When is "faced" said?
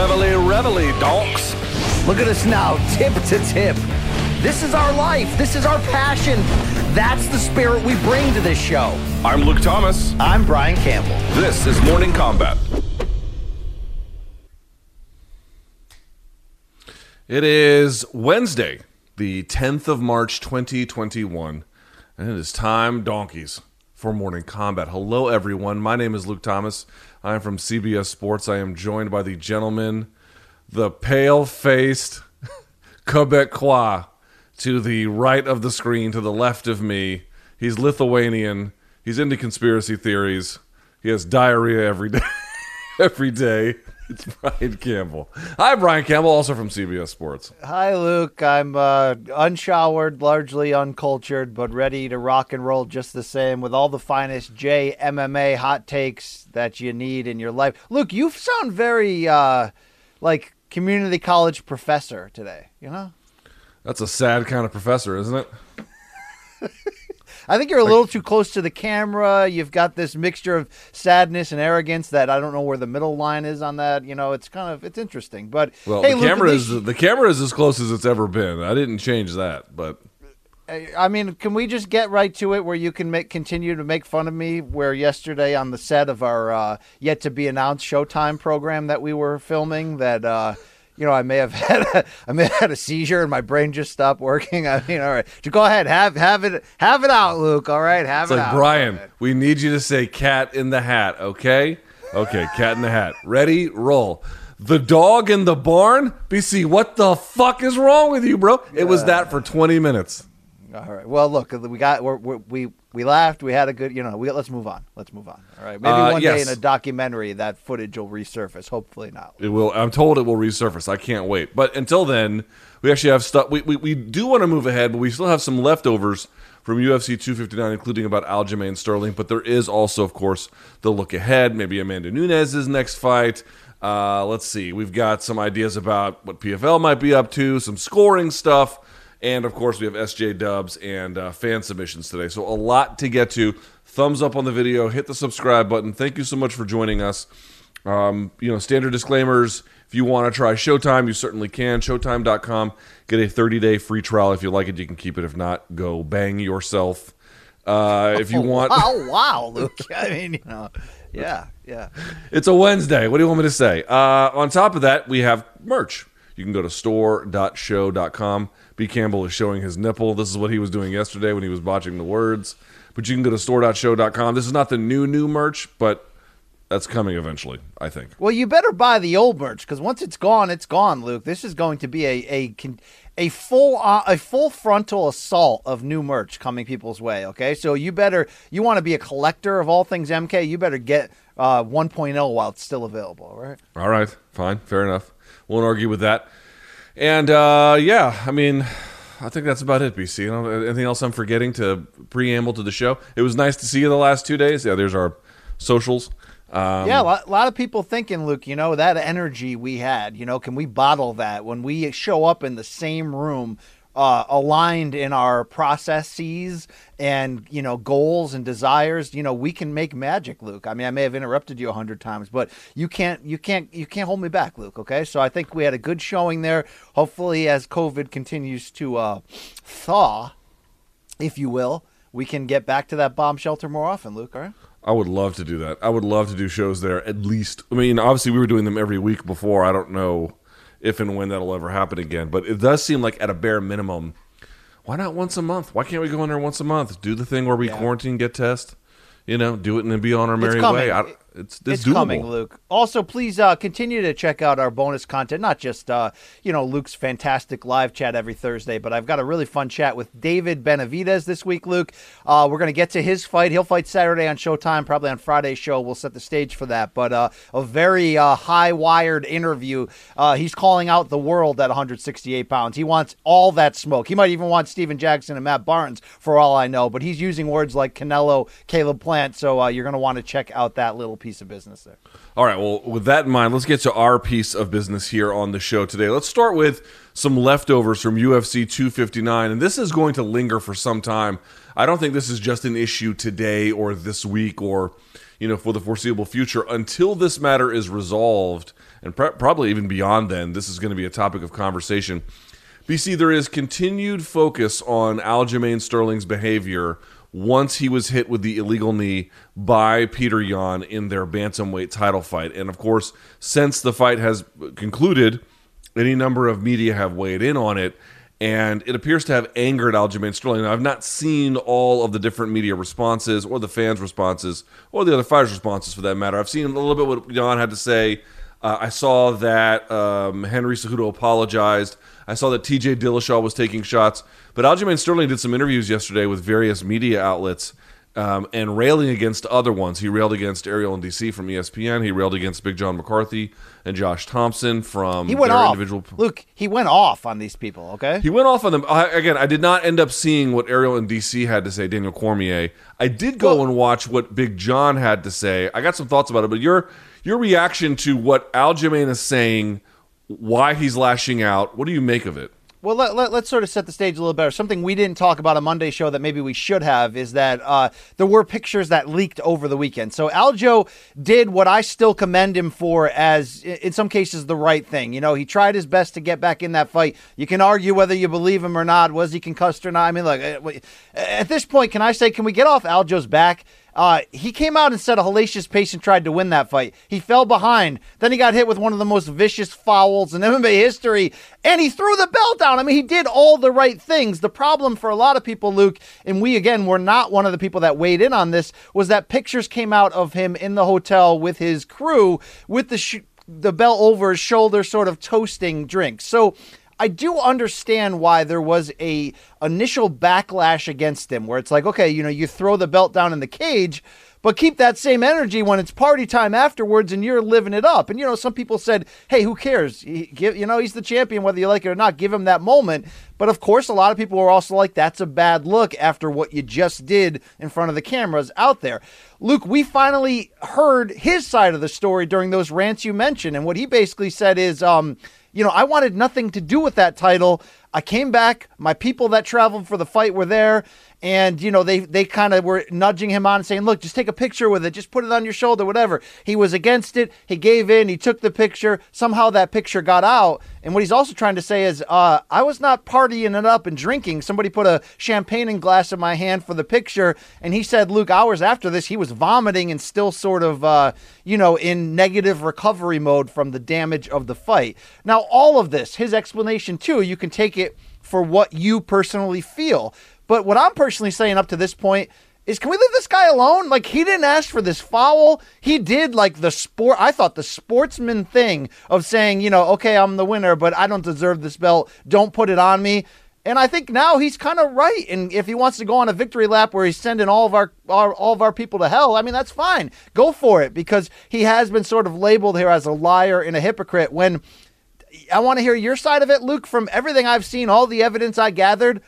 31.44-32.22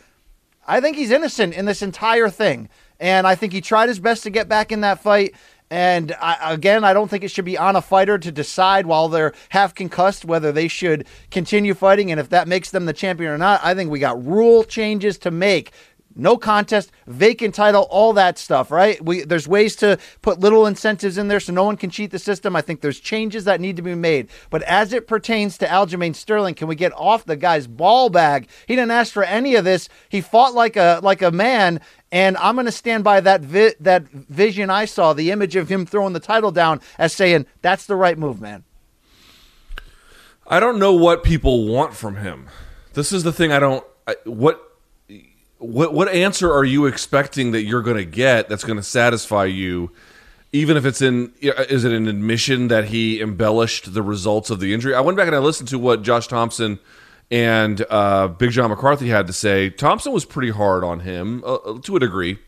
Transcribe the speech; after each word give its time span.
I 0.67 0.81
think 0.81 0.97
he's 0.97 1.11
innocent 1.11 1.55
in 1.55 1.65
this 1.65 1.83
entire 1.83 2.29
thing. 2.29 2.69
And 3.01 3.27
I 3.27 3.35
think 3.35 3.53
he 3.53 3.61
tried 3.61 3.89
his 3.89 3.99
best 3.99 4.23
to 4.23 4.31
get 4.31 4.49
back 4.49 4.71
in 4.71 4.81
that 4.83 5.01
fight. 5.01 5.35
And 5.71 6.15
I, 6.21 6.53
again, 6.53 6.85
I 6.85 6.93
don't 6.93 7.09
think 7.09 7.25
it 7.25 7.31
should 7.31 7.47
be 7.47 7.57
on 7.57 7.77
a 7.77 7.81
fighter 7.81 8.19
to 8.19 8.31
decide 8.31 8.85
while 8.85 9.09
they're 9.09 9.33
half 9.49 9.75
concussed 9.75 10.25
whether 10.25 10.53
they 10.53 10.69
should 10.69 11.07
continue 11.31 11.73
fighting 11.73 12.11
and 12.11 12.21
if 12.21 12.29
that 12.29 12.47
makes 12.47 12.71
them 12.71 12.85
the 12.85 12.93
champion 12.93 13.33
or 13.33 13.39
not. 13.39 13.61
I 13.65 13.75
think 13.75 13.91
we 13.91 13.99
got 13.99 14.23
rule 14.23 14.65
changes 14.65 15.17
to 15.19 15.31
make. 15.31 15.73
No 16.15 16.37
contest, 16.37 16.93
vacant 17.07 17.55
title, 17.55 17.87
all 17.91 18.13
that 18.15 18.39
stuff, 18.39 18.71
right? 18.71 19.03
We 19.05 19.25
there's 19.25 19.49
ways 19.49 19.77
to 19.77 19.99
put 20.21 20.41
little 20.41 20.67
incentives 20.67 21.19
in 21.19 21.29
there 21.29 21.41
so 21.41 21.53
no 21.53 21.65
one 21.65 21.77
can 21.77 21.91
cheat 21.91 22.11
the 22.11 22.19
system. 22.19 22.55
I 22.55 22.61
think 22.61 22.81
there's 22.81 23.01
changes 23.01 23.45
that 23.45 23.61
need 23.61 23.77
to 23.77 23.83
be 23.83 23.95
made. 23.95 24.29
But 24.51 24.63
as 24.63 24.93
it 24.93 25.07
pertains 25.07 25.57
to 25.59 25.67
Aljamain 25.67 26.15
Sterling, 26.15 26.55
can 26.55 26.69
we 26.69 26.75
get 26.75 26.93
off 26.95 27.25
the 27.25 27.37
guy's 27.37 27.67
ball 27.67 28.11
bag? 28.11 28.49
He 28.67 28.77
didn't 28.77 28.91
ask 28.91 29.13
for 29.13 29.25
any 29.25 29.55
of 29.55 29.65
this. 29.65 29.89
He 30.09 30.21
fought 30.21 30.55
like 30.55 30.77
a 30.77 31.01
like 31.03 31.23
a 31.23 31.31
man, 31.31 31.81
and 32.11 32.37
I'm 32.37 32.57
going 32.57 32.67
to 32.67 32.73
stand 32.73 33.05
by 33.05 33.21
that 33.21 33.41
vi- 33.41 33.75
that 33.81 34.09
vision 34.09 34.71
I 34.71 34.85
saw, 34.85 35.13
the 35.13 35.31
image 35.31 35.57
of 35.57 35.69
him 35.69 35.87
throwing 35.87 36.13
the 36.13 36.21
title 36.21 36.53
down 36.53 36.81
as 36.99 37.13
saying 37.13 37.47
that's 37.63 37.87
the 37.87 37.97
right 37.97 38.19
move, 38.19 38.41
man. 38.41 38.65
I 40.47 40.61
don't 40.61 40.79
know 40.79 40.93
what 40.93 41.23
people 41.23 41.67
want 41.67 41.95
from 41.95 42.17
him. 42.17 42.49
This 42.95 43.13
is 43.13 43.23
the 43.23 43.33
thing 43.33 43.53
I 43.53 43.59
don't 43.59 43.85
I, 44.07 44.17
what 44.25 44.72
what 45.63 45.95
what 45.95 46.09
answer 46.09 46.53
are 46.53 46.65
you 46.65 46.87
expecting 46.87 47.53
that 47.53 47.63
you're 47.63 47.83
going 47.83 47.97
to 47.97 48.05
get 48.05 48.49
that's 48.49 48.65
going 48.65 48.77
to 48.77 48.83
satisfy 48.83 49.45
you 49.45 49.91
even 50.53 50.77
if 50.77 50.85
it's 50.85 51.01
in 51.01 51.33
is 51.41 51.85
it 51.85 51.93
an 51.93 52.09
admission 52.09 52.69
that 52.69 52.87
he 52.87 53.21
embellished 53.21 53.95
the 53.95 54.03
results 54.03 54.51
of 54.51 54.61
the 54.61 54.75
injury? 54.75 54.95
I 54.95 55.01
went 55.01 55.17
back 55.17 55.27
and 55.27 55.35
I 55.35 55.39
listened 55.39 55.69
to 55.71 55.79
what 55.79 56.03
Josh 56.03 56.27
Thompson 56.27 56.79
and 57.31 57.85
uh, 57.89 58.29
Big 58.29 58.51
John 58.51 58.69
McCarthy 58.69 59.09
had 59.09 59.27
to 59.27 59.33
say. 59.33 59.71
Thompson 59.71 60.13
was 60.13 60.27
pretty 60.27 60.51
hard 60.51 60.85
on 60.85 61.01
him 61.01 61.43
uh, 61.47 61.79
to 61.83 61.97
a 61.97 62.01
degree. 62.01 62.39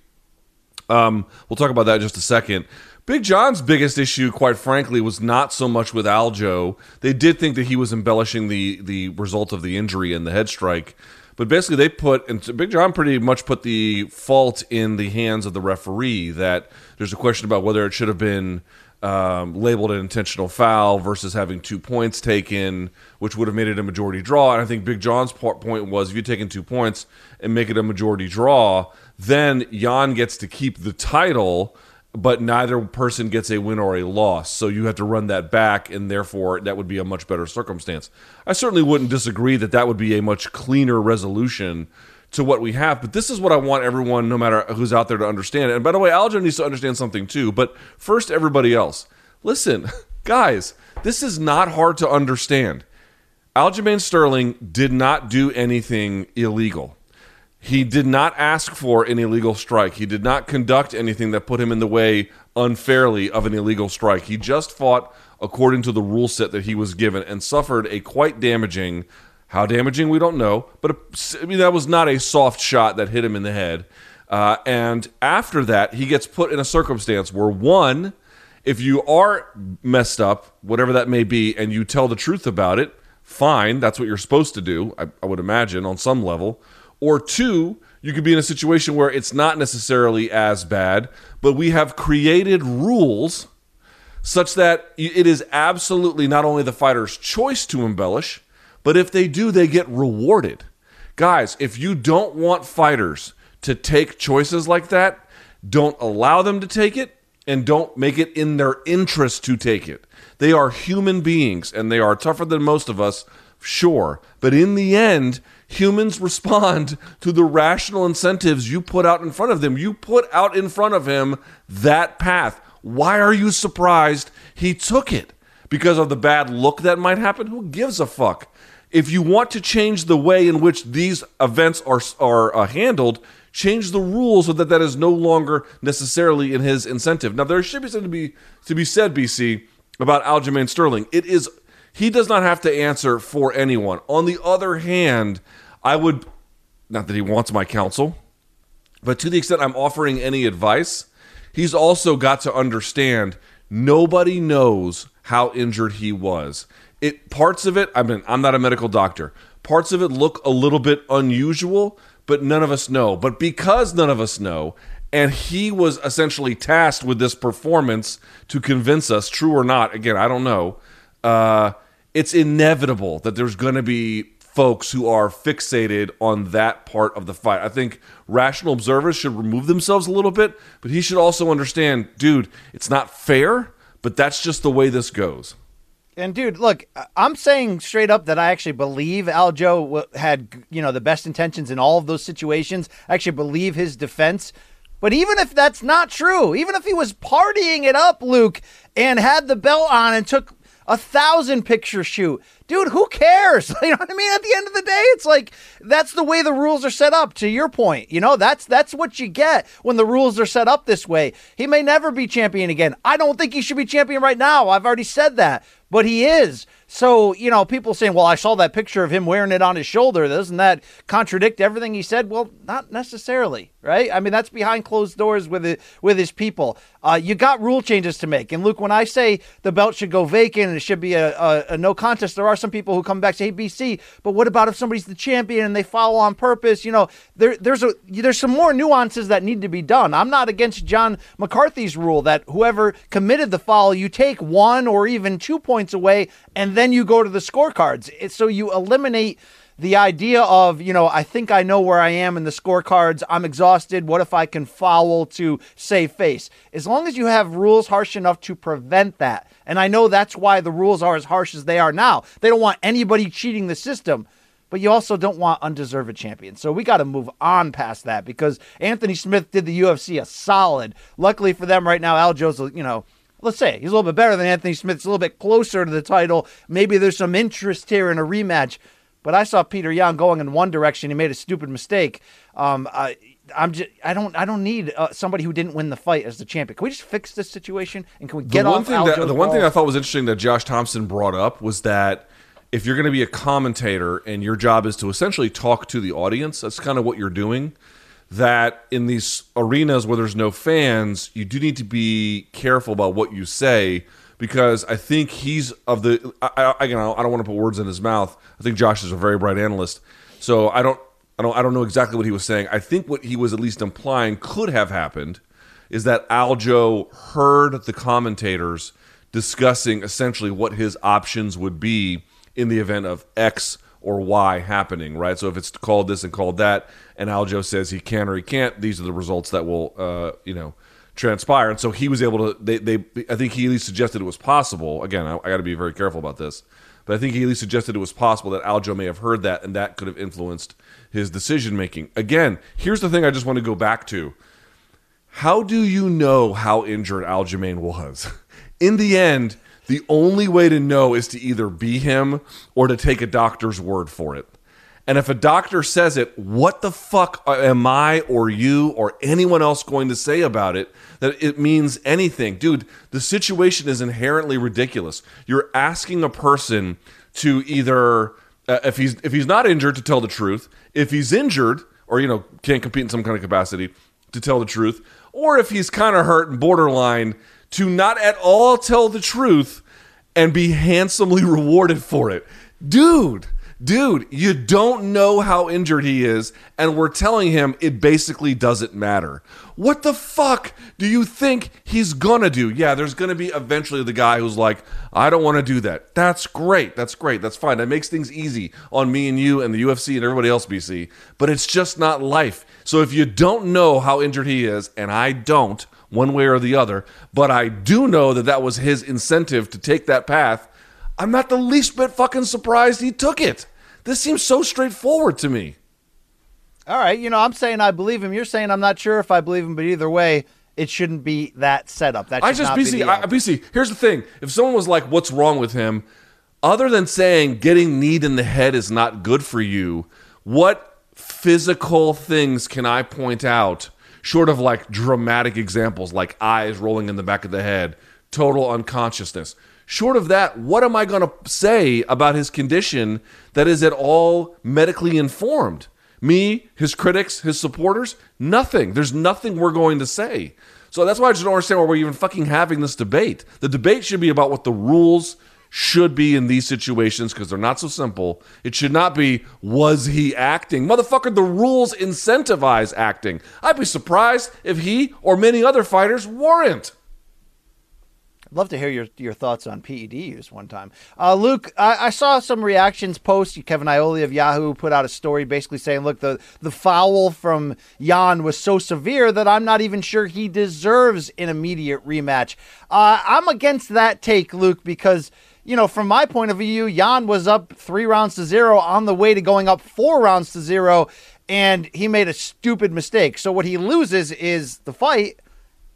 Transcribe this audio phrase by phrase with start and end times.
[0.90, 2.66] Um, we'll talk about that in just a second.
[3.06, 6.76] Big John's biggest issue, quite frankly, was not so much with Aljo.
[7.00, 10.30] They did think that he was embellishing the the result of the injury and the
[10.30, 10.96] head strike,
[11.36, 15.46] But basically, they put and Big John pretty much put the fault in the hands
[15.46, 16.30] of the referee.
[16.30, 18.62] That there's a question about whether it should have been
[19.04, 22.88] um, labeled an intentional foul versus having two points taken,
[23.18, 24.54] which would have made it a majority draw.
[24.54, 27.06] And I think Big John's point was if you take in two points
[27.38, 31.76] and make it a majority draw, then Yan gets to keep the title
[32.14, 34.50] but neither person gets a win or a loss.
[34.50, 37.46] So you have to run that back, and therefore that would be a much better
[37.46, 38.08] circumstance.
[38.46, 41.88] I certainly wouldn't disagree that that would be a much cleaner resolution
[42.30, 43.00] to what we have.
[43.00, 45.72] But this is what I want everyone, no matter who's out there, to understand.
[45.72, 47.50] And by the way, Aljo needs to understand something too.
[47.50, 49.08] But first, everybody else,
[49.42, 49.88] listen,
[50.24, 52.84] guys, this is not hard to understand.
[53.56, 56.96] Aljamain Sterling did not do anything illegal.
[57.64, 59.94] He did not ask for an illegal strike.
[59.94, 63.88] He did not conduct anything that put him in the way unfairly of an illegal
[63.88, 64.24] strike.
[64.24, 68.00] He just fought according to the rule set that he was given and suffered a
[68.00, 69.06] quite damaging,
[69.46, 70.96] how damaging we don't know, but a,
[71.42, 73.86] I mean, that was not a soft shot that hit him in the head.
[74.28, 78.12] Uh, and after that, he gets put in a circumstance where one,
[78.64, 79.48] if you are
[79.82, 83.80] messed up, whatever that may be, and you tell the truth about it, fine.
[83.80, 86.60] That's what you're supposed to do, I, I would imagine, on some level.
[87.00, 91.08] Or two, you could be in a situation where it's not necessarily as bad,
[91.40, 93.48] but we have created rules
[94.22, 98.42] such that it is absolutely not only the fighter's choice to embellish,
[98.82, 100.64] but if they do, they get rewarded.
[101.16, 105.28] Guys, if you don't want fighters to take choices like that,
[105.68, 109.88] don't allow them to take it and don't make it in their interest to take
[109.88, 110.06] it.
[110.38, 113.24] They are human beings and they are tougher than most of us,
[113.60, 114.20] sure.
[114.40, 115.40] But in the end,
[115.78, 119.78] humans respond to the rational incentives you put out in front of them.
[119.78, 121.36] You put out in front of him
[121.68, 122.60] that path.
[122.82, 125.32] Why are you surprised he took it?
[125.68, 127.48] Because of the bad look that might happen?
[127.48, 128.54] Who gives a fuck?
[128.90, 133.18] If you want to change the way in which these events are, are uh, handled,
[133.52, 137.34] change the rules so that that is no longer necessarily in his incentive.
[137.34, 138.34] Now, there should be something to be,
[138.66, 139.66] to be said, BC,
[139.98, 141.06] about Aljamain Sterling.
[141.10, 141.48] It is
[141.94, 144.00] he does not have to answer for anyone.
[144.08, 145.40] On the other hand,
[145.84, 146.24] I would,
[146.88, 148.16] not that he wants my counsel,
[149.02, 151.06] but to the extent I'm offering any advice,
[151.52, 153.36] he's also got to understand
[153.68, 156.66] nobody knows how injured he was.
[157.00, 159.34] It parts of it, I mean, I'm not a medical doctor.
[159.62, 163.16] Parts of it look a little bit unusual, but none of us know.
[163.16, 164.74] But because none of us know,
[165.12, 170.16] and he was essentially tasked with this performance to convince us, true or not, again,
[170.16, 170.78] I don't know.
[171.22, 171.72] Uh,
[172.14, 177.26] it's inevitable that there's going to be folks who are fixated on that part of
[177.26, 177.60] the fight.
[177.60, 182.08] I think rational observers should remove themselves a little bit, but he should also understand,
[182.18, 185.56] dude, it's not fair, but that's just the way this goes.
[186.16, 186.84] And dude, look,
[187.16, 191.72] I'm saying straight up that I actually believe Aljo had, you know, the best intentions
[191.72, 192.88] in all of those situations.
[193.08, 194.52] I actually believe his defense.
[195.00, 198.60] But even if that's not true, even if he was partying it up, Luke,
[198.96, 200.54] and had the belt on and took
[200.86, 202.42] a thousand picture shoot.
[202.66, 203.72] Dude, who cares?
[203.82, 204.32] You know what I mean?
[204.32, 207.12] At the end of the day, it's like that's the way the rules are set
[207.12, 208.10] up, to your point.
[208.10, 211.34] You know, that's that's what you get when the rules are set up this way.
[211.56, 212.94] He may never be champion again.
[213.04, 214.70] I don't think he should be champion right now.
[214.70, 215.64] I've already said that.
[215.90, 216.66] But he is.
[216.88, 219.76] So, you know, people saying, well, I saw that picture of him wearing it on
[219.76, 220.26] his shoulder.
[220.26, 222.30] Doesn't that contradict everything he said?
[222.30, 224.10] Well, not necessarily, right?
[224.12, 226.78] I mean, that's behind closed doors with it, with his people.
[227.04, 228.52] Uh, you got rule changes to make.
[228.52, 231.36] And Luke, when I say the belt should go vacant and it should be a,
[231.38, 234.30] a, a no contest, there are some people who come back say, hey, BC, but
[234.32, 236.84] what about if somebody's the champion and they follow on purpose?
[236.84, 240.14] You know, there, there's a there's some more nuances that need to be done.
[240.14, 245.08] I'm not against John McCarthy's rule that whoever committed the foul, you take one or
[245.08, 248.30] even two points away and then then you go to the scorecards.
[248.30, 249.38] so you eliminate
[249.78, 253.22] the idea of, you know, I think I know where I am in the scorecards.
[253.28, 254.06] I'm exhausted.
[254.06, 256.48] What if I can foul to save face?
[256.72, 259.50] As long as you have rules harsh enough to prevent that.
[259.66, 262.22] And I know that's why the rules are as harsh as they are now.
[262.40, 264.26] They don't want anybody cheating the system
[264.74, 266.60] but you also don't want undeserved champions.
[266.60, 270.24] So we got to move on past that because Anthony Smith did the UFC a
[270.24, 270.96] solid.
[271.16, 273.04] Luckily for them right now, Aljo's, you know,
[273.40, 274.96] let's say he's a little bit better than Anthony Smith.
[274.96, 276.48] It's a little bit closer to the title.
[276.66, 278.78] Maybe there's some interest here in a rematch.
[279.24, 281.10] But I saw Peter Yan going in one direction.
[281.10, 282.20] He made a stupid mistake.
[282.54, 283.16] Um, I,
[283.56, 286.38] I'm just I don't I don't need uh, somebody who didn't win the fight as
[286.38, 286.76] the champion.
[286.76, 289.26] Can we just fix this situation and can we get the one off thing that,
[289.26, 292.28] The one thing I thought was interesting that Josh Thompson brought up was that
[292.70, 296.00] if you're going to be a commentator and your job is to essentially talk to
[296.00, 297.72] the audience, that's kind of what you're doing
[298.30, 303.14] that in these arenas where there's no fans, you do need to be careful about
[303.14, 304.04] what you say
[304.44, 306.34] because I think he's of the.
[306.42, 308.36] I, I, I don't want to put words in his mouth.
[308.60, 310.00] I think Josh is a very bright analyst,
[310.38, 311.00] so I don't
[311.38, 312.68] I don't I don't know exactly what he was saying.
[312.70, 315.40] I think what he was at least implying could have happened
[315.88, 318.92] is that Aljo heard the commentators
[319.32, 322.22] discussing essentially what his options would be
[322.54, 325.38] in the event of X or Y happening, right?
[325.38, 328.42] So if it's called this and called that, and Aljo says he can or he
[328.42, 330.74] can't, these are the results that will, uh, you know,
[331.14, 331.70] transpire.
[331.70, 332.58] And so he was able to.
[332.62, 335.02] They, they I think he at least suggested it was possible.
[335.02, 336.62] Again, I, I got to be very careful about this,
[337.04, 339.42] but I think he at least suggested it was possible that Aljo may have heard
[339.42, 340.74] that, and that could have influenced
[341.10, 342.10] his decision making.
[342.16, 344.34] Again, here's the thing: I just want to go back to.
[345.38, 348.32] How do you know how injured Aljamain was?
[348.80, 349.56] In the end,
[349.86, 352.40] the only way to know is to either be him
[352.74, 354.46] or to take a doctor's word for it.
[355.06, 359.60] And if a doctor says it, what the fuck am I or you or anyone
[359.60, 362.56] else going to say about it that it means anything?
[362.56, 365.22] Dude, the situation is inherently ridiculous.
[365.46, 366.96] You're asking a person
[367.34, 368.32] to either
[368.66, 372.20] uh, if he's if he's not injured to tell the truth, if he's injured or
[372.20, 373.90] you know can't compete in some kind of capacity
[374.32, 377.34] to tell the truth, or if he's kind of hurt and borderline
[377.70, 379.82] to not at all tell the truth
[380.34, 382.46] and be handsomely rewarded for it.
[382.86, 383.46] Dude,
[383.82, 388.94] dude, you don't know how injured he is, and we're telling him it basically doesn't
[388.94, 389.42] matter.
[389.76, 392.70] What the fuck do you think he's gonna do?
[392.70, 396.14] Yeah, there's gonna be eventually the guy who's like, I don't wanna do that.
[396.14, 396.96] That's great.
[396.96, 397.42] That's great.
[397.42, 397.78] That's fine.
[397.78, 401.08] That makes things easy on me and you and the UFC and everybody else, BC.
[401.38, 402.64] But it's just not life.
[402.84, 406.58] So if you don't know how injured he is, and I don't, one way or
[406.58, 410.68] the other, but I do know that that was his incentive to take that path.
[411.18, 413.66] I'm not the least bit fucking surprised he took it.
[414.04, 415.76] This seems so straightforward to me.
[416.86, 418.32] All right, you know, I'm saying I believe him.
[418.32, 420.44] You're saying I'm not sure if I believe him, but either way,
[420.76, 422.28] it shouldn't be that setup.
[422.28, 423.06] That I just BC.
[423.06, 423.62] I, BC.
[423.72, 426.04] Here's the thing: if someone was like, "What's wrong with him?"
[426.62, 430.06] Other than saying getting kneed in the head is not good for you,
[430.42, 433.90] what physical things can I point out
[434.22, 437.96] short of like dramatic examples like eyes rolling in the back of the head,
[438.30, 439.54] total unconsciousness.
[439.86, 443.20] Short of that, what am I going to say about his condition
[443.52, 445.88] that is at all medically informed?
[446.20, 448.16] Me, his critics, his supporters?
[448.38, 448.94] Nothing.
[448.94, 450.54] There's nothing we're going to say.
[450.90, 453.44] So that's why I just don't understand why we're even fucking having this debate.
[453.60, 455.36] The debate should be about what the rules
[455.68, 458.40] should be in these situations because they're not so simple.
[458.62, 460.86] It should not be, was he acting?
[460.86, 463.40] Motherfucker, the rules incentivize acting.
[463.60, 466.92] I'd be surprised if he or many other fighters weren't.
[468.54, 470.92] Love to hear your, your thoughts on PED use one time.
[471.18, 473.58] Uh, Luke, I, I, saw some reactions post.
[473.66, 477.76] Kevin Iole of Yahoo put out a story basically saying, look, the, the foul from
[477.98, 482.54] Yan was so severe that I'm not even sure he deserves an immediate rematch.
[482.90, 485.30] Uh, I'm against that take, Luke, because–
[485.64, 489.06] you know, from my point of view, Yan was up three rounds to zero on
[489.06, 491.08] the way to going up four rounds to zero,
[491.48, 493.38] and he made a stupid mistake.
[493.38, 495.40] So what he loses is the fight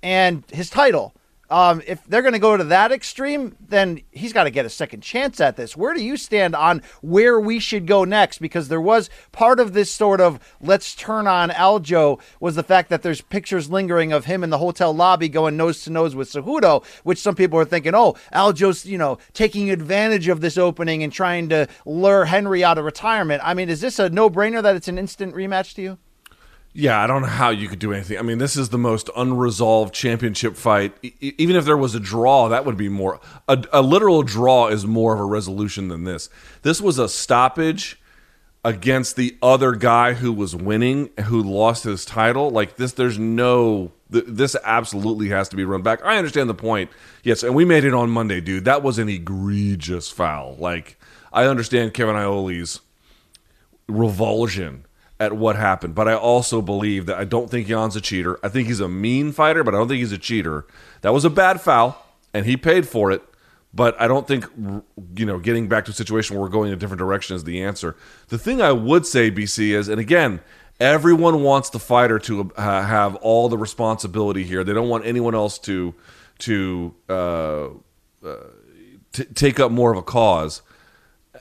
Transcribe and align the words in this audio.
and 0.02 0.42
his 0.50 0.70
title. 0.70 1.14
Um, 1.50 1.82
if 1.86 2.04
they're 2.04 2.22
going 2.22 2.34
to 2.34 2.38
go 2.38 2.56
to 2.56 2.64
that 2.64 2.92
extreme, 2.92 3.56
then 3.60 4.02
he's 4.10 4.32
got 4.32 4.44
to 4.44 4.50
get 4.50 4.66
a 4.66 4.70
second 4.70 5.00
chance 5.00 5.40
at 5.40 5.56
this. 5.56 5.76
Where 5.76 5.94
do 5.94 6.02
you 6.02 6.16
stand 6.16 6.54
on 6.54 6.82
where 7.00 7.40
we 7.40 7.58
should 7.58 7.86
go 7.86 8.04
next? 8.04 8.38
Because 8.38 8.68
there 8.68 8.80
was 8.80 9.08
part 9.32 9.58
of 9.58 9.72
this 9.72 9.92
sort 9.92 10.20
of 10.20 10.38
let's 10.60 10.94
turn 10.94 11.26
on 11.26 11.50
Aljo 11.50 12.20
was 12.38 12.54
the 12.54 12.62
fact 12.62 12.90
that 12.90 13.02
there's 13.02 13.20
pictures 13.20 13.70
lingering 13.70 14.12
of 14.12 14.26
him 14.26 14.44
in 14.44 14.50
the 14.50 14.58
hotel 14.58 14.92
lobby 14.92 15.28
going 15.28 15.56
nose 15.56 15.82
to 15.84 15.90
nose 15.90 16.14
with 16.14 16.30
Cejudo, 16.30 16.84
which 17.04 17.18
some 17.18 17.34
people 17.34 17.58
are 17.58 17.64
thinking, 17.64 17.94
oh, 17.94 18.14
Aljo's, 18.32 18.84
you 18.84 18.98
know, 18.98 19.18
taking 19.32 19.70
advantage 19.70 20.28
of 20.28 20.40
this 20.40 20.58
opening 20.58 21.02
and 21.02 21.12
trying 21.12 21.48
to 21.48 21.66
lure 21.86 22.26
Henry 22.26 22.62
out 22.62 22.78
of 22.78 22.84
retirement. 22.84 23.40
I 23.44 23.54
mean, 23.54 23.68
is 23.70 23.80
this 23.80 23.98
a 23.98 24.10
no 24.10 24.28
brainer 24.28 24.62
that 24.62 24.76
it's 24.76 24.88
an 24.88 24.98
instant 24.98 25.34
rematch 25.34 25.74
to 25.76 25.82
you? 25.82 25.98
Yeah, 26.78 27.02
I 27.02 27.08
don't 27.08 27.22
know 27.22 27.26
how 27.28 27.50
you 27.50 27.66
could 27.66 27.80
do 27.80 27.92
anything. 27.92 28.18
I 28.18 28.22
mean, 28.22 28.38
this 28.38 28.56
is 28.56 28.68
the 28.68 28.78
most 28.78 29.10
unresolved 29.16 29.92
championship 29.92 30.56
fight. 30.56 30.96
Even 31.20 31.56
if 31.56 31.64
there 31.64 31.76
was 31.76 31.96
a 31.96 31.98
draw, 31.98 32.48
that 32.50 32.64
would 32.64 32.76
be 32.76 32.88
more. 32.88 33.18
A, 33.48 33.64
a, 33.72 33.82
literal 33.82 34.22
draw 34.22 34.68
is 34.68 34.86
more 34.86 35.12
of 35.12 35.18
a 35.18 35.24
resolution 35.24 35.88
than 35.88 36.04
this. 36.04 36.30
This 36.62 36.80
was 36.80 37.00
a 37.00 37.08
stoppage 37.08 38.00
against 38.64 39.16
the 39.16 39.36
other 39.42 39.72
guy 39.72 40.12
who 40.12 40.32
was 40.32 40.54
winning, 40.54 41.10
who 41.24 41.42
lost 41.42 41.82
his 41.82 42.04
title. 42.04 42.50
Like 42.50 42.76
this, 42.76 42.92
there's 42.92 43.18
no. 43.18 43.90
This 44.08 44.54
absolutely 44.62 45.30
has 45.30 45.48
to 45.48 45.56
be 45.56 45.64
run 45.64 45.82
back. 45.82 46.04
I 46.04 46.16
understand 46.16 46.48
the 46.48 46.54
point. 46.54 46.92
Yes, 47.24 47.42
and 47.42 47.56
we 47.56 47.64
made 47.64 47.82
it 47.82 47.92
on 47.92 48.08
Monday, 48.08 48.40
dude. 48.40 48.66
That 48.66 48.84
was 48.84 49.00
an 49.00 49.08
egregious 49.08 50.12
foul. 50.12 50.54
Like 50.60 50.96
I 51.32 51.46
understand 51.46 51.92
Kevin 51.92 52.14
Iole's 52.14 52.82
revulsion 53.88 54.84
at 55.20 55.32
what 55.32 55.56
happened. 55.56 55.94
But 55.94 56.08
I 56.08 56.14
also 56.14 56.62
believe 56.62 57.06
that 57.06 57.18
I 57.18 57.24
don't 57.24 57.50
think 57.50 57.68
Yan's 57.68 57.96
a 57.96 58.00
cheater. 58.00 58.38
I 58.42 58.48
think 58.48 58.68
he's 58.68 58.80
a 58.80 58.88
mean 58.88 59.32
fighter, 59.32 59.64
but 59.64 59.74
I 59.74 59.78
don't 59.78 59.88
think 59.88 59.98
he's 59.98 60.12
a 60.12 60.18
cheater. 60.18 60.66
That 61.00 61.12
was 61.12 61.24
a 61.24 61.30
bad 61.30 61.60
foul, 61.60 62.04
and 62.32 62.46
he 62.46 62.56
paid 62.56 62.86
for 62.86 63.10
it. 63.10 63.22
But 63.74 64.00
I 64.00 64.08
don't 64.08 64.26
think 64.26 64.46
you 64.56 65.26
know 65.26 65.38
getting 65.38 65.68
back 65.68 65.84
to 65.86 65.90
a 65.90 65.94
situation 65.94 66.36
where 66.36 66.42
we're 66.42 66.50
going 66.50 66.68
in 66.68 66.74
a 66.74 66.78
different 66.78 66.98
direction 66.98 67.36
is 67.36 67.44
the 67.44 67.62
answer. 67.62 67.96
The 68.28 68.38
thing 68.38 68.62
I 68.62 68.72
would 68.72 69.04
say, 69.04 69.30
BC, 69.30 69.70
is, 69.70 69.88
and 69.88 70.00
again, 70.00 70.40
everyone 70.80 71.42
wants 71.42 71.68
the 71.70 71.78
fighter 71.78 72.18
to 72.20 72.50
uh, 72.56 72.82
have 72.82 73.16
all 73.16 73.48
the 73.48 73.58
responsibility 73.58 74.44
here. 74.44 74.64
They 74.64 74.72
don't 74.72 74.88
want 74.88 75.04
anyone 75.04 75.34
else 75.34 75.58
to 75.60 75.94
to 76.40 76.94
uh, 77.08 77.66
uh, 78.24 78.36
t- 79.12 79.24
take 79.34 79.60
up 79.60 79.70
more 79.70 79.92
of 79.92 79.98
a 79.98 80.02
cause 80.02 80.62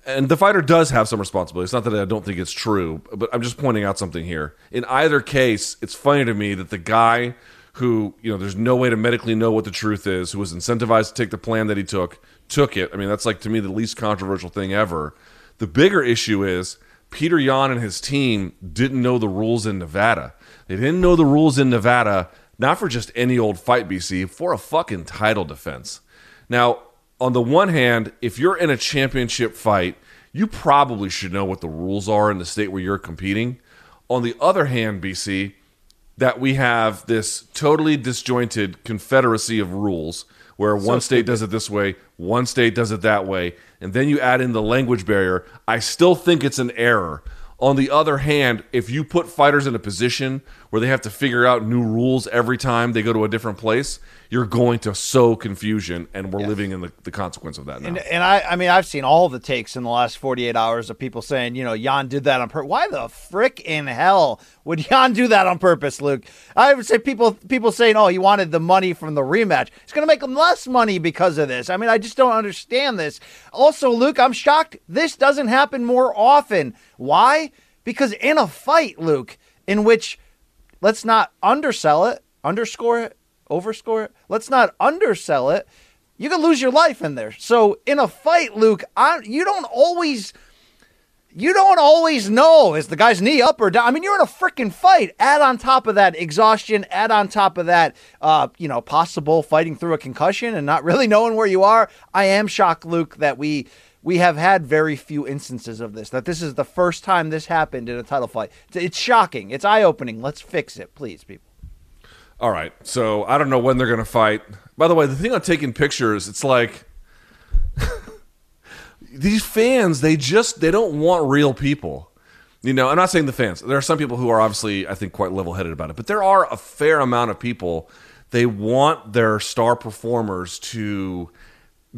and 0.07 0.29
the 0.29 0.37
fighter 0.37 0.61
does 0.61 0.89
have 0.91 1.09
some 1.09 1.19
responsibility. 1.19 1.65
It's 1.65 1.73
not 1.73 1.83
that 1.83 1.93
I 1.93 2.05
don't 2.05 2.23
think 2.23 2.39
it's 2.39 2.53
true, 2.53 3.01
but 3.13 3.29
I'm 3.33 3.41
just 3.41 3.57
pointing 3.57 3.83
out 3.83 3.99
something 3.99 4.25
here. 4.25 4.55
In 4.71 4.85
either 4.85 5.19
case, 5.19 5.75
it's 5.81 5.93
funny 5.93 6.23
to 6.23 6.33
me 6.33 6.53
that 6.53 6.69
the 6.69 6.77
guy 6.77 7.35
who, 7.73 8.15
you 8.21 8.31
know, 8.31 8.37
there's 8.37 8.55
no 8.55 8.75
way 8.75 8.89
to 8.89 8.95
medically 8.95 9.35
know 9.35 9.51
what 9.51 9.65
the 9.65 9.71
truth 9.71 10.07
is, 10.07 10.31
who 10.31 10.39
was 10.39 10.53
incentivized 10.53 11.09
to 11.09 11.13
take 11.13 11.29
the 11.29 11.37
plan 11.37 11.67
that 11.67 11.77
he 11.77 11.83
took, 11.83 12.23
took 12.47 12.77
it. 12.77 12.89
I 12.93 12.97
mean, 12.97 13.09
that's 13.09 13.25
like 13.25 13.41
to 13.41 13.49
me 13.49 13.59
the 13.59 13.69
least 13.69 13.97
controversial 13.97 14.49
thing 14.49 14.73
ever. 14.73 15.13
The 15.57 15.67
bigger 15.67 16.01
issue 16.01 16.43
is 16.43 16.77
Peter 17.09 17.37
Yan 17.37 17.71
and 17.71 17.81
his 17.81 17.99
team 17.99 18.53
didn't 18.73 19.01
know 19.01 19.17
the 19.17 19.27
rules 19.27 19.65
in 19.65 19.77
Nevada. 19.77 20.33
They 20.67 20.75
didn't 20.77 21.01
know 21.01 21.17
the 21.17 21.25
rules 21.25 21.59
in 21.59 21.69
Nevada, 21.69 22.29
not 22.57 22.79
for 22.79 22.87
just 22.87 23.11
any 23.13 23.37
old 23.37 23.59
fight, 23.59 23.89
BC, 23.89 24.29
for 24.29 24.53
a 24.53 24.57
fucking 24.57 25.03
title 25.03 25.45
defense. 25.45 25.99
Now, 26.49 26.83
on 27.19 27.33
the 27.33 27.41
one 27.41 27.69
hand, 27.69 28.11
if 28.21 28.37
you're 28.37 28.57
in 28.57 28.69
a 28.69 28.77
championship 28.77 29.55
fight, 29.55 29.95
you 30.31 30.45
probably 30.45 31.09
should 31.09 31.33
know 31.33 31.45
what 31.45 31.61
the 31.61 31.69
rules 31.69 32.07
are 32.07 32.29
in 32.29 32.37
the 32.37 32.45
state 32.45 32.67
where 32.67 32.81
you're 32.81 32.97
competing. 32.97 33.59
On 34.09 34.21
the 34.21 34.35
other 34.39 34.65
hand, 34.65 35.01
BC, 35.01 35.53
that 36.17 36.39
we 36.39 36.55
have 36.55 37.05
this 37.07 37.45
totally 37.53 37.97
disjointed 37.97 38.83
confederacy 38.83 39.59
of 39.59 39.73
rules 39.73 40.25
where 40.57 40.75
one 40.75 40.99
state 40.99 41.25
does 41.25 41.43
it 41.43 41.51
this 41.51 41.69
way, 41.69 41.95
one 42.17 42.45
state 42.45 42.73
does 42.73 42.91
it 42.91 43.01
that 43.01 43.27
way, 43.27 43.55
and 43.79 43.93
then 43.93 44.09
you 44.09 44.19
add 44.19 44.41
in 44.41 44.53
the 44.53 44.61
language 44.61 45.05
barrier. 45.05 45.45
I 45.67 45.77
still 45.79 46.15
think 46.15 46.43
it's 46.43 46.57
an 46.57 46.71
error. 46.71 47.23
On 47.59 47.75
the 47.75 47.89
other 47.89 48.19
hand, 48.19 48.63
if 48.71 48.89
you 48.89 49.03
put 49.03 49.27
fighters 49.27 49.67
in 49.67 49.75
a 49.75 49.79
position 49.79 50.41
where 50.69 50.79
they 50.79 50.87
have 50.87 51.01
to 51.01 51.09
figure 51.09 51.45
out 51.45 51.65
new 51.65 51.81
rules 51.81 52.27
every 52.27 52.57
time 52.57 52.93
they 52.93 53.03
go 53.03 53.13
to 53.13 53.23
a 53.23 53.27
different 53.27 53.57
place, 53.57 53.99
you're 54.29 54.45
going 54.45 54.79
to 54.79 54.93
sow 54.93 55.35
confusion, 55.35 56.07
and 56.13 56.33
we're 56.33 56.45
living 56.45 56.71
in 56.71 56.81
the, 56.81 56.91
the 57.03 57.11
consequence 57.11 57.57
of 57.57 57.65
that 57.65 57.81
now. 57.81 57.89
And, 57.89 57.97
and 57.99 58.23
I, 58.23 58.41
I 58.41 58.55
mean, 58.55 58.69
I've 58.69 58.85
seen 58.85 59.03
all 59.03 59.29
the 59.29 59.39
takes 59.39 59.75
in 59.75 59.83
the 59.83 59.89
last 59.89 60.17
48 60.17 60.55
hours 60.55 60.89
of 60.89 60.99
people 60.99 61.21
saying, 61.21 61.55
you 61.55 61.63
know, 61.63 61.73
Yan 61.73 62.07
did 62.07 62.25
that 62.25 62.41
on 62.41 62.49
purpose. 62.49 62.69
Why 62.69 62.87
the 62.87 63.07
frick 63.07 63.61
in 63.61 63.87
hell 63.87 64.41
would 64.65 64.87
Yan 64.91 65.13
do 65.13 65.27
that 65.29 65.47
on 65.47 65.59
purpose, 65.59 66.01
Luke? 66.01 66.25
I 66.55 66.73
would 66.73 66.85
say 66.85 66.99
people, 66.99 67.33
people 67.47 67.71
saying, 67.71 67.95
oh, 67.95 68.07
he 68.07 68.17
wanted 68.17 68.51
the 68.51 68.59
money 68.59 68.93
from 68.93 69.15
the 69.15 69.21
rematch. 69.21 69.69
He's 69.83 69.93
going 69.93 70.07
to 70.07 70.13
make 70.13 70.23
him 70.23 70.35
less 70.35 70.67
money 70.67 70.99
because 70.99 71.37
of 71.37 71.47
this. 71.47 71.69
I 71.69 71.77
mean, 71.77 71.89
I 71.89 71.97
just 71.97 72.17
don't 72.17 72.33
understand 72.33 72.99
this. 72.99 73.19
Also, 73.53 73.89
Luke, 73.89 74.19
I'm 74.19 74.33
shocked 74.33 74.77
this 74.87 75.15
doesn't 75.15 75.47
happen 75.47 75.85
more 75.85 76.17
often. 76.17 76.73
Why? 76.97 77.51
Because 77.83 78.11
in 78.13 78.37
a 78.37 78.47
fight, 78.47 78.99
Luke, 78.99 79.37
in 79.65 79.83
which 79.83 80.19
let's 80.81 81.05
not 81.05 81.31
undersell 81.41 82.05
it, 82.07 82.23
underscore 82.43 82.99
it, 83.01 83.16
overscore 83.49 84.05
it. 84.05 84.11
Let's 84.29 84.49
not 84.49 84.75
undersell 84.79 85.49
it. 85.49 85.67
You 86.17 86.29
can 86.29 86.41
lose 86.41 86.61
your 86.61 86.71
life 86.71 87.01
in 87.01 87.15
there. 87.15 87.31
So 87.31 87.79
in 87.85 87.99
a 87.99 88.07
fight, 88.07 88.55
Luke, 88.55 88.83
I, 88.95 89.19
you 89.23 89.45
don't 89.45 89.65
always 89.65 90.33
you 91.39 91.53
don't 91.53 91.77
always 91.77 92.31
know 92.31 92.73
is 92.73 92.87
the 92.87 92.95
guy's 92.95 93.21
knee 93.21 93.43
up 93.43 93.61
or 93.61 93.69
down. 93.69 93.87
I 93.87 93.91
mean, 93.91 94.01
you're 94.01 94.15
in 94.15 94.21
a 94.21 94.25
freaking 94.25 94.73
fight. 94.73 95.13
Add 95.19 95.39
on 95.39 95.59
top 95.59 95.85
of 95.85 95.93
that 95.93 96.19
exhaustion. 96.19 96.83
Add 96.89 97.11
on 97.11 97.27
top 97.27 97.59
of 97.59 97.67
that, 97.67 97.95
uh, 98.21 98.47
you 98.57 98.67
know, 98.67 98.81
possible 98.81 99.43
fighting 99.43 99.75
through 99.75 99.93
a 99.93 99.99
concussion 99.99 100.55
and 100.55 100.65
not 100.65 100.83
really 100.83 101.05
knowing 101.07 101.35
where 101.35 101.45
you 101.45 101.61
are. 101.61 101.89
I 102.11 102.25
am 102.25 102.47
shocked, 102.47 102.85
Luke, 102.85 103.17
that 103.17 103.37
we 103.37 103.67
we 104.01 104.17
have 104.17 104.37
had 104.37 104.65
very 104.65 104.95
few 104.95 105.27
instances 105.27 105.79
of 105.79 105.93
this. 105.93 106.09
That 106.09 106.25
this 106.25 106.41
is 106.41 106.55
the 106.55 106.65
first 106.65 107.03
time 107.03 107.29
this 107.29 107.45
happened 107.45 107.87
in 107.87 107.97
a 107.97 108.03
title 108.03 108.27
fight. 108.27 108.51
It's, 108.69 108.77
it's 108.77 108.97
shocking. 108.97 109.51
It's 109.51 109.65
eye 109.65 109.83
opening. 109.83 110.21
Let's 110.21 110.41
fix 110.41 110.77
it, 110.77 110.95
please, 110.95 111.23
people. 111.23 111.46
All 112.39 112.51
right. 112.51 112.71
So 112.83 113.23
I 113.25 113.37
don't 113.37 113.49
know 113.49 113.59
when 113.59 113.77
they're 113.77 113.87
going 113.87 113.99
to 113.99 114.05
fight. 114.05 114.41
By 114.77 114.87
the 114.87 114.95
way, 114.95 115.05
the 115.07 115.15
thing 115.15 115.33
on 115.33 115.41
taking 115.41 115.73
pictures, 115.73 116.27
it's 116.27 116.43
like 116.43 116.85
these 119.11 119.43
fans, 119.43 120.01
they 120.01 120.15
just 120.15 120.59
they 120.59 120.71
don't 120.71 120.99
want 120.99 121.29
real 121.29 121.53
people. 121.53 122.11
You 122.61 122.73
know, 122.73 122.89
I'm 122.89 122.97
not 122.97 123.09
saying 123.09 123.27
the 123.27 123.33
fans. 123.33 123.61
There 123.61 123.77
are 123.77 123.81
some 123.81 123.97
people 123.97 124.17
who 124.17 124.29
are 124.29 124.41
obviously, 124.41 124.87
I 124.87 124.95
think, 124.95 125.13
quite 125.13 125.31
level-headed 125.31 125.71
about 125.71 125.89
it, 125.89 125.95
but 125.95 126.07
there 126.07 126.23
are 126.23 126.51
a 126.51 126.57
fair 126.57 126.99
amount 126.99 127.31
of 127.31 127.39
people. 127.39 127.89
They 128.31 128.45
want 128.45 129.13
their 129.13 129.39
star 129.39 129.75
performers 129.75 130.59
to 130.59 131.29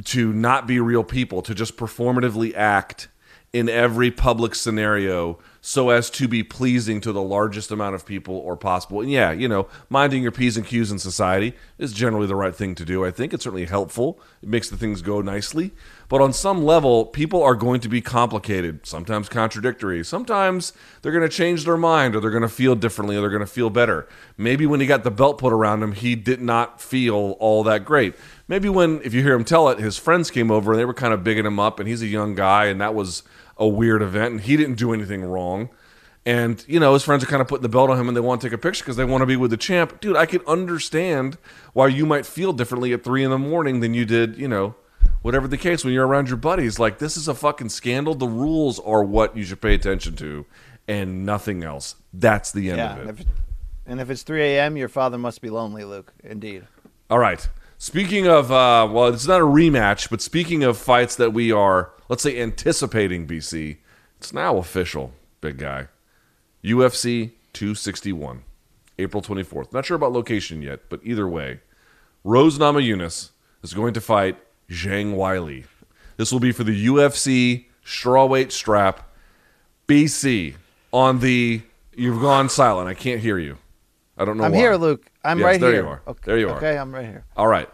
to 0.06 0.32
not 0.32 0.68
be 0.68 0.80
real 0.80 1.04
people, 1.04 1.42
to 1.42 1.56
just 1.56 1.76
performatively 1.76 2.54
act 2.54 3.08
in 3.52 3.68
every 3.68 4.12
public 4.12 4.56
scenario 4.56 5.40
so 5.62 5.90
as 5.90 6.10
to 6.12 6.28
be 6.28 6.44
pleasing 6.44 7.02
to 7.02 7.12
the 7.12 7.22
largest 7.22 7.72
amount 7.72 7.96
of 7.96 8.06
people 8.06 8.36
or 8.36 8.56
possible. 8.56 9.02
And 9.02 9.12
yeah, 9.12 9.32
you 9.32 9.48
know, 9.48 9.68
minding 9.90 10.24
your 10.24 10.32
P's 10.32 10.58
and 10.58 10.66
Q's 10.66 10.92
in 10.92 11.00
society 11.00 11.54
is 11.78 11.94
generally 11.94 12.28
the 12.28 12.36
right 12.36 12.56
thing 12.56 12.76
to 12.76 12.86
do. 12.86 13.06
I 13.06 13.12
think 13.12 13.34
it's 13.34 13.44
certainly 13.44 13.66
helpful. 13.66 14.20
It 14.42 14.50
makes 14.50 14.70
the 14.70 14.78
things 14.78 15.02
go 15.02 15.22
nicely. 15.22 15.72
But 16.08 16.22
on 16.22 16.34
some 16.34 16.64
level, 16.66 17.06
people 17.06 17.44
are 17.44 17.54
going 17.54 17.82
to 17.82 17.90
be 17.90 18.02
complicated, 18.02 18.86
sometimes 18.88 19.30
contradictory. 19.30 20.04
Sometimes 20.04 20.74
they're 21.02 21.12
going 21.12 21.30
to 21.30 21.36
change 21.36 21.66
their 21.66 21.78
mind 21.78 22.16
or 22.16 22.20
they're 22.20 22.32
going 22.32 22.42
to 22.42 22.50
feel 22.50 22.76
differently 22.76 23.16
or 23.16 23.22
they're 23.22 23.30
going 23.30 23.42
to 23.42 23.46
feel 23.46 23.70
better. 23.70 24.08
Maybe 24.36 24.66
when 24.66 24.80
he 24.80 24.88
got 24.88 25.04
the 25.04 25.12
belt 25.12 25.38
put 25.38 25.54
around 25.54 25.84
him, 25.84 25.92
he 25.92 26.16
did 26.16 26.42
not 26.42 26.82
feel 26.82 27.38
all 27.40 27.64
that 27.66 27.86
great. 27.86 28.16
Maybe 28.48 28.70
when, 28.70 29.02
if 29.04 29.14
you 29.14 29.22
hear 29.22 29.36
him 29.36 29.44
tell 29.44 29.70
it, 29.70 29.78
his 29.78 29.98
friends 29.98 30.32
came 30.32 30.50
over 30.50 30.72
and 30.72 30.80
they 30.80 30.86
were 30.86 30.96
kind 30.96 31.14
of 31.14 31.24
bigging 31.24 31.46
him 31.46 31.60
up 31.60 31.80
and 31.80 31.88
he's 31.88 32.02
a 32.02 32.08
young 32.08 32.34
guy 32.34 32.66
and 32.66 32.82
that 32.82 32.96
was 32.96 33.22
a 33.60 33.68
weird 33.68 34.02
event 34.02 34.32
and 34.32 34.42
he 34.42 34.58
didn't 34.58 34.76
do 34.76 34.94
anything 34.94 35.24
wrong. 35.24 35.70
And, 36.26 36.64
you 36.68 36.80
know, 36.80 36.94
his 36.94 37.04
friends 37.04 37.24
are 37.24 37.28
kind 37.28 37.42
of 37.42 37.48
putting 37.48 37.62
the 37.64 37.70
belt 37.70 37.90
on 37.90 38.00
him 38.00 38.08
and 38.08 38.16
they 38.16 38.22
want 38.22 38.42
to 38.42 38.48
take 38.48 38.54
a 38.54 38.58
picture 38.58 38.84
because 38.84 38.96
they 38.98 39.06
want 39.06 39.22
to 39.22 39.26
be 39.26 39.36
with 39.36 39.52
the 39.52 39.58
champ. 39.58 40.00
Dude, 40.02 40.16
I 40.16 40.26
can 40.26 40.42
understand 40.48 41.38
why 41.74 41.88
you 41.88 42.06
might 42.06 42.26
feel 42.26 42.54
differently 42.54 42.94
at 42.94 43.04
three 43.04 43.24
in 43.24 43.32
the 43.32 43.38
morning 43.38 43.80
than 43.80 43.94
you 43.94 44.06
did, 44.06 44.38
you 44.38 44.48
know, 44.48 44.76
whatever 45.22 45.48
the 45.48 45.58
case 45.58 45.84
when 45.84 45.94
you're 45.94 46.06
around 46.08 46.28
your 46.28 46.38
buddies. 46.38 46.78
Like, 46.78 47.00
this 47.00 47.18
is 47.18 47.28
a 47.28 47.34
fucking 47.36 47.70
scandal. 47.70 48.16
The 48.16 48.28
rules 48.28 48.80
are 48.80 49.04
what 49.04 49.36
you 49.36 49.44
should 49.44 49.62
pay 49.62 49.74
attention 49.74 50.16
to 50.18 50.46
and 50.88 51.26
nothing 51.26 51.64
else. 51.64 51.96
That's 52.14 52.52
the 52.52 52.70
end 52.70 52.78
Yeah. 52.80 52.92
of 52.94 52.98
it. 52.98 53.02
And 53.08 53.10
if, 53.20 53.26
and 53.88 54.02
if 54.02 54.10
it's 54.10 54.24
3 54.24 54.42
a.m., 54.44 54.78
your 54.78 54.90
father 54.90 55.18
must 55.18 55.42
be 55.42 55.50
lonely, 55.50 55.84
Luke. 55.84 56.14
Indeed. 56.24 56.68
All 57.10 57.20
right. 57.20 57.48
Speaking 57.78 58.28
of, 58.28 58.52
uh, 58.52 58.88
well, 58.92 59.08
it's 59.08 59.26
not 59.28 59.40
a 59.42 59.46
rematch, 59.46 60.10
but 60.10 60.22
speaking 60.22 60.64
of 60.64 60.78
fights 60.78 61.16
that 61.16 61.32
we 61.34 61.52
are, 61.52 61.92
let's 62.10 62.24
say, 62.24 62.42
anticipating, 62.42 63.26
BC, 63.26 63.78
it's 64.18 64.34
now 64.34 64.58
official, 64.58 65.14
big 65.40 65.58
guy. 65.58 65.88
UFC 66.64 67.32
261, 67.54 68.44
April 68.98 69.24
24th. 69.24 69.72
Not 69.72 69.86
sure 69.86 69.96
about 69.96 70.12
location 70.12 70.62
yet, 70.62 70.82
but 70.90 71.00
either 71.04 71.28
way, 71.28 71.62
Rose 72.24 72.60
Namajunas 72.60 73.30
is 73.64 73.74
going 73.74 73.94
to 73.94 74.02
fight 74.02 74.38
Zhang 74.70 75.16
Weili. 75.16 75.66
This 76.18 76.32
will 76.32 76.42
be 76.42 76.52
for 76.52 76.66
the 76.66 76.88
UFC 76.88 77.66
strawweight 77.86 78.52
strap. 78.52 79.10
BC 79.88 80.56
on 80.92 81.20
the. 81.20 81.62
You've 81.96 82.22
gone 82.22 82.50
silent. 82.50 82.88
I 82.88 82.94
can't 82.94 83.20
hear 83.22 83.38
you. 83.38 83.58
I 84.18 84.26
don't 84.26 84.38
know. 84.38 84.44
I'm 84.44 84.52
why. 84.52 84.58
here, 84.58 84.76
Luke. 84.76 85.10
I'm 85.24 85.40
Yes, 85.40 85.46
right 85.46 85.60
there 85.62 85.72
here. 85.72 85.82
you 85.84 85.88
are. 85.88 86.02
Okay. 86.08 86.22
There 86.26 86.38
you 86.38 86.50
are. 86.50 86.58
Okay, 86.58 86.78
I'm 86.78 86.94
right 86.94 87.06
here. 87.06 87.26
All 87.38 87.48
right. 87.48 87.70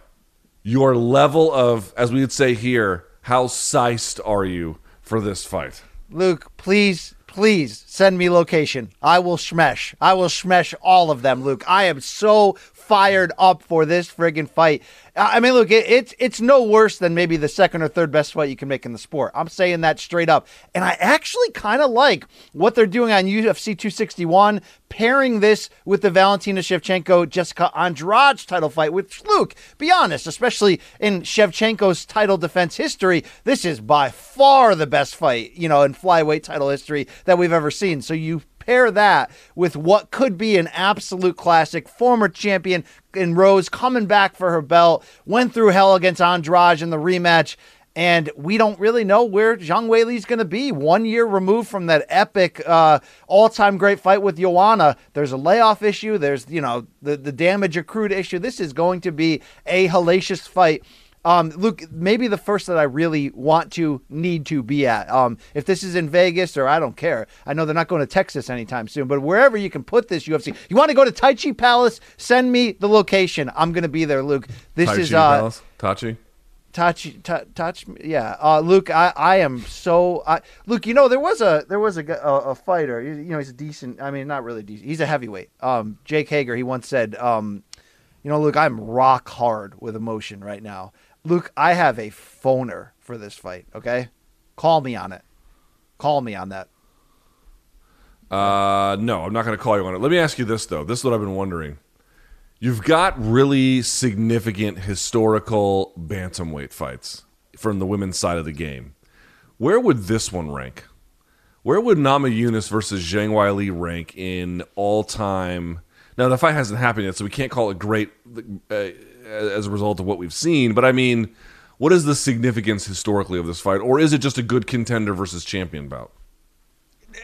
Your 0.63 0.95
level 0.95 1.51
of, 1.51 1.93
as 1.97 2.11
we 2.11 2.21
would 2.21 2.31
say 2.31 2.53
here, 2.53 3.05
how 3.25 3.47
sized 3.47 4.21
are 4.23 4.45
you 4.45 4.77
for 5.01 5.19
this 5.19 5.45
fight? 5.45 5.81
Luke, 6.11 6.51
please, 6.57 7.15
please 7.25 7.83
send 7.87 8.19
me 8.19 8.29
location. 8.29 8.91
I 9.01 9.17
will 9.17 9.37
smash. 9.37 9.95
I 9.99 10.13
will 10.13 10.29
smash 10.29 10.75
all 10.79 11.09
of 11.09 11.23
them, 11.23 11.43
Luke. 11.43 11.63
I 11.67 11.85
am 11.85 12.01
so 12.01 12.53
fired 12.87 13.31
up 13.37 13.63
for 13.63 13.85
this 13.85 14.11
friggin' 14.11 14.49
fight. 14.49 14.83
I 15.15 15.39
mean, 15.39 15.53
look, 15.53 15.71
it, 15.71 15.89
it's 15.89 16.13
it's 16.19 16.41
no 16.41 16.63
worse 16.63 16.97
than 16.97 17.15
maybe 17.15 17.37
the 17.37 17.47
second 17.47 17.81
or 17.81 17.87
third 17.87 18.11
best 18.11 18.33
fight 18.33 18.49
you 18.49 18.55
can 18.55 18.67
make 18.67 18.85
in 18.85 18.91
the 18.91 18.97
sport. 18.97 19.31
I'm 19.33 19.47
saying 19.47 19.81
that 19.81 19.99
straight 19.99 20.29
up. 20.29 20.47
And 20.73 20.83
I 20.83 20.97
actually 20.99 21.51
kind 21.51 21.81
of 21.81 21.91
like 21.91 22.25
what 22.51 22.75
they're 22.75 22.85
doing 22.85 23.11
on 23.11 23.23
UFC 23.23 23.77
261, 23.77 24.61
pairing 24.89 25.39
this 25.39 25.69
with 25.85 26.01
the 26.01 26.11
Valentina 26.11 26.61
Shevchenko 26.61 27.29
Jessica 27.29 27.71
Andrade 27.75 28.39
title 28.39 28.69
fight. 28.69 28.93
Which, 28.93 29.23
Luke, 29.25 29.55
be 29.77 29.91
honest, 29.91 30.27
especially 30.27 30.81
in 30.99 31.21
Shevchenko's 31.21 32.05
title 32.05 32.37
defense 32.37 32.75
history, 32.75 33.23
this 33.45 33.65
is 33.65 33.79
by 33.79 34.09
far 34.09 34.75
the 34.75 34.87
best 34.87 35.15
fight, 35.15 35.53
you 35.53 35.69
know, 35.69 35.83
in 35.83 35.93
flyweight 35.93 36.43
title 36.43 36.69
history 36.69 37.07
that 37.23 37.37
we've 37.37 37.53
ever 37.53 37.71
seen. 37.71 38.01
So 38.01 38.13
you 38.13 38.41
pair 38.65 38.91
that 38.91 39.31
with 39.55 39.75
what 39.75 40.11
could 40.11 40.37
be 40.37 40.57
an 40.57 40.67
absolute 40.67 41.37
classic, 41.37 41.87
former 41.87 42.29
champion 42.29 42.83
in 43.13 43.35
Rose 43.35 43.69
coming 43.69 44.05
back 44.05 44.35
for 44.35 44.51
her 44.51 44.61
belt, 44.61 45.05
went 45.25 45.53
through 45.53 45.69
hell 45.69 45.95
against 45.95 46.21
Andrade 46.21 46.81
in 46.81 46.89
the 46.89 46.97
rematch. 46.97 47.55
And 47.97 48.29
we 48.35 48.57
don't 48.57 48.77
really 48.77 49.05
know 49.05 49.23
where 49.23 49.55
Zhang 49.55 49.87
Weili's 49.87 50.25
going 50.25 50.39
to 50.39 50.43
be. 50.43 50.69
One 50.73 51.05
year 51.05 51.25
removed 51.25 51.69
from 51.69 51.85
that 51.85 52.05
epic, 52.09 52.61
uh, 52.67 52.99
all-time 53.27 53.77
great 53.77 54.01
fight 54.01 54.21
with 54.21 54.37
Joanna. 54.37 54.97
There's 55.13 55.31
a 55.31 55.37
layoff 55.37 55.81
issue. 55.81 56.17
There's, 56.17 56.45
you 56.49 56.59
know, 56.59 56.87
the 57.01 57.15
the 57.15 57.31
damage 57.31 57.77
accrued 57.77 58.11
issue. 58.11 58.37
This 58.37 58.59
is 58.59 58.73
going 58.73 58.99
to 58.99 59.13
be 59.13 59.41
a 59.65 59.87
hellacious 59.87 60.45
fight. 60.45 60.83
Um, 61.25 61.49
Luke, 61.49 61.83
maybe 61.91 62.27
the 62.27 62.37
first 62.37 62.67
that 62.67 62.77
I 62.77 62.83
really 62.83 63.31
want 63.31 63.71
to 63.73 64.01
need 64.09 64.45
to 64.45 64.63
be 64.63 64.87
at. 64.87 65.09
Um, 65.09 65.37
if 65.53 65.65
this 65.65 65.83
is 65.83 65.95
in 65.95 66.09
Vegas 66.09 66.55
or 66.55 66.67
I 66.67 66.79
don't 66.79 66.95
care. 66.95 67.27
I 67.45 67.53
know 67.53 67.65
they're 67.65 67.75
not 67.75 67.87
going 67.87 68.01
to 68.01 68.07
Texas 68.07 68.49
anytime 68.49 68.87
soon, 68.87 69.07
but 69.07 69.21
wherever 69.21 69.57
you 69.57 69.69
can 69.69 69.83
put 69.83 70.07
this 70.07 70.25
UFC, 70.25 70.55
you 70.69 70.75
want 70.77 70.89
to 70.89 70.95
go 70.95 71.03
to 71.03 71.11
Tachi 71.11 71.57
Palace? 71.57 71.99
Send 72.17 72.51
me 72.51 72.73
the 72.73 72.87
location. 72.87 73.51
I'm 73.55 73.73
going 73.73 73.83
to 73.83 73.89
be 73.89 74.05
there, 74.05 74.21
Luke. 74.23 74.47
This 74.75 74.89
Tai 74.89 74.95
is 74.97 75.09
Chi 75.09 75.17
uh, 75.17 75.37
Palace? 75.39 75.61
Tachi? 75.79 76.17
touch 76.75 77.15
touch, 77.23 77.47
touch 77.55 77.85
yeah 78.03 78.35
uh 78.41 78.59
luke 78.59 78.89
i 78.89 79.13
i 79.15 79.37
am 79.37 79.61
so 79.61 80.21
I, 80.27 80.41
luke 80.65 80.85
you 80.85 80.93
know 80.93 81.07
there 81.07 81.21
was 81.21 81.39
a 81.39 81.63
there 81.69 81.79
was 81.79 81.97
a, 81.97 82.03
a, 82.05 82.39
a 82.49 82.55
fighter 82.55 83.01
you, 83.01 83.13
you 83.13 83.29
know 83.29 83.37
he's 83.37 83.47
a 83.47 83.53
decent 83.53 84.01
i 84.01 84.11
mean 84.11 84.27
not 84.27 84.43
really 84.43 84.61
decent 84.61 84.85
he's 84.85 84.99
a 84.99 85.05
heavyweight 85.05 85.51
um 85.61 85.99
jake 86.03 86.27
hager 86.27 86.53
he 86.53 86.63
once 86.63 86.85
said 86.85 87.15
um 87.15 87.63
you 88.23 88.29
know 88.29 88.41
luke 88.41 88.57
i'm 88.57 88.77
rock 88.77 89.29
hard 89.29 89.79
with 89.79 89.95
emotion 89.95 90.43
right 90.43 90.61
now 90.61 90.91
luke 91.25 91.51
i 91.57 91.73
have 91.73 91.99
a 91.99 92.09
phoner 92.09 92.89
for 92.99 93.17
this 93.17 93.35
fight 93.35 93.65
okay 93.75 94.09
call 94.55 94.81
me 94.81 94.95
on 94.95 95.11
it 95.11 95.21
call 95.97 96.21
me 96.21 96.35
on 96.35 96.49
that 96.49 96.69
Uh, 98.31 98.97
no, 98.99 99.21
I'm 99.23 99.33
not 99.33 99.45
going 99.45 99.55
to 99.55 99.63
call 99.63 99.77
you 99.77 99.85
on 99.85 99.93
it. 99.93 100.01
Let 100.01 100.09
me 100.09 100.17
ask 100.17 100.39
you 100.39 100.45
this, 100.45 100.65
though. 100.65 100.83
This 100.83 100.99
is 100.99 101.05
what 101.05 101.13
I've 101.13 101.19
been 101.19 101.35
wondering. 101.35 101.77
You've 102.59 102.81
got 102.83 103.13
really 103.21 103.83
significant 103.83 104.79
historical 104.79 105.93
bantamweight 105.97 106.73
fights 106.73 107.23
from 107.55 107.77
the 107.77 107.85
women's 107.85 108.17
side 108.17 108.37
of 108.39 108.45
the 108.45 108.51
game. 108.51 108.95
Where 109.57 109.79
would 109.79 110.05
this 110.05 110.31
one 110.31 110.51
rank? 110.51 110.85
Where 111.61 111.79
would 111.79 111.99
Namajunas 111.99 112.67
versus 112.69 113.03
Zhang 113.03 113.29
Weili 113.29 113.69
rank 113.71 114.17
in 114.17 114.63
all 114.75 115.03
time? 115.03 115.81
Now 116.17 116.27
the 116.27 116.37
fight 116.37 116.53
hasn't 116.53 116.79
happened 116.79 117.05
yet, 117.05 117.15
so 117.15 117.23
we 117.25 117.29
can't 117.29 117.51
call 117.51 117.69
it 117.69 117.77
great 117.77 118.09
uh, 118.71 118.89
as 119.25 119.67
a 119.67 119.71
result 119.71 119.99
of 119.99 120.05
what 120.05 120.17
we've 120.17 120.33
seen. 120.33 120.73
But 120.73 120.85
I 120.85 120.91
mean, 120.91 121.35
what 121.77 121.91
is 121.91 122.05
the 122.05 122.15
significance 122.15 122.85
historically 122.85 123.39
of 123.39 123.47
this 123.47 123.59
fight, 123.59 123.81
or 123.81 123.99
is 123.99 124.13
it 124.13 124.19
just 124.19 124.37
a 124.37 124.43
good 124.43 124.67
contender 124.67 125.13
versus 125.13 125.43
champion 125.43 125.87
bout? 125.87 126.11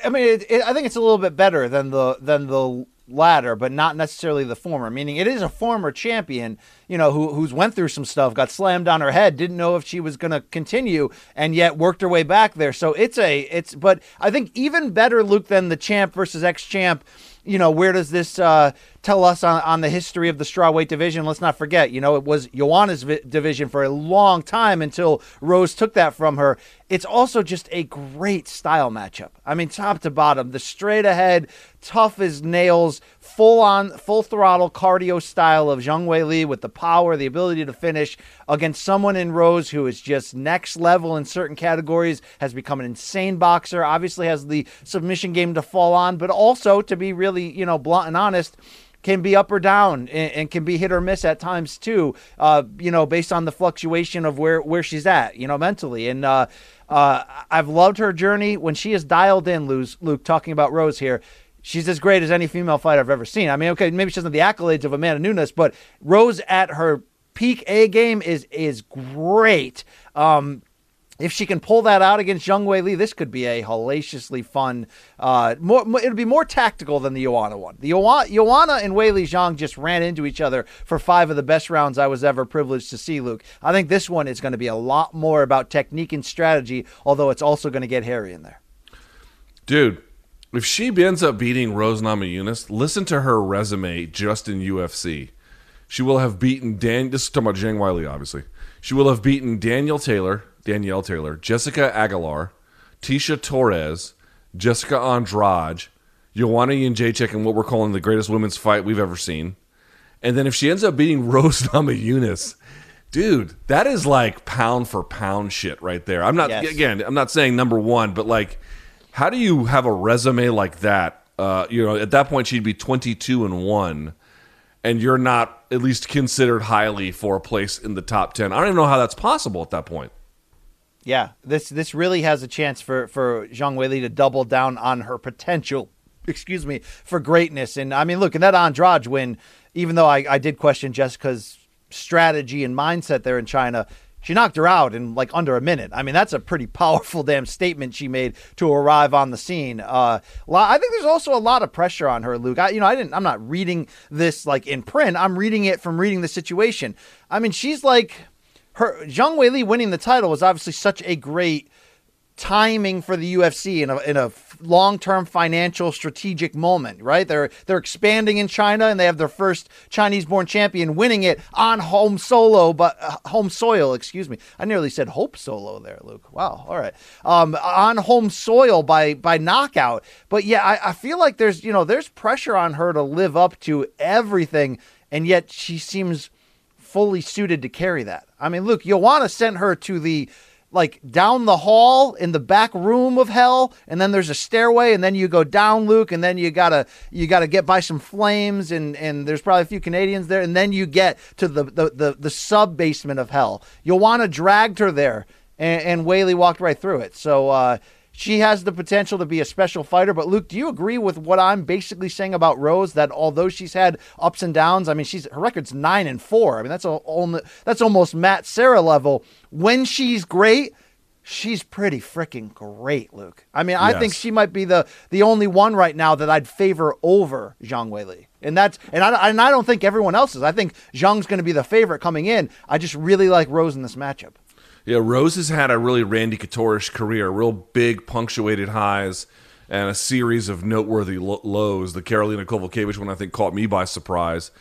I 0.03 0.09
mean, 0.09 0.23
it, 0.23 0.49
it, 0.49 0.63
I 0.63 0.73
think 0.73 0.85
it's 0.85 0.95
a 0.95 1.01
little 1.01 1.17
bit 1.17 1.35
better 1.35 1.69
than 1.69 1.91
the 1.91 2.17
than 2.19 2.47
the 2.47 2.85
latter, 3.07 3.55
but 3.55 3.71
not 3.71 3.95
necessarily 3.95 4.43
the 4.43 4.55
former. 4.55 4.89
Meaning, 4.89 5.17
it 5.17 5.27
is 5.27 5.41
a 5.41 5.49
former 5.49 5.91
champion, 5.91 6.57
you 6.87 6.97
know, 6.97 7.11
who 7.11 7.33
who's 7.33 7.53
went 7.53 7.73
through 7.73 7.89
some 7.89 8.05
stuff, 8.05 8.33
got 8.33 8.51
slammed 8.51 8.87
on 8.87 9.01
her 9.01 9.11
head, 9.11 9.37
didn't 9.37 9.57
know 9.57 9.75
if 9.75 9.85
she 9.85 9.99
was 9.99 10.17
going 10.17 10.31
to 10.31 10.41
continue, 10.41 11.09
and 11.35 11.55
yet 11.55 11.77
worked 11.77 12.01
her 12.01 12.09
way 12.09 12.23
back 12.23 12.53
there. 12.55 12.73
So 12.73 12.93
it's 12.93 13.17
a 13.17 13.41
it's, 13.41 13.75
but 13.75 14.01
I 14.19 14.31
think 14.31 14.51
even 14.53 14.91
better, 14.91 15.23
Luke, 15.23 15.47
than 15.47 15.69
the 15.69 15.77
champ 15.77 16.13
versus 16.13 16.43
ex 16.43 16.65
champ 16.65 17.03
you 17.43 17.57
know, 17.57 17.71
where 17.71 17.91
does 17.91 18.11
this 18.11 18.37
uh, 18.37 18.71
tell 19.01 19.23
us 19.23 19.43
on, 19.43 19.61
on 19.61 19.81
the 19.81 19.89
history 19.89 20.29
of 20.29 20.37
the 20.37 20.43
strawweight 20.43 20.87
division? 20.87 21.25
Let's 21.25 21.41
not 21.41 21.57
forget, 21.57 21.91
you 21.91 21.99
know, 21.99 22.15
it 22.15 22.23
was 22.23 22.47
Joanna's 22.47 23.03
vi- 23.03 23.21
division 23.27 23.67
for 23.69 23.83
a 23.83 23.89
long 23.89 24.43
time 24.43 24.81
until 24.81 25.21
Rose 25.41 25.73
took 25.73 25.93
that 25.93 26.13
from 26.13 26.37
her. 26.37 26.57
It's 26.89 27.05
also 27.05 27.41
just 27.41 27.67
a 27.71 27.83
great 27.83 28.47
style 28.47 28.91
matchup. 28.91 29.31
I 29.45 29.55
mean, 29.55 29.69
top 29.69 29.99
to 29.99 30.11
bottom, 30.11 30.51
the 30.51 30.59
straight 30.59 31.05
ahead, 31.05 31.47
tough 31.81 32.19
as 32.19 32.43
nails, 32.43 33.01
full 33.35 33.61
on, 33.61 33.97
full 33.97 34.23
throttle 34.23 34.69
cardio 34.69 35.21
style 35.21 35.69
of 35.69 35.79
Zhang 35.79 36.05
Wei 36.05 36.23
Li 36.23 36.45
with 36.45 36.61
the 36.61 36.69
power, 36.69 37.15
the 37.15 37.25
ability 37.25 37.65
to 37.65 37.73
finish 37.73 38.17
against 38.47 38.83
someone 38.83 39.15
in 39.15 39.31
Rose 39.31 39.69
who 39.69 39.87
is 39.87 40.01
just 40.01 40.35
next 40.35 40.77
level 40.77 41.17
in 41.17 41.25
certain 41.25 41.55
categories, 41.55 42.21
has 42.39 42.53
become 42.53 42.79
an 42.79 42.85
insane 42.85 43.37
boxer, 43.37 43.83
obviously 43.83 44.27
has 44.27 44.47
the 44.47 44.67
submission 44.83 45.33
game 45.33 45.53
to 45.53 45.61
fall 45.61 45.93
on, 45.93 46.17
but 46.17 46.29
also 46.29 46.81
to 46.81 46.95
be 46.95 47.13
really, 47.13 47.49
you 47.51 47.65
know, 47.65 47.77
blunt 47.77 48.07
and 48.07 48.17
honest 48.17 48.57
can 49.03 49.21
be 49.21 49.35
up 49.35 49.51
or 49.51 49.59
down 49.59 50.07
and, 50.09 50.51
can 50.51 50.63
be 50.63 50.77
hit 50.77 50.91
or 50.91 51.01
miss 51.01 51.25
at 51.25 51.39
times 51.39 51.77
too. 51.77 52.13
Uh, 52.37 52.63
you 52.79 52.91
know, 52.91 53.05
based 53.05 53.33
on 53.33 53.45
the 53.45 53.51
fluctuation 53.51 54.25
of 54.25 54.37
where 54.37 54.61
where 54.61 54.83
she's 54.83 55.07
at, 55.07 55.35
you 55.37 55.47
know, 55.47 55.57
mentally. 55.57 56.07
And 56.07 56.23
uh, 56.23 56.47
uh, 56.87 57.23
I've 57.49 57.67
loved 57.67 57.97
her 57.97 58.13
journey 58.13 58.57
when 58.57 58.75
she 58.75 58.93
is 58.93 59.03
dialed 59.03 59.47
in. 59.47 59.67
Luke 59.67 60.23
talking 60.23 60.51
about 60.51 60.71
Rose 60.71 60.99
here. 60.99 61.21
She's 61.61 61.87
as 61.87 61.99
great 61.99 62.23
as 62.23 62.31
any 62.31 62.47
female 62.47 62.77
fighter 62.77 63.01
I've 63.01 63.09
ever 63.09 63.25
seen. 63.25 63.49
I 63.49 63.55
mean, 63.55 63.69
okay, 63.69 63.91
maybe 63.91 64.11
she 64.11 64.15
doesn't 64.15 64.33
have 64.33 64.57
the 64.57 64.63
accolades 64.63 64.83
of 64.83 64.93
Amanda 64.93 65.19
Nunes, 65.21 65.51
but 65.51 65.73
Rose 66.01 66.39
at 66.47 66.71
her 66.71 67.03
peak 67.33 67.63
A 67.67 67.87
game 67.87 68.21
is 68.21 68.45
is 68.51 68.81
great. 68.81 69.83
Um, 70.15 70.63
if 71.21 71.31
she 71.31 71.45
can 71.45 71.59
pull 71.59 71.83
that 71.83 72.01
out 72.01 72.19
against 72.19 72.47
Zhang 72.47 72.65
Wei 72.65 72.81
Li, 72.81 72.95
this 72.95 73.13
could 73.13 73.29
be 73.29 73.45
a 73.45 73.61
hellaciously 73.61 74.43
fun. 74.43 74.87
Uh, 75.19 75.55
more, 75.59 75.85
it'll 75.99 76.15
be 76.15 76.25
more 76.25 76.45
tactical 76.45 76.99
than 76.99 77.13
the 77.13 77.23
Joanna 77.23 77.57
one. 77.57 77.77
The 77.79 77.89
Joanna 77.89 78.79
and 78.81 78.95
Wei 78.95 79.11
Li 79.11 79.23
Zhang 79.23 79.55
just 79.55 79.77
ran 79.77 80.01
into 80.01 80.25
each 80.25 80.41
other 80.41 80.65
for 80.83 80.97
five 80.97 81.29
of 81.29 81.35
the 81.35 81.43
best 81.43 81.69
rounds 81.69 81.97
I 81.97 82.07
was 82.07 82.23
ever 82.23 82.43
privileged 82.43 82.89
to 82.89 82.97
see. 82.97 83.21
Luke, 83.21 83.43
I 83.61 83.71
think 83.71 83.87
this 83.87 84.09
one 84.09 84.27
is 84.27 84.41
going 84.41 84.53
to 84.53 84.57
be 84.57 84.67
a 84.67 84.75
lot 84.75 85.13
more 85.13 85.43
about 85.43 85.69
technique 85.69 86.11
and 86.11 86.25
strategy, 86.25 86.85
although 87.05 87.29
it's 87.29 87.41
also 87.41 87.69
going 87.69 87.81
to 87.81 87.87
get 87.87 88.03
hairy 88.03 88.33
in 88.33 88.41
there. 88.41 88.61
Dude, 89.67 90.01
if 90.53 90.65
she 90.65 90.91
ends 91.03 91.23
up 91.23 91.37
beating 91.37 91.73
Rose 91.73 92.01
Namajunas, 92.01 92.69
listen 92.69 93.05
to 93.05 93.21
her 93.21 93.41
resume 93.41 94.05
just 94.05 94.47
in 94.47 94.59
UFC. 94.59 95.29
She 95.87 96.01
will 96.01 96.19
have 96.19 96.39
beaten 96.39 96.77
Dan. 96.77 97.09
This 97.09 97.23
is 97.23 97.29
talking 97.29 97.49
about 97.49 97.59
Zhang 97.59 97.77
Weili, 97.77 98.09
obviously. 98.09 98.43
She 98.79 98.93
will 98.93 99.09
have 99.09 99.21
beaten 99.21 99.59
Daniel 99.59 99.99
Taylor, 99.99 100.43
Danielle 100.63 101.01
Taylor, 101.01 101.35
Jessica 101.35 101.95
Aguilar, 101.95 102.51
Tecia 103.01 103.41
Torres, 103.41 104.13
Jessica 104.55 104.97
Andrade, 104.97 105.87
Joanna 106.35 106.73
Jędrzejczyk 106.73 107.33
and 107.33 107.45
what 107.45 107.55
we're 107.55 107.63
calling 107.63 107.91
the 107.91 107.99
greatest 107.99 108.29
women's 108.29 108.57
fight 108.57 108.85
we've 108.85 108.99
ever 108.99 109.17
seen. 109.17 109.55
And 110.21 110.37
then 110.37 110.47
if 110.47 110.55
she 110.55 110.69
ends 110.69 110.83
up 110.83 110.95
beating 110.95 111.27
Rose 111.29 111.61
Namajunas, 111.63 112.55
dude, 113.11 113.55
that 113.67 113.87
is 113.87 114.05
like 114.05 114.45
pound 114.45 114.87
for 114.87 115.03
pound 115.03 115.53
shit 115.53 115.81
right 115.81 116.05
there. 116.05 116.23
I'm 116.23 116.35
not 116.35 116.49
yes. 116.49 116.71
again, 116.71 117.01
I'm 117.05 117.13
not 117.13 117.31
saying 117.31 117.55
number 117.55 117.79
one, 117.79 118.13
but 118.13 118.27
like, 118.27 118.59
how 119.11 119.29
do 119.29 119.37
you 119.37 119.65
have 119.65 119.85
a 119.85 119.91
resume 119.91 120.49
like 120.49 120.79
that? 120.79 121.23
Uh, 121.37 121.65
you 121.69 121.83
know, 121.83 121.95
at 121.95 122.11
that 122.11 122.27
point 122.27 122.47
she'd 122.47 122.63
be 122.63 122.73
22 122.73 123.45
and 123.45 123.63
one, 123.63 124.13
and 124.83 125.01
you're 125.01 125.17
not 125.17 125.63
at 125.71 125.81
least 125.81 126.07
considered 126.07 126.63
highly 126.63 127.11
for 127.11 127.35
a 127.35 127.41
place 127.41 127.77
in 127.77 127.95
the 127.95 128.01
top 128.01 128.33
10. 128.33 128.51
I 128.51 128.57
don't 128.57 128.65
even 128.65 128.75
know 128.75 128.85
how 128.85 128.97
that's 128.97 129.15
possible 129.15 129.61
at 129.61 129.69
that 129.71 129.85
point. 129.85 130.11
Yeah, 131.03 131.29
this 131.43 131.69
this 131.69 131.95
really 131.95 132.21
has 132.21 132.43
a 132.43 132.47
chance 132.47 132.79
for 132.79 133.07
for 133.07 133.47
Zhang 133.47 133.75
Weili 133.75 134.01
to 134.01 134.09
double 134.09 134.43
down 134.43 134.77
on 134.77 135.01
her 135.01 135.17
potential. 135.17 135.89
Excuse 136.27 136.63
me 136.67 136.79
for 136.79 137.19
greatness, 137.19 137.75
and 137.75 137.91
I 137.91 138.03
mean, 138.03 138.19
look, 138.19 138.35
in 138.35 138.41
that 138.41 138.53
Andrade 138.53 139.07
win, 139.07 139.39
even 139.73 139.95
though 139.95 140.05
I, 140.05 140.23
I 140.29 140.37
did 140.37 140.59
question 140.59 140.93
Jessica's 140.93 141.57
strategy 141.89 142.63
and 142.63 142.75
mindset 142.75 143.23
there 143.23 143.39
in 143.39 143.45
China, 143.47 143.87
she 144.21 144.33
knocked 144.33 144.55
her 144.55 144.67
out 144.67 144.93
in 144.93 145.15
like 145.15 145.31
under 145.33 145.57
a 145.57 145.61
minute. 145.61 145.91
I 145.93 146.03
mean, 146.03 146.13
that's 146.13 146.33
a 146.33 146.39
pretty 146.39 146.67
powerful 146.67 147.23
damn 147.23 147.45
statement 147.45 147.95
she 147.95 148.07
made 148.07 148.35
to 148.57 148.71
arrive 148.71 149.13
on 149.13 149.31
the 149.31 149.37
scene. 149.37 149.79
Uh, 149.79 150.19
I 150.53 150.77
think 150.77 150.91
there's 150.93 151.05
also 151.05 151.33
a 151.33 151.39
lot 151.39 151.63
of 151.63 151.73
pressure 151.73 152.07
on 152.07 152.23
her, 152.23 152.37
Luke. 152.37 152.59
I, 152.59 152.69
you 152.69 152.79
know, 152.79 152.85
I 152.85 152.95
didn't. 152.95 153.13
I'm 153.13 153.23
not 153.23 153.47
reading 153.47 153.87
this 154.09 154.45
like 154.45 154.67
in 154.67 154.83
print. 154.83 155.17
I'm 155.17 155.37
reading 155.37 155.65
it 155.65 155.81
from 155.81 155.99
reading 155.99 156.21
the 156.21 156.27
situation. 156.27 156.95
I 157.29 157.39
mean, 157.39 157.51
she's 157.51 157.83
like 157.83 158.15
her 158.73 159.05
Zhang 159.05 159.37
Weili 159.37 159.65
winning 159.65 159.89
the 159.89 159.97
title 159.97 160.29
was 160.29 160.43
obviously 160.43 160.73
such 160.73 161.01
a 161.03 161.15
great 161.15 161.69
timing 162.41 163.03
for 163.03 163.15
the 163.15 163.35
UFC 163.35 163.83
in 163.83 163.91
a, 163.91 163.99
in 163.99 164.17
a 164.17 164.31
long-term 164.61 165.25
financial 165.25 165.91
strategic 165.91 166.55
moment, 166.55 166.99
right? 166.99 167.27
They're 167.27 167.51
they're 167.67 167.77
expanding 167.77 168.37
in 168.37 168.47
China 168.47 168.87
and 168.87 168.99
they 168.99 169.05
have 169.05 169.19
their 169.19 169.27
first 169.27 169.69
Chinese-born 169.89 170.47
champion 170.47 170.95
winning 170.95 171.21
it 171.21 171.39
on 171.53 171.77
home 171.77 172.17
solo, 172.17 172.73
but 172.73 172.97
uh, 172.99 173.17
home 173.29 173.51
soil, 173.51 173.93
excuse 173.93 174.27
me. 174.27 174.39
I 174.57 174.65
nearly 174.65 174.89
said 174.89 175.09
hope 175.09 175.37
solo 175.37 175.77
there, 175.77 175.99
Luke. 176.01 176.33
Wow. 176.33 176.65
All 176.67 176.79
right. 176.79 176.95
Um, 177.23 177.55
on 177.61 177.97
home 177.97 178.31
soil 178.31 178.81
by 178.81 179.13
by 179.13 179.37
knockout. 179.37 180.03
But 180.27 180.43
yeah, 180.43 180.63
I, 180.63 180.89
I 180.89 180.93
feel 180.93 181.19
like 181.19 181.37
there's 181.37 181.63
you 181.63 181.71
know 181.71 181.83
there's 181.83 182.09
pressure 182.09 182.57
on 182.57 182.73
her 182.73 182.91
to 182.91 183.03
live 183.03 183.37
up 183.37 183.59
to 183.61 183.85
everything, 183.99 184.79
and 185.11 185.27
yet 185.27 185.51
she 185.51 185.77
seems 185.77 186.31
fully 186.79 187.21
suited 187.21 187.61
to 187.61 187.69
carry 187.69 188.01
that. 188.01 188.27
I 188.39 188.49
mean, 188.49 188.63
look, 188.65 188.81
Joanna 188.81 189.29
sent 189.29 189.57
her 189.57 189.75
to 189.75 189.99
the 189.99 190.27
like 190.71 190.99
down 191.09 191.45
the 191.45 191.57
hall 191.57 192.13
in 192.13 192.31
the 192.31 192.39
back 192.39 192.73
room 192.73 193.17
of 193.17 193.29
hell 193.29 193.73
and 193.87 193.99
then 193.99 194.11
there's 194.11 194.29
a 194.29 194.33
stairway 194.35 194.93
and 194.93 195.03
then 195.03 195.15
you 195.15 195.27
go 195.27 195.43
down 195.43 195.85
luke 195.85 196.11
and 196.11 196.23
then 196.23 196.37
you 196.37 196.49
gotta 196.49 196.85
you 197.11 197.27
gotta 197.27 197.47
get 197.47 197.65
by 197.65 197.79
some 197.79 197.99
flames 197.99 198.71
and 198.71 198.95
and 198.95 199.27
there's 199.27 199.41
probably 199.41 199.63
a 199.63 199.65
few 199.65 199.79
canadians 199.79 200.27
there 200.27 200.41
and 200.41 200.55
then 200.55 200.71
you 200.71 200.85
get 200.85 201.17
to 201.37 201.47
the 201.47 201.63
the 201.63 201.91
the, 201.91 202.15
the 202.19 202.29
sub 202.29 202.77
basement 202.77 203.19
of 203.19 203.29
hell. 203.29 203.63
Joanna 203.85 204.27
dragged 204.27 204.79
her 204.79 204.91
there 204.91 205.25
and, 205.57 205.81
and 205.81 206.05
Weili 206.05 206.35
walked 206.35 206.59
right 206.59 206.79
through 206.79 207.01
it. 207.01 207.15
So 207.15 207.49
uh 207.49 207.77
she 208.21 208.39
has 208.39 208.63
the 208.63 208.71
potential 208.71 209.17
to 209.17 209.25
be 209.25 209.39
a 209.39 209.45
special 209.45 209.83
fighter. 209.83 210.13
But 210.13 210.27
Luke, 210.27 210.47
do 210.47 210.55
you 210.55 210.69
agree 210.69 210.99
with 210.99 211.17
what 211.17 211.39
I'm 211.39 211.63
basically 211.63 212.09
saying 212.09 212.33
about 212.33 212.59
Rose? 212.59 212.93
That 212.93 213.11
although 213.11 213.49
she's 213.49 213.73
had 213.73 213.97
ups 214.19 214.43
and 214.43 214.53
downs, 214.53 214.87
I 214.87 214.93
mean, 214.93 215.05
she's 215.05 215.27
her 215.31 215.39
record's 215.39 215.73
nine 215.73 216.05
and 216.05 216.21
four. 216.21 216.59
I 216.59 216.61
mean, 216.61 216.69
that's 216.69 216.85
a, 216.85 216.99
that's 217.65 217.81
almost 217.81 218.13
Matt 218.13 218.45
Serra 218.45 218.81
level. 218.81 219.23
When 219.49 219.85
she's 219.85 220.23
great, 220.23 220.73
she's 221.23 221.63
pretty 221.63 221.99
freaking 221.99 222.53
great, 222.53 223.11
Luke. 223.11 223.45
I 223.53 223.63
mean, 223.63 223.77
I 223.77 223.91
yes. 223.91 223.99
think 223.99 224.13
she 224.13 224.29
might 224.29 224.53
be 224.53 224.65
the 224.65 224.85
the 225.09 225.23
only 225.23 225.47
one 225.47 225.75
right 225.75 225.95
now 225.95 226.13
that 226.13 226.29
I'd 226.29 226.47
favor 226.47 226.95
over 227.01 227.55
Zhang 227.63 227.89
Weili. 227.89 228.27
And 228.43 228.55
that's 228.55 228.77
and 228.93 229.03
I, 229.03 229.29
and 229.29 229.41
I 229.41 229.49
don't 229.49 229.65
think 229.65 229.83
everyone 229.83 230.13
else 230.13 230.35
is. 230.35 230.43
I 230.43 230.51
think 230.51 230.73
Zhang's 230.93 231.25
going 231.25 231.39
to 231.39 231.43
be 231.43 231.53
the 231.53 231.63
favorite 231.63 231.99
coming 231.99 232.27
in. 232.27 232.51
I 232.69 232.77
just 232.77 232.93
really 232.93 233.29
like 233.29 233.49
Rose 233.49 233.75
in 233.75 233.81
this 233.81 233.95
matchup. 233.95 234.33
Yeah, 234.85 234.97
Rose 235.01 235.35
has 235.35 235.49
had 235.49 235.69
a 235.69 235.77
really 235.77 236.03
Randy 236.03 236.37
Couture-ish 236.37 236.89
career, 236.89 237.29
real 237.29 237.51
big 237.51 238.07
punctuated 238.07 238.69
highs 238.69 239.27
and 239.69 239.89
a 239.89 239.95
series 239.95 240.49
of 240.49 240.65
noteworthy 240.65 241.17
lows. 241.17 241.93
The 241.93 242.01
Karolina 242.01 242.45
Kowalkiewicz 242.45 242.97
one 242.97 243.09
I 243.09 243.15
think 243.15 243.31
caught 243.31 243.53
me 243.53 243.67
by 243.67 243.85
surprise. 243.85 244.51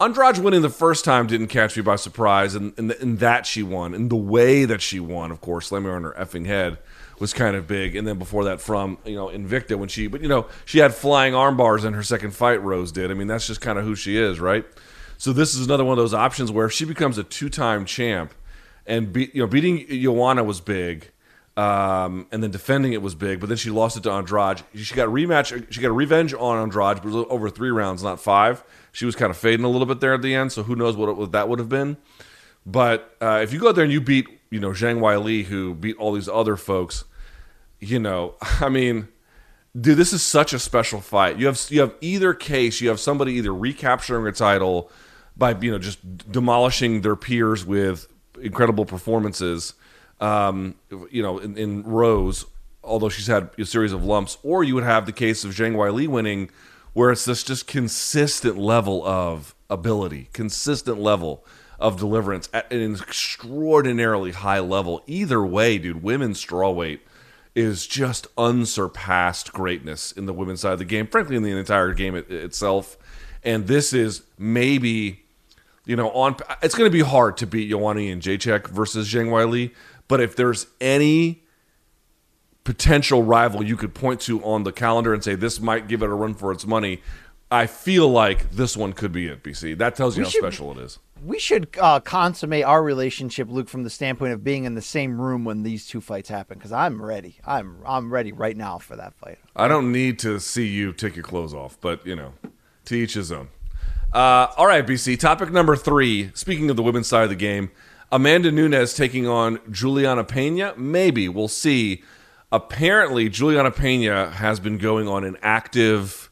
Andrade 0.00 0.38
winning 0.38 0.62
the 0.62 0.70
first 0.70 1.04
time 1.04 1.26
didn't 1.26 1.46
catch 1.46 1.76
me 1.76 1.82
by 1.82 1.96
surprise, 1.96 2.54
and, 2.54 2.78
and 2.78 3.18
that 3.20 3.46
she 3.46 3.62
won, 3.62 3.94
and 3.94 4.10
the 4.10 4.16
way 4.16 4.64
that 4.64 4.82
she 4.82 5.00
won, 5.00 5.30
of 5.30 5.40
course, 5.40 5.68
slamming 5.68 5.88
her 5.88 5.96
on 5.96 6.02
her 6.02 6.14
effing 6.18 6.46
head 6.46 6.78
was 7.20 7.32
kind 7.32 7.56
of 7.56 7.66
big. 7.66 7.94
And 7.94 8.06
then 8.06 8.18
before 8.18 8.44
that, 8.44 8.60
from 8.60 8.98
you 9.04 9.14
know 9.14 9.28
Invicta 9.28 9.76
when 9.76 9.88
she, 9.88 10.08
but 10.08 10.20
you 10.20 10.28
know 10.28 10.46
she 10.64 10.78
had 10.78 10.92
flying 10.94 11.34
arm 11.34 11.56
bars 11.56 11.84
in 11.84 11.94
her 11.94 12.02
second 12.02 12.32
fight. 12.32 12.60
Rose 12.62 12.92
did. 12.92 13.10
I 13.10 13.14
mean 13.14 13.28
that's 13.28 13.46
just 13.46 13.60
kind 13.60 13.78
of 13.78 13.84
who 13.84 13.94
she 13.94 14.16
is, 14.16 14.40
right? 14.40 14.66
So 15.16 15.32
this 15.32 15.54
is 15.54 15.64
another 15.64 15.84
one 15.84 15.92
of 15.92 16.02
those 16.02 16.12
options 16.12 16.50
where 16.50 16.66
if 16.66 16.72
she 16.72 16.84
becomes 16.84 17.16
a 17.16 17.24
two-time 17.24 17.84
champ 17.84 18.34
and 18.86 19.12
be, 19.12 19.30
you 19.32 19.42
know 19.42 19.46
beating 19.46 19.86
Joanna 19.88 20.44
was 20.44 20.60
big, 20.60 21.10
um, 21.56 22.26
and 22.32 22.42
then 22.42 22.50
defending 22.50 22.92
it 22.92 23.02
was 23.02 23.14
big. 23.14 23.40
But 23.40 23.48
then 23.48 23.58
she 23.58 23.70
lost 23.70 23.96
it 23.96 24.02
to 24.04 24.10
Andrade. 24.10 24.62
She 24.74 24.94
got 24.94 25.08
a 25.08 25.10
rematch. 25.10 25.72
She 25.72 25.80
got 25.80 25.88
a 25.88 25.92
revenge 25.92 26.34
on 26.34 26.58
Andrade, 26.58 27.02
but 27.02 27.12
over 27.12 27.50
three 27.50 27.70
rounds, 27.70 28.02
not 28.02 28.20
five. 28.20 28.64
She 28.92 29.06
was 29.06 29.16
kind 29.16 29.30
of 29.30 29.36
fading 29.36 29.64
a 29.64 29.68
little 29.68 29.86
bit 29.86 30.00
there 30.00 30.14
at 30.14 30.22
the 30.22 30.34
end. 30.34 30.52
So 30.52 30.62
who 30.62 30.76
knows 30.76 30.96
what, 30.96 31.08
it, 31.08 31.16
what 31.16 31.32
that 31.32 31.48
would 31.48 31.58
have 31.58 31.68
been. 31.68 31.96
But 32.66 33.16
uh, 33.20 33.40
if 33.42 33.52
you 33.52 33.60
go 33.60 33.68
out 33.68 33.74
there 33.74 33.84
and 33.84 33.92
you 33.92 34.00
beat 34.00 34.26
you 34.50 34.60
know 34.60 34.70
Zhang 34.70 35.00
Weili, 35.00 35.44
who 35.44 35.74
beat 35.74 35.96
all 35.96 36.12
these 36.12 36.28
other 36.28 36.56
folks, 36.56 37.04
you 37.80 37.98
know, 37.98 38.34
I 38.60 38.68
mean, 38.68 39.08
dude, 39.78 39.96
this 39.96 40.12
is 40.12 40.22
such 40.22 40.52
a 40.52 40.58
special 40.58 41.00
fight. 41.00 41.38
You 41.38 41.46
have 41.46 41.60
you 41.68 41.80
have 41.80 41.94
either 42.00 42.34
case, 42.34 42.80
you 42.80 42.88
have 42.88 43.00
somebody 43.00 43.34
either 43.34 43.54
recapturing 43.54 44.26
a 44.26 44.32
title 44.32 44.90
by 45.36 45.56
you 45.60 45.70
know 45.70 45.78
just 45.78 46.30
demolishing 46.30 47.02
their 47.02 47.16
peers 47.16 47.64
with 47.64 48.08
incredible 48.44 48.84
performances, 48.84 49.74
um, 50.20 50.76
you 51.10 51.22
know, 51.22 51.38
in, 51.38 51.58
in 51.58 51.82
rows. 51.82 52.46
Although 52.84 53.08
she's 53.08 53.26
had 53.26 53.50
a 53.58 53.64
series 53.64 53.92
of 53.92 54.04
lumps, 54.04 54.36
or 54.42 54.62
you 54.62 54.74
would 54.74 54.84
have 54.84 55.06
the 55.06 55.12
case 55.12 55.42
of 55.42 55.52
Zhang 55.52 55.74
Weili 55.74 56.06
winning, 56.06 56.50
where 56.92 57.10
it's 57.10 57.24
this 57.24 57.42
just 57.42 57.66
consistent 57.66 58.58
level 58.58 59.04
of 59.06 59.54
ability, 59.70 60.28
consistent 60.32 61.00
level 61.00 61.44
of 61.80 61.98
deliverance 61.98 62.48
at 62.52 62.70
an 62.70 62.94
extraordinarily 62.94 64.32
high 64.32 64.60
level. 64.60 65.02
Either 65.06 65.44
way, 65.44 65.78
dude, 65.78 66.02
women's 66.02 66.44
strawweight 66.44 67.00
is 67.54 67.86
just 67.86 68.26
unsurpassed 68.36 69.52
greatness 69.52 70.12
in 70.12 70.26
the 70.26 70.32
women's 70.32 70.60
side 70.60 70.74
of 70.74 70.78
the 70.78 70.84
game, 70.84 71.06
frankly, 71.06 71.36
in 71.36 71.42
the 71.42 71.56
entire 71.56 71.92
game 71.92 72.14
it, 72.14 72.30
itself. 72.30 72.96
And 73.42 73.66
this 73.66 73.92
is 73.92 74.22
maybe, 74.38 75.23
you 75.84 75.96
know, 75.96 76.10
on 76.10 76.36
it's 76.62 76.74
going 76.74 76.90
to 76.90 76.92
be 76.92 77.02
hard 77.02 77.36
to 77.38 77.46
beat 77.46 77.68
Joanna 77.70 78.00
Jędrzejczyk 78.00 78.68
versus 78.68 79.12
Zhang 79.12 79.28
Weili, 79.28 79.72
but 80.08 80.20
if 80.20 80.36
there's 80.36 80.66
any 80.80 81.42
potential 82.64 83.22
rival 83.22 83.62
you 83.62 83.76
could 83.76 83.94
point 83.94 84.20
to 84.22 84.42
on 84.42 84.64
the 84.64 84.72
calendar 84.72 85.12
and 85.12 85.22
say 85.22 85.34
this 85.34 85.60
might 85.60 85.86
give 85.86 86.02
it 86.02 86.08
a 86.08 86.14
run 86.14 86.34
for 86.34 86.50
its 86.50 86.66
money, 86.66 87.02
I 87.50 87.66
feel 87.66 88.08
like 88.08 88.50
this 88.50 88.76
one 88.76 88.94
could 88.94 89.12
be 89.12 89.26
it, 89.26 89.42
BC. 89.42 89.78
That 89.78 89.94
tells 89.94 90.16
you 90.16 90.22
we 90.22 90.24
how 90.24 90.30
should, 90.30 90.40
special 90.40 90.72
it 90.72 90.82
is. 90.82 90.98
We 91.24 91.38
should 91.38 91.68
uh, 91.80 92.00
consummate 92.00 92.64
our 92.64 92.82
relationship, 92.82 93.48
Luke, 93.50 93.68
from 93.68 93.84
the 93.84 93.90
standpoint 93.90 94.32
of 94.32 94.42
being 94.42 94.64
in 94.64 94.74
the 94.74 94.82
same 94.82 95.20
room 95.20 95.44
when 95.44 95.62
these 95.62 95.86
two 95.86 96.00
fights 96.00 96.30
happen. 96.30 96.58
Because 96.58 96.72
I'm 96.72 97.00
ready. 97.00 97.38
I'm 97.44 97.78
I'm 97.86 98.12
ready 98.12 98.32
right 98.32 98.56
now 98.56 98.78
for 98.78 98.96
that 98.96 99.14
fight. 99.14 99.38
I 99.54 99.68
don't 99.68 99.92
need 99.92 100.18
to 100.20 100.40
see 100.40 100.66
you 100.66 100.92
take 100.92 101.14
your 101.14 101.22
clothes 101.22 101.54
off, 101.54 101.78
but 101.80 102.04
you 102.06 102.16
know, 102.16 102.32
to 102.86 102.94
each 102.96 103.14
his 103.14 103.30
own. 103.30 103.48
Uh, 104.14 104.46
all 104.56 104.66
right, 104.66 104.86
BC. 104.86 105.18
Topic 105.18 105.50
number 105.50 105.74
three. 105.74 106.30
Speaking 106.34 106.70
of 106.70 106.76
the 106.76 106.82
women's 106.82 107.08
side 107.08 107.24
of 107.24 107.30
the 107.30 107.34
game, 107.34 107.72
Amanda 108.12 108.52
Nunes 108.52 108.94
taking 108.94 109.26
on 109.26 109.58
Juliana 109.70 110.22
Pena. 110.22 110.72
Maybe 110.76 111.28
we'll 111.28 111.48
see. 111.48 112.04
Apparently, 112.52 113.28
Juliana 113.28 113.72
Pena 113.72 114.30
has 114.30 114.60
been 114.60 114.78
going 114.78 115.08
on 115.08 115.24
an 115.24 115.36
active 115.42 116.30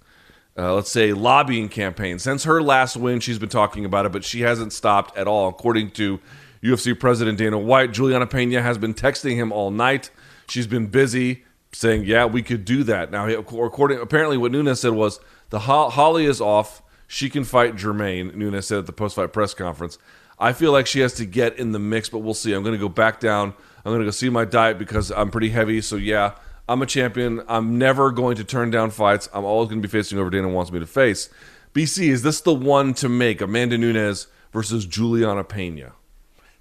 uh, 0.57 0.75
let's 0.75 0.91
say, 0.91 1.13
lobbying 1.13 1.69
campaign. 1.69 2.19
Since 2.19 2.45
her 2.45 2.63
last 2.63 2.97
win, 2.97 3.21
she's 3.21 3.39
been 3.39 3.49
talking 3.49 3.85
about 3.85 4.07
it, 4.07 4.13
but 4.13 4.25
she 4.25 4.43
hasn't 4.43 4.73
stopped 4.73 5.17
at 5.17 5.27
all. 5.27 5.49
According 5.49 5.93
to 5.93 6.21
UFC 6.63 6.99
President 6.99 7.39
Dana 7.39 7.59
White, 7.59 7.93
Juliana 7.93 8.27
Pena 8.27 8.63
has 8.63 8.79
been 8.79 8.95
texting 8.95 9.35
him 9.37 9.51
all 9.51 9.71
night. 9.71 10.11
She's 10.49 10.67
been 10.67 10.87
busy 10.87 11.45
saying, 11.73 12.05
"Yeah, 12.05 12.27
we 12.27 12.43
could 12.43 12.65
do 12.65 12.85
that." 12.85 13.11
Now, 13.11 13.27
according 13.29 14.01
apparently, 14.01 14.37
what 14.37 14.53
Nunes 14.53 14.81
said 14.81 14.93
was 14.93 15.21
the 15.51 15.61
Holly 15.61 16.27
is 16.27 16.41
off. 16.41 16.83
She 17.13 17.29
can 17.29 17.45
fight 17.45 17.77
Germaine. 17.77 18.33
Nunes 18.35 18.67
said 18.67 18.79
at 18.79 18.87
the 18.87 18.93
post-fight 18.93 19.35
press 19.35 19.53
conference. 19.53 19.99
I 20.39 20.55
feel 20.55 20.73
like 20.73 20.87
she 20.87 21.01
has 21.01 21.13
to 21.17 21.27
get 21.27 21.59
in 21.59 21.73
the 21.73 21.79
mix, 21.79 22.09
but 22.09 22.21
we'll 22.21 22.33
see. 22.33 22.55
I'm 22.55 22.63
going 22.63 22.73
to 22.73 22.81
go 22.81 22.89
back 22.89 23.21
down. 23.21 23.53
I'm 23.85 23.93
going 23.93 23.99
to 23.99 24.07
go 24.07 24.11
see 24.11 24.31
my 24.31 24.47
diet 24.47 24.79
because 24.79 25.13
I'm 25.13 25.31
pretty 25.31 25.51
heavy. 25.51 25.83
So 25.83 25.97
yeah, 25.97 26.37
I'm 26.67 26.81
a 26.81 26.87
champion. 26.87 27.43
I'm 27.49 27.77
never 27.77 28.13
going 28.13 28.37
to 28.37 28.45
turn 28.45 28.71
down 28.71 28.93
fights. 28.93 29.29
I'm 29.35 29.45
always 29.45 29.69
going 29.69 29.83
to 29.83 29.87
be 29.87 29.93
facing 29.93 30.17
whoever 30.17 30.31
Dana 30.31 30.49
wants 30.49 30.73
me 30.73 30.81
to 30.81 30.87
face. 30.87 31.29
BC, 31.75 32.09
is 32.09 32.23
this 32.23 32.41
the 32.41 32.55
one 32.55 32.95
to 32.95 33.11
make 33.11 33.43
Amanda 33.43 33.77
Nunes 33.77 34.29
versus 34.51 34.87
Juliana 34.87 35.45
Pena? 35.45 35.93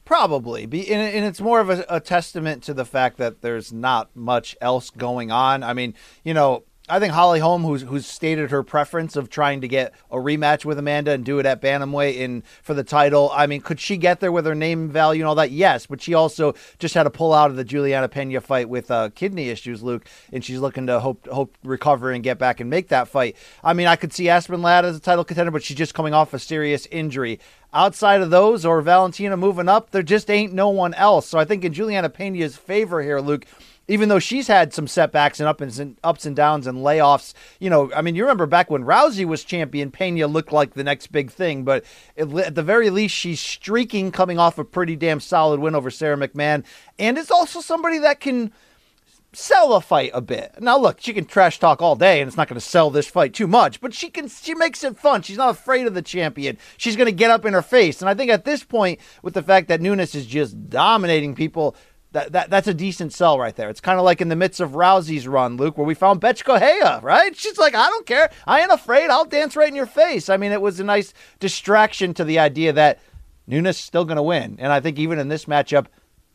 Probably, 0.03 0.63
and, 0.63 1.25
it's 1.25 1.39
more 1.39 1.61
of 1.61 1.69
a, 1.69 1.85
a, 1.87 2.01
testament 2.01 2.63
to 2.63 2.73
the 2.73 2.83
fact 2.83 3.15
that 3.19 3.41
there's 3.41 3.71
not 3.71 4.13
much 4.13 4.57
else 4.59 4.89
going 4.89 5.31
on. 5.31 5.63
I 5.63 5.73
mean, 5.73 5.93
you 6.25 6.33
know, 6.33 6.65
I 6.91 6.99
think 6.99 7.13
Holly 7.13 7.39
Holm, 7.39 7.63
who's 7.63 7.83
who's 7.83 8.05
stated 8.05 8.51
her 8.51 8.63
preference 8.63 9.15
of 9.15 9.29
trying 9.29 9.61
to 9.61 9.67
get 9.69 9.93
a 10.11 10.17
rematch 10.17 10.65
with 10.65 10.77
Amanda 10.77 11.11
and 11.11 11.23
do 11.23 11.39
it 11.39 11.45
at 11.45 11.61
bantamweight 11.61 12.17
in 12.17 12.43
for 12.61 12.73
the 12.73 12.83
title. 12.83 13.31
I 13.33 13.47
mean, 13.47 13.61
could 13.61 13.79
she 13.79 13.95
get 13.95 14.19
there 14.19 14.31
with 14.33 14.45
her 14.45 14.55
name 14.55 14.89
value 14.89 15.21
and 15.21 15.29
all 15.29 15.35
that? 15.35 15.51
Yes, 15.51 15.85
but 15.85 16.01
she 16.01 16.13
also 16.13 16.53
just 16.79 16.93
had 16.93 17.03
to 17.03 17.09
pull 17.09 17.33
out 17.33 17.49
of 17.49 17.55
the 17.55 17.63
Juliana 17.63 18.09
Pena 18.09 18.41
fight 18.41 18.67
with 18.67 18.91
uh, 18.91 19.09
kidney 19.15 19.47
issues, 19.47 19.81
Luke, 19.81 20.05
and 20.33 20.43
she's 20.43 20.59
looking 20.59 20.85
to 20.87 20.99
hope 20.99 21.25
hope 21.27 21.57
recover 21.63 22.11
and 22.11 22.25
get 22.25 22.37
back 22.37 22.59
and 22.59 22.69
make 22.69 22.89
that 22.89 23.07
fight. 23.07 23.37
I 23.63 23.71
mean, 23.71 23.87
I 23.87 23.95
could 23.95 24.11
see 24.11 24.27
Aspen 24.27 24.61
Ladd 24.61 24.83
as 24.83 24.97
a 24.97 24.99
title 24.99 25.23
contender, 25.23 25.51
but 25.51 25.63
she's 25.63 25.77
just 25.77 25.93
coming 25.93 26.13
off 26.13 26.33
a 26.33 26.39
serious 26.39 26.87
injury. 26.87 27.39
Outside 27.73 28.19
of 28.19 28.31
those 28.31 28.65
or 28.65 28.81
Valentina 28.81 29.37
moving 29.37 29.69
up, 29.69 29.91
there 29.91 30.03
just 30.03 30.29
ain't 30.29 30.51
no 30.51 30.67
one 30.67 30.93
else. 30.95 31.25
So 31.25 31.39
I 31.39 31.45
think 31.45 31.63
in 31.63 31.71
Juliana 31.71 32.09
Pena's 32.09 32.57
favor 32.57 33.01
here, 33.01 33.21
Luke 33.21 33.45
even 33.91 34.07
though 34.07 34.19
she's 34.19 34.47
had 34.47 34.73
some 34.73 34.87
setbacks 34.87 35.41
and 35.41 35.49
ups 35.49 35.77
and 35.77 35.97
ups 36.01 36.25
and 36.25 36.33
downs 36.33 36.65
and 36.65 36.77
layoffs. 36.77 37.33
You 37.59 37.69
know, 37.69 37.91
I 37.93 38.01
mean, 38.01 38.15
you 38.15 38.23
remember 38.23 38.45
back 38.45 38.71
when 38.71 38.85
Rousey 38.85 39.25
was 39.25 39.43
champion, 39.43 39.91
Pena 39.91 40.27
looked 40.27 40.53
like 40.53 40.75
the 40.75 40.83
next 40.83 41.07
big 41.11 41.29
thing, 41.29 41.65
but 41.65 41.83
at 42.15 42.55
the 42.55 42.63
very 42.63 42.89
least, 42.89 43.13
she's 43.13 43.41
streaking, 43.41 44.11
coming 44.11 44.39
off 44.39 44.57
a 44.57 44.63
pretty 44.63 44.95
damn 44.95 45.19
solid 45.19 45.59
win 45.59 45.75
over 45.75 45.91
Sara 45.91 46.15
McMann, 46.15 46.63
and 46.97 47.17
is 47.17 47.29
also 47.29 47.59
somebody 47.59 47.97
that 47.97 48.21
can 48.21 48.53
sell 49.33 49.73
a 49.73 49.81
fight 49.81 50.11
a 50.13 50.21
bit. 50.21 50.55
Now 50.59 50.77
look, 50.77 50.99
she 51.01 51.13
can 51.13 51.25
trash 51.25 51.59
talk 51.59 51.81
all 51.81 51.95
day 51.95 52.19
and 52.19 52.27
it's 52.27 52.37
not 52.37 52.47
going 52.47 52.59
to 52.59 52.65
sell 52.65 52.89
this 52.89 53.07
fight 53.07 53.33
too 53.33 53.47
much, 53.47 53.79
but 53.79 53.93
she 53.93 54.09
can 54.09 54.27
she 54.27 54.53
makes 54.53 54.83
it 54.83 54.97
fun. 54.97 55.21
She's 55.21 55.37
not 55.37 55.51
afraid 55.51 55.87
of 55.87 55.93
the 55.93 56.01
champion. 56.01 56.57
She's 56.77 56.95
going 56.95 57.05
to 57.05 57.13
get 57.13 57.31
up 57.31 57.45
in 57.45 57.53
her 57.53 57.61
face. 57.61 58.01
And 58.01 58.09
I 58.09 58.13
think 58.13 58.29
at 58.29 58.45
this 58.45 58.63
point 58.63 58.99
with 59.21 59.33
the 59.33 59.41
fact 59.41 59.67
that 59.69 59.81
Nunes 59.81 60.15
is 60.15 60.25
just 60.25 60.69
dominating 60.69 61.35
people, 61.35 61.75
that, 62.13 62.31
that 62.33 62.49
that's 62.49 62.67
a 62.67 62.73
decent 62.73 63.13
sell 63.13 63.39
right 63.39 63.55
there. 63.55 63.69
It's 63.69 63.81
kind 63.81 63.97
of 63.97 64.05
like 64.05 64.21
in 64.21 64.29
the 64.29 64.35
midst 64.35 64.59
of 64.59 64.71
Rousey's 64.71 65.27
run, 65.27 65.57
Luke, 65.57 65.77
where 65.77 65.87
we 65.87 65.93
found 65.93 66.19
Bethe 66.19 66.43
Correia, 66.43 66.99
right? 67.01 67.35
She's 67.35 67.57
like, 67.57 67.73
I 67.73 67.87
don't 67.87 68.05
care. 68.05 68.29
I 68.45 68.61
ain't 68.61 68.71
afraid. 68.71 69.09
I'll 69.09 69.25
dance 69.25 69.55
right 69.55 69.69
in 69.69 69.75
your 69.75 69.85
face. 69.85 70.29
I 70.29 70.37
mean, 70.37 70.51
it 70.51 70.61
was 70.61 70.79
a 70.79 70.83
nice 70.83 71.13
distraction 71.39 72.13
to 72.15 72.23
the 72.23 72.39
idea 72.39 72.73
that 72.73 72.99
Nunes 73.47 73.77
still 73.77 74.05
going 74.05 74.17
to 74.17 74.23
win. 74.23 74.57
And 74.59 74.73
I 74.73 74.79
think 74.79 74.99
even 74.99 75.19
in 75.19 75.29
this 75.29 75.45
matchup, 75.45 75.87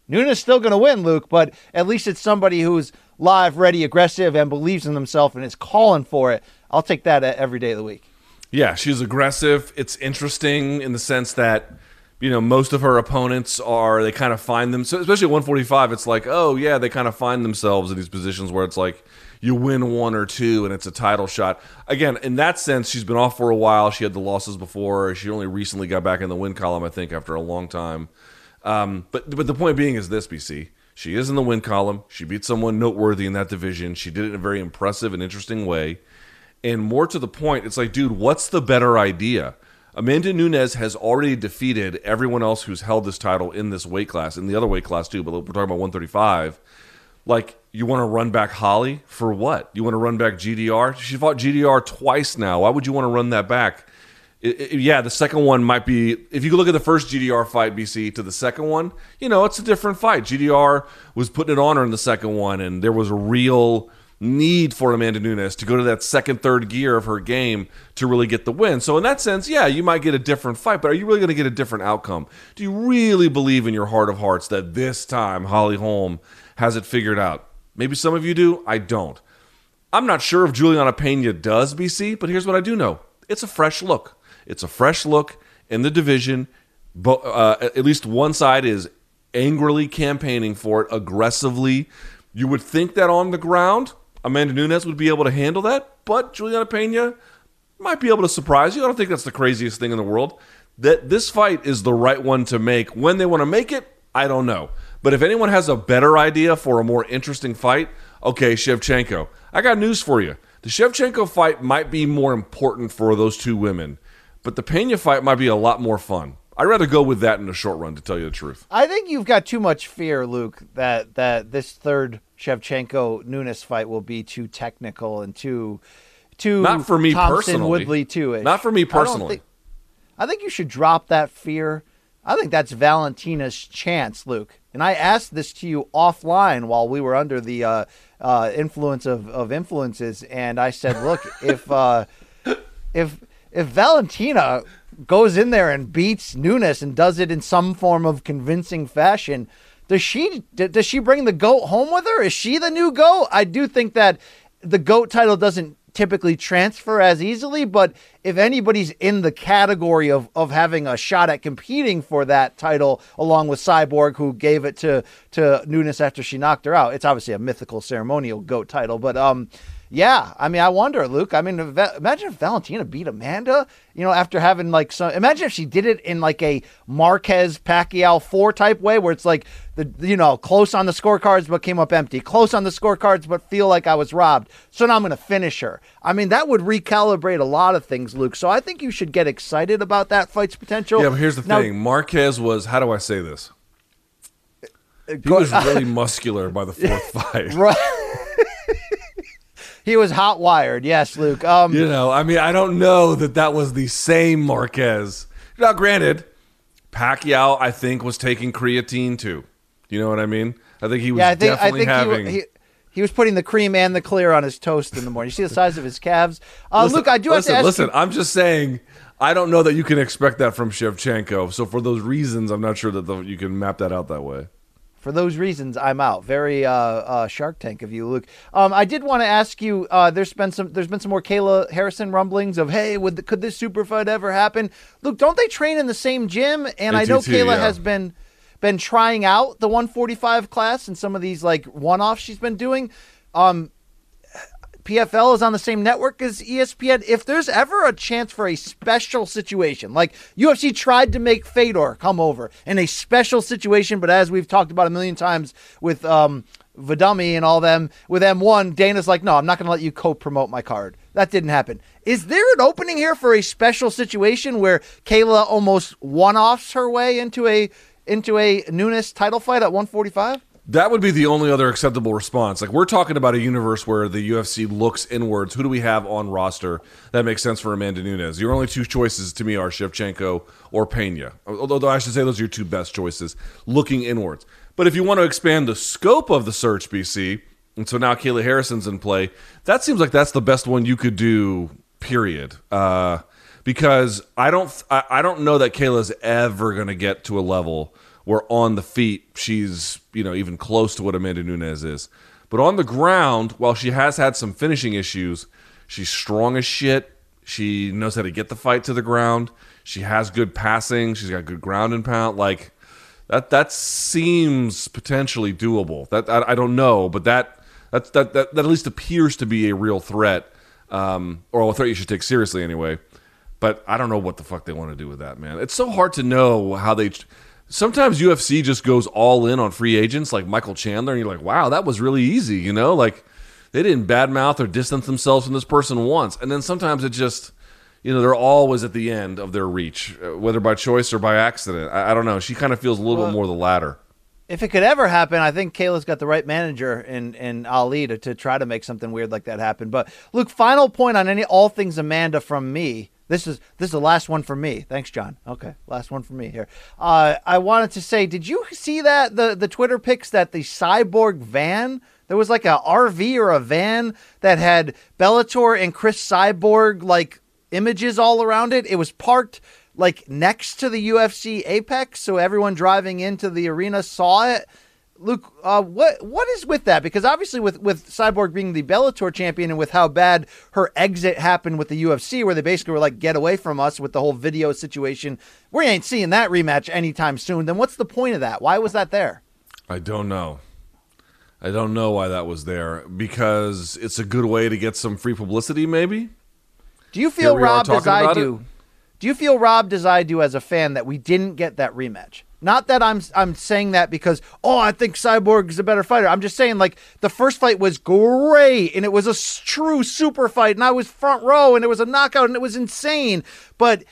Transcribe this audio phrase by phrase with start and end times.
[0.08, 4.34] Nunes still going to win, Luke, but at least it's somebody who's live, ready, aggressive,
[4.34, 6.42] and believes in themselves and is calling for it.
[6.70, 8.04] I'll take that uh, every day of the week.
[8.50, 9.72] Yeah, she's aggressive.
[9.76, 11.72] It's interesting in the sense that
[12.20, 14.84] you know, most of her opponents are they kind of find them.
[14.84, 18.08] So especially at 145, it's like, oh yeah, they kind of find themselves in these
[18.08, 19.04] positions where it's like
[19.40, 21.60] you win one or two and it's a title shot.
[21.86, 23.90] Again, in that sense, she's been off for a while.
[23.90, 25.14] She had the losses before.
[25.14, 28.08] She only recently got back in the win column, I think, after a long time.
[28.62, 30.70] Um, but but the point being is this, BC.
[30.94, 32.04] She is in the win column.
[32.08, 33.94] She beat someone noteworthy in that division.
[33.94, 36.00] She did it in a very impressive and interesting way.
[36.64, 39.56] And more to the point, it's like, dude, what's the better idea?
[39.98, 44.36] Amanda Nunes has already defeated everyone else who's held this title in this weight class,
[44.36, 46.60] in the other weight class too, but we're talking about 135.
[47.24, 49.70] Like, you want to run back Holly for what?
[49.72, 50.94] You want to run back GDR?
[50.96, 52.60] She fought GDR twice now.
[52.60, 53.88] Why would you want to run that back?
[54.42, 56.12] It, it, yeah, the second one might be.
[56.30, 59.46] If you look at the first GDR fight, BC, to the second one, you know,
[59.46, 60.24] it's a different fight.
[60.24, 63.90] GDR was putting it on her in the second one, and there was a real
[64.18, 68.06] need for Amanda Nunes to go to that second, third gear of her game to
[68.06, 68.80] really get the win.
[68.80, 71.20] So in that sense, yeah, you might get a different fight, but are you really
[71.20, 72.26] going to get a different outcome?
[72.54, 76.20] Do you really believe in your heart of hearts that this time Holly Holm
[76.56, 77.48] has it figured out?
[77.76, 78.62] Maybe some of you do.
[78.66, 79.20] I don't.
[79.92, 83.42] I'm not sure if Juliana Pena does, BC, but here's what I do know: it's
[83.42, 84.18] a fresh look.
[84.46, 86.48] It's a fresh look in the division.
[86.94, 88.88] But uh, at least one side is
[89.34, 91.88] angrily campaigning for it aggressively.
[92.32, 93.92] You would think that on the ground,
[94.26, 97.14] Amanda Nunes would be able to handle that, but Juliana Pena
[97.78, 98.82] might be able to surprise you.
[98.82, 100.38] I don't think that's the craziest thing in the world.
[100.76, 102.94] That this fight is the right one to make.
[102.94, 104.70] When they want to make it, I don't know.
[105.02, 107.88] But if anyone has a better idea for a more interesting fight,
[108.26, 109.28] Okay, Shevchenko.
[109.52, 110.36] I got news for you.
[110.62, 113.98] The Shevchenko fight might be more important for those two women,
[114.42, 116.36] but the Pena fight might be a lot more fun.
[116.56, 118.66] I'd rather go with that in the short run, to tell you the truth.
[118.68, 123.88] I think you've got too much fear, Luke, that that this third Shevchenko Nunes fight
[123.88, 125.80] will be too technical and too
[126.36, 127.70] too Not for me Thompson personally.
[127.70, 128.42] Woodley too.
[128.42, 129.24] Not for me personally.
[129.24, 129.42] I, think,
[130.18, 131.82] I think you should drop that fear.
[132.24, 134.58] I think that's Valentina's chance, Luke.
[134.74, 137.84] And I asked this to you offline while we were under the uh,
[138.20, 142.04] uh, influence of, of influences, and I said, look, if uh,
[142.92, 143.20] if
[143.52, 144.62] if Valentina
[145.06, 149.48] goes in there and beats Nunes and does it in some form of convincing fashion,
[149.88, 152.22] does she does she bring the goat home with her?
[152.22, 153.28] Is she the new goat?
[153.30, 154.20] I do think that
[154.60, 160.28] the goat title doesn't typically transfer as easily, but if anybody's in the category of,
[160.36, 164.76] of having a shot at competing for that title, along with Cyborg, who gave it
[164.78, 168.98] to to Nunes after she knocked her out, it's obviously a mythical ceremonial goat title.
[168.98, 169.48] But um,
[169.88, 171.32] yeah, I mean, I wonder, Luke.
[171.32, 175.12] I mean, imagine if Valentina beat Amanda, you know, after having like some.
[175.12, 179.24] Imagine if she did it in like a Marquez Pacquiao four type way, where it's
[179.24, 182.70] like the you know close on the scorecards but came up empty, close on the
[182.70, 184.48] scorecards but feel like I was robbed.
[184.70, 185.80] So now I'm going to finish her.
[186.02, 188.34] I mean, that would recalibrate a lot of things, Luke.
[188.34, 191.00] So I think you should get excited about that fight's potential.
[191.02, 192.66] Yeah, but here's the Now- thing: Marquez was.
[192.66, 193.50] How do I say this?
[195.08, 197.54] Uh, he was really muscular by the fourth fight.
[197.54, 197.76] Right.
[199.86, 200.84] He was hot wired.
[200.84, 201.44] Yes, Luke.
[201.44, 205.28] Um, You know, I mean, I don't know that that was the same Marquez.
[205.58, 206.24] Now, granted,
[206.90, 209.44] Pacquiao, I think, was taking creatine too.
[209.88, 210.56] You know what I mean?
[210.82, 212.26] I think he was Yeah, I think I definitely think having.
[212.26, 212.42] he, he
[212.90, 215.28] he was putting the cream and the clear on his toast in the morning.
[215.28, 216.40] You see the size of his calves.
[216.72, 217.84] Uh, listen, Luke, I do listen, have to ask listen.
[217.86, 217.90] you.
[217.94, 218.80] I'm just saying.
[219.20, 221.52] I don't know that you can expect that from Shevchenko.
[221.52, 224.22] So for those reasons, I'm not sure that the, you can map that out that
[224.22, 224.48] way.
[225.06, 226.24] For those reasons, I'm out.
[226.24, 228.26] Very uh, uh, Shark Tank of you, Luke.
[228.52, 229.86] Um, I did want to ask you.
[229.88, 230.72] Uh, there's been some.
[230.72, 234.08] There's been some more Kayla Harrison rumblings of, hey, would the, could this super fight
[234.08, 234.68] ever happen?
[235.02, 236.66] Luke, don't they train in the same gym?
[236.76, 237.58] And I know Kayla yeah.
[237.58, 238.14] has been
[238.60, 242.90] been trying out the 145 class and some of these like one-offs she's been doing.
[243.32, 243.70] Um,
[244.86, 247.02] PFL is on the same network as ESPN.
[247.08, 251.96] If there's ever a chance for a special situation, like UFC tried to make Fedor
[251.96, 256.04] come over in a special situation, but as we've talked about a million times with
[256.04, 256.44] um,
[256.78, 259.90] Vadumi and all them, with M1, Dana's like, no, I'm not going to let you
[259.90, 260.96] co promote my card.
[261.14, 261.80] That didn't happen.
[262.04, 266.88] Is there an opening here for a special situation where Kayla almost one offs her
[266.88, 267.70] way into a
[268.06, 270.45] into a Nunes title fight at 145?
[270.68, 272.60] That would be the only other acceptable response.
[272.60, 275.54] Like we're talking about a universe where the UFC looks inwards.
[275.54, 276.80] Who do we have on roster
[277.12, 278.40] that makes sense for Amanda Nunes?
[278.40, 280.42] Your only two choices to me are Shevchenko
[280.72, 281.34] or Pena.
[281.46, 284.44] Although I should say those are your two best choices looking inwards.
[284.74, 287.42] But if you want to expand the scope of the search, BC,
[287.76, 289.30] and so now Kayla Harrison's in play,
[289.66, 291.70] that seems like that's the best one you could do.
[292.00, 292.56] Period.
[292.72, 293.18] Uh,
[293.62, 297.42] because I don't, I, I don't know that Kayla's ever going to get to a
[297.42, 297.94] level
[298.26, 302.10] where on the feet she's you know even close to what Amanda Nunes is.
[302.50, 305.46] But on the ground, while she has had some finishing issues,
[305.86, 307.16] she's strong as shit.
[307.44, 309.50] She knows how to get the fight to the ground.
[309.84, 311.14] She has good passing.
[311.14, 312.36] She's got good ground and pound.
[312.36, 312.72] Like
[313.28, 316.08] that, that seems potentially doable.
[316.08, 317.60] That I, I don't know, but that
[317.92, 320.52] that, that that that at least appears to be a real threat,
[320.90, 322.98] um, or a threat you should take seriously anyway.
[323.60, 325.58] But I don't know what the fuck they want to do with that, man.
[325.58, 327.10] It's so hard to know how they.
[327.68, 331.44] Sometimes UFC just goes all in on free agents, like Michael Chandler, and you're like,
[331.44, 332.94] wow, that was really easy, you know?
[332.94, 333.24] Like
[333.72, 337.52] they didn't badmouth or distance themselves from this person once, and then sometimes it just,
[338.02, 341.18] you know, they're always at the end of their reach, uh, whether by choice or
[341.18, 341.92] by accident.
[341.92, 342.38] I, I don't know.
[342.38, 343.98] She kind of feels a little bit more the latter.
[344.48, 348.06] if it could ever happen, I think Kayla's got the right manager in, in Ali
[348.06, 349.90] to, to try to make something weird like that happen.
[349.90, 353.10] But Luke, final point on any all things Amanda from me.
[353.28, 354.86] This is this is the last one for me.
[354.88, 355.36] Thanks, John.
[355.46, 356.68] Okay, last one for me here.
[356.98, 360.60] Uh, I wanted to say, did you see that the the Twitter pics that the
[360.60, 362.00] cyborg van?
[362.28, 367.40] There was like a RV or a van that had Bellator and Cris Cyborg like
[367.70, 368.86] images all around it.
[368.86, 369.60] It was parked
[369.96, 374.66] like next to the UFC Apex, so everyone driving into the arena saw it.
[375.18, 377.02] Luke, uh, what what is with that?
[377.02, 381.38] Because obviously, with with Cyborg being the Bellator champion, and with how bad her exit
[381.38, 384.20] happened with the UFC, where they basically were like, "Get away from us" with the
[384.20, 385.38] whole video situation,
[385.70, 387.66] we ain't seeing that rematch anytime soon.
[387.66, 388.60] Then what's the point of that?
[388.60, 389.42] Why was that there?
[389.88, 390.60] I don't know.
[391.60, 395.16] I don't know why that was there because it's a good way to get some
[395.16, 396.28] free publicity, maybe.
[397.12, 398.64] Do you feel Here we are robbed as I do?
[399.18, 401.94] Do you feel robbed as I do as a fan that we didn't get that
[401.94, 402.42] rematch?
[402.60, 406.26] Not that I'm I'm saying that because oh I think Cyborg is a better fighter.
[406.26, 409.34] I'm just saying like the first fight was great and it was a
[409.64, 412.62] true super fight and I was front row and it was a knockout and it
[412.62, 413.44] was insane.
[413.76, 414.04] But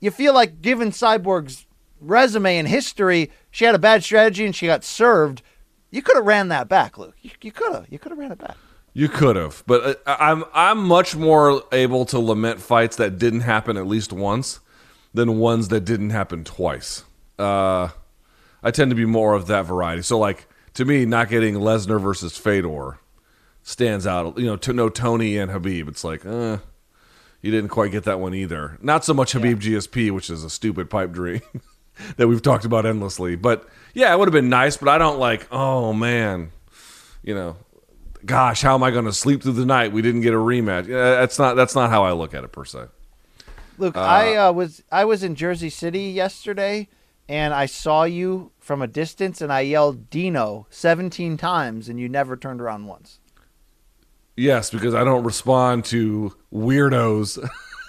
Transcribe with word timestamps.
you 0.00 0.10
feel 0.10 0.34
like 0.34 0.60
given 0.60 0.90
Cyborg's 0.90 1.66
resume 2.00 2.58
and 2.58 2.68
history, 2.68 3.30
she 3.50 3.64
had 3.64 3.74
a 3.74 3.78
bad 3.78 4.04
strategy 4.04 4.44
and 4.44 4.54
she 4.54 4.66
got 4.66 4.84
served. 4.84 5.42
You 5.90 6.02
could 6.02 6.16
have 6.16 6.26
ran 6.26 6.48
that 6.48 6.68
back, 6.68 6.98
Luke. 6.98 7.16
You, 7.22 7.50
could 7.50 7.72
have. 7.72 7.86
You 7.88 7.98
could 7.98 8.12
have 8.12 8.18
ran 8.18 8.32
it 8.32 8.38
back. 8.38 8.56
You 8.92 9.08
could 9.08 9.36
have, 9.36 9.62
but 9.66 10.02
uh, 10.06 10.16
I'm 10.18 10.44
I'm 10.52 10.78
much 10.78 11.14
more 11.14 11.62
able 11.70 12.04
to 12.06 12.18
lament 12.18 12.60
fights 12.60 12.96
that 12.96 13.16
didn't 13.16 13.42
happen 13.42 13.76
at 13.76 13.86
least 13.86 14.12
once 14.12 14.58
than 15.14 15.38
ones 15.38 15.68
that 15.68 15.84
didn't 15.84 16.10
happen 16.10 16.42
twice. 16.42 17.04
Uh, 17.38 17.88
I 18.62 18.70
tend 18.70 18.90
to 18.90 18.94
be 18.96 19.04
more 19.04 19.34
of 19.34 19.46
that 19.46 19.62
variety. 19.62 20.02
So, 20.02 20.18
like 20.18 20.46
to 20.74 20.84
me, 20.84 21.04
not 21.04 21.28
getting 21.28 21.56
Lesnar 21.56 22.00
versus 22.00 22.36
Fedor 22.36 22.98
stands 23.62 24.06
out. 24.06 24.38
You 24.38 24.46
know, 24.46 24.56
to 24.56 24.72
no 24.72 24.88
Tony 24.88 25.36
and 25.38 25.50
Khabib, 25.50 25.88
it's 25.88 26.04
like, 26.04 26.24
uh, 26.24 26.58
you 27.40 27.50
didn't 27.50 27.70
quite 27.70 27.92
get 27.92 28.04
that 28.04 28.20
one 28.20 28.34
either. 28.34 28.78
Not 28.80 29.04
so 29.04 29.14
much 29.14 29.32
Khabib 29.34 29.60
GSP, 29.60 30.10
which 30.10 30.30
is 30.30 30.44
a 30.44 30.50
stupid 30.50 30.90
pipe 30.90 31.12
dream 31.12 31.42
that 32.16 32.28
we've 32.28 32.42
talked 32.42 32.64
about 32.64 32.86
endlessly. 32.86 33.36
But 33.36 33.68
yeah, 33.94 34.12
it 34.12 34.18
would 34.18 34.28
have 34.28 34.32
been 34.32 34.48
nice. 34.48 34.76
But 34.76 34.88
I 34.88 34.98
don't 34.98 35.18
like. 35.18 35.46
Oh 35.52 35.92
man, 35.92 36.50
you 37.22 37.34
know, 37.34 37.56
gosh, 38.24 38.62
how 38.62 38.74
am 38.74 38.82
I 38.82 38.90
going 38.90 39.04
to 39.04 39.12
sleep 39.12 39.42
through 39.42 39.52
the 39.52 39.66
night? 39.66 39.92
We 39.92 40.02
didn't 40.02 40.22
get 40.22 40.34
a 40.34 40.38
rematch. 40.38 40.86
That's 40.86 41.38
not 41.38 41.54
that's 41.56 41.74
not 41.74 41.90
how 41.90 42.04
I 42.04 42.12
look 42.12 42.34
at 42.34 42.44
it 42.44 42.52
per 42.52 42.64
se. 42.64 42.86
Luke, 43.78 43.96
I 43.96 44.34
uh, 44.34 44.52
was 44.52 44.82
I 44.90 45.04
was 45.04 45.22
in 45.22 45.34
Jersey 45.34 45.70
City 45.70 46.04
yesterday, 46.04 46.88
and 47.28 47.52
I 47.52 47.66
saw 47.66 48.04
you 48.04 48.52
from 48.58 48.82
a 48.82 48.86
distance, 48.86 49.40
and 49.40 49.52
I 49.52 49.60
yelled 49.60 50.10
Dino 50.10 50.66
17 50.70 51.36
times, 51.36 51.88
and 51.88 52.00
you 52.00 52.08
never 52.08 52.36
turned 52.36 52.60
around 52.60 52.86
once. 52.86 53.20
Yes, 54.36 54.70
because 54.70 54.94
I 54.94 55.04
don't 55.04 55.24
respond 55.24 55.84
to 55.86 56.36
weirdos 56.52 57.44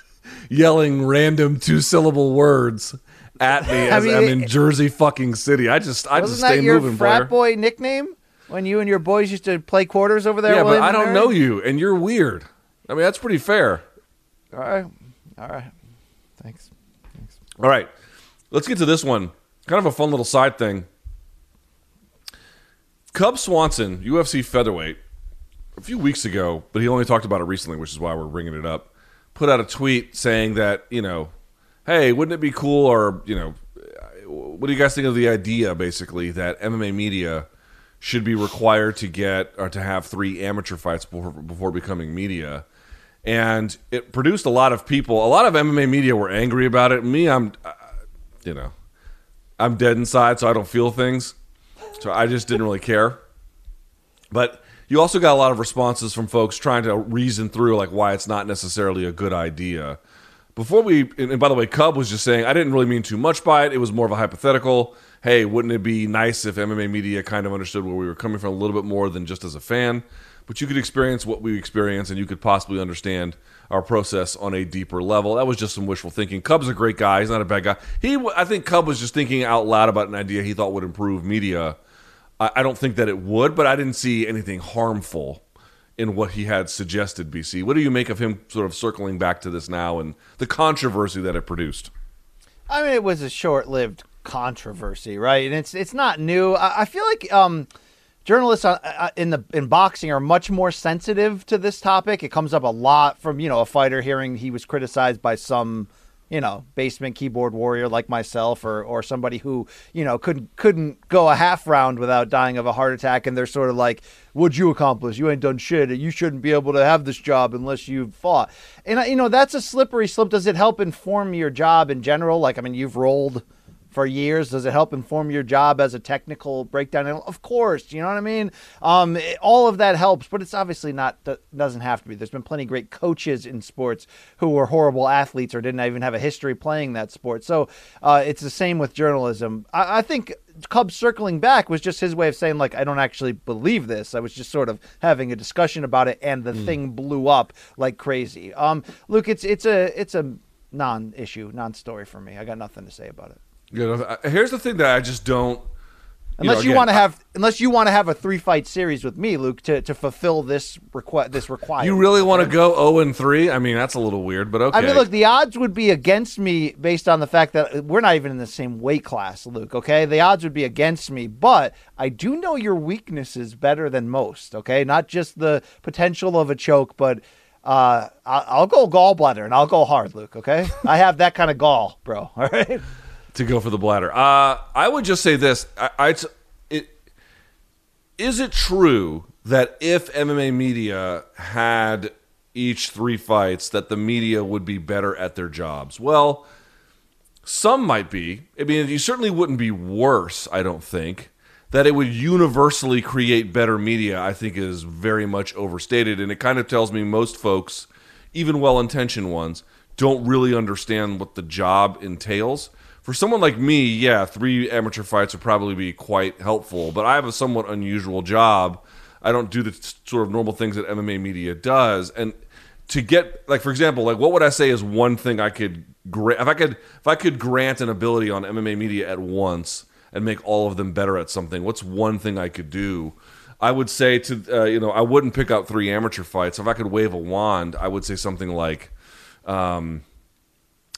yelling 0.50 1.06
random 1.06 1.60
two 1.60 1.80
syllable 1.80 2.34
words 2.34 2.96
at 3.40 3.68
me 3.68 3.74
as 3.90 4.04
mean, 4.04 4.16
I'm 4.16 4.24
in 4.24 4.48
Jersey 4.48 4.90
fucking 4.90 5.36
City. 5.36 5.70
I 5.70 5.80
just 5.80 6.08
I 6.12 6.22
just 6.22 6.42
that 6.42 6.54
stay 6.54 6.62
your 6.62 6.82
moving, 6.82 6.98
frat 6.98 7.30
boy 7.30 7.56
nickname 7.56 8.16
when 8.48 8.66
you 8.66 8.80
and 8.80 8.90
your 8.90 9.00
boys 9.00 9.32
used 9.32 9.46
to 9.46 9.60
play 9.60 9.86
quarters 9.86 10.26
over 10.28 10.42
there? 10.42 10.56
Yeah, 10.56 10.64
but 10.64 10.82
I 10.82 10.92
don't 10.92 11.14
Mary? 11.14 11.16
know 11.16 11.30
you, 11.30 11.62
and 11.62 11.80
you're 11.80 11.96
weird. 11.96 12.46
I 12.90 12.94
mean, 12.94 13.04
that's 13.04 13.20
pretty 13.20 13.38
fair. 13.38 13.84
All 14.52 14.60
right, 14.60 14.86
all 15.38 15.48
right. 15.48 15.72
Thanks. 16.42 16.72
Thanks. 17.16 17.40
All 17.60 17.70
right, 17.70 17.88
let's 18.52 18.68
get 18.68 18.78
to 18.80 18.86
this 18.86 19.04
one. 19.04 19.32
Kind 19.68 19.80
of 19.80 19.86
a 19.86 19.92
fun 19.92 20.10
little 20.10 20.26
side 20.26 20.58
thing. 20.58 20.86
Cub 23.14 23.38
Swanson, 23.38 24.00
UFC 24.00 24.44
featherweight, 24.44 24.98
a 25.78 25.82
few 25.82 25.98
weeks 25.98 26.26
ago, 26.26 26.64
but 26.72 26.82
he 26.82 26.88
only 26.88 27.06
talked 27.06 27.26
about 27.26 27.42
it 27.42 27.46
recently, 27.46 27.78
which 27.78 27.92
is 27.92 28.00
why 28.00 28.14
we're 28.14 28.26
bringing 28.26 28.54
it 28.54 28.66
up. 28.66 28.94
Put 29.34 29.50
out 29.50 29.60
a 29.60 29.64
tweet 29.64 30.16
saying 30.16 30.56
that 30.56 30.86
you 30.90 31.02
know, 31.02 31.30
hey, 31.86 32.12
wouldn't 32.14 32.34
it 32.34 32.40
be 32.40 32.52
cool, 32.52 32.86
or 32.86 33.22
you 33.26 33.36
know, 33.36 33.54
what 34.26 34.68
do 34.68 34.74
you 34.74 34.80
guys 34.80 34.94
think 34.94 35.08
of 35.08 35.16
the 35.16 35.28
idea, 35.28 35.74
basically, 35.74 36.32
that 36.32 36.60
MMA 36.62 36.94
media 36.94 37.48
should 38.00 38.24
be 38.24 38.36
required 38.36 38.96
to 38.98 39.08
get 39.08 39.54
or 39.58 39.70
to 39.70 39.82
have 39.82 40.06
three 40.06 40.44
amateur 40.44 40.78
fights 40.78 41.06
before, 41.06 41.32
before 41.32 41.72
becoming 41.72 42.14
media? 42.14 42.66
And 43.24 43.76
it 43.92 44.12
produced 44.12 44.46
a 44.46 44.50
lot 44.50 44.72
of 44.72 44.86
people. 44.86 45.26
A 45.26 45.28
lot 45.28 45.46
of 45.46 45.54
MMA 45.54 45.90
media 45.90 46.16
were 46.16 46.30
angry 46.30 46.66
about 46.66 46.92
it. 46.92 47.04
Me, 47.04 47.28
I'm, 47.28 47.54
you 48.44 48.54
know, 48.54 48.72
I'm 49.60 49.76
dead 49.76 49.98
inside, 49.98 50.40
so 50.40 50.50
I 50.50 50.54
don't 50.54 50.68
feel 50.68 50.92
things. 50.92 51.36
So 52.00 52.12
I 52.12 52.28
just 52.28 52.48
didn't 52.48 52.64
really 52.64 52.80
care. 52.80 53.20
But 54.32 54.64
you 54.88 55.00
also 55.00 55.20
got 55.20 55.34
a 55.34 55.36
lot 55.36 55.52
of 55.52 55.60
responses 55.60 56.14
from 56.14 56.28
folks 56.28 56.58
trying 56.58 56.84
to 56.84 56.96
reason 56.96 57.50
through 57.50 57.78
like 57.78 57.92
why 57.92 58.14
it's 58.14 58.28
not 58.28 58.48
necessarily 58.48 59.06
a 59.06 59.12
good 59.12 59.34
idea. 59.34 60.00
Before 60.56 60.82
we, 60.82 61.10
and 61.18 61.40
by 61.40 61.48
the 61.48 61.54
way, 61.54 61.68
Cub 61.68 61.96
was 61.96 62.10
just 62.10 62.24
saying 62.24 62.46
I 62.46 62.54
didn't 62.54 62.74
really 62.74 62.86
mean 62.86 63.04
too 63.04 63.18
much 63.18 63.44
by 63.44 63.66
it. 63.66 63.74
It 63.74 63.78
was 63.78 63.92
more 63.92 64.06
of 64.06 64.12
a 64.12 64.16
hypothetical. 64.16 64.96
Hey, 65.22 65.46
wouldn't 65.46 65.74
it 65.74 65.84
be 65.84 66.08
nice 66.08 66.46
if 66.46 66.56
MMA 66.56 66.90
media 66.90 67.24
kind 67.24 67.46
of 67.46 67.54
understood 67.54 67.86
where 67.86 67.96
we 67.96 68.06
were 68.06 68.16
coming 68.16 68.40
from 68.40 68.54
a 68.54 68.58
little 68.58 68.76
bit 68.76 68.88
more 68.88 69.10
than 69.10 69.26
just 69.26 69.44
as 69.44 69.56
a 69.56 69.60
fan? 69.60 70.04
But 70.48 70.62
you 70.62 70.68
could 70.68 70.78
experience 70.78 71.26
what 71.26 71.42
we 71.42 71.58
experience, 71.58 72.10
and 72.10 72.18
you 72.18 72.26
could 72.26 72.42
possibly 72.42 72.80
understand 72.80 73.38
our 73.70 73.82
process 73.82 74.36
on 74.36 74.54
a 74.54 74.66
deeper 74.66 75.02
level. 75.02 75.36
That 75.36 75.48
was 75.48 75.58
just 75.58 75.76
some 75.76 75.86
wishful 75.86 76.10
thinking. 76.10 76.42
Cub's 76.42 76.68
a 76.68 76.74
great 76.74 76.98
guy. 76.98 77.22
He's 77.22 77.30
not 77.30 77.42
a 77.42 77.46
bad 77.46 77.64
guy. 77.64 77.76
He, 78.02 78.18
I 78.36 78.46
think, 78.46 78.66
Cub 78.66 78.88
was 78.88 79.00
just 79.00 79.14
thinking 79.14 79.44
out 79.44 79.68
loud 79.68 79.90
about 79.90 80.08
an 80.08 80.16
idea 80.16 80.44
he 80.44 80.54
thought 80.54 80.74
would 80.74 80.84
improve 80.84 81.24
media. 81.24 81.78
I, 82.40 82.52
I 82.58 82.64
don't 82.64 82.78
think 82.78 82.96
that 82.96 83.08
it 83.08 83.20
would, 83.20 83.56
but 83.56 83.68
I 83.68 83.76
didn't 83.76 83.94
see 83.94 84.28
anything 84.28 84.60
harmful 84.60 85.44
in 85.98 86.16
what 86.16 86.32
he 86.32 86.46
had 86.46 86.70
suggested. 86.70 87.30
BC, 87.30 87.64
what 87.64 87.76
do 87.76 87.82
you 87.82 87.92
make 87.92 88.10
of 88.10 88.20
him 88.20 88.42
sort 88.48 88.66
of 88.66 88.74
circling 88.74 89.20
back 89.20 89.42
to 89.42 89.50
this 89.50 89.70
now 89.70 90.00
and 90.00 90.16
the 90.38 90.48
controversy 90.48 91.22
that 91.22 91.36
it 91.36 91.46
produced? 91.46 91.92
I 92.70 92.82
mean, 92.82 92.92
it 92.92 93.04
was 93.04 93.22
a 93.22 93.30
short-lived 93.30 94.04
controversy, 94.24 95.18
right? 95.18 95.46
And 95.46 95.54
it's 95.54 95.74
it's 95.74 95.94
not 95.94 96.20
new. 96.20 96.54
I, 96.54 96.82
I 96.82 96.86
feel 96.86 97.04
like 97.06 97.32
um, 97.34 97.68
journalists 98.26 98.66
on, 98.66 98.80
uh, 98.84 99.10
in 99.16 99.30
the 99.30 99.44
in 99.54 99.68
boxing 99.68 100.12
are 100.12 100.20
much 100.20 100.52
more 100.52 100.72
sensitive 100.72 101.46
to 101.48 101.58
this 101.58 101.80
topic. 101.82 102.24
It 102.24 102.30
comes 102.30 102.54
up 102.54 102.64
a 102.64 102.68
lot 102.68 103.20
from 103.20 103.40
you 103.40 103.50
know 103.50 103.60
a 103.62 103.66
fighter 103.66 104.02
hearing 104.02 104.36
he 104.36 104.52
was 104.52 104.66
criticized 104.66 105.22
by 105.22 105.36
some 105.36 105.88
you 106.30 106.40
know 106.40 106.64
basement 106.76 107.16
keyboard 107.16 107.54
warrior 107.54 107.90
like 107.90 108.08
myself 108.08 108.64
or 108.64 108.84
or 108.84 109.02
somebody 109.02 109.40
who 109.40 109.68
you 109.94 110.06
know 110.06 110.18
couldn't 110.18 110.56
couldn't 110.56 111.08
go 111.08 111.28
a 111.30 111.36
half 111.36 111.66
round 111.68 111.98
without 111.98 112.30
dying 112.30 112.58
of 112.58 112.66
a 112.66 112.74
heart 112.74 112.94
attack. 112.94 113.26
And 113.26 113.36
they're 113.36 113.46
sort 113.46 113.70
of 113.70 113.76
like 113.76 114.02
what'd 114.34 114.58
you 114.58 114.70
accomplish? 114.70 115.18
You 115.18 115.30
ain't 115.30 115.42
done 115.42 115.58
shit. 115.58 115.90
You 115.90 116.12
shouldn't 116.12 116.42
be 116.42 116.52
able 116.52 116.74
to 116.74 116.84
have 116.84 117.06
this 117.06 117.18
job 117.18 117.54
unless 117.54 117.88
you've 117.88 118.14
fought. 118.14 118.52
And 118.86 119.00
uh, 119.00 119.04
you 119.04 119.16
know 119.16 119.30
that's 119.30 119.54
a 119.54 119.62
slippery 119.62 120.08
slope. 120.08 120.30
Does 120.30 120.46
it 120.46 120.56
help 120.56 120.80
inform 120.80 121.34
your 121.34 121.50
job 121.50 121.90
in 121.90 122.04
general? 122.04 122.40
Like 122.40 122.58
i 122.58 122.62
mean 122.62 122.74
you've 122.74 122.96
rolled 122.96 123.44
for 123.90 124.06
years? 124.06 124.50
Does 124.52 124.66
it 124.66 124.72
help 124.72 124.94
inform 124.94 125.32
your 125.32 125.44
job 125.44 125.82
as 125.82 125.94
a 125.94 126.00
technical 126.00 126.64
breakdown? 126.66 127.08
Of 127.08 127.42
course, 127.42 127.92
you 127.92 128.02
know 128.02 128.08
what 128.08 128.18
I 128.18 128.22
mean. 128.22 128.52
Um, 128.82 129.18
it- 129.18 129.38
all 129.42 129.68
of 129.68 129.78
that 129.80 129.96
helps, 129.96 130.28
but 130.28 130.42
it's 130.42 130.54
obviously 130.54 130.94
not 130.94 131.18
doesn't 131.56 131.82
have 131.82 132.02
to 132.04 132.10
be. 132.10 132.16
There's 132.16 132.30
been 132.30 132.44
plenty 132.44 132.64
of 132.64 132.70
great 132.70 132.92
coaches 132.92 133.46
in 133.46 133.62
sports 133.62 134.06
who 134.38 134.50
were 134.50 134.68
horrible 134.68 135.08
athletes 135.08 135.56
or 135.56 135.62
didn't 135.62 135.82
even 135.82 136.02
have 136.02 136.14
a 136.14 136.20
history 136.20 136.56
playing 136.56 136.94
that 136.94 137.12
sport. 137.12 137.44
So 137.44 137.68
uh, 138.04 138.24
it's 138.26 138.42
the 138.42 138.50
same 138.50 138.78
with 138.78 138.94
journalism. 138.94 139.66
I, 139.74 140.00
I 140.00 140.02
think 140.02 140.34
Cubs 140.70 140.96
circling 140.96 141.40
back 141.40 141.70
was 141.70 141.80
just 141.82 142.00
his 142.02 142.14
way 142.16 142.28
of 142.28 142.36
saying 142.36 142.58
like 142.58 142.76
I 142.76 142.84
don't 142.84 143.00
actually 143.00 143.32
believe 143.32 143.88
this. 143.88 144.14
I 144.14 144.20
was 144.20 144.34
just 144.34 144.52
sort 144.52 144.68
of 144.70 144.80
having 145.00 145.32
a 145.32 145.36
discussion 145.36 145.84
about 145.84 146.08
it, 146.08 146.20
and 146.22 146.44
the 146.44 146.54
thing 146.54 146.90
blew 146.92 147.28
up 147.28 147.54
like 147.78 147.98
crazy. 147.98 148.54
Um, 148.54 148.84
Luke, 149.08 149.28
it's 149.30 149.44
it's 149.44 149.66
a 149.66 150.00
it's 150.00 150.16
a 150.16 150.36
non-issue, 150.72 151.52
non-story 151.54 152.06
for 152.06 152.20
me. 152.22 152.38
I 152.38 152.46
got 152.46 152.58
nothing 152.58 152.86
to 152.86 152.92
say 152.92 153.08
about 153.08 153.32
it. 153.32 153.42
You 153.72 153.88
know, 153.88 154.04
uh, 154.04 154.18
here's 154.30 154.52
the 154.52 154.60
thing 154.60 154.78
that 154.78 154.96
I 154.96 155.00
just 155.00 155.26
don't. 155.26 155.62
Unless 156.40 156.64
know, 156.64 156.70
you 156.70 156.76
want 156.76 156.90
to 156.90 156.94
have, 156.94 157.24
unless 157.36 157.60
you 157.60 157.70
want 157.70 157.88
to 157.88 157.92
have 157.92 158.08
a 158.08 158.14
three 158.14 158.38
fight 158.38 158.66
series 158.66 159.04
with 159.04 159.18
me, 159.18 159.36
Luke, 159.36 159.62
to, 159.64 159.82
to 159.82 159.94
fulfill 159.94 160.42
this 160.42 160.78
requ- 160.94 161.30
this 161.32 161.50
requirement. 161.50 161.86
You 161.86 161.98
really 161.98 162.22
want 162.22 162.42
to 162.42 162.48
go 162.48 162.76
0 162.76 163.00
and 163.00 163.16
3? 163.16 163.52
I 163.52 163.60
mean, 163.60 163.76
that's 163.76 163.94
a 163.94 164.00
little 164.00 164.24
weird, 164.24 164.50
but 164.50 164.62
okay. 164.62 164.78
I 164.78 164.82
mean, 164.82 164.96
look, 164.96 165.10
the 165.10 165.26
odds 165.26 165.58
would 165.58 165.74
be 165.74 165.90
against 165.90 166.40
me 166.40 166.72
based 166.72 167.10
on 167.10 167.20
the 167.20 167.28
fact 167.28 167.52
that 167.54 167.84
we're 167.84 168.00
not 168.00 168.16
even 168.16 168.32
in 168.32 168.38
the 168.38 168.48
same 168.48 168.80
weight 168.80 169.04
class, 169.04 169.46
Luke. 169.46 169.76
Okay, 169.76 170.06
the 170.06 170.22
odds 170.22 170.46
would 170.46 170.54
be 170.54 170.64
against 170.64 171.12
me, 171.12 171.28
but 171.28 171.76
I 171.98 172.08
do 172.08 172.38
know 172.38 172.56
your 172.56 172.76
weaknesses 172.76 173.56
better 173.56 173.90
than 173.90 174.10
most. 174.10 174.56
Okay, 174.56 174.86
not 174.86 175.10
just 175.10 175.40
the 175.40 175.62
potential 175.82 176.40
of 176.40 176.50
a 176.50 176.56
choke, 176.56 176.96
but 176.96 177.20
uh, 177.66 178.08
I'll, 178.26 178.46
I'll 178.48 178.68
go 178.68 178.88
gallbladder 178.88 179.44
and 179.44 179.54
I'll 179.54 179.68
go 179.68 179.84
hard, 179.84 180.16
Luke. 180.16 180.38
Okay, 180.38 180.70
I 180.86 180.98
have 180.98 181.18
that 181.18 181.36
kind 181.36 181.52
of 181.52 181.58
gall, 181.58 182.00
bro. 182.06 182.32
All 182.38 182.48
right. 182.48 182.80
To 183.40 183.46
go 183.46 183.60
for 183.60 183.70
the 183.70 183.78
bladder. 183.78 184.16
Uh, 184.16 184.60
I 184.76 184.88
would 184.88 185.06
just 185.06 185.24
say 185.24 185.36
this: 185.36 185.66
I, 185.78 185.90
I, 185.98 186.16
it, 186.70 186.90
is 188.18 188.40
it 188.40 188.52
true 188.52 189.26
that 189.44 189.78
if 189.80 190.14
MMA 190.14 190.54
media 190.54 191.24
had 191.38 192.12
each 192.54 192.90
three 192.90 193.18
fights, 193.18 193.70
that 193.70 193.90
the 193.90 193.98
media 193.98 194.44
would 194.44 194.66
be 194.66 194.78
better 194.78 195.16
at 195.16 195.36
their 195.36 195.50
jobs? 195.50 196.00
Well, 196.00 196.46
some 197.44 197.84
might 197.86 198.12
be. 198.12 198.44
I 198.60 198.64
mean, 198.66 198.88
you 198.88 199.00
certainly 199.00 199.30
wouldn't 199.30 199.58
be 199.58 199.72
worse. 199.72 200.48
I 200.52 200.62
don't 200.62 200.84
think 200.84 201.32
that 201.72 201.88
it 201.88 201.96
would 201.96 202.08
universally 202.08 203.02
create 203.02 203.54
better 203.54 203.78
media. 203.78 204.22
I 204.22 204.34
think 204.34 204.58
is 204.58 204.84
very 204.84 205.26
much 205.26 205.56
overstated, 205.56 206.20
and 206.20 206.32
it 206.32 206.40
kind 206.40 206.60
of 206.60 206.68
tells 206.68 206.92
me 206.92 207.04
most 207.04 207.38
folks, 207.38 207.88
even 208.34 208.60
well-intentioned 208.60 209.32
ones, 209.32 209.64
don't 209.96 210.26
really 210.26 210.54
understand 210.54 211.20
what 211.20 211.36
the 211.36 211.42
job 211.42 211.98
entails 212.02 212.70
for 213.10 213.16
someone 213.16 213.42
like 213.42 213.58
me, 213.58 213.88
yeah, 213.88 214.24
three 214.24 214.70
amateur 214.70 215.02
fights 215.02 215.34
would 215.34 215.42
probably 215.42 215.74
be 215.74 215.92
quite 215.92 216.40
helpful. 216.40 216.92
But 216.92 217.08
I 217.08 217.16
have 217.16 217.26
a 217.26 217.32
somewhat 217.32 217.68
unusual 217.68 218.22
job. 218.22 218.86
I 219.20 219.32
don't 219.32 219.50
do 219.50 219.64
the 219.64 219.74
sort 220.06 220.28
of 220.28 220.32
normal 220.32 220.54
things 220.54 220.76
that 220.76 220.88
MMA 220.88 221.20
media 221.20 221.56
does, 221.56 222.12
and 222.12 222.34
to 222.90 223.02
get 223.02 223.50
like 223.50 223.62
for 223.62 223.72
example, 223.72 224.04
like 224.04 224.20
what 224.20 224.32
would 224.32 224.44
I 224.44 224.50
say 224.50 224.70
is 224.70 224.84
one 224.84 225.18
thing 225.18 225.40
I 225.40 225.50
could 225.50 225.86
grant 226.12 226.40
if 226.40 226.48
I 226.48 226.54
could 226.54 226.74
if 226.74 227.08
I 227.08 227.16
could 227.16 227.40
grant 227.40 227.82
an 227.82 227.90
ability 227.90 228.30
on 228.30 228.44
MMA 228.44 228.78
media 228.78 229.10
at 229.10 229.18
once, 229.18 229.88
and 230.14 230.24
make 230.24 230.48
all 230.48 230.68
of 230.68 230.78
them 230.78 230.94
better 230.94 231.18
at 231.18 231.32
something? 231.32 231.64
What's 231.64 231.82
one 231.82 232.20
thing 232.20 232.38
I 232.38 232.48
could 232.48 232.70
do? 232.70 233.14
I 233.60 233.72
would 233.72 233.90
say 233.90 234.20
to 234.20 234.44
uh, 234.54 234.66
you 234.66 234.80
know 234.80 234.92
I 234.92 235.02
wouldn't 235.02 235.34
pick 235.34 235.50
out 235.50 235.68
three 235.68 235.90
amateur 235.90 236.22
fights. 236.22 236.60
If 236.60 236.68
I 236.68 236.74
could 236.74 236.92
wave 236.92 237.16
a 237.16 237.18
wand, 237.18 237.76
I 237.76 237.88
would 237.88 238.06
say 238.06 238.16
something 238.16 238.50
like, 238.50 238.92
um, 239.46 240.04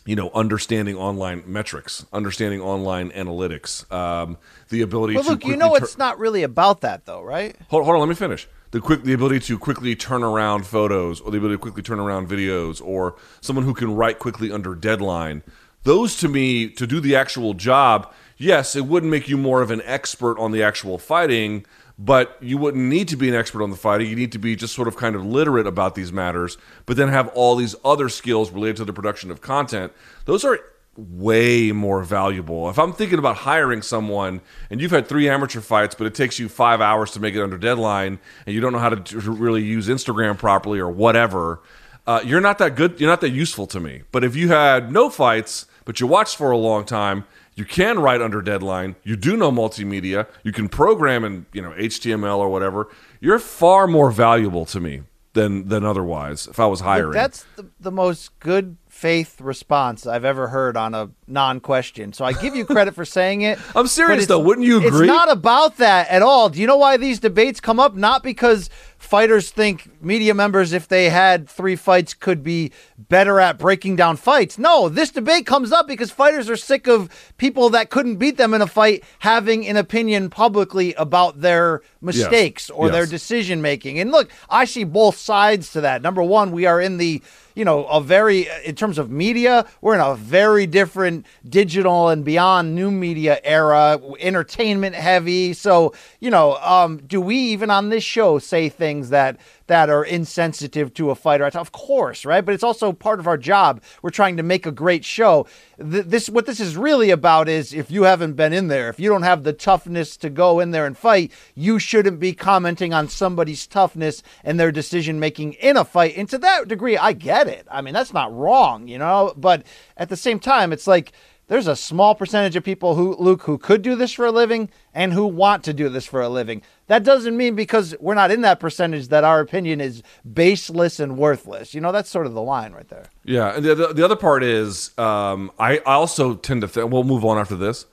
you 0.06 0.16
know, 0.16 0.30
understanding 0.34 0.96
online 0.96 1.44
metrics, 1.46 2.06
understanding 2.12 2.60
online 2.62 3.12
analytics, 3.12 3.92
um, 3.92 4.38
the 4.70 4.82
ability 4.82 5.14
But 5.14 5.24
to. 5.24 5.30
look, 5.32 5.46
you 5.46 5.56
know 5.58 5.78
tur- 5.78 5.84
it's 5.84 5.98
not 5.98 6.18
really 6.18 6.44
about 6.44 6.82
that 6.82 7.06
though, 7.06 7.22
right? 7.22 7.56
hold, 7.70 7.86
hold 7.86 7.96
on, 7.96 8.00
let 8.00 8.10
me 8.10 8.16
finish. 8.16 8.48
The 8.72 8.80
quick, 8.80 9.04
the 9.04 9.14
ability 9.14 9.42
to 9.42 9.60
quickly 9.60 9.96
turn 9.96 10.24
around 10.24 10.66
photos, 10.66 11.20
or 11.20 11.30
the 11.30 11.38
ability 11.38 11.56
to 11.56 11.62
quickly 11.62 11.84
turn 11.84 12.00
around 12.00 12.30
videos, 12.30 12.82
or 12.82 13.16
someone 13.42 13.66
who 13.66 13.74
can 13.74 13.94
write 13.96 14.18
quickly 14.18 14.52
under 14.52 14.76
deadline. 14.76 15.44
Those 15.84 16.16
to 16.18 16.28
me, 16.30 16.70
to 16.70 16.88
do 16.88 17.00
the 17.00 17.16
actual 17.16 17.54
job, 17.54 18.14
yes, 18.42 18.76
it 18.76 18.86
wouldn't 18.86 19.12
make 19.12 19.30
you 19.30 19.38
more 19.38 19.62
of 19.62 19.72
an 19.72 19.82
expert 19.86 20.38
on 20.40 20.52
the 20.52 20.64
actual 20.64 20.98
fighting, 20.98 21.66
but 21.98 22.38
you 22.42 22.58
wouldn't 22.58 22.84
need 22.84 23.08
to 23.10 23.16
be 23.16 23.30
an 23.30 23.36
expert 23.36 23.64
on 23.64 23.70
the 23.70 23.76
fighting. 23.76 24.10
You 24.10 24.16
need 24.16 24.32
to 24.32 24.40
be 24.40 24.56
just 24.56 24.74
sort 24.74 24.88
of 24.88 24.96
kind 24.98 25.16
of 25.16 25.26
literate 25.26 25.68
about 25.68 25.96
these 25.96 26.12
matters, 26.12 26.58
but 26.86 26.98
then 26.98 27.10
have 27.10 27.28
all 27.30 27.56
these 27.56 27.76
other 27.86 28.10
skills 28.10 28.50
related 28.52 28.78
to 28.78 28.86
the 28.86 28.94
production 28.94 29.32
of 29.32 29.42
content. 29.42 29.94
Those 30.26 30.44
are 30.44 30.60
way 30.98 31.72
more 31.72 32.04
valuable. 32.04 32.70
If 32.70 32.78
I'm 32.78 32.92
thinking 32.92 33.18
about 33.18 33.38
hiring 33.38 33.82
someone 33.82 34.42
and 34.70 34.82
you've 34.82 34.92
had 34.92 35.08
three 35.08 35.30
amateur 35.30 35.62
fights, 35.62 35.96
but 35.96 36.06
it 36.06 36.14
takes 36.16 36.38
you 36.38 36.50
five 36.50 36.82
hours 36.82 37.12
to 37.12 37.20
make 37.20 37.36
it 37.36 37.42
under 37.42 37.58
deadline 37.58 38.20
and 38.46 38.54
you 38.54 38.60
don't 38.60 38.74
know 38.74 38.80
how 38.80 38.90
to 38.90 39.32
really 39.32 39.64
use 39.64 39.88
Instagram 39.88 40.38
properly 40.38 40.80
or 40.80 40.90
whatever, 40.90 41.62
uh, 42.08 42.22
you're 42.26 42.42
not 42.42 42.58
that 42.58 42.76
good. 42.76 43.00
You're 43.00 43.10
not 43.10 43.22
that 43.22 43.30
useful 43.30 43.68
to 43.68 43.80
me. 43.80 44.02
But 44.12 44.24
if 44.24 44.36
you 44.36 44.50
had 44.50 44.92
no 44.92 45.10
fights, 45.10 45.68
but 45.86 46.00
you 46.00 46.08
watched 46.08 46.36
for 46.36 46.52
a 46.52 46.58
long 46.58 46.84
time, 46.84 47.26
you 47.56 47.66
can 47.66 48.00
write 48.00 48.22
under 48.22 48.42
deadline. 48.42 48.96
You 49.04 49.16
do 49.16 49.36
know 49.36 49.52
multimedia. 49.52 50.28
You 50.44 50.52
can 50.52 50.70
program 50.70 51.24
in 51.24 51.46
you 51.54 51.62
know 51.62 51.72
HTML 51.72 52.38
or 52.38 52.50
whatever. 52.50 52.88
You're 53.20 53.40
far 53.40 53.88
more 53.88 54.12
valuable 54.12 54.66
to 54.66 54.80
me 54.80 55.04
than 55.34 55.68
than 55.68 55.86
otherwise 55.86 56.48
if 56.48 56.60
I 56.60 56.66
was 56.66 56.82
hiring. 56.82 57.14
That's 57.14 57.46
the, 57.56 57.70
the 57.80 57.92
most 57.92 58.38
good 58.40 58.78
faith 58.90 59.40
response 59.42 60.06
I've 60.06 60.26
ever 60.26 60.50
heard 60.50 60.78
on 60.78 60.94
a 60.94 61.10
non-question. 61.32 62.14
So 62.14 62.26
I 62.26 62.34
give 62.34 62.56
you 62.56 62.66
credit 62.66 62.94
for 62.94 63.06
saying 63.06 63.42
it. 63.42 63.60
I'm 63.76 63.88
serious 63.88 64.28
though. 64.28 64.40
Wouldn't 64.40 64.68
you 64.68 64.78
agree? 64.78 64.90
It's 64.90 65.08
not 65.08 65.32
about 65.32 65.78
that 65.78 66.10
at 66.10 66.22
all. 66.22 66.50
Do 66.50 66.60
you 66.60 66.68
know 66.68 66.78
why 66.78 66.98
these 66.98 67.20
debates 67.20 67.60
come 67.60 67.80
up? 67.80 67.96
Not 67.96 68.24
because 68.24 68.70
fighters 68.98 69.50
think 69.50 69.90
media 70.02 70.34
members, 70.34 70.74
if 70.74 70.88
they 70.88 71.10
had 71.10 71.50
three 71.50 71.76
fights, 71.76 72.14
could 72.14 72.44
be 72.44 72.72
better 72.98 73.40
at 73.40 73.58
breaking 73.58 73.96
down 73.96 74.16
fights. 74.16 74.58
No, 74.60 74.90
this 74.90 75.10
debate 75.10 75.46
comes 75.46 75.72
up 75.72 75.88
because 75.88 76.12
fighters 76.12 76.50
are 76.50 76.56
sick 76.56 76.88
of 76.88 77.10
people 77.38 77.70
that 77.72 77.90
couldn't 77.90 78.18
beat 78.18 78.38
them 78.38 78.54
in 78.54 78.62
a 78.62 78.68
fight 78.68 79.04
having 79.20 79.68
an 79.68 79.78
opinion 79.78 80.30
publicly 80.30 80.94
about 80.96 81.42
their 81.42 81.82
mistakes 82.00 82.70
or 82.70 82.90
their 82.90 83.06
decision 83.06 83.62
making. 83.62 84.00
And 84.00 84.12
look, 84.12 84.32
I 84.50 84.66
see 84.66 84.84
both 84.84 85.18
sides 85.18 85.72
to 85.74 85.82
that. 85.82 86.02
Number 86.02 86.22
one, 86.22 86.52
we 86.52 86.66
are 86.66 86.80
in 86.80 86.98
the 86.98 87.22
you 87.56 87.66
know, 87.66 87.86
a 87.86 88.02
very, 88.02 88.48
in 88.66 88.76
terms 88.76 88.98
of 88.98 89.12
media, 89.12 89.66
we're 89.82 89.96
in 89.96 90.00
a 90.00 90.16
very 90.16 90.66
different 90.66 91.21
digital 91.48 92.10
and 92.10 92.24
beyond 92.26 92.76
new 92.76 92.92
media 92.92 93.40
era, 93.44 94.00
entertainment 94.20 94.96
heavy. 94.96 95.54
So, 95.54 95.94
you 96.20 96.30
know, 96.30 96.58
um, 96.58 96.98
do 96.98 97.22
we 97.22 97.38
even 97.38 97.70
on 97.70 97.90
this 97.90 98.04
show 98.04 98.40
say 98.40 98.70
things 98.70 99.10
that, 99.10 99.38
that 99.72 99.90
are 99.90 100.04
insensitive 100.04 100.94
to 100.96 101.12
a 101.12 101.16
fighter? 101.16 101.46
Of 101.46 101.72
course, 101.72 102.26
right? 102.26 102.44
But 102.44 102.54
it's 102.54 102.64
also 102.64 102.92
part 102.92 103.22
of 103.22 103.28
our 103.28 103.38
job. 103.38 103.82
We're 104.02 104.10
trying 104.10 104.36
to 104.36 104.44
make 104.44 104.66
a 104.66 104.72
great 104.72 105.06
show. 105.06 105.48
Th- 105.80 106.04
This, 106.06 106.30
what 106.30 106.46
this 106.46 106.60
is 106.60 106.76
really 106.76 107.10
about 107.10 107.48
is 107.48 107.74
if 107.74 107.90
you 107.90 108.04
haven't 108.04 108.34
been 108.34 108.52
in 108.52 108.68
there, 108.68 108.90
if 108.90 109.00
you 109.00 109.08
don't 109.10 109.24
have 109.24 109.44
the 109.44 109.54
toughness 109.54 110.18
to 110.18 110.30
go 110.30 110.60
in 110.60 110.72
there 110.72 110.86
and 110.86 110.98
fight, 110.98 111.32
you 111.56 111.80
shouldn't 111.80 112.20
be 112.20 112.34
commenting 112.34 112.94
on 112.94 113.08
somebody's 113.08 113.66
toughness 113.66 114.22
and 114.44 114.60
their 114.60 114.74
decision 114.74 115.22
making 115.22 115.54
in 115.54 115.78
a 115.78 115.86
fight. 115.86 116.18
And 116.18 116.28
to 116.30 116.38
that 116.40 116.68
degree, 116.68 116.98
I 116.98 117.14
get 117.14 117.48
it. 117.48 117.66
I 117.72 117.80
mean, 117.82 117.94
that's 117.94 118.12
not 118.14 118.36
wrong, 118.36 118.90
you 118.90 118.98
know. 118.98 119.34
But 119.38 119.64
at 119.96 120.10
the 120.10 120.18
same 120.18 120.40
time, 120.40 120.74
it's 120.74 120.86
like 120.88 121.14
there's 121.52 121.68
a 121.68 121.76
small 121.76 122.16
percentage 122.16 122.56
of 122.56 122.64
people 122.64 122.96
who 122.96 123.14
Luke 123.18 123.42
who 123.42 123.58
could 123.58 123.82
do 123.82 123.94
this 123.98 124.14
for 124.14 124.26
a 124.26 124.32
living 124.32 124.70
and 124.94 125.12
who 125.12 125.28
want 125.28 125.66
to 125.66 125.74
do 125.74 125.90
this 125.90 126.06
for 126.06 126.22
a 126.22 126.30
living. 126.30 126.62
That 126.88 127.04
doesn't 127.04 127.36
mean 127.36 127.56
because 127.56 127.94
we're 128.00 128.14
not 128.14 128.32
in 128.32 128.40
that 128.44 128.62
percentage 128.62 129.10
that 129.10 129.26
our 129.26 129.42
opinion 129.42 129.82
is 129.82 130.02
baseless 130.34 130.98
and 130.98 131.18
worthless. 131.18 131.74
You 131.74 131.82
know, 131.82 131.92
that's 131.92 132.10
sort 132.10 132.26
of 132.26 132.34
the 132.34 132.42
line 132.42 132.72
right 132.72 132.88
there. 132.88 133.04
Yeah, 133.26 133.54
and 133.54 133.66
the, 133.66 133.76
the, 133.76 133.88
the 133.94 134.06
other 134.06 134.16
part 134.16 134.46
is 134.46 134.98
um, 134.98 135.52
I, 135.60 135.80
I 135.80 135.96
also 135.96 136.36
tend 136.36 136.62
to 136.62 136.70
think 136.70 136.90
we'll 136.90 137.04
move 137.04 137.26
on 137.26 137.38
after 137.38 137.58
this. 137.58 137.86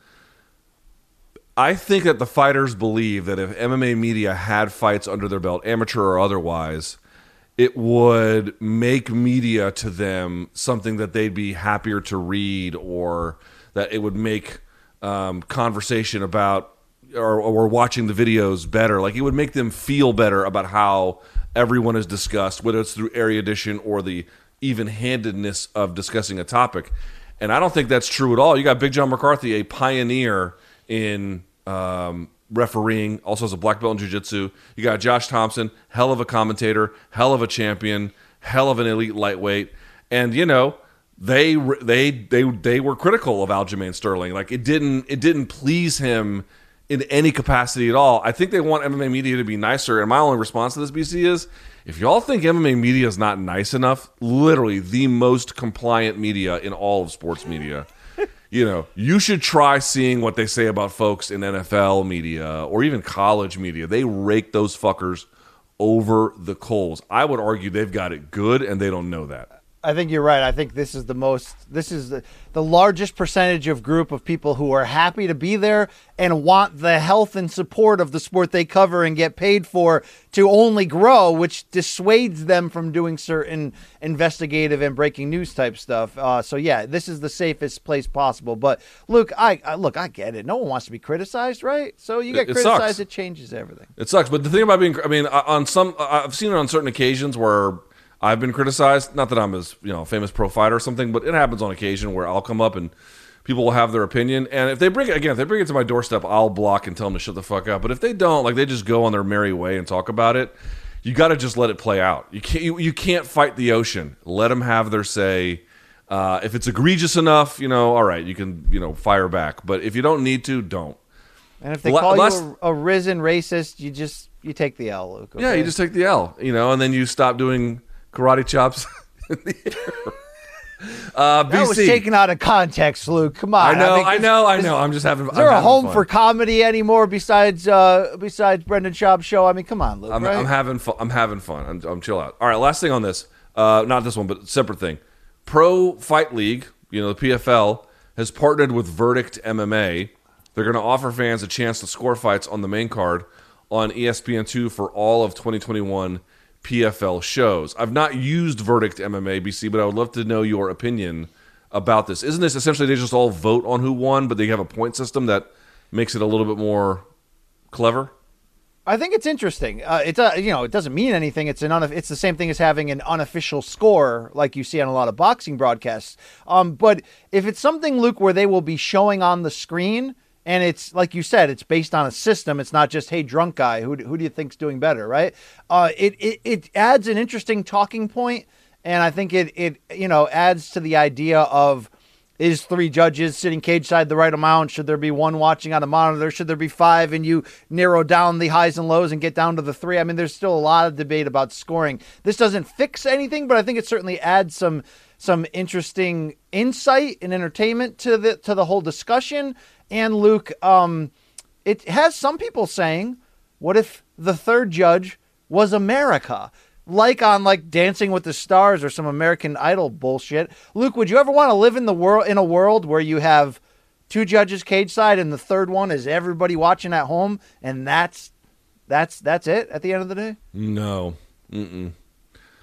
I 1.56 1.74
think 1.74 2.04
that 2.04 2.20
the 2.20 2.26
fighters 2.26 2.76
believe 2.76 3.24
that 3.24 3.40
if 3.40 3.59
MMA 3.59 3.98
media 3.98 4.34
had 4.34 4.72
fights 4.72 5.09
under 5.09 5.26
their 5.26 5.40
belt, 5.40 5.66
amateur 5.66 6.02
or 6.02 6.20
otherwise, 6.20 6.96
it 7.59 7.76
would 7.76 8.59
make 8.61 9.11
media 9.11 9.70
to 9.72 9.90
them 9.90 10.48
something 10.54 10.96
that 10.96 11.12
they'd 11.12 11.34
be 11.34 11.52
happier 11.54 12.00
to 12.00 12.16
read, 12.16 12.74
or 12.74 13.38
that 13.74 13.92
it 13.92 13.98
would 13.98 14.16
make 14.16 14.61
um, 15.02 15.42
conversation 15.42 16.22
about 16.22 16.74
or, 17.14 17.40
or 17.40 17.68
watching 17.68 18.06
the 18.06 18.14
videos 18.14 18.70
better. 18.70 19.00
Like 19.00 19.14
it 19.16 19.22
would 19.22 19.34
make 19.34 19.52
them 19.52 19.70
feel 19.70 20.12
better 20.12 20.44
about 20.44 20.66
how 20.66 21.20
everyone 21.56 21.96
is 21.96 22.06
discussed, 22.06 22.62
whether 22.62 22.80
it's 22.80 22.94
through 22.94 23.11
erudition 23.14 23.80
or 23.80 24.02
the 24.02 24.24
even-handedness 24.61 25.68
of 25.74 25.94
discussing 25.94 26.38
a 26.38 26.44
topic. 26.44 26.92
And 27.40 27.52
I 27.52 27.61
don't 27.61 27.72
think 27.72 27.88
that's 27.88 28.09
true 28.09 28.32
at 28.32 28.38
all. 28.38 28.56
You 28.56 28.64
got 28.64 28.78
Big 28.78 28.92
John 28.92 29.11
McCarthy, 29.11 29.54
a 29.54 29.62
pioneer 29.62 30.54
in 30.88 31.44
um, 31.66 32.28
refereeing, 32.51 33.18
also 33.20 33.44
has 33.44 33.53
a 33.53 33.57
black 33.57 33.80
belt 33.80 33.92
in 33.92 33.99
jiu-jitsu. 33.99 34.51
You 34.76 34.84
got 34.84 35.01
Josh 35.01 35.28
Thomson, 35.28 35.70
hell 35.90 36.12
of 36.12 36.20
a 36.20 36.24
commentator, 36.24 36.92
hell 37.11 37.32
of 37.32 37.42
a 37.42 37.46
champion, 37.46 38.12
hell 38.40 38.70
of 38.70 38.78
an 38.78 38.86
elite 38.86 39.14
lightweight. 39.14 39.72
And 40.11 40.34
you 40.34 40.46
know, 40.46 40.76
they 41.16 41.57
they 41.82 42.11
they 42.11 42.42
they 42.42 42.80
were 42.80 42.96
critical 42.96 43.42
of 43.42 43.51
Aljamain 43.51 43.94
Sterling. 43.94 44.32
Like 44.32 44.53
it 44.53 44.64
didn't 44.64 45.07
it 45.09 45.20
didn't 45.20 45.46
please 45.46 45.99
him 45.99 46.44
in 46.88 47.03
any 47.03 47.30
capacity 47.32 47.88
at 47.88 47.94
all. 47.94 48.22
I 48.24 48.32
think 48.32 48.51
they 48.51 48.61
want 48.61 48.84
MMA 48.84 49.11
media 49.11 49.36
to 49.36 49.44
be 49.44 49.57
nicer. 49.57 50.01
And 50.01 50.09
my 50.09 50.18
only 50.18 50.38
response 50.38 50.74
to 50.74 50.80
this 50.80 50.90
BC 50.90 51.26
is 51.26 51.49
if 51.84 51.99
y'all 51.99 52.20
think 52.20 52.42
MMA 52.42 52.78
media 52.78 53.07
is 53.07 53.18
not 53.18 53.38
nice 53.38 53.74
enough, 53.74 54.11
literally 54.20 54.78
the 54.78 55.07
most 55.07 55.55
compliant 55.55 56.18
media 56.18 56.59
in 56.59 56.72
all 56.72 57.03
of 57.03 57.12
sports 57.12 57.46
media, 57.46 57.86
you 58.51 58.64
know, 58.64 58.86
you 58.94 59.18
should 59.18 59.42
try 59.42 59.78
seeing 59.78 60.20
what 60.20 60.36
they 60.36 60.46
say 60.46 60.66
about 60.66 60.92
folks 60.92 61.30
in 61.30 61.42
NFL 61.42 62.07
media 62.07 62.64
or 62.64 62.82
even 62.82 63.03
college 63.03 63.59
media. 63.59 63.86
They 63.86 64.05
rake 64.05 64.53
those 64.53 64.76
fuckers 64.76 65.26
over 65.78 66.32
the 66.36 66.55
coals. 66.55 67.03
I 67.11 67.24
would 67.24 67.40
argue 67.40 67.70
they've 67.70 67.92
got 67.92 68.12
it 68.12 68.30
good 68.30 68.62
and 68.62 68.80
they 68.80 68.90
don't 68.90 69.11
know 69.11 69.26
that. 69.26 69.57
I 69.82 69.94
think 69.94 70.10
you're 70.10 70.22
right. 70.22 70.42
I 70.42 70.50
think 70.50 70.74
this 70.74 70.92
is 70.94 71.04
the 71.06 71.14
most, 71.14 71.72
this 71.72 71.92
is 71.92 72.10
the, 72.10 72.24
the 72.52 72.62
largest 72.62 73.14
percentage 73.14 73.68
of 73.68 73.80
group 73.80 74.10
of 74.10 74.24
people 74.24 74.56
who 74.56 74.72
are 74.72 74.84
happy 74.84 75.28
to 75.28 75.34
be 75.36 75.54
there 75.54 75.88
and 76.18 76.42
want 76.42 76.78
the 76.80 76.98
health 76.98 77.36
and 77.36 77.48
support 77.50 78.00
of 78.00 78.10
the 78.10 78.18
sport 78.18 78.50
they 78.50 78.64
cover 78.64 79.04
and 79.04 79.14
get 79.16 79.36
paid 79.36 79.68
for 79.68 80.02
to 80.32 80.50
only 80.50 80.84
grow, 80.84 81.30
which 81.30 81.70
dissuades 81.70 82.46
them 82.46 82.68
from 82.68 82.90
doing 82.90 83.16
certain 83.16 83.72
investigative 84.12 84.82
and 84.82 84.96
breaking 84.96 85.30
news 85.30 85.54
type 85.54 85.76
stuff. 85.78 86.18
Uh, 86.18 86.42
so 86.42 86.56
yeah, 86.56 86.84
this 86.84 87.08
is 87.08 87.20
the 87.20 87.28
safest 87.28 87.84
place 87.84 88.08
possible. 88.08 88.56
But 88.56 88.80
look, 89.06 89.32
I, 89.38 89.60
I 89.64 89.76
look, 89.76 89.96
I 89.96 90.08
get 90.08 90.34
it. 90.34 90.44
No 90.44 90.56
one 90.56 90.68
wants 90.68 90.86
to 90.86 90.92
be 90.92 90.98
criticized, 90.98 91.62
right? 91.62 91.94
So 92.00 92.18
you 92.18 92.32
get 92.32 92.40
It- 92.48 92.50
it 92.50 92.54
criticized, 92.54 92.82
sucks. 92.96 92.98
it 92.98 93.08
changes 93.10 93.54
everything. 93.54 93.86
It 93.96 94.08
sucks, 94.08 94.28
but 94.28 94.42
the 94.42 94.50
thing 94.50 94.62
about 94.62 94.80
being, 94.80 94.96
I 95.04 95.06
mean, 95.06 95.26
on 95.26 95.66
some, 95.66 95.94
I've 96.00 96.34
seen 96.34 96.50
it 96.50 96.56
on 96.56 96.66
certain 96.66 96.88
occasions 96.88 97.36
where 97.38 97.78
I've 98.20 98.40
been 98.40 98.52
criticized. 98.52 99.14
Not 99.14 99.28
that 99.28 99.38
I'm 99.38 99.54
as 99.54 99.76
you 99.82 99.92
know 99.92 100.04
famous 100.04 100.30
pro 100.30 100.48
fighter 100.48 100.76
or 100.76 100.80
something, 100.80 101.12
but 101.12 101.24
it 101.24 101.34
happens 101.34 101.62
on 101.62 101.70
occasion 101.70 102.14
where 102.14 102.26
I'll 102.26 102.42
come 102.42 102.60
up 102.60 102.74
and 102.76 102.90
people 103.44 103.64
will 103.64 103.72
have 103.72 103.92
their 103.92 104.02
opinion. 104.02 104.48
And 104.50 104.70
if 104.70 104.78
they 104.78 104.88
bring 104.88 105.08
it 105.08 105.16
again, 105.16 105.32
if 105.32 105.36
they 105.36 105.44
bring 105.44 105.62
it 105.62 105.66
to 105.68 105.72
my 105.74 105.82
doorstep, 105.82 106.24
I'll 106.24 106.50
block 106.50 106.86
and 106.86 106.96
tell 106.96 107.06
them 107.06 107.14
to 107.14 107.18
shut 107.18 107.34
the 107.34 107.42
fuck 107.42 107.68
up. 107.68 107.80
But 107.82 107.90
if 107.90 108.00
they 108.00 108.12
don't, 108.12 108.44
like 108.44 108.54
they 108.56 108.66
just 108.66 108.84
go 108.84 109.04
on 109.04 109.12
their 109.12 109.24
merry 109.24 109.52
way 109.52 109.78
and 109.78 109.86
talk 109.86 110.08
about 110.08 110.36
it, 110.36 110.54
you 111.02 111.14
got 111.14 111.28
to 111.28 111.36
just 111.36 111.56
let 111.56 111.70
it 111.70 111.78
play 111.78 112.00
out. 112.00 112.26
You 112.30 112.40
can't, 112.40 112.64
you, 112.64 112.78
you 112.78 112.92
can't 112.92 113.24
fight 113.26 113.56
the 113.56 113.72
ocean. 113.72 114.16
Let 114.24 114.48
them 114.48 114.60
have 114.62 114.90
their 114.90 115.04
say. 115.04 115.62
Uh, 116.08 116.40
if 116.42 116.54
it's 116.54 116.66
egregious 116.66 117.16
enough, 117.16 117.60
you 117.60 117.68
know, 117.68 117.94
all 117.94 118.02
right, 118.02 118.24
you 118.24 118.34
can 118.34 118.66
you 118.70 118.80
know 118.80 118.94
fire 118.94 119.28
back. 119.28 119.64
But 119.64 119.82
if 119.82 119.94
you 119.94 120.02
don't 120.02 120.24
need 120.24 120.44
to, 120.44 120.62
don't. 120.62 120.96
And 121.60 121.74
if 121.74 121.82
they 121.82 121.90
La- 121.90 122.00
call 122.00 122.16
last- 122.16 122.42
you 122.42 122.58
a, 122.62 122.70
a 122.70 122.74
risen 122.74 123.20
racist, 123.20 123.78
you 123.78 123.90
just 123.90 124.30
you 124.42 124.52
take 124.52 124.76
the 124.76 124.90
L, 124.90 125.14
Luke. 125.14 125.34
Yeah, 125.36 125.54
you 125.54 125.64
just 125.64 125.76
take 125.76 125.92
the 125.92 126.04
L, 126.04 126.36
you 126.40 126.52
know, 126.52 126.72
and 126.72 126.80
then 126.80 126.92
you 126.92 127.04
stop 127.06 127.36
doing 127.36 127.82
karate 128.12 128.46
chops 128.46 128.86
in 129.30 129.38
the 129.44 129.54
air. 129.66 130.12
Uh, 131.14 131.42
BC. 131.44 131.50
That 131.50 131.68
was 131.68 131.76
taken 131.76 132.14
out 132.14 132.30
of 132.30 132.38
context, 132.38 133.09
Luke. 133.09 133.34
Come 133.34 133.52
on. 133.52 133.74
I 133.74 133.78
know, 133.78 133.96
mean, 133.96 134.06
I 134.06 134.18
know, 134.18 134.46
I 134.46 134.61
know. 134.61 134.76
I'm 134.76 134.92
just 134.92 135.04
having. 135.04 135.26
Is 135.28 135.34
there 135.34 135.48
a 135.48 135.61
home 135.61 135.90
for 135.92 136.04
comedy 136.04 136.62
anymore 136.62 137.09
besides 137.09 137.66
uh 137.66 138.16
besides 138.18 138.62
Brendan 138.62 138.92
Schaub's 138.92 139.26
show? 139.26 139.46
I 139.46 139.52
mean, 139.52 139.64
come 139.64 139.82
on, 139.82 140.00
Luke. 140.00 140.12
I'm, 140.12 140.22
right? 140.22 140.36
I'm 140.36 140.44
having 140.46 140.78
fun. 140.78 140.94
I'm 141.00 141.11
having 141.11 141.40
fun. 141.40 141.66
I'm, 141.66 141.84
I'm 141.84 142.00
chill 142.00 142.20
out. 142.20 142.36
All 142.40 142.46
right, 142.46 142.56
last 142.56 142.80
thing 142.80 142.92
on 142.92 143.02
this. 143.02 143.26
Uh, 143.56 143.84
not 143.88 144.04
this 144.04 144.16
one, 144.16 144.28
but 144.28 144.48
separate 144.48 144.78
thing. 144.78 144.98
Pro 145.44 145.94
Fight 145.94 146.32
League, 146.32 146.66
you 146.90 147.00
know, 147.00 147.12
the 147.12 147.28
PFL 147.28 147.84
has 148.16 148.30
partnered 148.30 148.70
with 148.70 148.86
Verdict 148.86 149.40
MMA. 149.44 150.11
they're 150.54 150.64
going 150.64 150.74
to 150.74 150.80
offer 150.80 151.11
fans 151.11 151.42
a 151.42 151.48
chance 151.48 151.80
to 151.80 151.86
score 151.88 152.14
fights 152.14 152.46
on 152.46 152.61
the 152.62 152.68
main 152.68 152.88
card 152.88 153.24
on 153.70 153.90
E 153.92 154.02
ESPN2 154.02 154.70
for 154.70 154.90
all 154.92 155.24
of 155.24 155.34
2021 155.34 156.20
PFL 156.68 157.22
shows. 157.22 157.74
I've 157.76 157.92
not 157.92 158.14
used 158.14 158.60
Verdict 158.60 158.98
MMA 158.98 159.40
BC, 159.40 159.72
but 159.72 159.80
I 159.80 159.86
would 159.86 159.94
love 159.94 160.12
to 160.12 160.22
know 160.22 160.42
your 160.42 160.68
opinion 160.68 161.28
about 161.72 162.06
this. 162.06 162.22
Isn't 162.22 162.42
this 162.42 162.54
essentially 162.54 162.86
they 162.86 162.94
just 162.94 163.14
all 163.14 163.30
vote 163.30 163.64
on 163.64 163.80
who 163.80 163.90
won, 163.90 164.28
but 164.28 164.36
they 164.36 164.48
have 164.48 164.60
a 164.60 164.66
point 164.66 164.94
system 164.94 165.24
that 165.26 165.50
makes 165.90 166.14
it 166.14 166.20
a 166.20 166.26
little 166.26 166.44
bit 166.44 166.58
more 166.58 167.06
clever? 167.70 168.12
I 168.86 168.98
think 168.98 169.14
it's 169.14 169.24
interesting. 169.24 169.82
Uh, 169.82 170.02
it 170.04 170.18
uh, 170.18 170.32
you 170.36 170.50
know 170.50 170.62
it 170.64 170.70
doesn't 170.70 170.92
mean 170.92 171.14
anything. 171.14 171.46
It's 171.46 171.62
an 171.62 171.72
uno- 171.72 171.90
it's 171.90 172.08
the 172.08 172.16
same 172.16 172.36
thing 172.36 172.50
as 172.50 172.58
having 172.58 172.90
an 172.90 173.00
unofficial 173.00 173.62
score 173.62 174.30
like 174.34 174.54
you 174.54 174.62
see 174.62 174.78
on 174.82 174.88
a 174.88 174.92
lot 174.92 175.08
of 175.08 175.16
boxing 175.16 175.56
broadcasts. 175.56 176.18
Um, 176.46 176.74
but 176.74 177.00
if 177.32 177.46
it's 177.46 177.60
something, 177.60 177.98
Luke, 177.98 178.20
where 178.20 178.34
they 178.34 178.44
will 178.44 178.60
be 178.60 178.76
showing 178.76 179.22
on 179.22 179.42
the 179.42 179.50
screen, 179.50 180.14
and 180.49 180.64
it's 180.64 180.94
like 180.94 181.14
you 181.14 181.22
said, 181.22 181.51
it's 181.51 181.62
based 181.62 181.94
on 181.94 182.07
a 182.07 182.11
system. 182.11 182.59
It's 182.59 182.72
not 182.72 182.88
just 182.88 183.11
hey 183.11 183.22
drunk 183.22 183.57
guy, 183.57 183.82
who 183.82 183.94
who 183.96 184.16
do 184.16 184.24
you 184.24 184.30
think's 184.30 184.57
doing 184.57 184.80
better, 184.80 185.07
right? 185.07 185.34
Uh, 185.68 185.90
it, 185.96 186.14
it 186.18 186.40
it 186.42 186.70
adds 186.74 187.07
an 187.07 187.18
interesting 187.18 187.62
talking 187.62 188.09
point, 188.09 188.46
and 188.82 189.03
I 189.03 189.11
think 189.11 189.34
it 189.34 189.53
it 189.55 189.76
you 189.94 190.09
know 190.09 190.26
adds 190.28 190.70
to 190.70 190.80
the 190.80 190.96
idea 190.96 191.40
of 191.40 191.90
is 192.38 192.62
three 192.62 192.88
judges 192.88 193.36
sitting 193.36 193.61
cage 193.61 193.86
side 193.86 194.09
the 194.09 194.16
right 194.16 194.32
amount? 194.32 194.70
Should 194.70 194.86
there 194.86 194.96
be 194.96 195.11
one 195.11 195.38
watching 195.38 195.74
on 195.74 195.82
a 195.82 195.86
monitor? 195.86 196.30
Should 196.30 196.46
there 196.46 196.57
be 196.57 196.68
five? 196.68 197.12
And 197.12 197.26
you 197.26 197.44
narrow 197.68 198.03
down 198.03 198.38
the 198.38 198.49
highs 198.49 198.78
and 198.78 198.88
lows 198.88 199.12
and 199.12 199.20
get 199.20 199.34
down 199.34 199.57
to 199.57 199.62
the 199.62 199.74
three. 199.74 199.99
I 199.99 200.05
mean, 200.05 200.16
there's 200.16 200.34
still 200.34 200.57
a 200.57 200.59
lot 200.59 200.86
of 200.86 200.96
debate 200.96 201.26
about 201.26 201.53
scoring. 201.53 202.01
This 202.22 202.36
doesn't 202.36 202.64
fix 202.64 203.05
anything, 203.05 203.49
but 203.49 203.57
I 203.59 203.62
think 203.62 203.78
it 203.78 203.86
certainly 203.86 204.18
adds 204.20 204.57
some 204.57 204.82
some 205.18 205.44
interesting 205.53 206.36
insight 206.53 207.18
and 207.20 207.34
entertainment 207.34 207.99
to 207.99 208.16
the 208.16 208.36
to 208.38 208.55
the 208.55 208.64
whole 208.64 208.80
discussion. 208.80 209.57
And 209.91 210.14
Luke, 210.14 210.53
um, 210.62 211.11
it 211.64 211.89
has 211.89 212.14
some 212.14 212.39
people 212.39 212.66
saying, 212.66 213.16
"What 213.59 213.76
if 213.76 214.05
the 214.16 214.34
third 214.34 214.70
judge 214.70 215.18
was 215.49 215.72
America?" 215.72 216.51
like 216.89 217.22
on 217.22 217.45
like 217.45 217.70
Dancing 217.70 218.11
with 218.11 218.24
the 218.24 218.32
Stars 218.32 218.82
or 218.82 218.91
some 218.91 219.07
American 219.07 219.57
Idol 219.57 219.91
bullshit. 219.91 220.51
Luke, 220.74 220.97
would 220.97 221.11
you 221.11 221.18
ever 221.18 221.30
want 221.30 221.51
to 221.51 221.55
live 221.55 221.76
in 221.76 221.86
the 221.86 221.95
world 221.95 222.26
in 222.26 222.39
a 222.39 222.45
world 222.45 222.84
where 222.84 223.01
you 223.01 223.18
have 223.18 223.61
two 224.09 224.24
judges 224.24 224.64
cage 224.64 224.91
side 224.91 225.18
and 225.18 225.32
the 225.32 225.39
third 225.39 225.68
one 225.68 225.91
is 225.91 226.07
everybody 226.07 226.57
watching 226.57 226.95
at 226.95 227.05
home 227.05 227.39
and 227.62 227.86
that's 227.86 228.32
that's 228.86 229.20
that's 229.20 229.47
it 229.47 229.68
at 229.68 229.82
the 229.82 229.93
end 229.93 230.03
of 230.03 230.09
the 230.09 230.14
day? 230.14 230.36
No. 230.53 231.14
Mm-mm. 231.53 231.93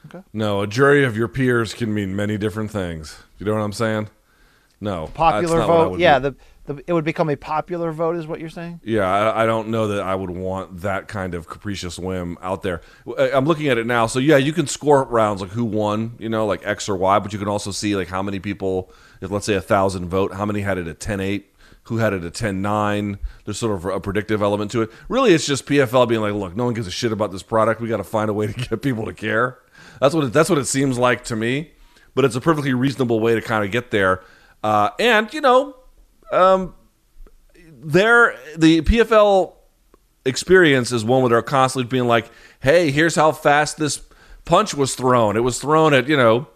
Okay. 0.08 0.24
No, 0.34 0.62
a 0.62 0.68
jury 0.68 1.04
of 1.04 1.18
your 1.18 1.28
peers 1.28 1.74
can 1.74 1.94
mean 1.94 2.16
many 2.16 2.38
different 2.38 2.72
things. 2.72 3.24
You 3.40 3.46
know 3.46 3.54
what 3.54 3.62
I'm 3.62 3.74
saying? 3.74 4.10
No. 4.80 5.08
Popular 5.14 5.42
that's 5.42 5.68
not 5.68 5.70
what 5.70 5.86
I 5.86 5.90
vote. 5.90 6.00
Yeah, 6.00 6.20
do. 6.20 6.30
the, 6.30 6.36
the 6.66 6.84
it 6.88 6.94
would 6.94 7.04
become 7.06 7.30
a 7.30 7.36
popular 7.36 7.92
vote 7.92 8.16
is 8.16 8.28
what 8.28 8.40
you're 8.40 8.50
saying? 8.50 8.82
Yeah, 8.84 9.08
I, 9.08 9.44
I 9.44 9.46
don't 9.46 9.70
know 9.70 9.88
that 9.90 10.02
I 10.02 10.16
would 10.16 10.30
want 10.32 10.82
that 10.82 11.08
kind 11.08 11.34
of 11.36 11.48
capricious 11.48 11.98
whim 12.00 12.38
out 12.42 12.62
there. 12.64 12.82
I- 13.18 13.32
I'm 13.32 13.46
looking 13.46 13.68
at 13.68 13.78
it 13.78 13.86
now. 13.86 14.08
So 14.08 14.20
yeah, 14.20 14.38
you 14.38 14.54
can 14.54 14.68
score 14.68 15.04
rounds 15.04 15.42
like 15.42 15.52
who 15.52 15.66
won, 15.66 16.16
you 16.20 16.30
know, 16.30 16.46
like 16.46 16.66
X 16.66 16.90
or 16.90 16.96
Y, 16.96 17.20
but 17.20 17.34
you 17.34 17.40
can 17.40 17.48
also 17.48 17.72
see 17.72 17.96
like 17.96 18.08
how 18.08 18.22
many 18.24 18.40
people, 18.40 18.92
if 19.22 19.32
let's 19.32 19.46
say 19.46 19.54
a 19.56 19.62
thousand 19.62 20.10
vote, 20.10 20.34
how 20.34 20.46
many 20.46 20.62
had 20.62 20.78
it 20.78 20.88
at 20.88 21.00
10-8, 21.00 21.44
who 21.84 21.98
had 21.98 22.14
it 22.14 22.24
at 22.24 22.34
10-9. 22.34 23.20
There's 23.46 23.60
sort 23.60 23.76
of 23.76 23.86
a 23.86 24.00
predictive 24.00 24.42
element 24.42 24.72
to 24.72 24.82
it. 24.82 24.92
Really, 25.08 25.34
it's 25.34 25.46
just 25.46 25.66
PFL 25.68 26.08
being 26.08 26.22
like, 26.22 26.34
look, 26.34 26.56
no 26.56 26.66
one 26.66 26.74
gives 26.74 26.88
a 26.88 26.92
shit 26.92 27.12
about 27.12 27.32
this 27.32 27.44
product. 27.44 27.80
We 27.80 27.88
got 27.88 27.98
to 27.98 28.04
find 28.04 28.30
a 28.30 28.34
way 28.34 28.48
to 28.48 28.54
get 28.54 28.82
people 28.82 29.06
to 29.06 29.14
care. 29.14 29.60
That's 30.02 30.16
what 30.16 30.26
it, 30.26 30.34
that's 30.34 30.50
what 30.50 30.58
it 30.58 30.66
seems 30.66 30.98
like 30.98 31.24
to 31.26 31.36
me. 31.36 31.72
But 32.16 32.26
it's 32.26 32.36
a 32.36 32.42
perfectly 32.42 32.74
reasonable 32.74 33.20
way 33.20 33.36
to 33.36 33.42
kind 33.42 33.64
of 33.64 33.72
get 33.72 33.92
there. 33.92 34.24
Uh, 34.64 34.90
and 35.00 35.32
you 35.34 35.42
know, 35.42 35.76
there 36.32 38.36
the 38.58 38.82
PFL 38.82 39.54
experience 40.26 40.92
is 40.92 41.06
one 41.06 41.22
where 41.22 41.30
they're 41.30 41.42
constantly 41.42 41.90
being 41.90 42.08
like, 42.08 42.30
"Hey, 42.60 42.92
here's 42.92 43.16
how 43.16 43.32
fast 43.32 43.78
this 43.78 44.02
punch 44.44 44.74
was 44.74 44.96
thrown. 44.96 45.38
It 45.38 45.42
was 45.42 45.60
thrown 45.60 45.94
at 45.94 46.08
you 46.08 46.18
know." 46.18 46.48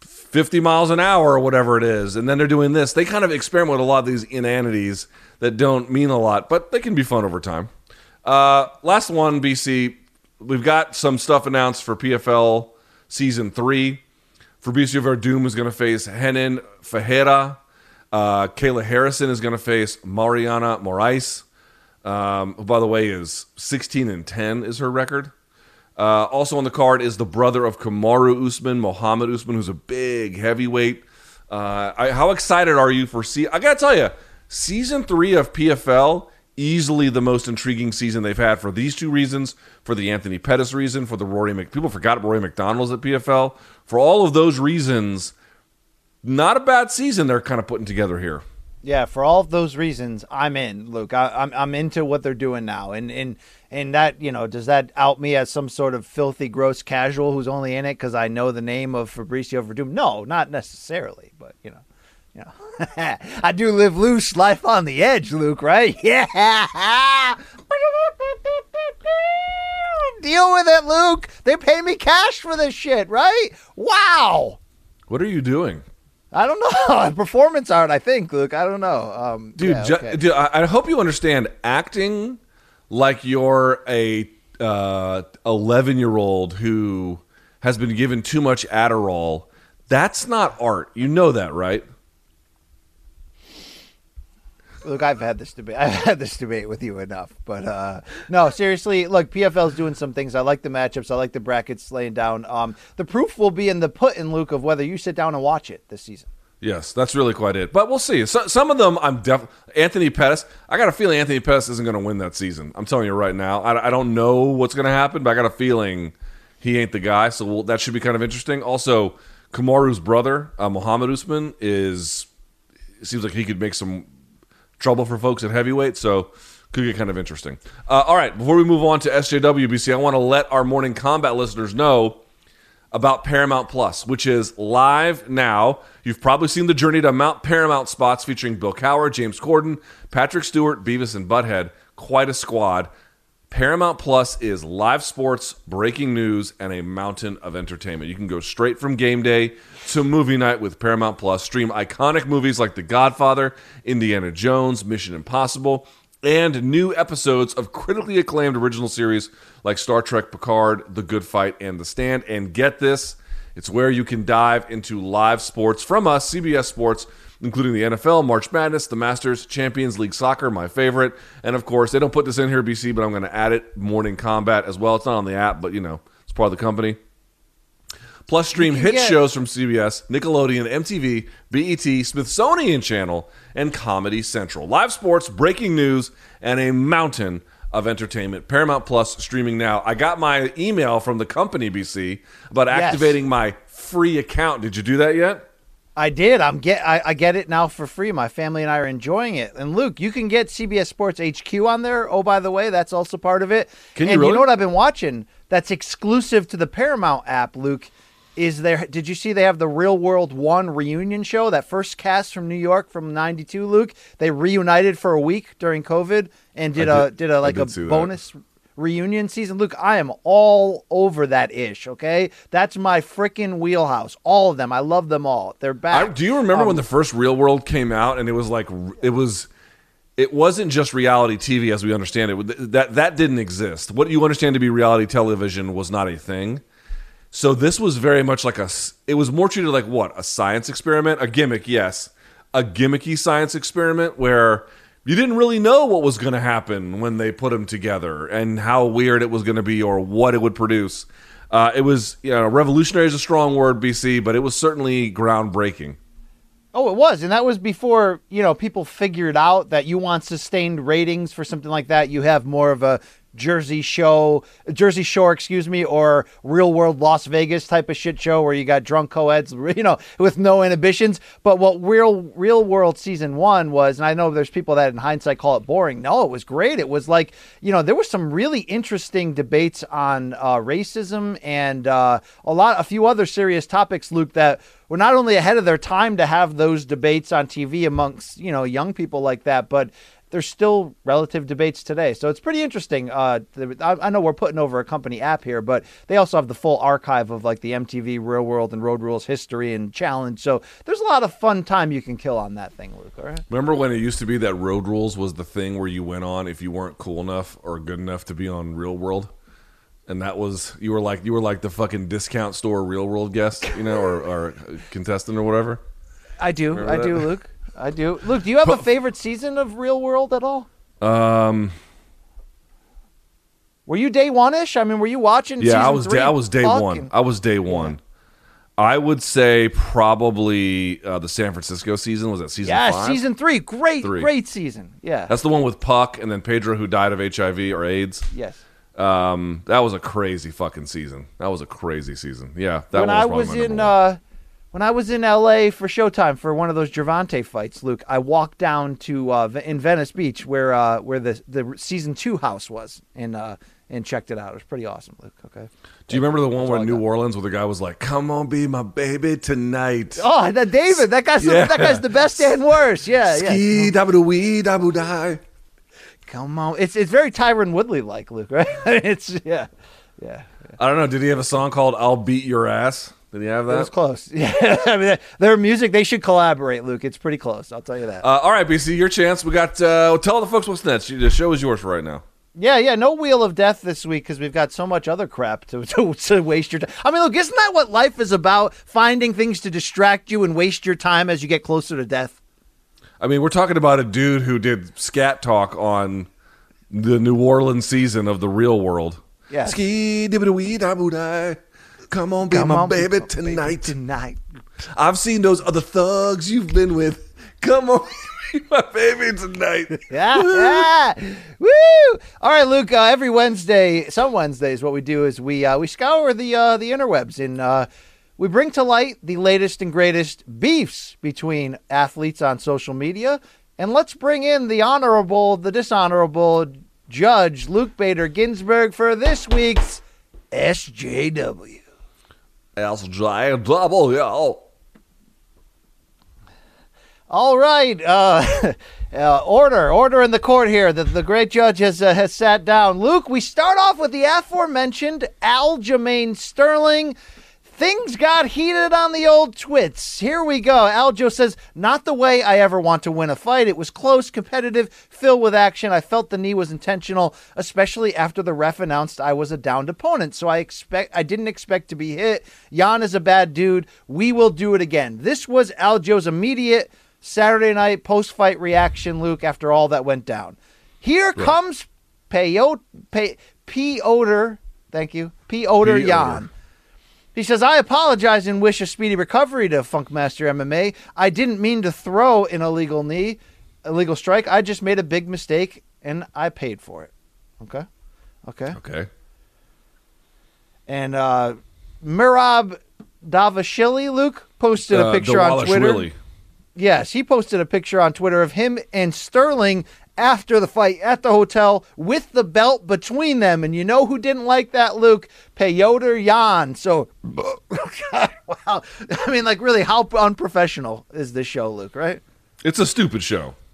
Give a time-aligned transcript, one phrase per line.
[0.00, 3.24] 50 miles an hour or whatever it is and then they're doing this they kind
[3.24, 5.06] of experiment with a lot of these inanities
[5.38, 7.68] that don't mean a lot but they can be fun over time
[8.24, 9.94] uh, last one bc
[10.40, 12.70] we've got some stuff announced for pfl
[13.06, 14.00] season 3
[14.64, 17.58] Fabricio Werdum is going to face Renan Ferreira.
[18.14, 21.42] Uh, Kayla Harrison is going to face Mariana Morais,
[22.04, 25.32] um, who, by the way, is 16 and 10 is her record.
[25.98, 29.74] Uh, also on the card is the brother of Kamaru Usman, Mohammed Usman, who's a
[29.74, 31.02] big heavyweight.
[31.50, 33.48] Uh, I, how excited are you for see?
[33.48, 34.10] I gotta tell you,
[34.46, 39.56] season three of PFL easily the most intriguing season they've had for these two reasons:
[39.82, 41.72] for the Anthony Pettis reason, for the Rory Mc.
[41.72, 43.56] People forgot Rory MacDonald's at PFL.
[43.84, 45.32] For all of those reasons,
[46.24, 48.42] not a bad season they're kind of putting together here.
[48.82, 51.14] Yeah, for all of those reasons, I'm in, Luke.
[51.14, 53.36] I, I'm I'm into what they're doing now, and and
[53.70, 57.32] and that you know, does that out me as some sort of filthy, gross casual
[57.32, 59.92] who's only in it because I know the name of Fabricio Werdum?
[59.92, 61.80] No, not necessarily, but you know,
[62.34, 62.52] you know,
[63.42, 65.62] I do live loose, life on the edge, Luke.
[65.62, 65.96] Right?
[66.04, 67.36] Yeah.
[70.20, 71.28] Deal with it, Luke.
[71.44, 73.48] They pay me cash for this shit, right?
[73.76, 74.58] Wow.
[75.06, 75.82] What are you doing?
[76.34, 77.10] I don't know.
[77.16, 78.52] Performance art, I think, Luke.
[78.52, 79.12] I don't know.
[79.12, 79.70] Um, dude.
[79.70, 80.16] yeah, ju- okay.
[80.16, 81.48] dude, I, I hope you understand.
[81.62, 82.38] Acting
[82.90, 84.28] like you're a
[84.60, 87.20] eleven year old who
[87.60, 89.46] has been given too much Adderall.
[89.88, 90.90] That's not art.
[90.94, 91.84] You know that, right?
[94.84, 95.76] Look, I've had this debate.
[95.78, 99.06] I've had this debate with you enough, but uh, no, seriously.
[99.06, 100.34] Look, PFL's doing some things.
[100.34, 101.10] I like the matchups.
[101.10, 102.44] I like the brackets laying down.
[102.46, 105.34] Um, the proof will be in the put in Luke of whether you sit down
[105.34, 106.28] and watch it this season.
[106.60, 107.72] Yes, that's really quite it.
[107.72, 108.24] But we'll see.
[108.24, 109.46] So, some of them, I'm def.
[109.76, 110.46] Anthony Pettis.
[110.68, 112.72] I got a feeling Anthony Pettis isn't going to win that season.
[112.74, 113.60] I'm telling you right now.
[113.60, 116.14] I, I don't know what's going to happen, but I got a feeling
[116.58, 117.28] he ain't the guy.
[117.28, 118.62] So we'll, that should be kind of interesting.
[118.62, 119.18] Also,
[119.52, 122.28] Kamaru's brother, uh, Mohammed Usman, is
[123.02, 124.06] seems like he could make some
[124.84, 125.96] trouble for folks at heavyweight.
[125.96, 126.30] So
[126.70, 127.58] could get kind of interesting.
[127.88, 130.92] Uh, all right, before we move on to SJWBC, I want to let our Morning
[130.92, 132.20] Kombat listeners know
[132.92, 135.80] about Paramount Plus, which is live now.
[136.04, 139.80] You've probably seen the Journey to Mount Paramount spots featuring Bill Cowher, James Corden,
[140.10, 141.70] Patrick Stewart, Beavis, and Butthead.
[141.96, 142.88] Quite a squad.
[143.54, 148.08] Paramount Plus is live sports, breaking news, and a mountain of entertainment.
[148.08, 149.52] You can go straight from game day
[149.90, 151.44] to movie night with Paramount Plus.
[151.44, 155.86] Stream iconic movies like The Godfather, Indiana Jones, Mission Impossible,
[156.20, 159.30] and new episodes of critically acclaimed original series
[159.62, 162.24] like Star Trek Picard, The Good Fight, and The Stand.
[162.24, 163.14] And get this,
[163.54, 167.06] it's where you can dive into live sports from us, CBS Sports,
[167.40, 171.12] including the NFL, March Madness, the Masters, Champions League Soccer, my favorite,
[171.42, 173.52] and of course, they don't put this in here, BC, but I'm going to add
[173.52, 174.96] it, Morning Kombat as well.
[174.96, 176.96] It's not on the app, but you know, it's part of the company.
[178.26, 184.66] Plus, stream hit get- shows from CBS, Nickelodeon, MTV, BET, Smithsonian Channel, and Comedy Central.
[184.66, 186.10] Live sports, breaking news,
[186.40, 188.48] and a mountain of entertainment.
[188.48, 189.82] Paramount Plus streaming now.
[189.84, 192.20] I got my email from the company, BC,
[192.50, 192.80] about Yes.
[192.94, 194.62] activating my free account.
[194.62, 195.50] Did you do that yet?
[195.96, 196.40] I did.
[196.40, 196.84] I'm get.
[196.86, 198.10] I, I get it now for free.
[198.10, 199.52] My family and I are enjoying it.
[199.54, 202.10] And Luke, you can get CBS Sports HQ on there.
[202.10, 203.68] Oh, by the way, that's also part of it.
[203.94, 204.30] Can you and really?
[204.30, 205.26] you know what I've been watching?
[205.48, 207.54] That's exclusive to the Paramount app.
[207.54, 207.90] Luke,
[208.34, 208.86] is there?
[208.88, 211.48] Did you see they have the Real World One reunion show?
[211.50, 213.64] That first cast from New York from '92.
[213.64, 217.40] Luke, they reunited for a week during COVID and did I a did- did a
[217.40, 218.30] like did a bonus.
[218.32, 218.42] that.
[218.76, 219.58] Reunion season.
[219.58, 221.86] Luke, I am all over that ish.
[221.86, 224.16] Okay, that's my freaking wheelhouse.
[224.24, 224.72] All of them.
[224.72, 225.56] I love them all.
[225.60, 226.14] They're I, back.
[226.14, 228.68] do you remember Um, when the first Real World came out and it was like
[229.02, 229.48] it was
[230.16, 232.72] it wasn't just reality TV as we understand it.
[232.72, 233.90] That that didn't exist.
[233.90, 236.60] What you understand to be reality television was not a thing.
[237.30, 238.68] So this was very much like a.
[239.08, 240.16] it was more treated like what?
[240.16, 242.10] A science experiment, a gimmick, yes.
[242.52, 244.66] A gimmicky science experiment where
[245.04, 248.60] you didn't really know what was going to happen when they put them together and
[248.60, 251.06] how weird it was going to be or what it would produce.
[251.50, 255.12] Uh, it was, you know, revolutionary is a strong word, BC, but it was certainly
[255.12, 255.96] groundbreaking.
[256.76, 260.24] Oh, it was, and that was before you know people figured out that you want
[260.24, 262.08] sustained ratings for something like that.
[262.08, 263.00] You have more of a
[263.34, 268.42] Jersey show, Jersey Shore, excuse me, or real world Las Vegas type of shit show
[268.42, 271.20] where you got drunk co-eds, you know, with no inhibitions.
[271.42, 274.98] But what real real world season one was, and I know there's people that in
[274.98, 276.02] hindsight call it boring.
[276.02, 276.78] No, it was great.
[276.78, 281.86] It was like you know there was some really interesting debates on uh, racism and
[281.86, 285.64] uh, a lot, a few other serious topics, Luke, that were not only ahead of
[285.64, 289.68] their time to have those debates on TV amongst you know young people like that,
[289.68, 289.90] but
[290.34, 292.12] there's still relative debates today.
[292.12, 293.08] So it's pretty interesting.
[293.08, 293.38] Uh,
[293.78, 296.56] I, I know we're putting over a company app here, but they also have the
[296.56, 300.40] full archive of like the MTV Real World and Road Rules history and challenge.
[300.40, 303.12] So there's a lot of fun time you can kill on that thing, Luke.
[303.16, 303.38] All right.
[303.48, 306.24] Remember when it used to be that Road Rules was the thing where you went
[306.24, 309.28] on if you weren't cool enough or good enough to be on Real World?
[310.08, 313.32] And that was you were like you were like the fucking discount store Real World
[313.32, 314.54] guest, you know, or, or
[314.90, 315.78] contestant or whatever.
[316.40, 316.70] I do.
[316.70, 317.04] Remember I that?
[317.04, 317.48] do, Luke.
[317.76, 318.20] I do.
[318.24, 320.68] Luke, do you have a favorite season of Real World at all?
[321.02, 321.70] Um,
[323.86, 324.76] Were you day one ish?
[324.76, 325.60] I mean, were you watching?
[325.60, 326.98] yeah, I was day, I was day Puck one.
[326.98, 328.00] and- I was day one.
[328.76, 333.06] I would say probably uh, the San Francisco season was that season Yeah, five.
[333.06, 333.60] season three.
[333.60, 334.20] Great, Three.
[334.20, 334.94] great season.
[335.00, 335.26] Yeah.
[335.26, 338.22] That's the one with Puck and then Pedro who died of HIV or AIDS.
[338.34, 338.60] yes.
[338.96, 341.26] Um, that was a crazy fucking season.
[341.38, 342.52] That was a crazy season.
[342.56, 344.18] Yeah, that when one I was in uh,
[344.74, 345.70] when I was in L.A.
[345.70, 349.78] for Showtime for one of those Gervonta fights, Luke, I walked down to uh, in
[349.78, 353.56] Venice Beach where uh, where the the season two house was and uh,
[353.88, 354.50] and checked it out.
[354.50, 355.36] It was pretty awesome, Luke.
[355.46, 355.68] Okay.
[356.08, 356.98] Do you remember the one where I New.
[356.98, 361.10] Orleans where the guy was like, "Come on, be my baby tonight." Oh, that David,
[361.10, 361.62] that guy's Yeah.
[361.62, 363.06] the, that guy's the best and worst.
[363.06, 363.50] Yeah, yeah.
[363.50, 365.38] Ski dabu wee dabu die.
[366.26, 368.66] Come on, it's it's very Tyron Woodley like Luke, right?
[368.86, 369.68] it's yeah,
[370.20, 370.42] yeah.
[370.80, 371.06] I don't know.
[371.06, 373.12] Did he have a song called "I'll Beat Your Ass"?
[373.34, 374.30] Did he have It was close.
[374.32, 377.04] Yeah, I mean, their music they should collaborate, Luke.
[377.04, 377.72] It's pretty close.
[377.72, 378.24] I'll tell you that.
[378.24, 379.44] Uh, all right, BC, your chance.
[379.44, 379.80] We got.
[379.82, 381.08] Uh, tell the folks what's next.
[381.08, 382.22] The show is yours for right now.
[382.56, 385.64] Yeah, yeah, no wheel of death this week because we've got so much other crap
[385.66, 386.90] to, to to waste your time.
[387.04, 388.72] I mean, look, isn't that what life is about?
[388.72, 392.40] Finding things to distract you and waste your time as you get closer to death.
[393.20, 396.28] I mean, we're talking about a dude who did scat talk on
[396.88, 399.20] the New Orleans season of the Real World.
[399.50, 399.64] Yeah.
[399.66, 401.56] Ski dibby wee die.
[402.14, 403.82] Come on, be Come my on, baby baby, tonight.
[403.82, 404.38] tonight.
[404.96, 407.34] I've seen those other thugs you've been with.
[407.60, 408.06] Come on,
[408.52, 409.88] be my baby tonight.
[410.12, 410.40] Yeah,
[411.16, 411.34] yeah.
[411.58, 412.18] Woo!
[412.40, 412.92] All right, Luke.
[412.92, 416.76] Uh, every Wednesday, some Wednesdays, what we do is we uh, we scour the uh,
[416.76, 417.86] the interwebs and uh,
[418.38, 423.40] we bring to light the latest and greatest beefs between athletes on social media,
[423.76, 426.66] and let's bring in the honorable, the dishonorable
[427.08, 430.00] judge Luke Bader Ginsburg for this week's
[430.52, 431.80] SJW.
[432.76, 434.60] SJW.
[437.30, 438.74] All right, uh,
[439.12, 440.92] uh, order, order in the court here.
[440.92, 442.98] The, the great judge has uh, has sat down.
[443.00, 447.16] Luke, we start off with the aforementioned Aljamain Sterling.
[447.76, 450.20] Things got heated on the old twits.
[450.20, 450.86] Here we go.
[450.86, 453.66] Aljo says, "Not the way I ever want to win a fight.
[453.66, 455.90] It was close, competitive, filled with action.
[455.90, 459.88] I felt the knee was intentional, especially after the ref announced I was a downed
[459.88, 460.36] opponent.
[460.36, 462.46] So I expect I didn't expect to be hit.
[462.70, 463.88] Yan is a bad dude.
[464.06, 469.42] We will do it again." This was Aljo's immediate Saturday night post fight reaction, Luke,
[469.42, 470.56] after all that went down.
[471.00, 471.86] Here comes
[472.30, 472.78] Peyot,
[473.10, 474.58] Pey, Piotr,
[474.92, 475.96] thank you, Piotr.
[475.98, 476.50] Yan.
[477.34, 480.94] He says, I apologize and wish a speedy recovery to Funkmaster MMA.
[481.16, 483.38] I didn't mean to throw an illegal knee,
[483.84, 484.46] illegal strike.
[484.46, 487.12] I just made a big mistake and I paid for it.
[487.62, 487.86] Okay.
[488.48, 488.74] Okay.
[488.76, 489.06] Okay.
[490.86, 491.54] And uh,
[492.04, 492.78] Merab
[493.28, 496.12] Dvalishvili, Luke, posted a Uh, picture on Twitter.
[496.76, 499.84] Yes, he posted a picture on Twitter of him and Sterling
[500.16, 503.64] after the fight at the hotel with the belt between them.
[503.64, 505.28] And you know who didn't like that, Luke?
[505.56, 506.74] Peyoter Yan.
[506.74, 508.82] So, God, wow.
[509.10, 512.20] I mean, like, really, how unprofessional is this show, Luke, right?
[512.64, 513.54] It's a stupid show.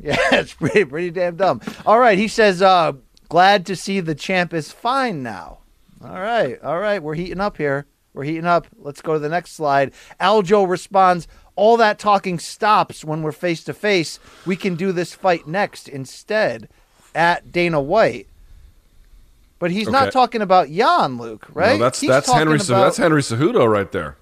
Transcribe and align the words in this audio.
Yeah, 0.00 0.16
it's 0.32 0.52
pretty, 0.52 0.84
pretty 0.84 1.10
damn 1.12 1.36
dumb. 1.36 1.62
All 1.86 1.98
right, 1.98 2.18
he 2.18 2.28
says, 2.28 2.60
uh, 2.60 2.92
glad 3.28 3.64
to 3.66 3.76
see 3.76 4.00
the 4.00 4.14
champ 4.14 4.52
is 4.52 4.70
fine 4.72 5.22
now. 5.22 5.60
All 6.02 6.20
right, 6.20 6.60
all 6.62 6.78
right, 6.78 7.02
we're 7.02 7.14
heating 7.14 7.40
up 7.40 7.56
here. 7.56 7.86
We're 8.12 8.24
heating 8.24 8.44
up. 8.44 8.66
Let's 8.76 9.00
go 9.00 9.14
to 9.14 9.18
the 9.18 9.28
next 9.28 9.52
slide. 9.52 9.92
Aljo 10.20 10.68
responds, 10.68 11.26
all 11.56 11.76
that 11.76 11.98
talking 11.98 12.38
stops 12.38 13.04
when 13.04 13.22
we're 13.22 13.32
face 13.32 13.62
to 13.64 13.74
face. 13.74 14.18
We 14.44 14.56
can 14.56 14.74
do 14.74 14.92
this 14.92 15.14
fight 15.14 15.46
next 15.46 15.88
instead 15.88 16.68
at 17.14 17.52
Dana 17.52 17.80
White. 17.80 18.26
But 19.58 19.70
he's 19.70 19.88
not 19.88 20.12
talking 20.12 20.42
about 20.42 20.68
Yan, 20.70 21.16
Luke, 21.16 21.46
right? 21.54 21.78
No, 21.78 21.84
that's 21.84 22.00
He's 22.00 22.08
that's 22.10 22.30
Henry. 22.30 22.56
About- 22.56 22.68
That's 22.84 22.96
Henry 22.96 23.22
Cejudo 23.22 23.70
right 23.70 23.90
there. 23.92 24.16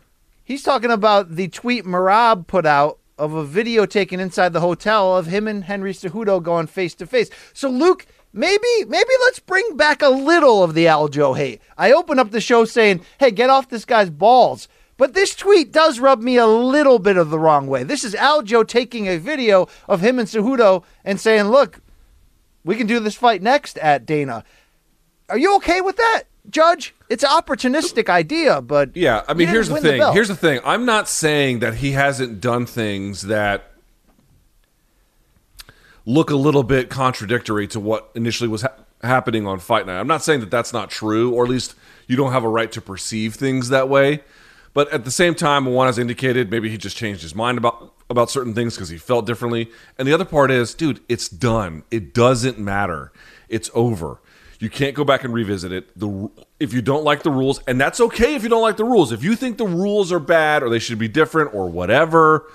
He's 0.45 0.63
talking 0.63 0.91
about 0.91 1.37
the 1.37 1.49
tweet 1.49 1.85
Merab 1.85 2.47
put 2.47 2.67
out 2.67 2.99
of 3.19 3.33
a 3.35 3.45
video 3.45 3.87
taken 3.87 4.21
inside 4.21 4.53
the 4.53 4.61
hotel 4.61 5.17
of 5.17 5.27
him 5.27 5.47
and 5.49 5.65
Henry 5.65 5.93
Cejudo 5.93 6.43
going 6.43 6.67
face 6.67 6.95
to 6.97 7.07
face. 7.07 7.31
So 7.55 7.69
Luke, 7.69 8.07
maybe 8.33 8.67
maybe 8.87 9.11
let's 9.25 9.39
bring 9.39 9.77
back 9.77 10.03
a 10.03 10.09
little 10.09 10.63
of 10.63 10.75
the 10.75 10.87
Aljo 10.87 11.37
hate. 11.37 11.61
I 11.79 11.93
open 11.93 12.19
up 12.19 12.31
the 12.31 12.41
show 12.41 12.65
saying, 12.65 13.01
"Hey, 13.19 13.31
get 13.31 13.51
off 13.51 13.69
this 13.69 13.85
guy's 13.85 14.11
balls." 14.11 14.69
But 15.03 15.15
this 15.15 15.35
tweet 15.35 15.73
does 15.73 15.99
rub 15.99 16.23
me 16.23 16.37
a 16.37 16.47
little 16.47 17.01
bit 17.01 17.17
of 17.17 17.31
the 17.31 17.39
wrong 17.41 17.67
way. 17.67 17.83
This 17.83 18.05
is 18.05 18.15
Aljo 18.15 18.65
taking 18.65 19.09
a 19.09 19.17
video 19.17 19.67
of 19.89 20.01
him 20.01 20.21
and 20.21 20.29
Cejudo 20.29 20.85
and 21.05 21.21
saying, 21.21 21.49
"Look, 21.49 21.81
we 22.65 22.77
can 22.77 22.87
do 22.87 23.01
this 23.01 23.17
fight 23.17 23.43
next 23.43 23.79
at 23.79 24.07
Dana." 24.07 24.45
Are 25.29 25.37
you 25.37 25.57
okay 25.57 25.81
with 25.81 25.97
that, 25.97 26.23
Judge? 26.49 26.95
It's 27.09 27.25
an 27.25 27.31
opportunistic 27.31 28.09
idea, 28.09 28.61
but 28.61 28.97
Yeah, 28.97 29.23
I 29.27 29.35
mean, 29.35 29.49
here's 29.49 29.69
the 29.69 29.81
thing. 29.81 29.99
belt. 29.99 30.15
here's 30.15 30.29
the 30.29 30.37
thing. 30.37 30.61
I'm 30.65 30.85
not 30.85 31.09
saying 31.09 31.59
that 31.59 31.75
he 31.75 31.91
hasn't 31.91 32.41
done 32.41 32.65
things 32.65 33.23
that 33.23 33.73
look 36.07 36.31
a 36.31 36.37
little 36.37 36.63
bit 36.63 36.91
contradictory 36.91 37.67
to 37.67 37.81
what 37.81 38.09
initially 38.15 38.47
was 38.49 38.63
ha- 38.63 38.69
happening 39.03 39.49
on 39.49 39.59
Fight 39.59 39.85
Night. 39.85 39.99
I'm 39.99 40.07
not 40.07 40.23
saying 40.23 40.39
that 40.39 40.53
that's 40.53 40.73
not 40.73 40.91
true, 40.91 41.33
or 41.33 41.43
at 41.43 41.51
least 41.51 41.75
you 42.07 42.15
don't 42.15 42.31
have 42.31 42.45
a 42.45 42.49
right 42.49 42.71
to 42.71 42.81
perceive 42.81 43.35
things 43.35 43.69
that 43.71 43.89
way. 43.89 44.23
But 44.75 44.91
at 44.93 45.05
the 45.05 45.11
same 45.11 45.35
time, 45.35 45.67
one 45.67 45.87
has 45.87 45.99
indicated 45.99 46.51
maybe 46.51 46.71
he 46.71 46.79
just 46.79 46.97
changed 46.97 47.23
his 47.23 47.35
mind 47.35 47.59
about 47.59 47.95
about 48.09 48.31
certain 48.31 48.55
things 48.55 48.75
because 48.75 48.91
he 48.91 48.99
felt 48.99 49.27
differently. 49.27 49.71
And 49.99 50.07
the 50.07 50.13
other 50.13 50.25
part 50.25 50.51
is, 50.51 50.75
dude, 50.75 51.01
it's 51.09 51.29
done. 51.29 51.83
It 51.91 52.13
doesn't 52.13 52.59
matter. 52.59 53.13
It's 53.49 53.71
over. 53.75 54.21
You 54.59 54.71
can't 54.71 54.95
go 54.95 55.03
back 55.03 55.25
and 55.25 55.35
revisit 55.35 55.73
it. 55.73 55.99
The 55.99 56.31
if 56.61 56.73
you 56.73 56.83
don't 56.83 57.05
like 57.05 57.23
the 57.23 57.31
rules, 57.31 57.61
and 57.67 57.81
that's 57.81 58.01
okay 58.01 58.35
if 58.35 58.43
you 58.43 58.49
don't 58.49 58.63
like 58.63 58.77
the 58.77 58.85
rules. 58.85 59.13
If 59.13 59.25
you 59.25 59.35
think 59.35 59.59
the 59.59 59.67
rules 59.67 60.13
are 60.13 60.21
bad 60.21 60.63
or 60.63 60.71
they 60.71 60.79
should 60.79 60.99
be 60.99 61.09
different 61.09 61.53
or 61.53 61.69
whatever, 61.69 62.47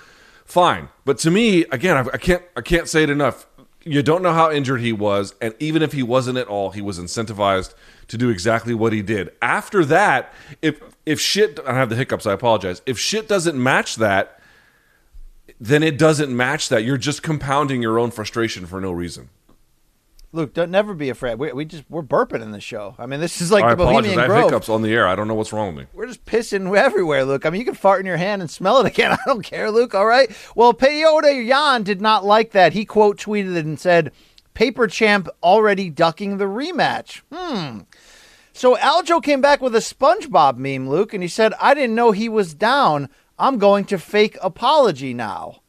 fine. 0.44 0.88
But 1.04 1.18
to 1.18 1.30
me, 1.30 1.66
again, 1.66 1.96
I, 1.96 2.14
I 2.14 2.16
can't 2.16 2.42
I 2.56 2.62
can't 2.62 2.88
say 2.88 3.02
it 3.02 3.10
enough. 3.10 3.46
You 3.84 4.02
don't 4.02 4.22
know 4.22 4.32
how 4.32 4.50
injured 4.50 4.80
he 4.80 4.92
was, 4.92 5.34
and 5.40 5.54
even 5.58 5.82
if 5.82 5.92
he 5.92 6.02
wasn't 6.02 6.38
at 6.38 6.48
all, 6.48 6.70
he 6.70 6.80
was 6.80 6.98
incentivized 6.98 7.74
to 8.08 8.18
do 8.18 8.30
exactly 8.30 8.74
what 8.74 8.92
he 8.92 9.02
did. 9.02 9.30
After 9.40 9.84
that, 9.84 10.32
if 10.60 10.80
if 11.06 11.20
shit, 11.20 11.58
I 11.66 11.74
have 11.74 11.88
the 11.88 11.96
hiccups. 11.96 12.26
I 12.26 12.32
apologize. 12.32 12.82
If 12.86 12.98
shit 12.98 13.28
doesn't 13.28 13.62
match 13.62 13.96
that, 13.96 14.40
then 15.60 15.82
it 15.82 15.98
doesn't 15.98 16.34
match 16.34 16.68
that. 16.68 16.84
You're 16.84 16.96
just 16.98 17.22
compounding 17.22 17.80
your 17.82 17.98
own 17.98 18.10
frustration 18.10 18.66
for 18.66 18.80
no 18.80 18.90
reason. 18.90 19.30
Luke, 20.30 20.52
don't 20.52 20.70
never 20.70 20.92
be 20.92 21.08
afraid. 21.08 21.38
We, 21.38 21.52
we 21.52 21.64
just 21.64 21.84
we're 21.88 22.02
burping 22.02 22.42
in 22.42 22.50
the 22.50 22.60
show. 22.60 22.94
I 22.98 23.06
mean, 23.06 23.18
this 23.18 23.40
is 23.40 23.50
like 23.50 23.64
I 23.64 23.74
the 23.74 23.82
apologize. 23.82 24.02
Bohemian 24.02 24.18
I 24.18 24.22
have 24.22 24.30
Grove. 24.30 24.44
hiccups 24.50 24.68
on 24.68 24.82
the 24.82 24.92
air. 24.92 25.08
I 25.08 25.14
don't 25.14 25.26
know 25.26 25.34
what's 25.34 25.54
wrong 25.54 25.74
with 25.74 25.84
me. 25.84 25.90
We're 25.94 26.06
just 26.06 26.26
pissing 26.26 26.76
everywhere, 26.76 27.24
Luke. 27.24 27.46
I 27.46 27.50
mean, 27.50 27.60
you 27.60 27.64
can 27.64 27.74
fart 27.74 28.00
in 28.00 28.06
your 28.06 28.18
hand 28.18 28.42
and 28.42 28.50
smell 28.50 28.78
it 28.80 28.86
again. 28.86 29.12
I 29.14 29.18
don't 29.24 29.42
care, 29.42 29.70
Luke. 29.70 29.94
All 29.94 30.04
right. 30.04 30.30
Well, 30.54 30.74
Peyote 30.74 31.46
Yan 31.46 31.82
did 31.82 32.02
not 32.02 32.26
like 32.26 32.50
that. 32.50 32.74
He 32.74 32.84
quote 32.84 33.16
tweeted 33.18 33.56
it 33.56 33.64
and 33.64 33.80
said, 33.80 34.12
"Paper 34.58 34.88
Champ 34.88 35.28
already 35.40 35.88
ducking 35.88 36.38
the 36.38 36.46
rematch." 36.46 37.22
Hmm. 37.32 37.82
So 38.52 38.74
Aljo 38.74 39.22
came 39.22 39.40
back 39.40 39.62
with 39.62 39.72
a 39.76 39.78
SpongeBob 39.78 40.56
meme, 40.56 40.88
Luke, 40.88 41.14
and 41.14 41.22
he 41.22 41.28
said, 41.28 41.54
"I 41.60 41.74
didn't 41.74 41.94
know 41.94 42.10
he 42.10 42.28
was 42.28 42.54
down. 42.54 43.08
I'm 43.38 43.58
going 43.58 43.84
to 43.84 43.98
fake 44.00 44.36
apology 44.42 45.14
now." 45.14 45.60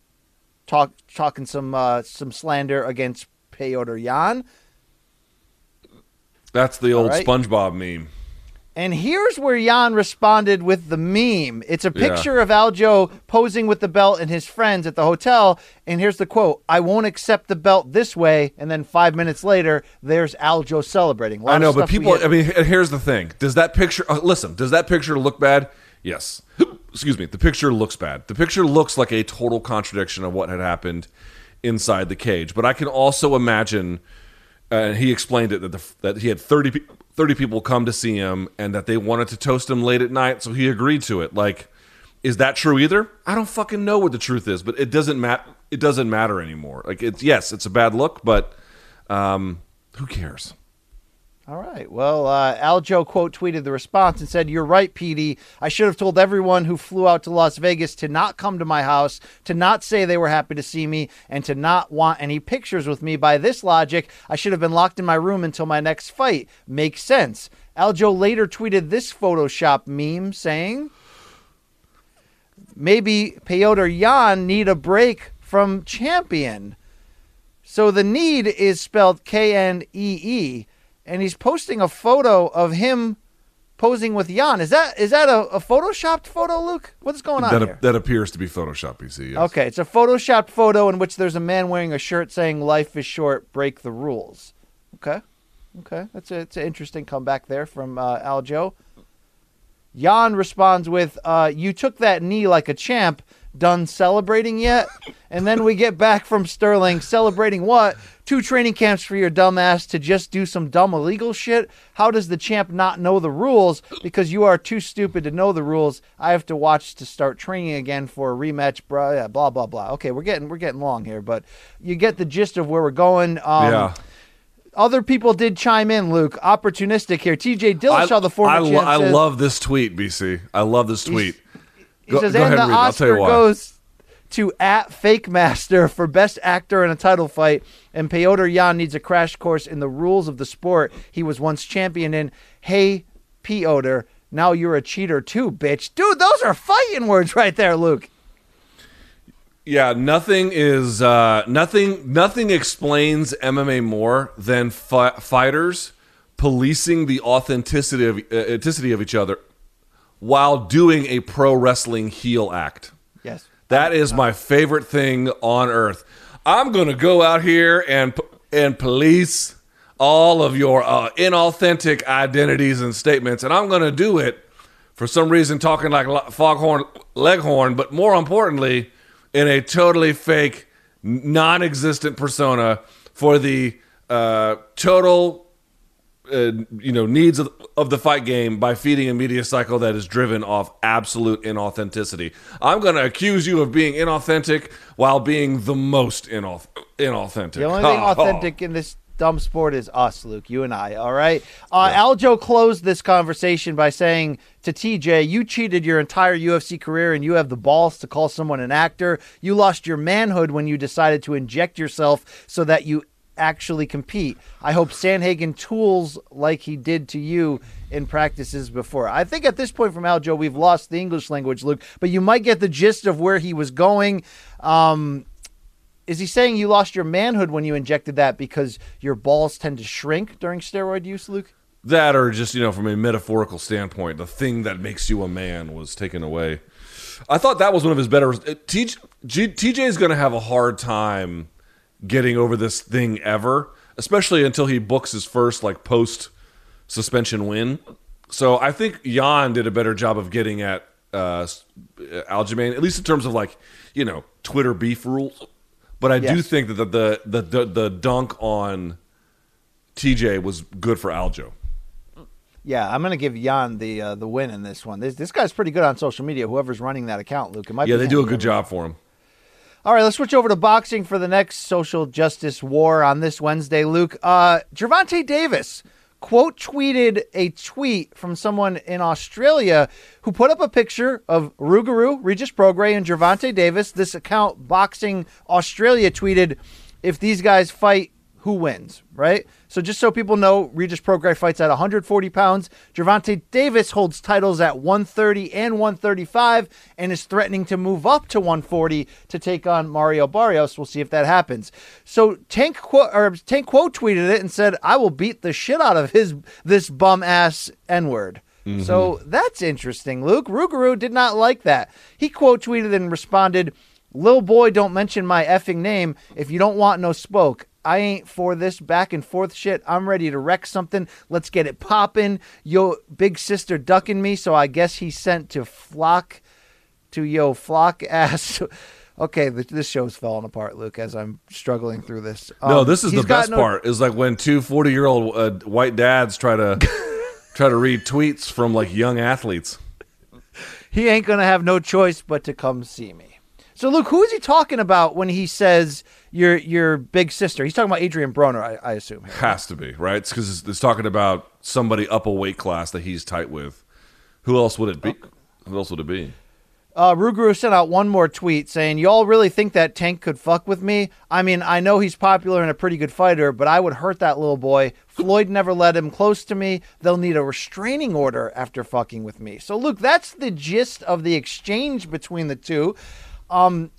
Talk 0.66 0.94
talking 1.14 1.46
some 1.46 1.76
uh, 1.76 2.02
some 2.02 2.32
slander 2.32 2.84
against 2.84 3.28
Peyote 3.52 4.02
Yan. 4.02 4.44
That's 6.52 6.80
the 6.80 6.94
old 6.94 7.12
right. 7.12 7.24
SpongeBob 7.24 7.76
meme. 7.76 8.08
And 8.76 8.94
here's 8.94 9.38
where 9.38 9.58
Yan 9.58 9.94
responded 9.94 10.64
with 10.64 10.90
the 10.90 10.96
meme. 10.96 11.64
It's 11.68 11.84
a 11.84 11.92
Yeah. 11.94 12.10
picture 12.10 12.40
of 12.40 12.50
Aljo 12.50 13.10
posing 13.28 13.68
with 13.68 13.80
the 13.82 13.88
belt 13.88 14.20
and 14.22 14.30
his 14.30 14.46
friends 14.46 14.88
at 14.88 14.96
the 14.96 15.04
hotel. 15.04 15.60
And 15.86 16.00
here's 16.00 16.18
the 16.18 16.26
quote 16.26 16.62
I 16.70 16.80
won't 16.80 17.06
accept 17.06 17.48
the 17.50 17.56
belt 17.56 17.92
this 17.92 18.16
way. 18.16 18.54
And 18.58 18.70
then 18.72 18.84
five 18.84 19.16
minutes 19.16 19.44
later, 19.44 19.84
there's 20.02 20.34
Aljo 20.36 20.84
celebrating. 20.84 21.48
I 21.48 21.58
know, 21.58 21.74
but 21.74 21.90
people. 21.90 22.18
I 22.24 22.28
mean, 22.28 22.46
here's 22.46 22.90
the 22.90 23.00
thing: 23.00 23.32
does 23.40 23.56
that 23.56 23.74
picture? 23.74 24.06
Uh, 24.08 24.20
listen, 24.24 24.56
does 24.56 24.72
that 24.72 24.88
picture 24.88 25.20
look 25.20 25.40
bad? 25.40 25.68
Yes. 26.02 26.42
Excuse 26.94 27.20
me. 27.20 27.26
The 27.26 27.38
picture 27.38 27.74
looks 27.74 27.96
bad. 27.96 28.28
The 28.28 28.36
picture 28.36 28.66
looks 28.66 28.98
like 28.98 29.12
a 29.12 29.24
total 29.24 29.60
contradiction 29.60 30.24
of 30.24 30.32
what 30.34 30.50
had 30.50 30.60
happened 30.60 31.08
inside 31.64 32.08
the 32.08 32.16
cage. 32.16 32.54
But 32.56 32.66
I 32.66 32.72
can 32.74 32.88
also 32.88 33.36
imagine, 33.36 34.00
and 34.72 34.98
he 34.98 35.12
explained 35.12 35.52
it 35.52 35.62
that 35.62 35.72
the, 35.72 35.84
that 36.02 36.18
he 36.18 36.28
had 36.28 36.40
30, 36.40 36.82
30 37.14 37.36
people 37.36 37.62
come 37.62 37.86
to 37.86 37.94
see 37.94 38.16
him, 38.16 38.50
and 38.58 38.74
that 38.74 38.86
they 38.86 38.98
wanted 38.98 39.28
to 39.30 39.38
toast 39.38 39.70
him 39.70 39.84
late 39.84 40.02
at 40.02 40.12
night, 40.12 40.44
so 40.44 40.54
he 40.54 40.68
agreed 40.68 41.02
to 41.04 41.22
it. 41.22 41.34
Like, 41.34 41.68
is 42.24 42.38
that 42.38 42.56
true 42.56 42.78
either? 42.80 43.10
I 43.26 43.36
don't 43.36 43.48
fucking 43.48 43.84
know 43.86 43.98
what 44.00 44.12
the 44.12 44.18
truth 44.18 44.48
is, 44.48 44.64
but 44.64 44.80
it 44.80 44.90
doesn't 44.90 45.20
matter. 45.20 45.44
It 45.72 45.80
doesn't 45.80 46.10
matter 46.10 46.42
anymore. 46.42 46.84
Like, 46.86 47.04
it's 47.04 47.24
yes, 47.24 47.52
it's 47.52 47.66
a 47.66 47.70
bad 47.70 47.94
look, 47.94 48.22
but 48.24 48.54
um, 49.10 49.62
who 49.98 50.06
cares? 50.06 50.54
All 51.50 51.58
right. 51.58 51.92
Well, 51.92 52.28
uh, 52.28 52.56
Aljo 52.58 53.04
quote 53.04 53.34
tweeted 53.34 53.64
the 53.64 53.72
response 53.72 54.20
and 54.20 54.30
said, 54.30 54.52
You're 54.52 54.64
right, 54.64 54.94
PD. 54.94 55.40
I 55.60 55.68
should 55.68 55.88
have 55.88 55.98
told 55.98 56.20
everyone 56.20 56.66
who 56.66 56.78
flew 56.78 57.08
out 57.08 57.24
to 57.24 57.32
Las 57.32 57.58
Vegas 57.58 57.96
to 57.96 58.08
not 58.08 58.38
come 58.38 58.60
to 58.60 58.66
my 58.66 58.84
house, 58.84 59.20
to 59.46 59.56
not 59.56 59.84
say 59.84 60.06
they 60.06 60.18
were 60.18 60.28
happy 60.28 60.54
to 60.54 60.62
see 60.62 60.86
me, 60.86 61.10
and 61.28 61.44
to 61.46 61.56
not 61.56 61.92
want 61.92 62.22
any 62.22 62.40
pictures 62.40 62.86
with 62.86 63.02
me. 63.02 63.16
By 63.16 63.40
this 63.40 63.64
logic, 63.64 64.12
I 64.30 64.36
should 64.36 64.52
have 64.52 64.62
been 64.62 64.74
locked 64.74 65.00
in 65.00 65.06
my 65.06 65.16
room 65.16 65.44
until 65.44 65.66
my 65.66 65.80
next 65.80 66.12
fight. 66.12 66.48
Makes 66.68 67.02
sense. 67.02 67.50
Aljo 67.76 68.16
later 68.16 68.46
tweeted 68.46 68.92
this 68.92 69.12
Photoshop 69.12 69.88
meme 69.88 70.34
saying, 70.34 70.92
Maybe 72.76 73.40
Peyote 73.44 73.98
Yan 73.98 74.46
need 74.46 74.68
a 74.68 74.76
break 74.76 75.32
from 75.40 75.84
champion. 75.84 76.76
So 77.64 77.90
the 77.90 78.04
need 78.04 78.46
is 78.46 78.82
spelled 78.82 79.24
K 79.26 79.56
N 79.56 79.82
E 79.94 80.20
E, 80.22 80.68
and 81.10 81.22
he's 81.22 81.36
posting 81.36 81.82
a 81.82 81.88
photo 81.88 82.48
of 82.48 82.74
him 82.74 83.18
posing 83.78 84.14
with 84.14 84.30
Yan. 84.30 84.62
Is 84.62 84.70
that 84.70 84.98
is 85.00 85.10
that 85.10 85.28
a, 85.30 85.48
a 85.48 85.60
photoshopped 85.60 86.28
photo, 86.28 86.62
Luke? 86.62 86.96
What's 87.02 87.22
going 87.22 87.44
on 87.44 87.52
That, 87.52 87.62
here? 87.62 87.80
that 87.82 87.96
appears 87.96 88.30
to 88.32 88.38
be 88.38 88.46
Photoshop 88.48 89.00
PC. 89.00 89.32
Yes. 89.32 89.38
Okay, 89.38 89.66
it's 89.68 89.80
a 89.80 89.86
photoshopped 89.86 90.50
photo 90.50 90.88
in 90.90 91.00
which 91.00 91.16
there's 91.16 91.36
a 91.36 91.40
man 91.40 91.70
wearing 91.70 91.92
a 91.94 91.98
shirt 91.98 92.32
saying 92.32 92.62
"Life 92.62 92.96
is 92.96 93.06
short, 93.06 93.52
break 93.52 93.82
the 93.82 93.92
rules." 93.92 94.54
Okay, 94.96 95.22
okay, 95.80 96.08
that's 96.14 96.30
a, 96.32 96.40
it's 96.40 96.58
an 96.58 96.64
interesting 96.68 97.06
comeback 97.06 97.48
there 97.48 97.66
from 97.66 97.98
uh, 97.98 98.20
Aljo. 98.20 98.74
Yan 99.94 100.36
responds 100.36 100.88
with, 100.88 101.18
uh, 101.26 101.52
"You 101.54 101.74
took 101.74 101.98
that 101.98 102.22
knee 102.22 102.48
like 102.48 102.70
a 102.70 102.74
champ." 102.74 103.22
Done 103.58 103.88
celebrating 103.88 104.60
yet? 104.60 104.88
And 105.30 105.46
then 105.46 105.64
we 105.64 105.76
get 105.76 105.98
back 105.98 106.26
from 106.26 106.46
Sterling 106.46 107.02
celebrating 107.02 107.66
what? 107.66 107.98
Two 108.26 108.42
training 108.44 108.74
camps 108.76 109.04
for 109.04 109.16
your 109.16 109.32
dumb 109.32 109.58
ass 109.58 109.88
to 109.88 109.98
just 109.98 110.30
do 110.30 110.46
some 110.46 110.70
dumb 110.70 110.94
illegal 110.94 111.34
shit? 111.34 111.70
How 111.94 112.12
does 112.12 112.28
the 112.28 112.38
champ 112.38 112.70
not 112.70 113.00
know 113.00 113.20
the 113.20 113.32
rules? 113.32 113.82
Because 114.04 114.32
you 114.32 114.44
are 114.44 114.58
too 114.58 114.80
stupid 114.80 115.24
to 115.24 115.32
know 115.32 115.52
the 115.52 115.64
rules. 115.64 116.02
I 116.20 116.32
have 116.32 116.46
to 116.46 116.56
watch 116.56 116.94
to 116.96 117.06
start 117.08 117.40
training 117.40 117.74
again 117.74 118.06
for 118.06 118.32
a 118.32 118.36
rematch, 118.36 118.82
blah 118.88 119.14
yeah, 119.14 119.28
blah 119.28 119.50
blah 119.50 119.66
blah. 119.66 119.92
Okay, 119.94 120.12
we're 120.12 120.22
getting 120.22 120.48
we're 120.48 120.58
getting 120.58 120.80
long 120.80 121.04
here, 121.04 121.22
but 121.22 121.44
you 121.82 121.96
get 121.96 122.18
the 122.18 122.26
gist 122.26 122.56
of 122.58 122.70
where 122.70 122.84
we're 122.84 122.92
going. 122.92 123.40
Um, 123.44 123.72
yeah. 123.72 123.94
Other 124.76 125.02
people 125.02 125.34
did 125.34 125.58
chime 125.58 125.90
in, 125.90 126.12
Luke. 126.12 126.38
Opportunistic 126.44 127.22
here. 127.22 127.36
TJ 127.36 127.80
Dillashaw, 127.80 128.22
the 128.22 128.30
former 128.30 128.58
I, 128.58 128.70
champ, 128.70 128.88
I 128.88 128.98
says- 129.00 129.12
love 129.12 129.38
this 129.40 129.60
tweet, 129.60 129.96
BC. 129.96 130.40
I 130.54 130.62
love 130.62 130.88
this 130.88 131.04
tweet. 131.04 131.36
He 132.10 132.16
Go- 132.16 132.22
says, 132.22 132.34
go 132.34 132.44
and 132.44 132.54
the 132.54 132.62
and 132.64 132.70
read 132.72 132.76
it. 132.76 132.80
I'll 132.80 132.94
tell 132.94 133.08
you 133.08 133.14
Oscar 133.22 133.32
goes 133.32 133.80
to 134.32 134.52
at 134.60 134.92
Fake 134.92 135.30
Master 135.30 135.88
for 135.88 136.08
best 136.08 136.40
actor 136.42 136.84
in 136.84 136.90
a 136.90 136.96
title 136.96 137.28
fight, 137.28 137.64
and 137.94 138.10
Piotr 138.10 138.46
Yan 138.48 138.78
needs 138.78 138.96
a 138.96 139.00
crash 139.00 139.36
course 139.36 139.68
in 139.68 139.80
the 139.80 139.88
rules 139.90 140.28
of 140.28 140.38
the 140.38 140.46
sport 140.46 140.92
he 141.12 141.22
was 141.22 141.40
once 141.40 141.64
champion 141.66 142.14
in. 142.16 142.32
Hey, 142.62 143.06
Piotr, 143.44 144.02
now 144.32 144.52
you're 144.52 144.76
a 144.76 144.82
cheater 144.82 145.22
too, 145.22 145.52
bitch. 145.52 145.94
Dude, 145.94 146.18
those 146.18 146.42
are 146.44 146.56
fighting 146.56 147.06
words 147.06 147.36
right 147.36 147.56
there, 147.56 147.76
Luke. 147.76 148.10
Yeah, 149.66 149.94
nothing 149.94 150.50
is 150.52 151.00
uh, 151.00 151.44
nothing. 151.46 152.12
Nothing 152.12 152.50
explains 152.50 153.36
MMA 153.44 153.84
more 153.84 154.32
than 154.36 154.72
fi- 154.72 155.12
fighters 155.12 155.92
policing 156.38 157.06
the 157.06 157.20
authenticity 157.22 158.06
of, 158.06 158.18
uh, 158.18 158.36
authenticity 158.36 158.92
of 158.94 159.02
each 159.02 159.14
other 159.14 159.38
while 160.20 160.58
doing 160.58 161.06
a 161.08 161.20
pro 161.22 161.54
wrestling 161.54 162.10
heel 162.10 162.52
act. 162.52 162.92
Yes. 163.24 163.48
That 163.70 163.94
is 163.94 164.14
my 164.14 164.32
favorite 164.32 164.86
thing 164.86 165.30
on 165.42 165.70
earth. 165.70 166.04
I'm 166.46 166.72
gonna 166.72 166.96
go 166.96 167.22
out 167.22 167.44
here 167.44 167.84
and 167.88 168.14
and 168.52 168.78
police 168.78 169.56
all 170.00 170.42
of 170.42 170.58
your 170.58 170.82
uh, 170.84 171.10
inauthentic 171.12 172.04
identities 172.06 172.82
and 172.82 172.96
statements, 172.96 173.44
and 173.44 173.54
I'm 173.54 173.70
gonna 173.70 173.92
do 173.92 174.18
it 174.18 174.46
for 174.94 175.08
some 175.08 175.30
reason 175.30 175.60
talking 175.60 175.92
like 175.92 176.08
Foghorn 176.32 176.84
Leghorn, 177.16 177.76
but 177.76 177.94
more 177.94 178.16
importantly, 178.16 178.92
in 179.34 179.48
a 179.48 179.62
totally 179.62 180.14
fake, 180.14 180.68
non-existent 181.04 182.18
persona 182.18 182.80
for 183.14 183.38
the 183.38 183.78
uh, 184.10 184.56
total 184.76 185.49
uh, 186.32 186.52
you 186.80 186.92
know 186.92 187.06
needs 187.06 187.40
of, 187.40 187.50
of 187.78 187.90
the 187.90 187.98
fight 187.98 188.26
game 188.26 188.60
by 188.60 188.76
feeding 188.76 189.10
a 189.10 189.14
media 189.14 189.44
cycle 189.44 189.80
that 189.80 189.96
is 189.96 190.08
driven 190.08 190.44
off 190.44 190.72
absolute 190.84 191.44
inauthenticity. 191.44 192.34
I'm 192.62 192.80
going 192.80 192.96
to 192.96 193.06
accuse 193.06 193.48
you 193.48 193.62
of 193.62 193.72
being 193.72 193.94
inauthentic 193.94 194.72
while 194.96 195.20
being 195.20 195.62
the 195.62 195.76
most 195.76 196.28
inauth- 196.28 196.68
inauthentic. 196.98 197.54
The 197.54 197.64
only 197.64 197.84
thing 197.84 198.00
ha. 198.00 198.12
authentic 198.18 198.62
in 198.62 198.74
this 198.74 198.98
dumb 199.20 199.38
sport 199.38 199.76
is 199.76 199.90
us, 199.94 200.26
Luke. 200.26 200.50
You 200.50 200.64
and 200.64 200.74
I. 200.74 200.96
All 200.96 201.14
right. 201.14 201.44
Uh, 201.72 201.92
Aljo 201.92 202.40
closed 202.40 202.84
this 202.84 203.04
conversation 203.04 203.76
by 203.76 203.92
saying 203.92 204.40
to 204.64 204.74
TJ, 204.74 205.28
"You 205.28 205.44
cheated 205.44 205.86
your 205.86 206.00
entire 206.00 206.36
UFC 206.36 206.82
career, 206.82 207.14
and 207.14 207.24
you 207.24 207.34
have 207.34 207.50
the 207.50 207.58
balls 207.58 208.00
to 208.00 208.08
call 208.08 208.30
someone 208.30 208.60
an 208.60 208.72
actor. 208.72 209.20
You 209.42 209.54
lost 209.54 209.86
your 209.86 209.98
manhood 209.98 210.50
when 210.50 210.66
you 210.66 210.78
decided 210.78 211.22
to 211.24 211.36
inject 211.36 211.78
yourself 211.78 212.46
so 212.48 212.64
that 212.64 212.86
you." 212.86 213.04
Actually 213.40 213.88
compete. 213.88 214.38
I 214.62 214.74
hope 214.74 214.90
Sandhagen 214.90 215.56
tools 215.56 216.20
like 216.30 216.62
he 216.62 216.76
did 216.76 217.08
to 217.10 217.20
you 217.20 217.62
in 217.90 218.06
practices 218.06 218.70
before. 218.70 219.08
I 219.08 219.24
think 219.24 219.46
at 219.46 219.56
this 219.56 219.72
point 219.72 219.94
from 219.94 220.04
Aljo, 220.04 220.38
we've 220.38 220.56
lost 220.56 220.90
the 220.90 221.00
English 221.00 221.30
language, 221.30 221.64
Luke, 221.64 221.82
but 222.00 222.10
you 222.10 222.22
might 222.22 222.44
get 222.44 222.60
the 222.60 222.70
gist 222.70 223.08
of 223.08 223.20
where 223.20 223.40
he 223.40 223.54
was 223.54 223.72
going. 223.72 224.24
Um, 224.60 225.26
is 226.06 226.20
he 226.20 226.26
saying 226.26 226.58
you 226.58 226.68
lost 226.68 226.96
your 226.96 227.06
manhood 227.06 227.52
when 227.52 227.64
you 227.64 227.76
injected 227.76 228.16
that 228.16 228.38
because 228.38 228.80
your 229.00 229.16
balls 229.16 229.58
tend 229.58 229.78
to 229.78 229.84
shrink 229.84 230.40
during 230.40 230.60
steroid 230.60 231.06
use, 231.06 231.30
Luke? 231.30 231.54
That 231.84 232.16
or 232.16 232.32
just, 232.32 232.54
you 232.56 232.62
know, 232.62 232.72
from 232.72 232.88
a 232.88 232.98
metaphorical 232.98 233.58
standpoint, 233.58 234.18
the 234.18 234.28
thing 234.28 234.64
that 234.64 234.80
makes 234.80 235.10
you 235.10 235.24
a 235.24 235.28
man 235.28 235.74
was 235.74 235.96
taken 235.96 236.24
away. 236.24 236.62
I 237.30 237.38
thought 237.38 237.60
that 237.60 237.74
was 237.74 237.84
one 237.84 237.92
of 237.92 237.98
his 237.98 238.08
better. 238.08 238.32
TJ, 238.32 239.78
is 239.80 239.98
going 239.98 240.10
to 240.10 240.16
have 240.16 240.34
a 240.34 240.40
hard 240.40 240.78
time 240.78 241.50
getting 242.06 242.38
over 242.38 242.56
this 242.56 242.82
thing 242.82 243.20
ever, 243.20 243.70
especially 243.98 244.44
until 244.44 244.66
he 244.66 244.80
books 244.80 245.12
his 245.12 245.26
first 245.26 245.64
like 245.64 245.84
post 245.84 246.30
suspension 246.88 247.48
win. 247.48 247.80
So 248.30 248.60
I 248.60 248.72
think 248.72 249.00
Yan 249.04 249.54
did 249.54 249.68
a 249.68 249.72
better 249.72 249.94
job 249.94 250.18
of 250.18 250.30
getting 250.30 250.62
at 250.62 250.88
uh, 251.14 251.46
Aljamain, 251.98 252.74
at 252.74 252.82
least 252.82 252.98
in 253.00 253.04
terms 253.04 253.26
of 253.26 253.34
like 253.34 253.58
you 253.94 254.06
know 254.06 254.24
Twitter 254.44 254.74
beef 254.74 255.06
rules. 255.06 255.48
But 256.00 256.12
I 256.12 256.20
do 256.20 256.42
think 256.42 256.68
that 256.68 256.76
the 256.76 256.86
the, 256.86 257.22
the 257.26 257.42
the 257.42 257.66
the 257.66 257.90
dunk 257.90 258.36
on 258.42 258.98
TJ 259.96 260.42
was 260.42 260.62
good 260.62 261.00
for 261.00 261.12
Aljo. 261.12 261.52
Yeah, 262.64 262.90
I'm 262.90 263.02
going 263.02 263.12
to 263.12 263.18
give 263.18 263.36
Yan 263.36 263.78
the 263.78 264.02
uh, 264.02 264.16
the 264.16 264.28
win 264.28 264.50
in 264.50 264.64
this 264.64 264.86
one. 264.86 265.00
This 265.00 265.16
this 265.16 265.32
guy's 265.32 265.52
pretty 265.52 265.72
good 265.72 265.84
on 265.84 265.98
social 265.98 266.26
media. 266.26 266.48
Whoever's 266.48 266.80
running 266.80 267.08
that 267.08 267.20
account, 267.20 267.54
Luke, 267.54 267.70
it 267.70 267.74
might 267.74 267.88
Yeah, 267.88 267.98
they 267.98 268.08
do 268.08 268.22
a 268.22 268.26
good 268.26 268.40
job 268.40 268.68
for 268.68 268.86
him. 268.86 268.96
All 269.86 269.94
right, 269.94 270.04
let's 270.04 270.18
switch 270.18 270.34
over 270.34 270.50
to 270.50 270.58
boxing 270.58 271.06
for 271.06 271.18
the 271.18 271.30
next 271.30 271.60
social 271.60 272.06
justice 272.06 272.62
war 272.62 273.02
on 273.02 273.22
this 273.22 273.40
Wednesday, 273.40 273.86
Luke. 273.86 274.18
Uh, 274.22 274.60
Gervonta 274.76 275.26
Davis 275.26 275.84
quote 276.20 276.58
tweeted 276.58 277.22
a 277.34 277.52
tweet 277.52 278.14
from 278.14 278.36
someone 278.36 278.76
in 278.76 279.00
Australia 279.00 279.88
who 280.24 280.34
put 280.34 280.52
up 280.52 280.60
a 280.60 280.68
picture 280.68 281.24
of 281.30 281.56
Rougarou, 281.56 282.20
Regis 282.22 282.52
Prograis, 282.52 282.98
and 282.98 283.06
Gervonta 283.06 283.56
Davis. 283.56 283.94
This 283.94 284.14
account, 284.14 284.68
Boxing 284.68 285.26
Australia, 285.48 286.12
tweeted, 286.12 286.58
"If 287.02 287.18
these 287.18 287.42
guys 287.42 287.72
fight, 287.72 288.12
who 288.42 288.54
wins?" 288.54 289.04
Right. 289.14 289.46
So 289.68 289.82
just 289.82 290.00
so 290.00 290.12
people 290.12 290.38
know, 290.38 290.72
Regis 290.74 291.00
Prograis 291.00 291.38
fights 291.38 291.60
at 291.62 291.70
140 291.70 292.30
pounds. 292.30 292.70
Gervonta 292.94 293.42
Davis 293.52 293.92
holds 293.92 294.22
titles 294.22 294.60
at 294.62 294.80
130 294.80 295.54
and 295.54 295.80
135, 295.80 296.70
and 296.98 297.12
is 297.12 297.26
threatening 297.26 297.66
to 297.66 297.78
move 297.78 298.06
up 298.06 298.28
to 298.30 298.40
140 298.40 299.08
to 299.28 299.40
take 299.40 299.68
on 299.68 299.90
Mario 299.90 300.28
Barrios. 300.28 300.78
We'll 300.78 300.86
see 300.86 301.02
if 301.02 301.10
that 301.10 301.26
happens. 301.26 301.72
So 302.04 302.36
Tank 302.50 302.78
Quo, 302.78 303.08
or 303.14 303.36
Tank 303.46 303.68
Quo 303.68 303.90
tweeted 303.90 304.30
it 304.30 304.40
and 304.42 304.52
said, 304.52 304.76
"I 304.82 304.98
will 304.98 305.10
beat 305.10 305.42
the 305.42 305.54
shit 305.54 305.82
out 305.82 305.98
of 305.98 306.12
his 306.12 306.36
this 306.64 306.90
bum 306.90 307.24
ass 307.24 307.72
N 307.88 308.08
word." 308.08 308.42
Mm-hmm. 308.66 308.84
So 308.84 309.20
that's 309.26 309.62
interesting. 309.62 310.26
Luke 310.26 310.48
Rougarou 310.48 311.00
did 311.00 311.14
not 311.14 311.36
like 311.36 311.64
that. 311.64 311.90
He 312.18 312.30
quote 312.30 312.62
tweeted 312.64 312.94
and 312.94 313.10
responded, 313.10 313.74
"Lil 314.14 314.42
boy, 314.42 314.70
don't 314.70 314.94
mention 314.94 315.26
my 315.26 315.46
effing 315.46 315.78
name 315.78 316.16
if 316.36 316.52
you 316.52 316.60
don't 316.60 316.78
want 316.78 317.02
no 317.02 317.14
spoke." 317.14 317.68
I 317.86 318.00
ain't 318.00 318.28
for 318.28 318.56
this 318.56 318.80
back 318.80 319.14
and 319.14 319.24
forth 319.26 319.54
shit. 319.54 319.82
I'm 319.88 320.08
ready 320.10 320.30
to 320.32 320.38
wreck 320.38 320.66
something. 320.66 321.08
Let's 321.30 321.50
get 321.50 321.66
it 321.68 321.80
poppin'. 321.80 322.40
Yo, 322.64 322.96
big 323.16 323.40
sister 323.40 323.78
ducking 323.78 324.22
me, 324.22 324.36
so 324.36 324.54
I 324.54 324.68
guess 324.68 324.96
he 324.98 325.10
sent 325.10 325.50
to 325.52 325.64
flock 325.66 326.42
to 327.12 327.24
yo 327.24 327.54
flock 327.54 328.04
ass. 328.10 328.62
okay, 329.20 329.50
th- 329.50 329.68
this 329.68 329.90
show's 329.90 330.16
falling 330.16 330.46
apart, 330.46 330.78
Luke, 330.78 331.00
as 331.00 331.16
I'm 331.16 331.40
struggling 331.50 332.02
through 332.02 332.22
this. 332.22 332.52
No, 332.62 332.82
Um, 332.82 332.88
this 332.88 333.04
is 333.04 333.12
the 333.14 333.24
best 333.24 333.50
no- 333.50 333.58
part. 333.58 333.86
Is 333.86 334.02
like 334.02 334.14
when 334.14 334.36
two 334.36 334.62
40 334.62 334.92
year 334.92 335.06
old 335.06 335.36
uh, 335.36 335.52
white 335.66 335.96
dads 335.96 336.38
try 336.38 336.56
to 336.56 336.78
try 337.56 337.70
to 337.70 337.76
read 337.78 338.02
tweets 338.02 338.52
from 338.52 338.74
like 338.74 338.94
young 338.94 339.20
athletes. 339.20 339.78
he 340.92 341.08
ain't 341.08 341.26
gonna 341.26 341.44
have 341.44 341.64
no 341.64 341.80
choice 341.80 342.22
but 342.22 342.44
to 342.44 342.54
come 342.54 342.84
see 342.84 343.14
me. 343.14 343.40
So, 343.74 343.88
Luke, 343.90 344.10
who 344.10 344.22
is 344.24 344.32
he 344.34 344.40
talking 344.40 344.80
about 344.80 345.16
when 345.16 345.30
he 345.30 345.48
says 345.48 346.04
your 346.32 346.58
your 346.58 346.98
big 346.98 347.32
sister? 347.32 347.64
He's 347.64 347.74
talking 347.74 347.90
about 347.90 348.02
Adrian 348.02 348.34
Broner, 348.34 348.62
I, 348.62 348.76
I 348.84 348.94
assume. 348.94 349.24
Has 349.24 349.66
to 349.68 349.76
be 349.76 349.94
right 349.94 350.24
because 350.28 350.50
it's, 350.50 350.68
it's 350.68 350.80
talking 350.80 351.06
about 351.06 351.52
somebody 351.62 352.08
up 352.08 352.26
a 352.26 352.32
weight 352.32 352.58
class 352.58 352.92
that 352.92 353.02
he's 353.02 353.24
tight 353.24 353.50
with. 353.50 353.84
Who 354.44 354.58
else 354.58 354.80
would 354.80 354.90
it 354.90 355.02
be? 355.02 355.16
Who 355.68 355.78
else 355.78 355.92
would 355.92 356.00
it 356.00 356.08
be? 356.08 356.34
Uh, 356.96 357.16
Rougarou 357.16 357.56
sent 357.56 357.74
out 357.74 357.88
one 357.88 358.10
more 358.10 358.28
tweet 358.28 358.68
saying, 358.68 358.98
"Y'all 358.98 359.26
really 359.26 359.48
think 359.48 359.74
that 359.74 359.96
Tank 359.96 360.22
could 360.22 360.40
fuck 360.40 360.68
with 360.68 360.82
me? 360.82 361.12
I 361.30 361.44
mean, 361.44 361.62
I 361.62 361.80
know 361.80 362.00
he's 362.00 362.16
popular 362.16 362.62
and 362.62 362.72
a 362.72 362.74
pretty 362.74 362.98
good 362.98 363.12
fighter, 363.12 363.52
but 363.52 363.68
I 363.68 363.80
would 363.80 363.94
hurt 363.94 364.20
that 364.20 364.40
little 364.40 364.58
boy. 364.58 364.94
Floyd 365.08 365.50
never 365.50 365.74
let 365.74 365.96
him 365.96 366.10
close 366.10 366.44
to 366.46 366.56
me. 366.56 366.82
They'll 367.00 367.18
need 367.18 367.38
a 367.38 367.44
restraining 367.44 368.16
order 368.16 368.52
after 368.56 368.84
fucking 368.84 369.24
with 369.24 369.40
me." 369.40 369.60
So, 369.60 369.78
Luke, 369.78 370.00
that's 370.00 370.34
the 370.34 370.52
gist 370.52 371.04
of 371.04 371.24
the 371.24 371.36
exchange 371.36 372.10
between 372.10 372.48
the 372.48 372.56
two. 372.56 372.96
Um, 373.50 373.92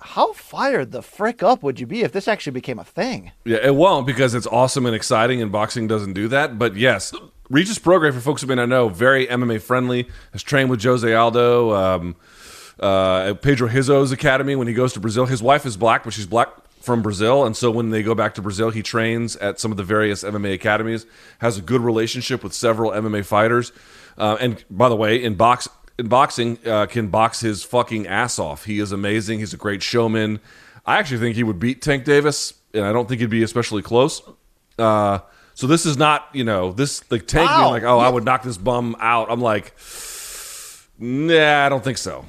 how 0.00 0.32
fired 0.32 0.92
the 0.92 1.02
frick 1.02 1.42
up 1.42 1.62
would 1.62 1.80
you 1.80 1.86
be 1.86 2.02
if 2.02 2.12
this 2.12 2.28
actually 2.28 2.52
became 2.52 2.78
a 2.78 2.84
thing? 2.84 3.32
Yeah, 3.44 3.58
it 3.58 3.74
won't 3.74 4.06
because 4.06 4.34
it's 4.34 4.46
awesome 4.46 4.86
and 4.86 4.94
exciting, 4.94 5.42
and 5.42 5.50
boxing 5.50 5.86
doesn't 5.86 6.12
do 6.12 6.28
that. 6.28 6.58
But 6.58 6.76
yes, 6.76 7.12
Regis 7.50 7.78
Prograis, 7.78 8.12
for 8.14 8.20
folks 8.20 8.42
who 8.42 8.48
may 8.48 8.54
not 8.54 8.68
know, 8.68 8.88
very 8.88 9.26
MMA 9.26 9.60
friendly. 9.60 10.08
Has 10.32 10.42
trained 10.42 10.70
with 10.70 10.82
Jose 10.82 11.12
Aldo, 11.12 11.74
um, 11.74 12.16
uh, 12.80 13.34
Pedro 13.34 13.68
Rizzo's 13.68 14.12
academy 14.12 14.54
when 14.54 14.68
he 14.68 14.74
goes 14.74 14.92
to 14.94 15.00
Brazil. 15.00 15.26
His 15.26 15.42
wife 15.42 15.66
is 15.66 15.76
black, 15.76 16.04
but 16.04 16.12
she's 16.12 16.26
black 16.26 16.48
from 16.80 17.02
Brazil, 17.02 17.44
and 17.44 17.56
so 17.56 17.70
when 17.70 17.90
they 17.90 18.02
go 18.02 18.14
back 18.14 18.34
to 18.34 18.42
Brazil, 18.42 18.70
he 18.70 18.82
trains 18.82 19.36
at 19.36 19.58
some 19.58 19.70
of 19.70 19.76
the 19.76 19.82
various 19.82 20.22
MMA 20.22 20.54
academies. 20.54 21.06
Has 21.38 21.58
a 21.58 21.62
good 21.62 21.80
relationship 21.80 22.42
with 22.42 22.54
several 22.54 22.92
MMA 22.92 23.24
fighters, 23.24 23.72
uh, 24.16 24.36
and 24.40 24.64
by 24.70 24.88
the 24.88 24.96
way, 24.96 25.22
in 25.22 25.34
box 25.34 25.68
in 25.98 26.08
boxing, 26.08 26.58
uh, 26.64 26.86
can 26.86 27.08
box 27.08 27.40
his 27.40 27.64
fucking 27.64 28.06
ass 28.06 28.38
off. 28.38 28.64
He 28.64 28.78
is 28.78 28.92
amazing. 28.92 29.40
He's 29.40 29.52
a 29.52 29.56
great 29.56 29.82
showman. 29.82 30.40
I 30.86 30.98
actually 30.98 31.18
think 31.18 31.36
he 31.36 31.42
would 31.42 31.58
beat 31.58 31.82
Tank 31.82 32.04
Davis, 32.04 32.54
and 32.72 32.84
I 32.84 32.92
don't 32.92 33.08
think 33.08 33.20
he'd 33.20 33.30
be 33.30 33.42
especially 33.42 33.82
close. 33.82 34.22
Uh, 34.78 35.18
so 35.54 35.66
this 35.66 35.84
is 35.84 35.96
not, 35.96 36.28
you 36.32 36.44
know, 36.44 36.72
this 36.72 37.02
like 37.10 37.26
Tank 37.26 37.50
being 37.50 37.70
like, 37.70 37.82
oh, 37.82 37.98
I 37.98 38.08
would 38.08 38.24
knock 38.24 38.42
this 38.42 38.56
bum 38.56 38.96
out. 39.00 39.30
I'm 39.30 39.40
like, 39.40 39.74
nah, 40.98 41.66
I 41.66 41.68
don't 41.68 41.82
think 41.82 41.98
so. 41.98 42.26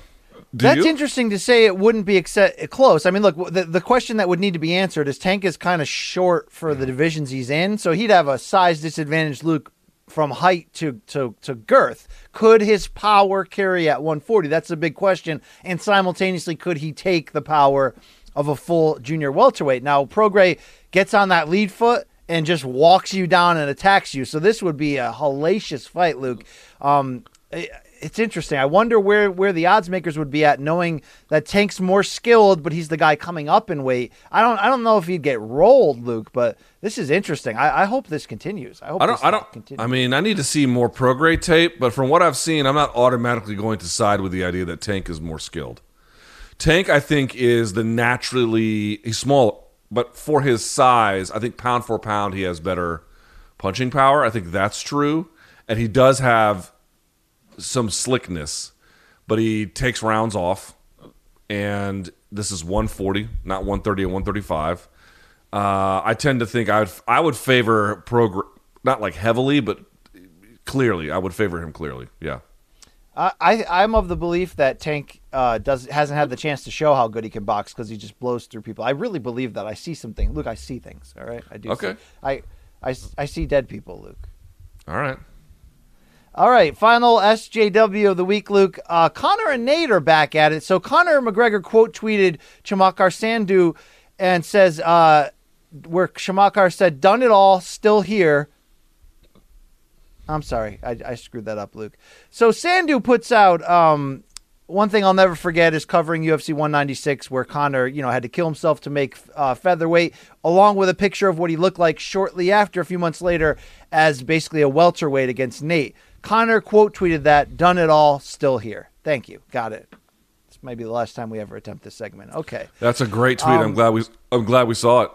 Do 0.55 0.63
That's 0.63 0.77
you? 0.77 0.89
interesting 0.89 1.29
to 1.29 1.37
say 1.37 1.65
it 1.65 1.77
wouldn't 1.77 2.05
be 2.05 2.19
close. 2.23 3.05
I 3.05 3.11
mean, 3.11 3.21
look, 3.21 3.35
the, 3.51 3.65
the 3.65 3.81
question 3.81 4.17
that 4.17 4.27
would 4.27 4.39
need 4.39 4.53
to 4.53 4.59
be 4.59 4.75
answered 4.75 5.07
is 5.07 5.19
Tank 5.19 5.45
is 5.45 5.57
kind 5.57 5.79
of 5.79 5.87
short 5.87 6.51
for 6.51 6.73
the 6.73 6.87
divisions 6.87 7.29
he's 7.29 7.51
in, 7.51 7.77
so 7.77 7.91
he'd 7.91 8.09
have 8.09 8.27
a 8.27 8.39
size 8.39 8.81
disadvantage, 8.81 9.43
Luke, 9.43 9.71
from 10.09 10.31
height 10.31 10.71
to, 10.73 11.01
to, 11.07 11.35
to 11.41 11.55
girth. 11.55 12.07
Could 12.31 12.61
his 12.61 12.87
power 12.87 13.45
carry 13.45 13.89
at 13.89 14.01
140? 14.01 14.47
That's 14.47 14.71
a 14.71 14.77
big 14.77 14.95
question. 14.95 15.41
And 15.63 15.81
simultaneously, 15.81 16.55
could 16.55 16.77
he 16.77 16.91
take 16.91 17.31
the 17.31 17.41
power 17.41 17.95
of 18.35 18.47
a 18.47 18.55
full 18.55 18.99
junior 18.99 19.31
welterweight? 19.31 19.83
Now, 19.83 20.05
Prograis 20.05 20.59
gets 20.91 21.13
on 21.13 21.29
that 21.29 21.49
lead 21.49 21.71
foot 21.71 22.07
and 22.27 22.45
just 22.45 22.63
walks 22.63 23.13
you 23.13 23.27
down 23.27 23.57
and 23.57 23.69
attacks 23.69 24.13
you. 24.13 24.23
So 24.23 24.39
this 24.39 24.61
would 24.61 24.77
be 24.77 24.97
a 24.97 25.11
hellacious 25.11 25.87
fight, 25.89 26.19
Luke. 26.19 26.43
Um, 26.79 27.23
it's 28.01 28.19
interesting. 28.19 28.57
I 28.57 28.65
wonder 28.65 28.99
where 28.99 29.29
where 29.31 29.53
the 29.53 29.65
odds 29.65 29.89
makers 29.89 30.17
would 30.17 30.29
be 30.29 30.45
at, 30.45 30.59
knowing 30.59 31.01
that 31.29 31.45
Tank's 31.45 31.79
more 31.79 32.03
skilled, 32.03 32.63
but 32.63 32.73
he's 32.73 32.87
the 32.87 32.97
guy 32.97 33.15
coming 33.15 33.49
up 33.49 33.69
in 33.69 33.83
weight. 33.83 34.11
I 34.31 34.41
don't 34.41 34.57
I 34.59 34.67
don't 34.67 34.83
know 34.83 34.97
if 34.97 35.07
he'd 35.07 35.21
get 35.21 35.39
rolled, 35.39 36.03
Luke, 36.03 36.31
but 36.33 36.57
this 36.81 36.97
is 36.97 37.09
interesting. 37.09 37.57
I, 37.57 37.81
I 37.81 37.85
hope 37.85 38.07
this 38.07 38.25
continues. 38.25 38.81
I 38.81 38.87
hope 38.87 39.01
I 39.01 39.05
don't. 39.05 39.15
this 39.15 39.23
I 39.23 39.31
don't. 39.31 39.51
Continues. 39.51 39.83
I 39.83 39.87
mean, 39.87 40.13
I 40.13 40.21
need 40.21 40.37
to 40.37 40.43
see 40.43 40.65
more 40.65 40.89
Prograis 40.89 41.41
tape, 41.41 41.79
but 41.79 41.93
from 41.93 42.09
what 42.09 42.21
I've 42.21 42.37
seen, 42.37 42.65
I'm 42.65 42.75
not 42.75 42.95
automatically 42.95 43.55
going 43.55 43.79
to 43.79 43.85
side 43.85 44.21
with 44.21 44.31
the 44.31 44.43
idea 44.43 44.65
that 44.65 44.81
Tank 44.81 45.09
is 45.09 45.19
more 45.19 45.39
skilled. 45.39 45.81
Tank, 46.57 46.89
I 46.89 46.99
think, 46.99 47.35
is 47.35 47.73
the 47.73 47.83
naturally 47.83 48.97
he's 49.03 49.17
small, 49.17 49.71
but 49.89 50.17
for 50.17 50.41
his 50.41 50.65
size, 50.65 51.31
I 51.31 51.39
think 51.39 51.57
pound 51.57 51.85
for 51.85 51.97
pound 51.97 52.33
he 52.33 52.43
has 52.43 52.59
better 52.59 53.03
punching 53.57 53.91
power. 53.91 54.25
I 54.25 54.29
think 54.29 54.51
that's 54.51 54.81
true, 54.81 55.29
and 55.67 55.79
he 55.79 55.87
does 55.87 56.19
have 56.19 56.71
some 57.59 57.89
slickness, 57.89 58.71
but 59.27 59.39
he 59.39 59.65
takes 59.65 60.01
rounds 60.01 60.35
off, 60.35 60.75
and 61.49 62.09
this 62.31 62.51
is 62.51 62.63
140, 62.63 63.27
not 63.43 63.61
130 63.61 64.03
or 64.05 64.07
135. 64.07 64.87
Uh, 65.51 66.01
I 66.03 66.13
tend 66.13 66.39
to 66.41 66.45
think 66.45 66.69
I 66.69 66.81
would 66.81 66.91
I 67.07 67.19
would 67.19 67.35
favor 67.35 68.03
pro 68.05 68.43
not 68.83 69.01
like 69.01 69.15
heavily, 69.15 69.59
but 69.59 69.79
clearly 70.65 71.09
I 71.09 71.17
would 71.17 71.33
favor 71.33 71.61
him 71.61 71.71
clearly. 71.71 72.07
Yeah. 72.21 72.39
I, 73.15 73.33
I 73.41 73.65
I'm 73.83 73.95
of 73.95 74.07
the 74.07 74.15
belief 74.15 74.55
that 74.57 74.79
Tank 74.79 75.21
uh, 75.33 75.57
does 75.57 75.85
hasn't 75.87 76.17
had 76.17 76.29
the 76.29 76.35
chance 76.35 76.63
to 76.65 76.71
show 76.71 76.93
how 76.93 77.07
good 77.07 77.23
he 77.23 77.29
can 77.29 77.43
box 77.43 77.73
because 77.73 77.89
he 77.89 77.97
just 77.97 78.17
blows 78.19 78.45
through 78.45 78.61
people. 78.61 78.85
I 78.85 78.91
really 78.91 79.19
believe 79.19 79.55
that. 79.55 79.65
I 79.65 79.73
see 79.73 79.93
something. 79.93 80.31
Luke, 80.33 80.47
I 80.47 80.55
see 80.55 80.79
things. 80.79 81.13
All 81.19 81.25
right, 81.25 81.43
I 81.51 81.57
do. 81.57 81.71
Okay. 81.71 81.93
See, 81.93 81.97
I, 82.23 82.41
I 82.83 82.95
I 83.17 83.25
see 83.25 83.45
dead 83.45 83.67
people, 83.67 84.01
Luke. 84.01 84.29
All 84.87 84.95
right. 84.95 85.17
All 86.35 86.51
right, 86.51 86.77
final 86.77 87.17
SJW 87.17 88.11
of 88.11 88.17
the 88.17 88.23
week, 88.23 88.49
Luke. 88.51 88.77
Uh, 88.85 89.09
Conor 89.09 89.49
and 89.49 89.65
Nate 89.65 89.89
are 89.89 89.99
back 89.99 90.35
at 90.35 90.51
it. 90.51 90.61
So 90.63 90.79
Conor 90.79 91.21
McGregor 91.21 91.61
quote 91.61 91.93
tweeted 91.93 92.37
Chamatkar 92.63 93.09
Sandhu 93.09 93.75
and 94.19 94.45
says, 94.45 94.79
uh, 94.79 95.31
where 95.87 96.07
Chamatkar 96.07 96.71
said, 96.73 97.01
done 97.01 97.23
it 97.23 97.31
all, 97.31 97.61
still 97.61 98.01
here. 98.01 98.49
I'm 100.27 100.43
sorry, 100.43 100.79
I, 100.83 100.97
I 101.03 101.15
screwed 101.15 101.45
that 101.45 101.57
up, 101.57 101.75
Luke. 101.75 101.97
So 102.29 102.51
Sandhu 102.51 103.03
puts 103.03 103.31
out 103.31 103.67
um, 103.67 104.23
one 104.67 104.89
thing 104.89 105.03
I'll 105.03 105.15
never 105.15 105.33
forget 105.33 105.73
is 105.73 105.83
covering 105.83 106.23
UFC 106.23 106.49
196, 106.49 107.31
where 107.31 107.43
Conor, 107.43 107.87
you 107.87 108.03
know, 108.03 108.11
had 108.11 108.21
to 108.21 108.29
kill 108.29 108.45
himself 108.45 108.81
to 108.81 108.91
make 108.91 109.17
uh, 109.35 109.55
featherweight, 109.55 110.13
along 110.43 110.75
with 110.75 110.89
a 110.89 110.93
picture 110.93 111.27
of 111.27 111.39
what 111.39 111.49
he 111.49 111.57
looked 111.57 111.79
like 111.79 111.97
shortly 111.97 112.51
after, 112.51 112.79
a 112.79 112.85
few 112.85 112.99
months 112.99 113.19
later, 113.19 113.57
as 113.91 114.21
basically 114.21 114.61
a 114.61 114.69
welterweight 114.69 115.27
against 115.27 115.63
Nate. 115.63 115.95
Conor 116.21 116.61
quote 116.61 116.93
tweeted 116.95 117.23
that, 117.23 117.57
"Done 117.57 117.77
it 117.77 117.89
all, 117.89 118.19
still 118.19 118.57
here." 118.57 118.89
Thank 119.03 119.29
you, 119.29 119.41
got 119.51 119.73
it. 119.73 119.87
This 120.47 120.59
might 120.61 120.77
be 120.77 120.83
the 120.83 120.91
last 120.91 121.15
time 121.15 121.29
we 121.29 121.39
ever 121.39 121.55
attempt 121.55 121.83
this 121.83 121.95
segment. 121.95 122.33
Okay. 122.33 122.67
That's 122.79 123.01
a 123.01 123.07
great 123.07 123.39
tweet. 123.39 123.55
I'm 123.55 123.67
Um, 123.67 123.73
glad 123.73 123.89
we 123.89 124.03
I'm 124.31 124.45
glad 124.45 124.67
we 124.67 124.75
saw 124.75 125.01
it. 125.03 125.11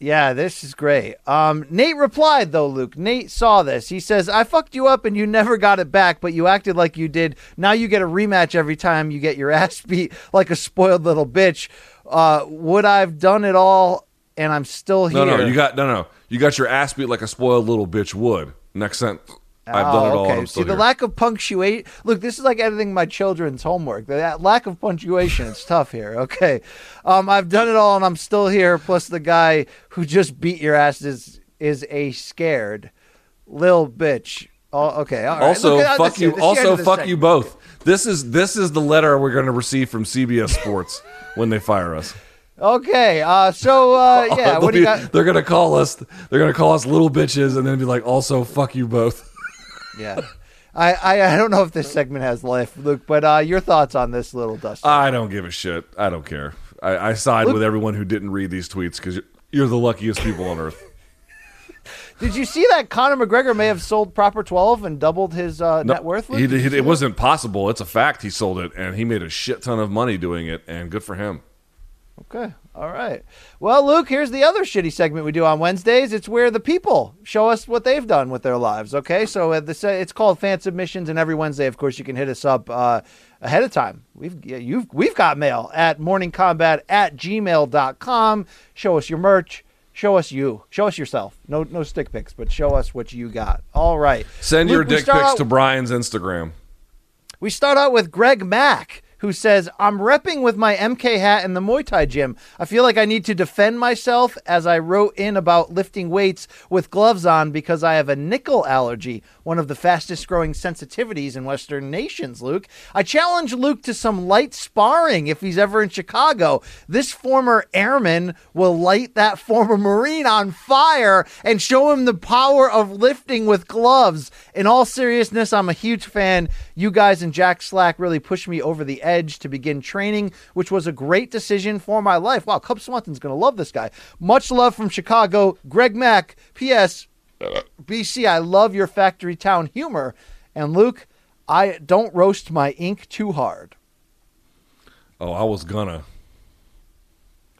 Yeah, 0.00 0.32
this 0.32 0.62
is 0.62 0.74
great. 0.74 1.16
Um, 1.26 1.66
Nate 1.70 1.96
replied 1.96 2.52
though, 2.52 2.68
Luke. 2.68 2.96
Nate 2.96 3.32
saw 3.32 3.64
this. 3.64 3.88
He 3.88 3.98
says, 3.98 4.28
"I 4.28 4.44
fucked 4.44 4.74
you 4.76 4.86
up 4.86 5.04
and 5.04 5.16
you 5.16 5.26
never 5.26 5.56
got 5.56 5.80
it 5.80 5.90
back, 5.90 6.20
but 6.20 6.32
you 6.32 6.46
acted 6.46 6.76
like 6.76 6.96
you 6.96 7.08
did. 7.08 7.34
Now 7.56 7.72
you 7.72 7.88
get 7.88 8.00
a 8.02 8.06
rematch 8.06 8.54
every 8.54 8.76
time 8.76 9.10
you 9.10 9.18
get 9.18 9.36
your 9.36 9.50
ass 9.62 9.80
beat 9.80 10.12
like 10.32 10.50
a 10.50 10.56
spoiled 10.56 11.02
little 11.04 11.26
bitch. 11.26 11.68
Uh, 12.08 12.44
would 12.48 12.84
I've 12.84 13.18
done 13.18 13.44
it 13.44 13.56
all 13.56 14.06
and 14.36 14.52
I'm 14.52 14.64
still 14.64 15.08
here?" 15.08 15.26
No, 15.26 15.36
no, 15.38 15.44
you 15.44 15.54
got 15.54 15.74
no, 15.76 15.86
no. 15.92 16.06
You 16.28 16.38
got 16.38 16.58
your 16.58 16.68
ass 16.68 16.92
beat 16.92 17.08
like 17.08 17.22
a 17.22 17.26
spoiled 17.26 17.66
little 17.66 17.88
bitch 17.88 18.14
would. 18.14 18.52
Next 18.74 18.98
sentence. 18.98 19.32
I've 19.68 19.86
Oh, 19.86 19.92
done 20.00 20.06
it 20.06 20.14
all. 20.16 20.30
okay. 20.32 20.46
See 20.46 20.62
the 20.62 20.70
here. 20.72 20.78
lack 20.78 21.02
of 21.02 21.14
punctuation. 21.16 21.84
Look, 22.04 22.20
this 22.20 22.38
is 22.38 22.44
like 22.44 22.60
editing 22.60 22.92
my 22.94 23.06
children's 23.06 23.62
homework. 23.62 24.06
That 24.06 24.42
lack 24.42 24.66
of 24.66 24.80
punctuation, 24.80 25.46
it's 25.48 25.64
tough 25.66 25.92
here. 25.92 26.14
Okay, 26.20 26.60
um, 27.04 27.28
I've 27.28 27.48
done 27.48 27.68
it 27.68 27.76
all, 27.76 27.96
and 27.96 28.04
I'm 28.04 28.16
still 28.16 28.48
here. 28.48 28.78
Plus, 28.78 29.08
the 29.08 29.20
guy 29.20 29.66
who 29.90 30.04
just 30.04 30.40
beat 30.40 30.60
your 30.60 30.74
ass 30.74 31.02
is 31.02 31.40
is 31.60 31.84
a 31.90 32.12
scared 32.12 32.90
lil 33.46 33.88
bitch. 33.88 34.48
Oh, 34.72 35.00
okay. 35.00 35.24
All 35.24 35.38
right. 35.38 35.44
Also, 35.46 35.76
Look, 35.78 35.86
fuck 35.96 36.18
you. 36.20 36.28
is- 36.30 36.34
this 36.36 36.44
is 36.44 36.54
the 36.54 36.60
end 36.60 36.68
Also, 36.68 36.76
fuck 36.76 36.86
segment. 36.98 37.08
you 37.08 37.16
both. 37.16 37.56
This 37.84 38.04
is 38.06 38.30
this 38.32 38.56
is 38.56 38.72
the 38.72 38.80
letter 38.82 39.18
we're 39.18 39.32
going 39.32 39.46
to 39.46 39.52
receive 39.52 39.88
from 39.88 40.04
CBS 40.04 40.50
Sports 40.50 41.00
when 41.36 41.48
they 41.48 41.58
fire 41.58 41.94
us. 41.96 42.12
Okay. 42.60 43.22
Uh, 43.22 43.50
so 43.52 43.94
uh, 43.94 44.26
yeah, 44.36 44.58
what 44.58 44.72
do 44.72 44.78
you 44.80 44.84
got? 44.84 45.10
They're 45.12 45.24
going 45.24 45.36
to 45.36 45.42
call 45.42 45.74
us. 45.76 45.94
They're 45.94 46.38
going 46.38 46.52
to 46.52 46.56
call 46.58 46.74
us 46.74 46.84
little 46.84 47.08
bitches, 47.08 47.56
and 47.56 47.66
then 47.66 47.78
be 47.78 47.84
like, 47.86 48.04
also 48.06 48.44
fuck 48.44 48.74
you 48.74 48.86
both. 48.86 49.27
Yeah. 49.98 50.20
I, 50.74 50.92
I, 50.92 51.34
I 51.34 51.36
don't 51.36 51.50
know 51.50 51.62
if 51.62 51.72
this 51.72 51.90
segment 51.90 52.24
has 52.24 52.44
life, 52.44 52.76
Luke, 52.76 53.02
but 53.06 53.24
uh, 53.24 53.38
your 53.38 53.60
thoughts 53.60 53.94
on 53.94 54.10
this 54.10 54.34
little 54.34 54.56
dust? 54.56 54.86
I 54.86 55.10
don't 55.10 55.30
give 55.30 55.44
a 55.44 55.50
shit. 55.50 55.84
I 55.96 56.10
don't 56.10 56.26
care. 56.26 56.54
I, 56.82 57.10
I 57.10 57.14
side 57.14 57.46
Look- 57.46 57.54
with 57.54 57.62
everyone 57.62 57.94
who 57.94 58.04
didn't 58.04 58.30
read 58.30 58.50
these 58.50 58.68
tweets 58.68 58.96
because 58.96 59.16
you're, 59.16 59.24
you're 59.50 59.66
the 59.66 59.78
luckiest 59.78 60.20
people 60.20 60.44
on 60.44 60.58
earth. 60.58 60.82
Did 62.20 62.34
you 62.34 62.44
see 62.44 62.66
that 62.70 62.90
Conor 62.90 63.24
McGregor 63.24 63.54
may 63.56 63.68
have 63.68 63.80
sold 63.80 64.12
Proper 64.14 64.42
12 64.42 64.84
and 64.84 64.98
doubled 64.98 65.34
his 65.34 65.62
uh, 65.62 65.84
No, 65.84 65.94
net 65.94 66.04
worth? 66.04 66.26
He, 66.28 66.46
he, 66.46 66.76
it 66.76 66.84
wasn't 66.84 67.16
possible. 67.16 67.70
It's 67.70 67.80
a 67.80 67.86
fact. 67.86 68.22
He 68.22 68.30
sold 68.30 68.58
it, 68.58 68.72
and 68.76 68.96
he 68.96 69.04
made 69.04 69.22
a 69.22 69.28
shit 69.28 69.62
ton 69.62 69.78
of 69.78 69.90
money 69.90 70.18
doing 70.18 70.48
it, 70.48 70.62
and 70.66 70.90
good 70.90 71.04
for 71.04 71.14
him. 71.14 71.42
Okay. 72.22 72.52
All 72.78 72.92
right. 72.92 73.24
Well, 73.58 73.84
Luke, 73.84 74.08
here's 74.08 74.30
the 74.30 74.44
other 74.44 74.62
shitty 74.64 74.92
segment 74.92 75.24
we 75.26 75.32
do 75.32 75.44
on 75.44 75.58
Wednesdays. 75.58 76.12
It's 76.12 76.28
where 76.28 76.48
the 76.48 76.60
people 76.60 77.16
show 77.24 77.48
us 77.48 77.66
what 77.66 77.82
they've 77.82 78.06
done 78.06 78.30
with 78.30 78.44
their 78.44 78.56
lives. 78.56 78.94
Okay. 78.94 79.26
So 79.26 79.50
uh, 79.52 79.58
this, 79.58 79.82
uh, 79.82 79.88
it's 79.88 80.12
called 80.12 80.38
fan 80.38 80.60
submissions, 80.60 81.08
and 81.08 81.18
every 81.18 81.34
Wednesday, 81.34 81.66
of 81.66 81.76
course, 81.76 81.98
you 81.98 82.04
can 82.04 82.14
hit 82.14 82.28
us 82.28 82.44
up 82.44 82.70
uh, 82.70 83.00
ahead 83.40 83.64
of 83.64 83.72
time. 83.72 84.04
We've 84.14 84.36
you've 84.44 84.86
we've 84.94 85.14
got 85.16 85.38
mail 85.38 85.72
at 85.74 85.98
morningkombat 85.98 86.82
at 86.88 87.16
gmail.com. 87.16 88.46
Show 88.74 88.96
us 88.98 89.10
your 89.10 89.18
merch. 89.18 89.64
Show 89.92 90.16
us 90.16 90.30
you. 90.30 90.62
Show 90.70 90.86
us 90.86 90.96
yourself. 90.96 91.36
No 91.48 91.64
no 91.64 91.82
stick 91.82 92.12
pics, 92.12 92.32
but 92.32 92.52
show 92.52 92.70
us 92.76 92.94
what 92.94 93.12
you 93.12 93.28
got. 93.28 93.64
All 93.74 93.98
right. 93.98 94.24
Send 94.40 94.68
Luke, 94.68 94.76
your 94.76 94.84
dick 94.84 95.04
pics 95.06 95.08
out- 95.08 95.36
to 95.38 95.44
Brian's 95.44 95.90
Instagram. 95.90 96.52
we 97.40 97.50
start 97.50 97.76
out 97.76 97.90
with 97.92 98.12
Greg 98.12 98.44
Mack, 98.46 99.02
who 99.18 99.32
says, 99.32 99.68
I'm 99.78 99.98
repping 99.98 100.42
with 100.42 100.56
my 100.56 100.76
MK 100.76 101.18
hat 101.18 101.44
in 101.44 101.54
the 101.54 101.60
Muay 101.60 101.84
Thai 101.84 102.06
gym. 102.06 102.36
I 102.58 102.64
feel 102.64 102.82
like 102.82 102.98
I 102.98 103.04
need 103.04 103.24
to 103.26 103.34
defend 103.34 103.78
myself 103.78 104.36
as 104.46 104.66
I 104.66 104.78
wrote 104.78 105.16
in 105.16 105.36
about 105.36 105.72
lifting 105.72 106.10
weights 106.10 106.48
with 106.70 106.90
gloves 106.90 107.26
on 107.26 107.50
because 107.50 107.82
I 107.82 107.94
have 107.94 108.08
a 108.08 108.16
nickel 108.16 108.66
allergy, 108.66 109.22
one 109.42 109.58
of 109.58 109.68
the 109.68 109.74
fastest 109.74 110.26
growing 110.26 110.52
sensitivities 110.52 111.36
in 111.36 111.44
Western 111.44 111.90
nations, 111.90 112.42
Luke. 112.42 112.66
I 112.94 113.02
challenge 113.02 113.52
Luke 113.52 113.82
to 113.82 113.94
some 113.94 114.26
light 114.26 114.54
sparring 114.54 115.26
if 115.26 115.40
he's 115.40 115.58
ever 115.58 115.82
in 115.82 115.88
Chicago. 115.88 116.62
This 116.88 117.12
former 117.12 117.64
airman 117.74 118.34
will 118.54 118.78
light 118.78 119.14
that 119.14 119.38
former 119.48 119.76
Marine 119.76 120.26
on 120.26 120.50
fire 120.50 121.26
and 121.44 121.60
show 121.60 121.90
him 121.92 122.04
the 122.04 122.14
power 122.14 122.70
of 122.70 122.92
lifting 122.92 123.46
with 123.46 123.68
gloves. 123.68 124.30
In 124.54 124.66
all 124.66 124.84
seriousness, 124.84 125.52
I'm 125.52 125.68
a 125.68 125.74
huge 125.74 126.06
fan. 126.06 126.48
You 126.78 126.92
guys 126.92 127.24
and 127.24 127.34
Jack 127.34 127.60
Slack 127.60 127.98
really 127.98 128.20
pushed 128.20 128.46
me 128.46 128.62
over 128.62 128.84
the 128.84 129.02
edge 129.02 129.40
to 129.40 129.48
begin 129.48 129.80
training, 129.80 130.30
which 130.54 130.70
was 130.70 130.86
a 130.86 130.92
great 130.92 131.28
decision 131.28 131.80
for 131.80 132.00
my 132.00 132.14
life. 132.14 132.46
Wow, 132.46 132.60
Cub 132.60 132.78
Swanson's 132.78 133.18
going 133.18 133.32
to 133.32 133.36
love 133.36 133.56
this 133.56 133.72
guy. 133.72 133.90
Much 134.20 134.52
love 134.52 134.76
from 134.76 134.88
Chicago. 134.88 135.58
Greg 135.68 135.96
Mack. 135.96 136.36
P.S. 136.54 137.08
BC, 137.84 138.28
I 138.28 138.38
love 138.38 138.76
your 138.76 138.86
factory 138.86 139.34
town 139.34 139.70
humor. 139.74 140.14
And 140.54 140.72
Luke, 140.72 141.08
I 141.48 141.80
don't 141.84 142.14
roast 142.14 142.52
my 142.52 142.70
ink 142.70 143.08
too 143.08 143.32
hard. 143.32 143.74
Oh, 145.20 145.32
I 145.32 145.42
was 145.42 145.64
gonna. 145.64 146.04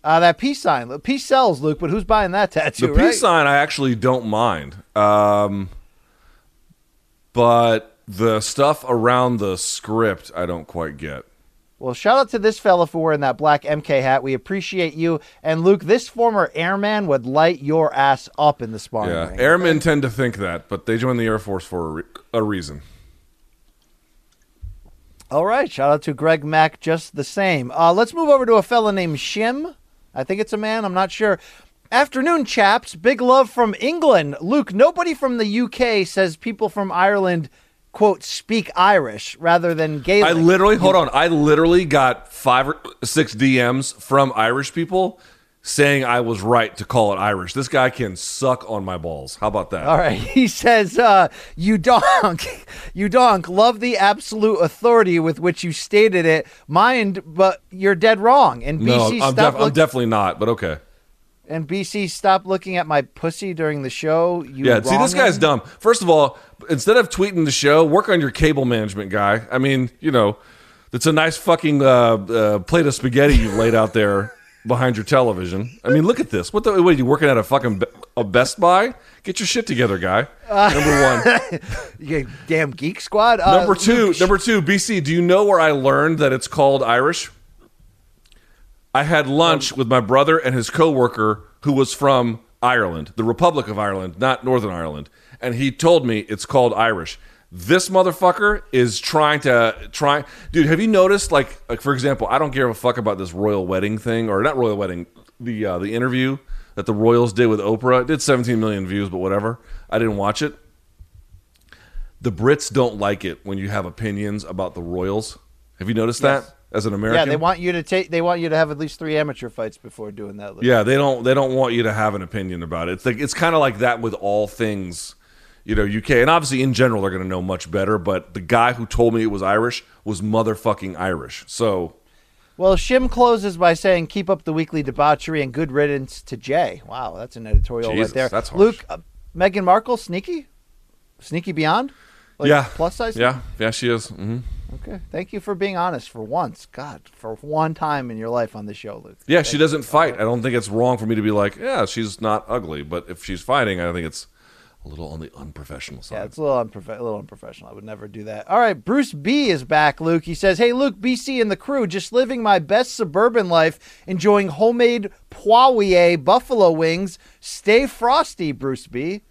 Uh, 0.05 0.21
that 0.21 0.39
peace 0.39 0.63
sign. 0.63 0.97
Peace 1.01 1.25
sells, 1.25 1.61
Luke, 1.61 1.81
but 1.81 1.91
who's 1.91 2.05
buying 2.05 2.31
that 2.31 2.53
tattoo? 2.53 2.87
The 2.87 2.93
right? 2.93 3.07
peace 3.09 3.19
sign 3.19 3.49
I 3.49 3.57
actually 3.57 3.97
don't 3.97 4.27
mind. 4.27 4.77
Um, 4.95 5.71
but 7.33 7.98
the 8.09 8.41
stuff 8.41 8.85
around 8.89 9.37
the 9.39 9.57
script 9.57 10.33
I 10.35 10.47
don't 10.47 10.67
quite 10.67 10.97
get. 10.97 11.25
Well, 11.79 11.95
shout 11.95 12.19
out 12.19 12.31
to 12.31 12.41
this 12.41 12.59
fella 12.59 12.89
for 12.89 13.01
wearing 13.05 13.21
that 13.21 13.39
black 13.39 13.63
MK 13.63 14.03
hat. 14.03 14.25
We 14.25 14.35
appreciate 14.35 14.95
you. 14.95 15.21
And 15.45 15.63
Luke, 15.63 15.85
this 15.85 16.09
former 16.09 16.51
airman 16.55 17.07
would 17.07 17.25
light 17.25 17.63
your 17.63 17.95
ass 17.95 18.29
up 18.37 18.61
in 18.63 18.73
the 18.73 18.81
sparring 18.81 19.11
Yeah, 19.11 19.29
ring. 19.29 19.39
airmen 19.39 19.79
tend 19.79 20.03
to 20.03 20.11
think 20.11 20.39
that, 20.39 20.69
but 20.69 20.87
they 20.87 20.97
join 20.99 21.19
the 21.19 21.27
Air 21.27 21.39
Force 21.39 21.65
for 21.65 21.87
a, 21.87 21.91
re- 21.93 22.03
a 22.35 22.43
reason. 22.43 22.83
All 25.31 25.45
right. 25.47 25.71
Shout 25.71 25.91
out 25.93 26.03
to 26.03 26.15
Greg 26.15 26.43
Mack 26.45 26.81
just 26.81 27.15
the 27.15 27.25
same. 27.25 27.71
Uh, 27.71 27.93
let's 27.93 28.15
move 28.15 28.29
over 28.31 28.47
to 28.47 28.55
a 28.55 28.63
fella 28.63 28.93
named 28.93 29.19
Shim. 29.19 29.75
I 30.15 30.25
think 30.25 30.41
it's 30.41 30.53
a 30.55 30.57
man. 30.57 30.85
I'm 30.85 30.95
not 30.95 31.13
sure. 31.13 31.39
Afternoon, 31.93 32.45
chaps. 32.45 32.95
Big 32.97 33.21
love 33.21 33.51
from 33.51 33.75
England. 33.79 34.37
Luke, 34.41 34.73
nobody 34.75 35.15
from 35.15 35.39
the 35.39 35.61
UK 35.61 36.07
says 36.07 36.37
people 36.37 36.69
from 36.69 36.91
Ireland, 36.91 37.51
quote, 37.99 38.23
speak 38.23 38.71
Irish 38.77 39.37
rather 39.41 39.75
than 39.75 39.99
Gaelic. 39.99 40.31
I 40.31 40.33
literally 40.33 40.77
hold 40.77 40.95
on. 40.95 41.11
I 41.13 41.27
literally 41.27 41.85
got 41.85 42.33
five 42.33 42.69
or 42.69 42.79
six 43.03 43.35
DMs 43.35 43.93
from 44.01 44.33
Irish 44.37 44.73
people 44.73 45.19
saying 45.63 46.05
I 46.05 46.21
was 46.21 46.41
right 46.41 46.77
to 46.77 46.85
call 46.85 47.13
it 47.13 47.17
Irish. 47.17 47.55
This 47.55 47.67
guy 47.67 47.91
can 47.91 48.15
suck 48.15 48.65
on 48.71 48.85
my 48.85 48.99
balls. 48.99 49.35
How 49.41 49.49
about 49.49 49.71
that? 49.71 49.85
All 49.85 49.99
right. 49.99 50.17
He 50.39 50.47
says, 50.47 50.97
uh, 50.97 51.27
you 51.57 51.77
donk, 51.77 52.69
you 52.95 53.09
donk, 53.09 53.49
love 53.49 53.81
the 53.81 53.97
absolute 53.97 54.59
authority 54.59 55.19
with 55.19 55.41
which 55.41 55.65
you 55.65 55.73
stated 55.73 56.25
it. 56.25 56.47
Mind, 56.69 57.21
but 57.27 57.63
you're 57.73 57.97
dead 57.97 58.21
wrong. 58.21 58.63
And 58.63 58.81
No, 58.81 59.11
BC, 59.11 59.21
I'm, 59.23 59.33
stop 59.33 59.55
def- 59.55 59.61
I'm 59.61 59.73
definitely 59.73 60.07
not. 60.07 60.39
But 60.39 60.51
okay. 60.51 60.79
And 61.49 61.67
BC, 61.67 62.11
stop 62.11 62.47
looking 62.47 62.77
at 62.77 62.87
my 62.87 63.03
pussy 63.03 63.55
during 63.55 63.83
the 63.83 63.91
show. 63.91 64.43
You 64.45 64.65
Yeah, 64.67 64.83
see, 64.83 64.97
this 64.97 65.15
guy's 65.15 65.39
dumb. 65.39 65.61
First 65.81 66.03
of 66.03 66.11
all, 66.11 66.39
instead 66.69 66.97
of 66.97 67.11
tweeting 67.11 67.45
the 67.45 67.51
show, 67.51 67.85
work 67.85 68.09
on 68.09 68.21
your 68.21 68.31
cable 68.31 68.65
management 68.65 69.11
guy. 69.11 69.43
I 69.51 69.59
mean, 69.59 69.91
you 70.01 70.11
know, 70.11 70.37
it's 70.93 71.07
a 71.07 71.13
nice 71.13 71.37
fucking 71.37 71.83
uh, 71.83 71.87
uh, 71.87 72.59
plate 72.61 72.87
of 72.87 72.95
spaghetti 72.95 73.35
you've 73.37 73.55
laid 73.55 73.75
out 73.75 73.93
there 73.93 74.33
behind 74.67 74.97
your 74.97 75.05
television. 75.05 75.79
I 75.85 75.91
mean, 75.91 76.05
look 76.05 76.21
at 76.21 76.31
this. 76.31 76.53
What 76.53 76.65
the? 76.65 76.83
What 76.83 76.95
are 76.95 76.99
you 76.99 77.07
working 77.07 77.29
at 77.29 77.37
a 77.37 77.43
fucking 77.43 77.83
a 78.17 78.25
Best 78.25 78.59
Buy? 78.59 78.95
Get 79.23 79.41
your 79.41 79.47
shit 79.47 79.67
together, 79.67 79.99
guy. 79.99 80.27
Number 80.49 81.03
one. 81.03 81.61
You 82.01 82.29
damn 82.47 82.71
geek 82.71 83.01
squad. 83.01 83.41
Uh, 83.41 83.59
Number 83.59 83.75
two. 83.75 84.09
Luke, 84.09 84.21
Number 84.21 84.39
two. 84.39 84.63
BC. 84.63 85.03
Do 85.03 85.13
you 85.13 85.21
know 85.21 85.45
where 85.45 85.59
I 85.61 85.73
learned 85.73 86.21
that 86.21 86.33
it's 86.33 86.47
called 86.47 86.83
Irish? 86.83 87.31
I 88.95 89.03
had 89.05 89.27
lunch 89.27 89.73
with 89.77 89.87
my 89.89 90.01
brother 90.01 90.39
and 90.39 90.55
his 90.55 90.71
coworker 90.71 91.45
who 91.63 91.73
was 91.73 91.93
from 91.93 92.41
Ireland, 92.63 93.13
the 93.17 93.25
Republic 93.25 93.69
of 93.69 93.79
Ireland, 93.79 94.19
not 94.19 94.45
Northern 94.45 94.71
Ireland, 94.71 95.11
and 95.41 95.55
he 95.55 95.71
told 95.71 96.07
me 96.07 96.21
it's 96.21 96.47
called 96.47 96.75
Irish. 96.75 97.19
This 97.53 97.89
motherfucker 97.89 98.63
is 98.73 98.99
trying 98.99 99.41
to 99.41 99.89
try. 99.93 100.25
Dude, 100.53 100.67
have 100.67 100.81
you 100.81 100.87
noticed? 100.87 101.33
Like, 101.33 101.63
like 101.69 101.81
for 101.81 101.95
example, 101.95 102.27
I 102.29 102.39
don't 102.39 102.53
give 102.53 102.69
a 102.69 102.75
fuck 102.75 102.99
about 102.99 103.17
this 103.19 103.33
royal 103.33 103.67
wedding 103.67 103.97
thing, 103.97 104.29
or 104.29 104.43
not 104.43 104.57
royal 104.57 104.77
wedding. 104.77 105.07
The 105.41 105.65
uh, 105.65 105.79
the 105.79 105.95
interview 105.95 106.39
that 106.75 106.85
the 106.87 106.93
Royals 106.93 107.33
did 107.33 107.47
with 107.47 107.61
Oprah 107.61 108.03
it 108.03 108.07
did 108.07 108.21
17 108.23 108.59
million 108.61 108.87
views, 108.87 109.09
but 109.09 109.19
whatever. 109.19 109.59
I 109.89 109.99
didn't 109.99 110.17
watch 110.17 110.43
it. 110.43 110.57
The 112.21 112.33
Brits 112.33 112.73
don't 112.73 112.99
like 112.99 113.25
it 113.25 113.39
when 113.45 113.59
you 113.59 113.69
have 113.69 113.87
opinions 113.87 114.45
about 114.45 114.75
the 114.75 114.83
Royals. 114.83 115.39
Have 115.79 115.89
you 115.89 115.95
noticed 115.95 116.23
Yes. 116.23 116.45
that 116.47 116.55
as 116.73 116.87
an 116.87 116.95
American? 116.95 117.21
Yeah, 117.21 117.25
they 117.31 117.37
want 117.37 117.59
you 117.61 117.73
to 117.73 117.83
take. 117.83 118.11
They 118.11 118.21
want 118.23 118.41
you 118.41 118.49
to 118.49 118.57
have 118.57 118.71
at 118.71 118.79
least 118.79 118.99
three 118.99 119.17
amateur 119.17 119.49
fights 119.49 119.79
before 119.79 120.13
doing 120.13 120.37
that. 120.39 120.63
Yeah, 120.63 120.83
they 120.83 120.95
don't 120.95 121.25
they 121.25 121.35
don't 121.35 121.55
want 121.55 121.75
you 121.75 121.83
to 121.85 121.93
have 121.93 122.15
an 122.15 122.23
opinion 122.23 122.63
about 122.63 122.89
it. 122.89 122.93
It's 122.93 123.07
like 123.07 123.19
it's 123.19 123.35
kind 123.35 123.55
of 123.55 123.61
like 123.61 123.79
that 123.79 124.01
with 124.01 124.15
all 124.15 124.47
things, 124.47 125.15
you 125.65 125.75
know, 125.75 125.85
UK. 125.85 126.11
And 126.11 126.31
obviously 126.31 126.63
in 126.63 126.75
general 126.75 127.03
they're 127.03 127.11
going 127.11 127.23
to 127.23 127.29
know 127.29 127.43
much 127.43 127.71
better, 127.71 127.99
but 127.99 128.35
the 128.35 128.41
guy 128.41 128.75
who 128.75 128.87
told 128.87 129.15
me 129.15 129.23
it 129.23 129.27
was 129.27 129.43
Irish 129.43 129.85
was 130.05 130.21
motherfucking 130.21 130.97
Irish. 130.97 131.45
So, 131.47 131.97
Well, 132.57 132.77
Shim 132.77 133.11
closes 133.11 133.57
by 133.57 133.75
saying, 133.75 134.09
"Keep 134.09 134.29
up 134.29 134.45
the 134.45 134.53
weekly 134.53 134.83
debauchery 134.83 135.43
and 135.43 135.53
good 135.53 135.73
riddance 135.73 136.23
to 136.23 136.37
Jay." 136.37 136.83
Wow, 136.87 137.15
that's 137.17 137.37
an 137.37 137.47
editorial 137.47 137.93
Jesus, 137.93 138.09
right 138.09 138.15
there. 138.15 138.29
that's 138.29 138.51
harsh. 138.51 138.59
Luke, 138.59 138.85
uh, 138.89 138.99
Meghan 139.37 139.65
Markle, 139.65 139.97
sneaky, 139.97 140.49
sneaky 141.21 141.53
beyond. 141.53 141.93
Like 142.39 142.51
yeah. 142.51 142.67
plus 142.75 142.95
size. 142.97 143.17
Yeah, 143.17 143.41
yeah, 143.59 143.71
she 143.71 143.89
is. 143.91 144.09
hmm 144.09 144.39
Okay. 144.75 145.01
Thank 145.11 145.33
you 145.33 145.41
for 145.41 145.55
being 145.55 145.77
honest 145.77 146.11
for 146.11 146.23
once. 146.23 146.67
God, 146.67 147.03
for 147.13 147.37
one 147.37 147.75
time 147.75 148.11
in 148.11 148.19
your 148.19 148.29
life 148.29 148.55
on 148.55 148.67
the 148.67 148.75
show, 148.75 149.01
Luke. 149.05 149.19
Yeah, 149.27 149.43
she 149.43 149.57
doesn't 149.57 149.83
fight. 149.83 150.15
I 150.15 150.19
don't 150.19 150.43
think 150.43 150.55
it's 150.55 150.69
wrong 150.69 150.99
for 150.99 151.07
me 151.07 151.15
to 151.15 151.23
be 151.23 151.31
like, 151.31 151.57
yeah, 151.57 151.87
she's 151.87 152.21
not 152.21 152.45
ugly, 152.49 152.83
but 152.83 153.09
if 153.09 153.25
she's 153.25 153.41
fighting, 153.41 153.81
I 153.81 153.93
think 153.93 154.07
it's 154.07 154.27
a 154.85 154.89
little 154.89 155.09
on 155.09 155.21
the 155.21 155.35
unprofessional 155.35 156.03
side. 156.03 156.17
Yeah, 156.17 156.25
it's 156.25 156.37
a 156.37 156.43
little, 156.43 156.65
unprof- 156.65 156.89
a 156.99 157.03
little 157.03 157.19
unprofessional. 157.19 157.71
I 157.71 157.75
would 157.75 157.85
never 157.85 158.09
do 158.09 158.25
that. 158.25 158.49
All 158.49 158.61
right, 158.61 158.75
Bruce 158.75 159.13
B 159.13 159.49
is 159.49 159.65
back, 159.65 160.01
Luke. 160.01 160.25
He 160.25 160.35
says, 160.35 160.59
Hey, 160.59 160.73
Luke, 160.73 160.97
BC 160.99 161.41
and 161.41 161.51
the 161.51 161.57
crew, 161.57 161.87
just 161.87 162.13
living 162.13 162.43
my 162.43 162.59
best 162.59 162.95
suburban 162.95 163.49
life, 163.49 164.03
enjoying 164.07 164.49
homemade 164.49 165.11
Poirier 165.31 166.19
buffalo 166.19 166.71
wings. 166.71 167.19
Stay 167.41 167.87
frosty, 167.87 168.53
Bruce 168.53 168.87
B. 168.87 169.23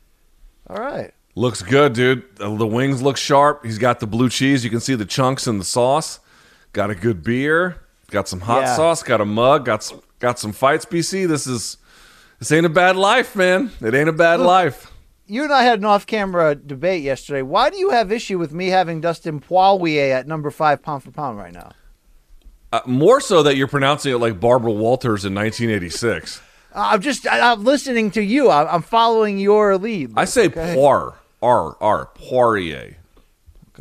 All 0.67 0.77
right. 0.79 1.13
Looks 1.37 1.61
good, 1.61 1.93
dude. 1.93 2.23
The 2.37 2.49
wings 2.65 3.03
look 3.03 3.15
sharp. 3.15 3.63
He's 3.63 3.77
got 3.77 3.99
the 3.99 4.07
blue 4.07 4.27
cheese. 4.27 4.63
You 4.63 4.71
can 4.71 4.79
see 4.79 4.95
the 4.95 5.05
chunks 5.05 5.45
in 5.45 5.59
the 5.59 5.63
sauce. 5.65 6.19
Got 6.73 6.89
a 6.89 6.95
good 6.95 7.21
beer. 7.21 7.77
Got 8.09 8.27
some 8.27 8.39
hot 8.39 8.61
Yeah. 8.61 8.75
sauce. 8.75 9.03
Got 9.03 9.21
a 9.21 9.25
mug. 9.25 9.63
Got 9.63 9.83
some, 9.83 10.01
got 10.17 10.39
some 10.39 10.51
fights. 10.51 10.83
BC. 10.85 11.27
This 11.27 11.45
is 11.45 11.77
this 12.39 12.51
ain't 12.51 12.65
a 12.65 12.69
bad 12.69 12.95
life, 12.95 13.35
man. 13.35 13.69
It 13.81 13.93
ain't 13.93 14.09
a 14.09 14.13
bad 14.13 14.39
life. 14.39 14.91
You 15.27 15.43
and 15.43 15.53
I 15.53 15.61
had 15.61 15.77
an 15.77 15.85
off 15.85 16.07
camera 16.07 16.55
debate 16.55 17.03
yesterday. 17.03 17.43
Why 17.43 17.69
do 17.69 17.77
you 17.77 17.91
have 17.91 18.11
issue 18.11 18.39
with 18.39 18.51
me 18.51 18.69
having 18.69 18.99
Dustin 18.99 19.39
Poirier 19.39 20.15
at 20.15 20.25
number 20.27 20.49
five 20.49 20.81
pound 20.81 21.03
for 21.03 21.11
pound 21.11 21.37
right 21.37 21.53
now? 21.53 21.71
Uh, 22.73 22.79
more 22.87 23.21
so 23.21 23.43
that 23.43 23.55
you're 23.57 23.67
pronouncing 23.67 24.11
it 24.11 24.17
like 24.17 24.39
Barbara 24.39 24.71
Walters 24.71 25.23
in 25.23 25.35
1986. 25.35 26.41
Uh, 26.73 26.89
I'm 26.93 27.01
just, 27.01 27.27
I, 27.27 27.51
I'm 27.51 27.63
listening 27.63 28.09
to 28.11 28.23
you. 28.23 28.49
I, 28.49 28.73
I'm 28.73 28.81
following 28.81 29.37
your 29.37 29.77
lead. 29.77 30.13
I 30.17 30.25
say 30.25 30.47
Okay. 30.47 30.73
Poir, 30.73 31.13
R, 31.47 31.77
R, 31.79 32.09
Poirier. 32.13 32.97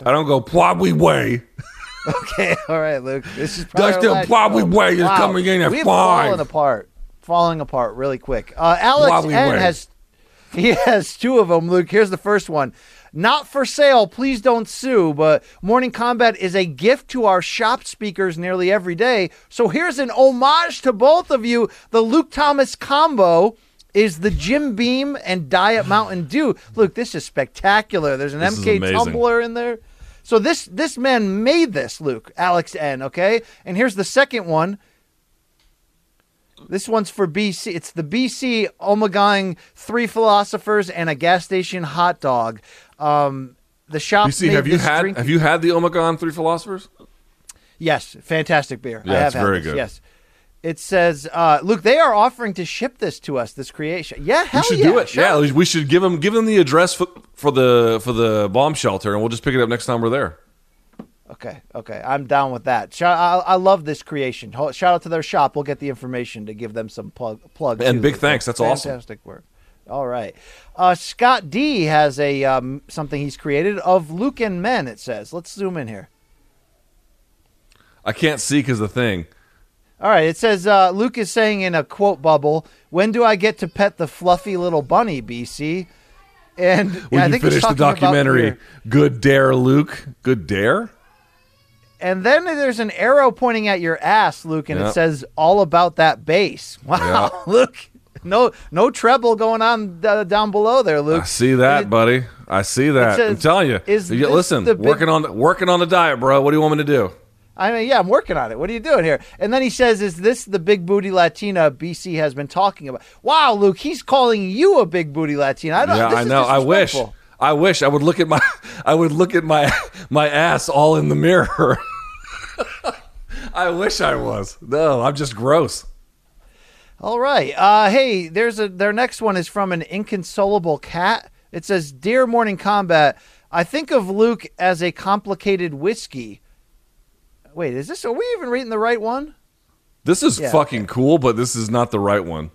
I 0.04 0.12
don't 0.12 0.26
go 0.26 0.40
Poirier. 0.40 0.94
Way. 0.94 1.42
okay, 2.08 2.54
all 2.68 2.80
right, 2.80 2.98
Luke. 2.98 3.24
This 3.34 3.58
is 3.58 3.64
Dustin 3.64 4.24
Poirier 4.24 4.96
show. 4.96 5.04
is 5.04 5.18
coming 5.18 5.46
in 5.46 5.62
at 5.62 5.72
We've 5.72 5.82
five. 5.82 6.26
fallen 6.26 6.38
apart, 6.38 6.90
falling 7.22 7.60
apart 7.60 7.96
really 7.96 8.18
quick. 8.18 8.54
Uh, 8.56 8.76
Alex 8.78 9.24
Poirier. 9.24 9.36
N 9.36 9.58
has 9.58 9.88
he 10.52 10.74
has 10.74 11.16
two 11.16 11.40
of 11.40 11.48
them. 11.48 11.68
Luke, 11.68 11.90
here's 11.90 12.10
the 12.10 12.16
first 12.16 12.48
one. 12.48 12.72
Not 13.12 13.48
for 13.48 13.64
sale. 13.64 14.06
Please 14.06 14.40
don't 14.40 14.68
sue. 14.68 15.12
But 15.12 15.42
Morning 15.60 15.90
Kombat 15.90 16.36
is 16.36 16.54
a 16.54 16.66
gift 16.66 17.08
to 17.08 17.24
our 17.24 17.42
shop 17.42 17.82
speakers 17.82 18.38
nearly 18.38 18.70
every 18.70 18.94
day. 18.94 19.30
So 19.48 19.66
here's 19.66 19.98
an 19.98 20.10
homage 20.10 20.82
to 20.82 20.92
both 20.92 21.32
of 21.32 21.44
you. 21.44 21.68
The 21.90 22.00
Luke 22.00 22.30
Thomas 22.30 22.76
combo 22.76 23.56
is 23.96 24.20
the 24.20 24.30
Jim 24.30 24.76
Beam 24.76 25.16
and 25.24 25.48
Diet 25.48 25.86
Mountain 25.88 26.24
Dew. 26.26 26.54
Luke, 26.74 26.94
this 26.94 27.14
is 27.14 27.24
spectacular. 27.24 28.16
There's 28.18 28.34
an 28.34 28.40
This 28.40 28.58
MK 28.60 28.92
tumbler 28.92 29.40
in 29.40 29.54
there. 29.54 29.78
So 30.22 30.38
this 30.38 30.66
this 30.66 30.98
man 30.98 31.42
made 31.44 31.72
this, 31.72 32.00
Luke, 32.00 32.30
Alex 32.36 32.74
N, 32.74 33.00
okay? 33.02 33.40
And 33.64 33.76
here's 33.76 33.94
the 33.94 34.04
second 34.04 34.46
one. 34.46 34.78
This 36.68 36.88
one's 36.88 37.10
for 37.10 37.26
BC. 37.26 37.74
It's 37.74 37.92
the 37.92 38.02
BC 38.02 38.68
Ommegang 38.80 39.56
three 39.74 40.06
philosophers 40.06 40.90
and 40.90 41.08
a 41.08 41.14
gas 41.14 41.44
station 41.44 41.82
hot 41.84 42.20
dog. 42.20 42.60
Um, 42.98 43.56
the 43.88 44.00
shop. 44.00 44.28
BC, 44.28 44.50
have 44.50 44.66
you 44.66 44.78
had 44.78 45.00
drink- 45.00 45.16
have 45.16 45.28
you 45.28 45.38
had 45.38 45.62
the 45.62 45.68
Ommegang 45.70 46.18
Three 46.18 46.32
Philosophers? 46.32 46.88
Yes, 47.78 48.16
fantastic 48.20 48.82
beer. 48.82 49.02
I 49.06 49.10
Yeah, 49.12 49.18
have 49.18 49.26
it's 49.26 49.34
very 49.36 49.58
this, 49.58 49.66
good. 49.66 49.76
Yes. 49.76 50.00
It 50.66 50.80
says, 50.80 51.28
uh, 51.32 51.60
Luke, 51.62 51.82
they 51.82 51.96
are 51.96 52.12
offering 52.12 52.52
to 52.54 52.64
ship 52.64 52.98
this 52.98 53.20
to 53.20 53.38
us. 53.38 53.52
This 53.52 53.70
creation. 53.70 54.24
Yeah, 54.24 54.42
hell 54.42 54.64
we 54.68 54.76
should 54.76 54.84
yeah, 54.84 54.90
do 54.90 54.98
it. 54.98 55.08
sure. 55.08 55.22
Yeah, 55.22 55.52
we 55.52 55.64
should 55.64 55.88
give 55.88 56.02
them 56.02 56.18
give 56.18 56.34
them 56.34 56.44
the 56.44 56.56
address 56.56 56.92
for, 56.92 57.06
for 57.34 57.52
the 57.52 58.00
for 58.02 58.12
the 58.12 58.48
bomb 58.50 58.74
shelter, 58.74 59.12
and 59.12 59.22
we'll 59.22 59.28
just 59.28 59.44
pick 59.44 59.54
it 59.54 59.60
up 59.62 59.68
next 59.68 59.86
time 59.86 60.00
we're 60.00 60.08
there. 60.08 60.40
Okay, 61.30 61.62
okay, 61.72 62.02
I'm 62.04 62.26
down 62.26 62.50
with 62.50 62.64
that. 62.64 62.92
Shout, 62.92 63.16
I, 63.16 63.52
I 63.52 63.54
love 63.54 63.84
this 63.84 64.02
creation. 64.02 64.50
Shout 64.50 64.82
out 64.82 65.02
to 65.02 65.08
their 65.08 65.22
shop. 65.22 65.54
We'll 65.54 65.62
get 65.62 65.78
the 65.78 65.88
information 65.88 66.46
to 66.46 66.52
give 66.52 66.72
them 66.72 66.88
some 66.88 67.12
plug. 67.12 67.38
plug 67.54 67.80
And 67.80 67.98
too. 67.98 68.02
big 68.02 68.16
thanks. 68.16 68.44
That's 68.44 68.58
awesome. 68.58 68.90
Fantastic 68.90 69.20
work. 69.24 69.44
All 69.88 70.08
right, 70.08 70.34
uh, 70.74 70.96
Scott 70.96 71.48
D 71.48 71.84
has 71.84 72.18
a 72.18 72.42
um, 72.42 72.82
something 72.88 73.22
he's 73.22 73.36
created 73.36 73.78
of 73.78 74.10
Luke 74.10 74.40
and 74.40 74.60
Men. 74.60 74.88
It 74.88 74.98
says. 74.98 75.32
Let's 75.32 75.52
zoom 75.52 75.76
in 75.76 75.86
here. 75.86 76.08
I 78.04 78.12
can't 78.12 78.40
see 78.40 78.58
because 78.58 78.80
the 78.80 78.88
thing. 78.88 79.26
All 80.00 80.10
right, 80.10 80.24
it 80.24 80.36
says 80.36 80.66
uh, 80.66 80.90
Luke 80.90 81.16
is 81.16 81.30
saying 81.30 81.62
in 81.62 81.74
a 81.74 81.82
quote 81.82 82.20
bubble, 82.20 82.66
"When 82.90 83.12
do 83.12 83.24
I 83.24 83.36
get 83.36 83.58
to 83.58 83.68
pet 83.68 83.96
the 83.96 84.06
fluffy 84.06 84.56
little 84.56 84.82
bunny, 84.82 85.22
BC?" 85.22 85.86
And 86.58 86.92
When 87.10 87.22
I 87.22 87.26
you 87.26 87.38
finish 87.38 87.62
the 87.62 87.74
documentary, 87.74 88.56
good 88.88 89.20
dare, 89.20 89.54
Luke. 89.54 90.06
Good 90.22 90.46
dare. 90.46 90.90
And 91.98 92.24
then 92.24 92.44
there's 92.44 92.78
an 92.78 92.90
arrow 92.90 93.30
pointing 93.30 93.68
at 93.68 93.80
your 93.80 93.98
ass, 94.02 94.44
Luke, 94.44 94.68
and 94.68 94.80
it 94.80 94.92
says 94.92 95.24
all 95.34 95.62
about 95.62 95.96
that 95.96 96.24
bass. 96.26 96.78
Wow, 96.84 96.98
Yeah. 97.46 97.52
Luke. 97.52 97.76
No, 98.22 98.50
no 98.72 98.90
treble 98.90 99.36
going 99.36 99.62
on 99.62 100.04
uh, 100.04 100.24
down 100.24 100.50
below 100.50 100.82
there, 100.82 101.00
Luke. 101.00 101.22
I 101.22 101.26
see 101.26 101.54
that, 101.54 101.82
it- 101.82 101.90
buddy. 101.90 102.24
I 102.48 102.62
see 102.62 102.90
that. 102.90 103.16
says, 103.16 103.30
I'm 103.30 103.36
telling 103.38 103.70
you. 103.70 103.80
is 103.86 104.10
You- 104.10 104.28
listen, 104.28 104.64
the 104.64 104.74
big- 104.74 104.84
working 104.84 105.08
on 105.08 105.22
the, 105.22 105.32
working 105.32 105.68
on 105.68 105.80
the 105.80 105.86
diet, 105.86 106.18
bro. 106.20 106.40
What 106.42 106.50
do 106.50 106.56
you 106.56 106.60
want 106.60 106.76
me 106.76 106.84
to 106.84 106.92
do? 106.92 107.12
I 107.56 107.72
mean, 107.72 107.88
yeah, 107.88 107.98
I'm 107.98 108.08
working 108.08 108.36
on 108.36 108.52
it. 108.52 108.58
What 108.58 108.68
are 108.68 108.72
you 108.72 108.80
doing 108.80 109.04
here? 109.04 109.20
And 109.38 109.52
then 109.52 109.62
he 109.62 109.70
says, 109.70 110.02
"Is 110.02 110.16
this 110.16 110.44
the 110.44 110.58
big 110.58 110.84
booty 110.84 111.10
Latina 111.10 111.70
BC 111.70 112.16
has 112.16 112.34
been 112.34 112.48
talking 112.48 112.88
about?" 112.88 113.02
Wow, 113.22 113.54
Luke, 113.54 113.78
he's 113.78 114.02
calling 114.02 114.50
you 114.50 114.80
a 114.80 114.86
big 114.86 115.12
booty 115.12 115.36
Latina. 115.36 115.76
I 115.76 115.86
don't. 115.86 115.96
Yeah, 115.96 116.08
I 116.08 116.24
know. 116.24 116.42
I 116.42 116.58
wish. 116.58 116.94
I 117.38 117.52
wish 117.52 117.82
I 117.82 117.88
would 117.88 118.02
look 118.02 118.20
at 118.20 118.28
my 118.28 118.40
I 118.84 118.94
would 118.94 119.12
look 119.12 119.34
at 119.34 119.44
my 119.44 119.72
my 120.10 120.28
ass 120.28 120.68
all 120.68 120.96
in 120.96 121.08
the 121.08 121.14
mirror. 121.14 121.78
I 123.54 123.70
wish 123.70 124.00
I 124.00 124.14
was. 124.14 124.58
No, 124.60 125.02
I'm 125.02 125.14
just 125.14 125.34
gross. 125.34 125.86
All 127.00 127.18
right. 127.18 127.54
Uh, 127.56 127.90
hey, 127.90 128.28
there's 128.28 128.58
a 128.58 128.68
their 128.68 128.92
next 128.92 129.22
one 129.22 129.36
is 129.36 129.48
from 129.48 129.72
an 129.72 129.82
inconsolable 129.82 130.78
cat. 130.78 131.30
It 131.52 131.64
says, 131.64 131.92
"Dear 131.92 132.26
Morning 132.26 132.58
Kombat, 132.58 133.16
I 133.50 133.64
think 133.64 133.90
of 133.90 134.10
Luke 134.10 134.46
as 134.58 134.82
a 134.82 134.92
complicated 134.92 135.74
whiskey." 135.74 136.42
Wait, 137.56 137.72
is 137.72 137.88
this? 137.88 138.04
Are 138.04 138.12
we 138.12 138.22
even 138.36 138.50
reading 138.50 138.68
the 138.68 138.78
right 138.78 139.00
one? 139.00 139.34
This 140.04 140.22
is 140.22 140.38
Yeah, 140.38 140.52
fucking 140.52 140.86
cool, 140.86 141.16
but 141.16 141.38
this 141.38 141.56
is 141.56 141.70
not 141.70 141.90
the 141.90 141.98
right 141.98 142.22
one. 142.22 142.50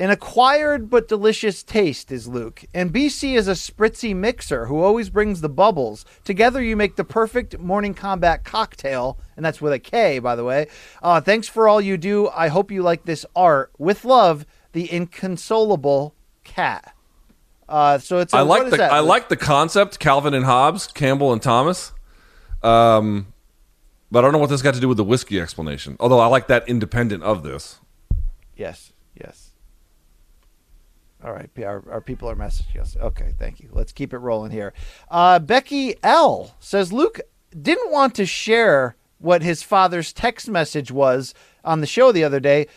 An 0.00 0.08
acquired 0.08 0.88
but 0.88 1.08
delicious 1.08 1.62
taste 1.62 2.10
is 2.10 2.26
Luke, 2.26 2.64
and 2.72 2.90
BC 2.90 3.36
is 3.36 3.48
a 3.48 3.52
spritzy 3.52 4.16
mixer 4.16 4.64
who 4.64 4.80
always 4.80 5.10
brings 5.10 5.42
the 5.42 5.48
bubbles. 5.50 6.06
Together, 6.24 6.62
you 6.62 6.74
make 6.74 6.96
the 6.96 7.04
perfect 7.04 7.58
Morning 7.58 7.94
Kombat 7.94 8.44
cocktail, 8.44 9.18
and 9.36 9.44
that's 9.44 9.60
with 9.60 9.74
a 9.74 9.78
K, 9.78 10.20
by 10.20 10.34
the 10.36 10.44
way. 10.44 10.68
Uh, 11.02 11.20
thanks 11.20 11.46
for 11.46 11.68
all 11.68 11.78
you 11.80 11.98
do. 11.98 12.28
I 12.28 12.48
hope 12.48 12.70
you 12.70 12.82
like 12.82 13.04
this 13.04 13.26
art. 13.36 13.72
With 13.76 14.06
love, 14.06 14.46
the 14.72 14.90
inconsolable 14.90 16.14
cat. 16.44 16.94
Uh, 17.68 17.98
so 17.98 18.20
it's. 18.20 18.32
a- 18.32 18.38
I 18.38 18.40
like 18.40 18.70
the 18.70 18.76
that, 18.78 18.90
I 18.90 19.00
Luke? 19.00 19.08
like 19.10 19.28
the 19.28 19.36
concept. 19.36 19.98
Calvin 19.98 20.32
and 20.32 20.46
Hobbes, 20.46 20.86
Campbell 20.86 21.30
and 21.32 21.42
Thomas. 21.42 21.92
Um, 22.62 23.26
but 24.10 24.20
I 24.20 24.22
don't 24.22 24.32
know 24.32 24.38
what 24.38 24.50
this 24.50 24.62
got 24.62 24.74
to 24.74 24.80
do 24.80 24.88
with 24.88 24.96
the 24.96 25.04
whiskey 25.04 25.40
explanation. 25.40 25.96
Although 26.00 26.20
I 26.20 26.26
like 26.26 26.46
that 26.48 26.68
independent 26.68 27.22
of 27.22 27.42
this. 27.42 27.80
Yes, 28.56 28.92
yes. 29.14 29.52
All 31.24 31.32
right, 31.32 31.50
our, 31.58 31.82
our 31.90 32.00
people 32.00 32.30
are 32.30 32.36
messaging 32.36 32.80
us. 32.80 32.96
Okay, 32.96 33.34
thank 33.38 33.60
you. 33.60 33.68
Let's 33.72 33.92
keep 33.92 34.12
it 34.12 34.18
rolling 34.18 34.52
here. 34.52 34.72
Uh, 35.10 35.40
Becky 35.40 35.96
L 36.02 36.54
says 36.60 36.92
Luke 36.92 37.20
didn't 37.60 37.90
want 37.90 38.14
to 38.16 38.26
share 38.26 38.96
what 39.18 39.42
his 39.42 39.62
father's 39.62 40.12
text 40.12 40.48
message 40.48 40.92
was 40.92 41.34
on 41.64 41.80
the 41.80 41.86
show 41.86 42.12
the 42.12 42.22
other 42.22 42.38
day. 42.38 42.68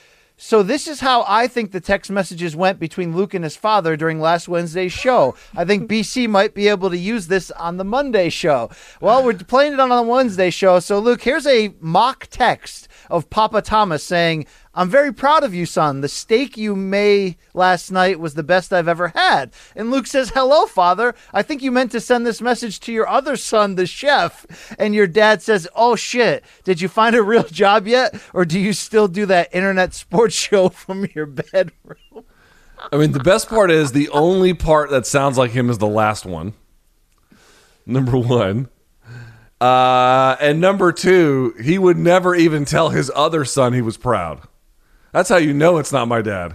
So 0.44 0.64
this 0.64 0.88
is 0.88 1.02
how 1.02 1.24
I 1.28 1.46
think 1.46 1.72
the 1.72 1.80
text 1.80 2.10
messages 2.10 2.56
went 2.56 2.80
between 2.80 3.16
Luke 3.16 3.36
and 3.36 3.44
his 3.44 3.56
father 3.56 3.96
during 3.96 4.20
last 4.20 4.48
Wednesday's 4.48 4.92
show. 4.92 5.36
I 5.56 5.66
think 5.66 5.88
BC 5.88 6.28
might 6.28 6.56
be 6.56 6.68
able 6.68 6.90
to 6.90 6.98
use 6.98 7.28
this 7.28 7.52
on 7.52 7.78
the 7.78 7.84
Monday 7.84 8.30
show. 8.32 8.72
Well, 9.00 9.24
we're 9.24 9.36
playing 9.36 9.74
it 9.74 9.80
on 9.80 9.90
the 9.90 10.02
Wednesday 10.02 10.50
show. 10.50 10.80
So 10.80 10.98
Luke, 10.98 11.22
here's 11.22 11.46
a 11.46 11.76
mock 11.80 12.26
text 12.32 12.88
of 13.12 13.30
Papa 13.30 13.62
Thomas 13.62 14.04
saying, 14.04 14.48
I'm 14.74 14.90
very 14.90 15.14
proud 15.14 15.44
of 15.44 15.54
you, 15.54 15.66
son. 15.66 16.00
The 16.00 16.08
steak 16.08 16.56
you 16.56 16.76
made 16.76 17.36
last 17.54 17.92
night 17.92 18.22
was 18.22 18.36
the 18.36 18.44
best 18.44 18.72
I've 18.72 18.88
ever 18.88 19.10
had. 19.10 19.52
And 19.76 19.92
Luke 19.92 20.08
says, 20.08 20.30
Hello, 20.30 20.66
father. 20.66 21.14
I 21.34 21.44
think 21.44 21.62
you 21.62 21.72
meant 21.72 21.92
to 21.92 22.00
send 22.00 22.26
this 22.26 22.42
message 22.42 22.80
to 22.82 22.94
your 22.94 23.08
other 23.08 23.36
son, 23.36 23.76
the 23.76 23.86
chef. 23.86 24.46
And 24.80 24.96
your 24.96 25.08
dad 25.08 25.42
says, 25.42 25.68
Oh, 25.76 25.98
shit. 25.98 26.46
Did 26.64 26.80
you 26.80 26.88
find 26.88 27.16
a 27.16 27.24
real 27.24 27.44
job 27.44 27.86
yet? 27.86 28.16
Or 28.34 28.46
do 28.46 28.58
you 28.60 28.72
still 28.72 29.10
do 29.10 29.26
that 29.26 29.54
internet 29.54 29.94
sports 29.94 30.36
show 30.50 30.70
from 30.70 31.06
your 31.14 31.26
bedroom? 31.26 32.24
I 32.92 32.98
mean, 32.98 33.12
the 33.12 33.20
best 33.20 33.50
part 33.50 33.72
is 33.72 33.92
the 33.92 34.10
only 34.10 34.54
part 34.54 34.90
that 34.90 35.06
sounds 35.06 35.38
like 35.38 35.52
him 35.52 35.70
is 35.70 35.80
the 35.80 35.88
last 35.88 36.26
one. 36.26 36.54
Number 37.86 38.18
one. 38.18 38.70
Uh, 39.60 40.38
and 40.40 40.60
number 40.60 40.92
two, 40.92 41.54
he 41.62 41.78
would 41.78 41.98
never 41.98 42.34
even 42.34 42.66
tell 42.66 42.90
his 42.90 43.12
other 43.14 43.46
son 43.46 43.74
he 43.74 43.82
was 43.82 43.98
proud. 43.98 44.42
That's 45.12 45.30
how 45.30 45.38
you 45.38 45.54
know 45.54 45.78
it's 45.78 45.92
not 45.92 46.08
my 46.08 46.22
dad. 46.22 46.54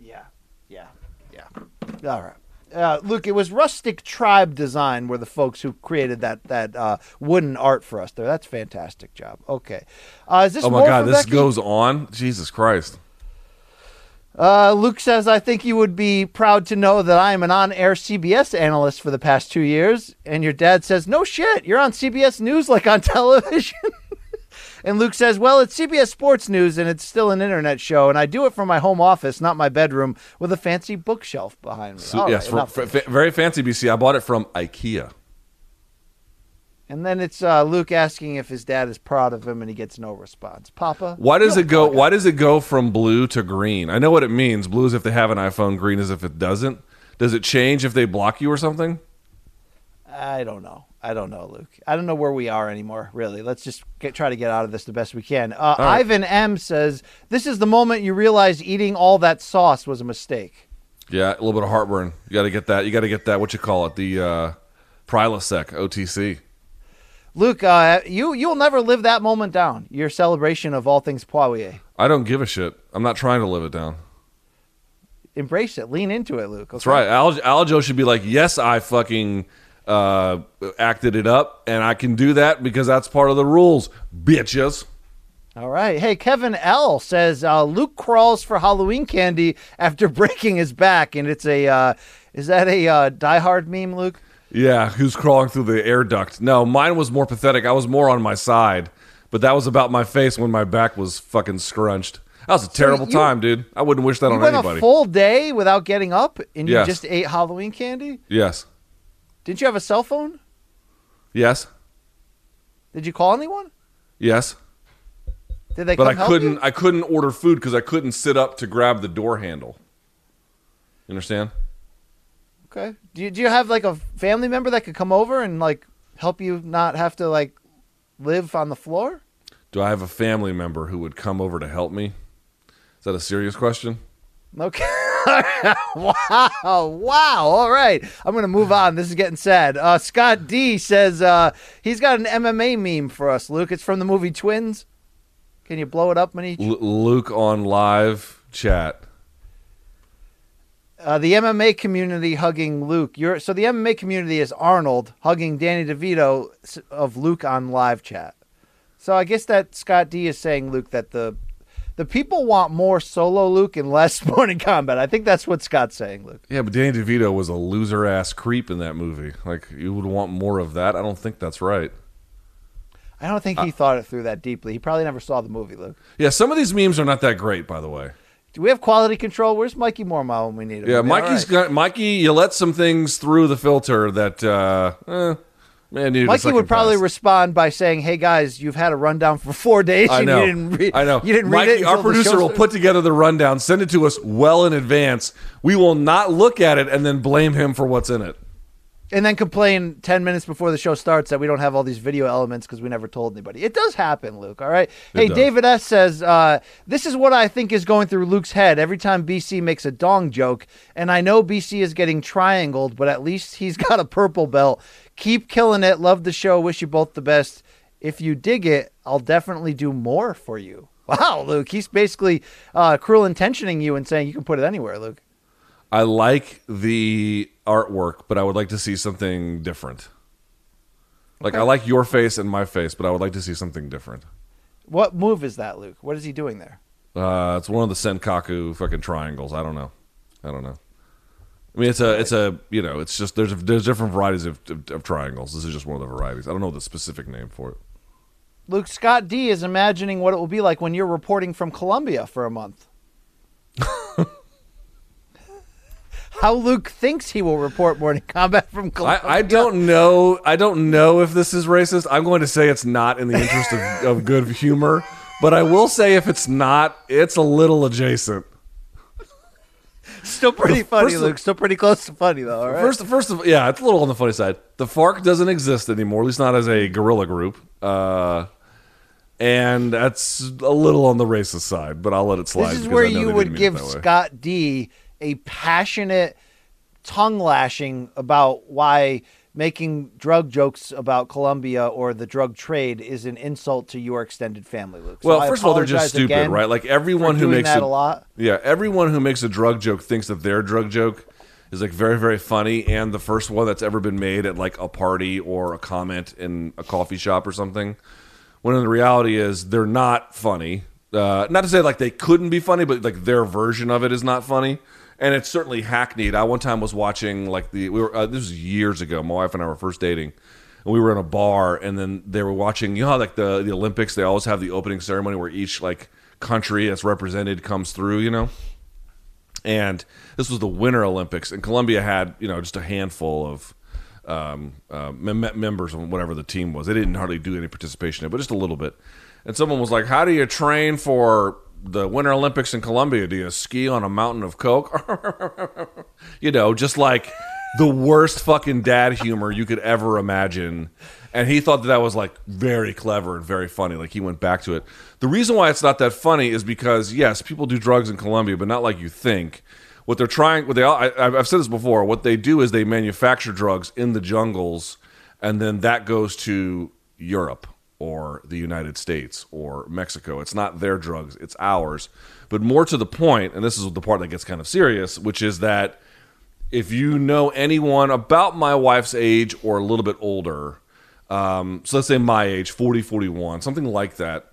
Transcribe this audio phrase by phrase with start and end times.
[0.00, 0.24] Yeah,
[0.68, 0.86] yeah,
[1.32, 1.46] yeah.
[2.04, 2.34] All right.
[2.74, 6.96] Uh, Luke, it was Rustic Tribe Design were the folks who created that that uh,
[7.20, 8.24] wooden art for us there.
[8.24, 9.40] That's fantastic job.
[9.48, 9.84] Okay,
[10.26, 11.32] uh, is this Oh my God, this Becky?
[11.32, 12.10] goes on.
[12.10, 12.98] Jesus Christ.
[14.38, 17.50] Uh, Luke says, I think you would be proud to know that I am an
[17.50, 20.14] on air CBS analyst for the past two years.
[20.24, 23.76] And your dad says, No shit, you're on CBS News like on television.
[24.84, 28.08] And Luke says, Well, it's CBS Sports News and it's still an internet show.
[28.08, 31.60] And I do it from my home office, not my bedroom, with a fancy bookshelf
[31.62, 32.02] behind me.
[32.02, 33.92] So, yes, right, for, for- very fancy BC.
[33.92, 35.12] I bought it from IKEA.
[36.88, 39.74] and then it's uh, Luke asking if his dad is proud of him and he
[39.74, 40.70] gets no response.
[40.70, 41.16] Papa?
[41.18, 41.86] Why does it go?
[41.88, 43.88] Why does it go from blue to green?
[43.88, 44.68] I know what it means.
[44.68, 45.78] Blue is if they have an iPhone.
[45.78, 46.80] Green is if it doesn't.
[47.18, 48.98] Does it change if they block you or something?
[50.10, 50.86] I don't know.
[51.02, 51.78] I don't know, Luke.
[51.86, 53.42] I don't know where we are anymore, really.
[53.42, 55.52] Let's just get, try to get out of this the best we can.
[55.52, 55.98] Uh, right.
[55.98, 60.04] Ivan M says, This is the moment you realize eating all that sauce was a
[60.04, 60.68] mistake.
[61.10, 62.12] Yeah, a little bit of heartburn.
[62.28, 62.86] You got to get that.
[62.86, 63.40] You got to get that.
[63.40, 63.96] What you call it?
[63.96, 64.52] The uh,
[65.08, 66.38] Prilosec OTC.
[67.34, 71.80] Luke, uh, you, you'll never live that moment down, your celebration of all things Poirier.
[71.98, 72.78] I don't give a shit.
[72.92, 73.96] I'm not trying to live it down.
[75.34, 75.90] Embrace it.
[75.90, 76.70] Lean into it, Luke.
[76.72, 77.08] That's right.
[77.08, 79.46] Al- Aljo should be like, yes, I fucking
[79.86, 80.40] uh,
[80.78, 83.88] acted it up, and I can do that because that's part of the rules,
[84.24, 84.84] bitches.
[85.54, 85.98] All right.
[85.98, 91.28] Hey, Kevin L says uh, Luke crawls for Halloween candy after breaking his back, and
[91.28, 91.94] it's a uh,
[92.32, 94.20] is that a uh, Die Hard meme, Luke?
[94.50, 96.40] Yeah, who's crawling through the air duct?
[96.40, 97.64] No, mine was more pathetic.
[97.66, 98.90] I was more on my side,
[99.30, 102.20] but that was about my face when my back was fucking scrunched.
[102.46, 103.64] That was a terrible you- time, dude.
[103.76, 104.78] I wouldn't wish that You on went anybody.
[104.78, 108.20] a full day without getting up, and you just ate Halloween candy.
[108.28, 108.66] yes,
[109.44, 110.40] Didn't you have a cell phone?
[111.32, 111.66] yes,
[112.94, 113.70] Did you call anyone?
[114.18, 114.56] yes.
[115.74, 116.52] Did they But I couldn't.
[116.54, 116.58] you?
[116.62, 119.78] I couldn't order food because I couldn't sit up to grab the door handle.
[121.08, 121.50] You understand?
[122.66, 122.94] Okay.
[123.14, 125.86] Do you, do you have like a family member that could come over and like
[126.16, 127.56] help you not have to like
[128.20, 129.22] live on the floor?
[129.70, 132.12] Do I have a family member who would come over to help me?
[132.98, 133.98] Is that a serious question?
[134.60, 134.84] Okay.
[135.96, 136.86] wow.
[136.86, 137.46] Wow.
[137.46, 138.04] All right.
[138.24, 138.94] I'm going to move on.
[138.94, 139.76] This is getting sad.
[139.76, 143.72] Uh, Scott D says uh, he's got an MMA meme for us, Luke.
[143.72, 144.86] It's from the movie Twins.
[145.64, 146.60] Can you blow it up, Manich?
[146.60, 149.02] L- Luke on live chat.
[150.98, 153.18] Uh, the MMA community hugging Luke.
[153.18, 156.48] You're so the MMA community is Arnold hugging Danny DeVito
[156.90, 158.36] of Luke on live chat.
[158.98, 161.36] So I guess that Scott D is saying Luke that the
[161.96, 164.98] the people want more solo Luke and less Morning Kombat.
[164.98, 166.44] I think that's what Scott's saying, Luke.
[166.48, 169.32] Yeah, but Danny DeVito was a loser ass creep in that movie.
[169.44, 170.96] Like you would want more of that.
[170.96, 171.92] I don't think that's right.
[173.20, 174.72] I don't think he thought it through that deeply.
[174.72, 175.96] He probably never saw the movie, Luke.
[176.18, 178.10] Yeah, some of these memes are not that great, by the way.
[178.52, 179.56] Do we have quality control?
[179.56, 180.90] Where's Mikey Mormont when we need him?
[180.90, 181.64] Yeah, Mikey's right.
[181.64, 182.02] got Mikey.
[182.02, 185.34] You let some things through the filter that uh, eh,
[185.92, 186.26] man.
[186.26, 187.02] Mikey would probably pass.
[187.02, 190.40] respond by saying, "Hey guys, you've had a rundown for four days I and know.
[190.40, 190.94] you didn't read.
[190.94, 191.20] I know.
[191.22, 191.84] You didn't read Mikey, it.
[191.84, 195.32] our producer will put together the rundown, send it to us well in advance.
[195.62, 198.36] We will not look at it and then blame him for what's in it.
[199.14, 201.98] and then complain 10 minutes before the show starts that we don't have all these
[201.98, 203.62] video elements because we never told anybody.
[203.62, 204.88] It does happen, Luke, all right?
[205.12, 205.36] hey, does.
[205.36, 205.84] David S.
[205.84, 209.60] says, uh, This is what I think is going through Luke's head every time BC
[209.62, 210.66] makes a dong joke.
[210.96, 214.80] And I know BC is getting triangled, but at least he's got a purple belt.
[215.22, 216.00] Keep killing it.
[216.00, 216.58] Love the show.
[216.58, 217.62] Wish you both the best.
[218.00, 220.88] If you dig it, I'll definitely do more for you.
[221.06, 221.68] Wow, Luke.
[221.68, 222.42] He's basically
[222.74, 225.20] uh, cruel intentioning you and saying you can put it anywhere, Luke.
[225.92, 230.08] I like the artwork, but I would like to see something different.
[231.40, 233.88] Like I like your face and my face, but I would like to see something
[233.88, 234.24] different.
[234.86, 235.98] What move is that, Luke?
[236.00, 236.80] What is he doing there?
[237.14, 239.52] Uh, it's one of the sankaku fucking triangles.
[239.52, 239.92] I don't know.
[240.42, 240.78] I don't know.
[241.74, 244.44] I mean, it's a, it's a, you know, it's just there's a, there's different varieties
[244.44, 245.54] of, of, of triangles.
[245.54, 246.46] This is just one of the varieties.
[246.46, 247.78] I don't know the specific name for it.
[248.68, 252.26] Luke Scott D is imagining what it will be like when you're reporting from Colombia
[252.26, 252.86] for a month.
[256.42, 259.28] How Luke thinks he will report morning combat from Colombia.
[259.28, 260.40] I, I don't know.
[260.44, 262.06] I don't know if this is racist.
[262.10, 265.04] I'm going to say it's not in the interest of, of good humor,
[265.40, 268.44] but I will say if it's not, it's a little adjacent.
[270.22, 271.38] Still pretty funny, Luke.
[271.38, 272.60] Still pretty close to funny, though.
[272.60, 272.80] All right.
[272.80, 274.56] First, first of all, yeah, it's a little on the funny side.
[274.76, 278.46] The FARC doesn't exist anymore, at least not as a guerrilla group, uh,
[279.40, 282.02] and that's a little on the racist side.
[282.02, 282.72] But I'll let it slide.
[282.72, 284.00] this is where you would give it that way.
[284.00, 284.90] Scott D
[285.20, 286.36] a passionate
[287.04, 289.22] tongue lashing about why
[289.54, 294.66] making drug jokes about Colombia or the drug trade is an insult to your extended
[294.66, 295.20] family, Luke.
[295.22, 296.68] Well, first of all, they're just stupid, right?
[296.68, 298.26] Like everyone who makes that a, a lot.
[298.36, 301.26] Yeah, everyone who makes a drug joke thinks that their drug joke
[301.70, 304.78] is like very, very funny, and the first one that's ever been made at like
[304.78, 307.96] a party or a comment in a coffee shop or something.
[308.62, 310.84] When in the reality is they're not funny.
[311.12, 314.12] Uh, not to say like they couldn't be funny, but like their version of it
[314.12, 314.78] is not funny,
[315.22, 316.34] and it's certainly hackneyed.
[316.34, 319.22] I one time was watching like the we were uh, this was years ago.
[319.22, 320.32] My wife and I were first dating,
[320.84, 322.96] and we were in a bar, and then they were watching.
[322.96, 325.80] You know how like the the Olympics, they always have the opening ceremony where each
[325.80, 328.18] like country that's represented comes through.
[328.18, 328.48] You know,
[329.64, 330.04] and
[330.36, 333.74] this was the Winter Olympics, and Colombia had you know just a handful of
[334.24, 336.88] um, uh, mem- members of whatever the team was.
[336.88, 338.96] They didn't hardly do any participation in it, but just a little bit.
[339.44, 343.26] And someone was like, "How do you train for the Winter Olympics in Colombia?
[343.26, 346.06] Do you ski on a mountain of coke?"
[346.40, 347.32] you know, just like
[347.78, 350.90] the worst fucking dad humor you could ever imagine.
[351.32, 353.96] And he thought that that was like very clever and very funny.
[353.96, 354.84] Like he went back to it.
[355.20, 358.56] The reason why it's not that funny is because yes, people do drugs in Colombia,
[358.56, 359.62] but not like you think.
[360.04, 362.04] What they're trying, what they, I, I've said this before.
[362.04, 364.98] What they do is they manufacture drugs in the jungles,
[365.40, 367.68] and then that goes to Europe
[368.02, 370.40] or the United States or Mexico.
[370.40, 372.08] It's not their drugs, it's ours.
[372.48, 375.20] But more to the point, and this is the part that gets kind of serious,
[375.20, 376.00] which is that
[376.72, 380.80] if you know anyone about my wife's age or a little bit older,
[381.30, 384.50] um, so let's say my age, 40, 41, something like that,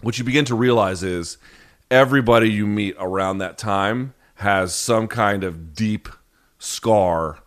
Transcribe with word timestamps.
what 0.00 0.18
you 0.18 0.24
begin 0.24 0.44
to 0.46 0.56
realize 0.56 1.04
is 1.04 1.38
everybody 1.92 2.50
you 2.50 2.66
meet 2.66 2.96
around 2.98 3.38
that 3.38 3.56
time 3.56 4.14
has 4.34 4.74
some 4.74 5.06
kind 5.06 5.44
of 5.44 5.76
deep 5.76 6.08
scar 6.58 7.38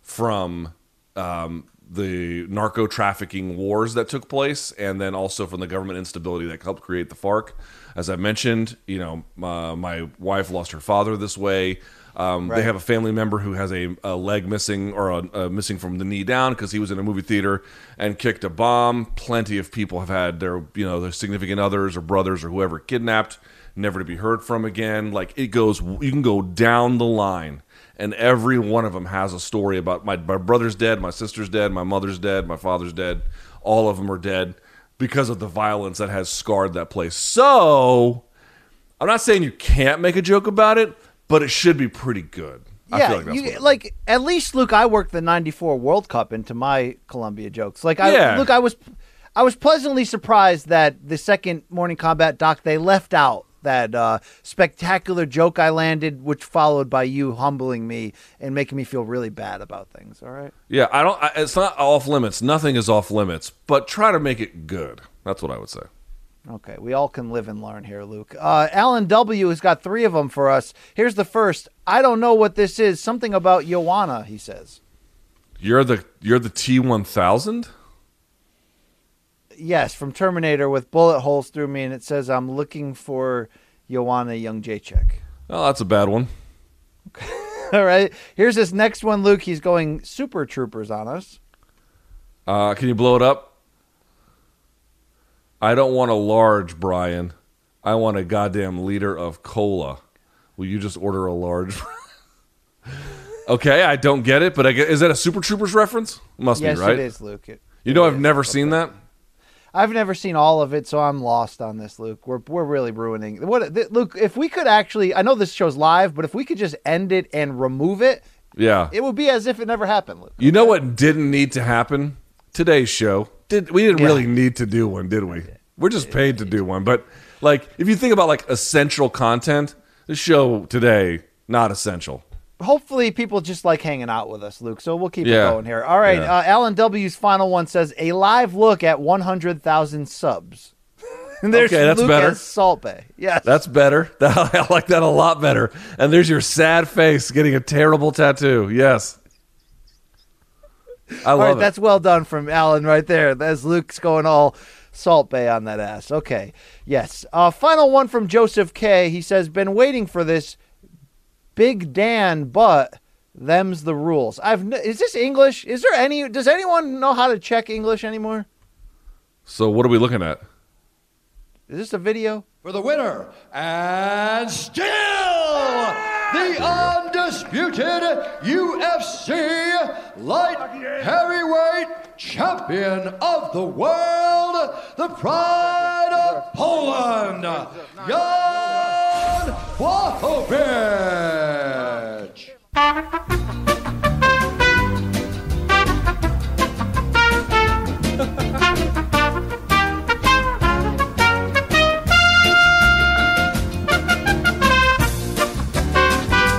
from 0.00 0.74
um, 1.16 1.64
the 1.92 2.46
narco 2.48 2.86
trafficking 2.86 3.56
wars 3.56 3.94
that 3.94 4.08
took 4.08 4.28
place, 4.28 4.70
and 4.72 5.00
then 5.00 5.14
also 5.14 5.46
from 5.46 5.58
the 5.58 5.66
government 5.66 5.98
instability 5.98 6.46
that 6.46 6.62
helped 6.62 6.82
create 6.82 7.08
the 7.08 7.16
FARC. 7.16 7.50
As 7.96 8.08
I 8.08 8.14
mentioned, 8.16 8.76
you 8.86 8.98
know, 8.98 9.24
uh, 9.44 9.74
my 9.74 10.08
wife 10.18 10.50
lost 10.50 10.70
her 10.70 10.80
father 10.80 11.16
this 11.16 11.36
way. 11.36 11.80
Um, 12.14 12.48
They 12.48 12.62
have 12.62 12.76
a 12.76 12.80
family 12.80 13.12
member 13.12 13.38
who 13.38 13.52
has 13.54 13.72
a, 13.72 13.96
a 14.02 14.14
leg 14.16 14.46
missing 14.46 14.92
or 14.92 15.10
a, 15.10 15.18
a 15.32 15.50
missing 15.50 15.78
from 15.78 15.98
the 15.98 16.04
knee 16.04 16.24
down 16.24 16.52
because 16.52 16.72
he 16.72 16.78
was 16.78 16.90
in 16.90 16.98
a 16.98 17.02
movie 17.02 17.22
theater 17.22 17.62
and 17.98 18.18
kicked 18.18 18.44
a 18.44 18.50
bomb. 18.50 19.06
Plenty 19.16 19.58
of 19.58 19.72
people 19.72 20.00
have 20.00 20.08
had 20.08 20.40
their 20.40 20.62
you 20.74 20.84
know 20.84 21.00
their 21.00 21.12
significant 21.12 21.60
others 21.60 21.96
or 21.96 22.00
brothers 22.00 22.44
or 22.44 22.50
whoever 22.50 22.78
kidnapped, 22.78 23.38
never 23.74 23.98
to 23.98 24.04
be 24.04 24.16
heard 24.16 24.42
from 24.42 24.64
again. 24.64 25.12
Like 25.12 25.32
it 25.36 25.48
goes, 25.48 25.80
you 25.80 26.10
can 26.10 26.22
go 26.22 26.42
down 26.42 26.98
the 26.98 27.04
line, 27.04 27.62
and 28.00 28.14
every 28.14 28.58
one 28.58 28.84
of 28.86 28.92
them 28.94 29.04
has 29.04 29.32
a 29.34 29.38
story 29.38 29.76
about 29.78 30.04
my 30.04 30.16
my 30.16 30.38
brother's 30.38 30.74
dead, 30.74 31.00
my 31.00 31.10
sister's 31.10 31.48
dead, 31.48 31.70
my 31.70 31.84
mother's 31.84 32.18
dead, 32.18 32.48
my 32.48 32.56
father's 32.56 32.92
dead. 32.94 33.22
All 33.60 33.88
of 33.88 33.98
them 33.98 34.10
are 34.10 34.18
dead 34.18 34.54
because 34.98 35.28
of 35.28 35.38
the 35.38 35.46
violence 35.46 35.98
that 35.98 36.08
has 36.08 36.28
scarred 36.28 36.72
that 36.72 36.88
place. 36.90 37.14
So 37.14 38.24
I'm 39.00 39.06
not 39.06 39.20
saying 39.20 39.42
you 39.42 39.52
can't 39.52 40.00
make 40.00 40.16
a 40.16 40.22
joke 40.22 40.46
about 40.46 40.78
it, 40.78 40.96
but 41.28 41.42
it 41.42 41.48
should 41.48 41.76
be 41.76 41.88
pretty 41.88 42.22
good. 42.22 42.62
I 42.90 42.98
yeah, 42.98 43.08
feel 43.08 43.16
like 43.18 43.26
that's 43.26 43.36
you, 43.36 43.58
like 43.60 43.94
at 44.08 44.22
least 44.22 44.54
Luke, 44.54 44.72
I 44.72 44.86
worked 44.86 45.12
the 45.12 45.20
'94 45.20 45.78
World 45.78 46.08
Cup 46.08 46.32
into 46.32 46.54
my 46.54 46.96
Colombia 47.06 47.50
jokes. 47.50 47.84
Like, 47.84 48.00
I 48.00 48.12
Yeah. 48.12 48.36
look, 48.38 48.50
I 48.50 48.58
was, 48.58 48.76
I 49.36 49.42
was 49.42 49.54
pleasantly 49.54 50.04
surprised 50.04 50.68
that 50.68 51.06
the 51.06 51.18
second 51.18 51.62
Morning 51.68 51.96
Kombat 51.96 52.38
doc 52.38 52.62
they 52.64 52.78
left 52.78 53.14
out 53.14 53.46
that 53.62 53.94
uh, 53.94 54.18
spectacular 54.42 55.26
joke 55.26 55.58
I 55.58 55.70
landed, 55.70 56.22
which 56.22 56.44
followed 56.44 56.88
by 56.88 57.04
you 57.04 57.32
humbling 57.34 57.86
me 57.86 58.12
and 58.38 58.54
making 58.54 58.76
me 58.76 58.84
feel 58.84 59.04
really 59.04 59.30
bad 59.30 59.60
about 59.60 59.88
things. 59.90 60.22
All 60.22 60.30
right. 60.30 60.52
Yeah, 60.68 60.88
I 60.92 61.02
don't. 61.02 61.22
I, 61.22 61.30
it's 61.36 61.56
not 61.56 61.78
off 61.78 62.06
limits. 62.06 62.42
Nothing 62.42 62.76
is 62.76 62.88
off 62.88 63.10
limits, 63.10 63.50
but 63.66 63.88
try 63.88 64.12
to 64.12 64.20
make 64.20 64.40
it 64.40 64.66
good. 64.66 65.00
That's 65.24 65.42
what 65.42 65.50
I 65.50 65.58
would 65.58 65.70
say. 65.70 65.82
Okay, 66.48 66.76
we 66.78 66.94
all 66.94 67.08
can 67.08 67.30
live 67.30 67.48
and 67.48 67.62
learn 67.62 67.84
here, 67.84 68.02
Luke. 68.02 68.34
Uh, 68.38 68.68
Alan 68.72 69.06
W 69.06 69.48
has 69.48 69.60
got 69.60 69.82
three 69.82 70.04
of 70.04 70.14
them 70.14 70.30
for 70.30 70.48
us. 70.48 70.72
Here's 70.94 71.14
the 71.14 71.24
first. 71.24 71.68
I 71.86 72.00
don't 72.00 72.18
know 72.18 72.32
what 72.32 72.54
this 72.54 72.78
is. 72.78 72.98
Something 72.98 73.34
about 73.34 73.66
Joanna, 73.66 74.24
he 74.24 74.38
says. 74.38 74.80
You're 75.58 75.84
the 75.84 76.04
you're 76.22 76.38
the 76.38 76.48
T 76.48 76.78
one 76.78 77.04
thousand. 77.04 77.68
Yes, 79.60 79.94
from 79.94 80.12
Terminator 80.12 80.68
with 80.68 80.90
bullet 80.90 81.20
holes 81.20 81.50
through 81.50 81.68
me, 81.68 81.82
and 81.82 81.92
it 81.92 82.02
says 82.02 82.30
I'm 82.30 82.50
looking 82.50 82.94
for 82.94 83.48
Joanna 83.90 84.32
Jedrzejczyk. 84.32 85.12
Oh, 85.48 85.66
that's 85.66 85.80
a 85.80 85.84
bad 85.84 86.08
one. 86.08 86.28
All 87.72 87.84
right, 87.84 88.12
here's 88.34 88.56
this 88.56 88.72
next 88.72 89.04
one, 89.04 89.22
Luke. 89.22 89.42
He's 89.42 89.60
going 89.60 90.02
Super 90.02 90.46
Troopers 90.46 90.90
on 90.90 91.06
us. 91.06 91.38
Uh, 92.46 92.74
can 92.74 92.88
you 92.88 92.94
blow 92.94 93.16
it 93.16 93.22
up? 93.22 93.58
I 95.60 95.74
don't 95.74 95.92
want 95.92 96.10
a 96.10 96.14
large, 96.14 96.80
Brian. 96.80 97.32
I 97.84 97.94
want 97.94 98.16
a 98.16 98.24
goddamn 98.24 98.84
liter 98.84 99.16
of 99.16 99.42
cola. 99.42 99.98
Will 100.56 100.66
you 100.66 100.78
just 100.78 100.96
order 100.96 101.26
a 101.26 101.32
large? 101.32 101.78
okay, 103.48 103.82
I 103.82 103.96
don't 103.96 104.22
get 104.22 104.42
it, 104.42 104.54
but 104.54 104.66
I 104.66 104.72
get, 104.72 104.88
is 104.88 105.00
that 105.00 105.10
a 105.10 105.16
Super 105.16 105.40
Troopers 105.40 105.74
reference? 105.74 106.20
Must 106.38 106.60
yes, 106.60 106.78
be 106.78 106.84
right. 106.84 106.92
it 106.92 107.00
is, 107.00 107.20
Luke. 107.20 107.48
It, 107.48 107.60
You 107.84 107.94
know, 107.94 108.04
I've 108.04 108.18
never 108.18 108.42
seen 108.42 108.70
that. 108.70 108.90
I've 109.72 109.90
never 109.92 110.14
seen 110.14 110.34
all 110.36 110.62
of 110.62 110.74
it, 110.74 110.86
so 110.86 110.98
I'm 110.98 111.22
lost 111.22 111.60
on 111.62 111.76
this, 111.78 111.98
Luke. 111.98 112.26
We're 112.26 112.40
we're 112.48 112.64
really 112.64 112.90
ruining 112.90 113.46
what 113.46 113.74
th- 113.74 113.90
Luke. 113.90 114.16
If 114.20 114.36
we 114.36 114.48
could 114.48 114.66
actually, 114.66 115.14
I 115.14 115.22
know 115.22 115.34
this 115.34 115.52
show's 115.52 115.76
live, 115.76 116.14
but 116.14 116.24
if 116.24 116.34
we 116.34 116.44
could 116.44 116.58
just 116.58 116.74
end 116.84 117.12
it 117.12 117.28
and 117.32 117.60
remove 117.60 118.02
it, 118.02 118.24
Yeah. 118.56 118.88
it 118.92 119.02
would 119.02 119.14
be 119.14 119.30
as 119.30 119.46
if 119.46 119.60
it 119.60 119.66
never 119.66 119.86
happened, 119.86 120.20
Luke. 120.22 120.34
You 120.38 120.50
know 120.52 120.64
what 120.64 120.96
didn't 120.96 121.30
need 121.30 121.52
to 121.52 121.62
happen? 121.62 122.16
Today's 122.52 122.88
show. 122.88 123.28
Did 123.48 123.70
we 123.70 123.82
didn't 123.82 124.00
Yeah. 124.00 124.06
really 124.06 124.26
need 124.26 124.56
to 124.56 124.66
do 124.66 124.88
one, 124.88 125.08
did 125.08 125.24
we? 125.24 125.42
We're 125.78 125.88
just 125.88 126.10
paid 126.10 126.38
to 126.38 126.44
do 126.44 126.64
one. 126.64 126.82
But 126.84 127.06
like 127.40 127.68
if 127.78 127.88
you 127.88 127.96
think 127.96 128.12
about 128.12 128.28
like 128.28 128.48
essential 128.48 129.08
content, 129.08 129.74
the 130.06 130.14
show 130.16 130.64
today 130.66 131.20
not 131.48 131.70
essential. 131.70 132.22
Hopefully, 132.60 133.10
people 133.10 133.40
just 133.40 133.64
like 133.64 133.80
hanging 133.82 134.10
out 134.10 134.28
with 134.28 134.42
us, 134.44 134.60
Luke. 134.60 134.80
So 134.80 134.94
we'll 134.96 135.10
keep 135.10 135.26
Yeah. 135.26 135.48
it 135.48 135.52
going 135.52 135.64
here. 135.64 135.82
All 135.82 135.98
right, 136.00 136.18
Yeah. 136.20 136.38
uh, 136.38 136.42
Alan 136.44 136.74
W's 136.74 137.16
final 137.16 137.48
one 137.50 137.66
says 137.66 137.94
a 137.98 138.12
live 138.12 138.54
look 138.54 138.82
at 138.82 139.00
100,000 139.00 140.06
subs. 140.08 140.74
And 141.42 141.54
There's 141.54 141.72
Okay, 141.72 141.84
that's 141.84 141.98
Luke 141.98 142.08
better. 142.08 142.28
as 142.32 142.40
Salt 142.42 142.82
Bae. 142.82 143.06
Yes. 143.16 143.42
That's 143.46 143.66
better. 143.66 144.10
I 144.20 144.66
like 144.68 144.88
that 144.88 145.02
a 145.02 145.06
lot 145.08 145.40
better. 145.40 145.70
And 145.98 146.12
there's 146.12 146.28
your 146.28 146.42
sad 146.42 146.86
face 146.86 147.30
getting 147.30 147.54
a 147.54 147.60
terrible 147.60 148.12
tattoo. 148.12 148.68
Yes. 148.70 149.18
I 151.24 151.30
All 151.30 151.38
love 151.38 151.48
right, 151.48 151.56
it. 151.56 151.60
that's 151.60 151.78
well 151.78 151.98
done 151.98 152.24
from 152.24 152.48
Alan 152.50 152.84
right 152.84 153.06
there. 153.06 153.34
That's 153.34 153.64
Luke's 153.64 153.98
going 153.98 154.26
all 154.26 154.54
Salt 154.92 155.30
Bae 155.30 155.48
on 155.48 155.64
that 155.64 155.80
ass. 155.80 156.10
Okay, 156.12 156.52
yes. 156.84 157.24
Uh, 157.32 157.50
final 157.50 157.90
one 157.90 158.06
from 158.06 158.28
Joseph 158.28 158.72
K. 158.74 159.08
He 159.10 159.20
says, 159.22 159.48
"Been 159.48 159.74
waiting 159.74 160.06
for 160.06 160.22
this, 160.24 160.56
Big 161.60 161.92
Dan, 161.92 162.44
but 162.46 162.98
them's 163.34 163.84
the 163.84 163.94
rules." 163.94 164.38
I've 164.40 164.62
n- 164.62 164.80
is 164.92 164.98
this 164.98 165.14
English? 165.14 165.64
Is 165.66 165.82
there 165.82 165.92
any? 166.06 166.28
Does 166.28 166.48
anyone 166.48 167.00
know 167.00 167.12
how 167.14 167.28
to 167.28 167.38
check 167.38 167.68
English 167.68 168.02
anymore? 168.04 168.46
so 169.44 169.68
what 169.68 169.84
are 169.84 169.88
we 169.88 169.98
looking 169.98 170.22
at? 170.22 170.40
Is 171.68 171.76
this 171.78 171.92
a 171.92 171.98
video? 171.98 172.44
for 172.62 172.72
the 172.72 172.80
winner 172.80 173.26
and 173.54 174.50
still 174.50 175.29
the 176.32 176.62
undisputed 176.62 178.02
UFC 178.42 179.30
light 180.18 180.58
heavyweight 181.02 182.16
champion 182.16 183.08
of 183.20 183.52
the 183.52 183.64
world, 183.64 184.74
the 184.96 185.08
pride 185.08 186.12
of 186.12 186.52
Poland, 186.54 187.42
Jan 188.06 189.54
Blachowicz. 189.78 190.50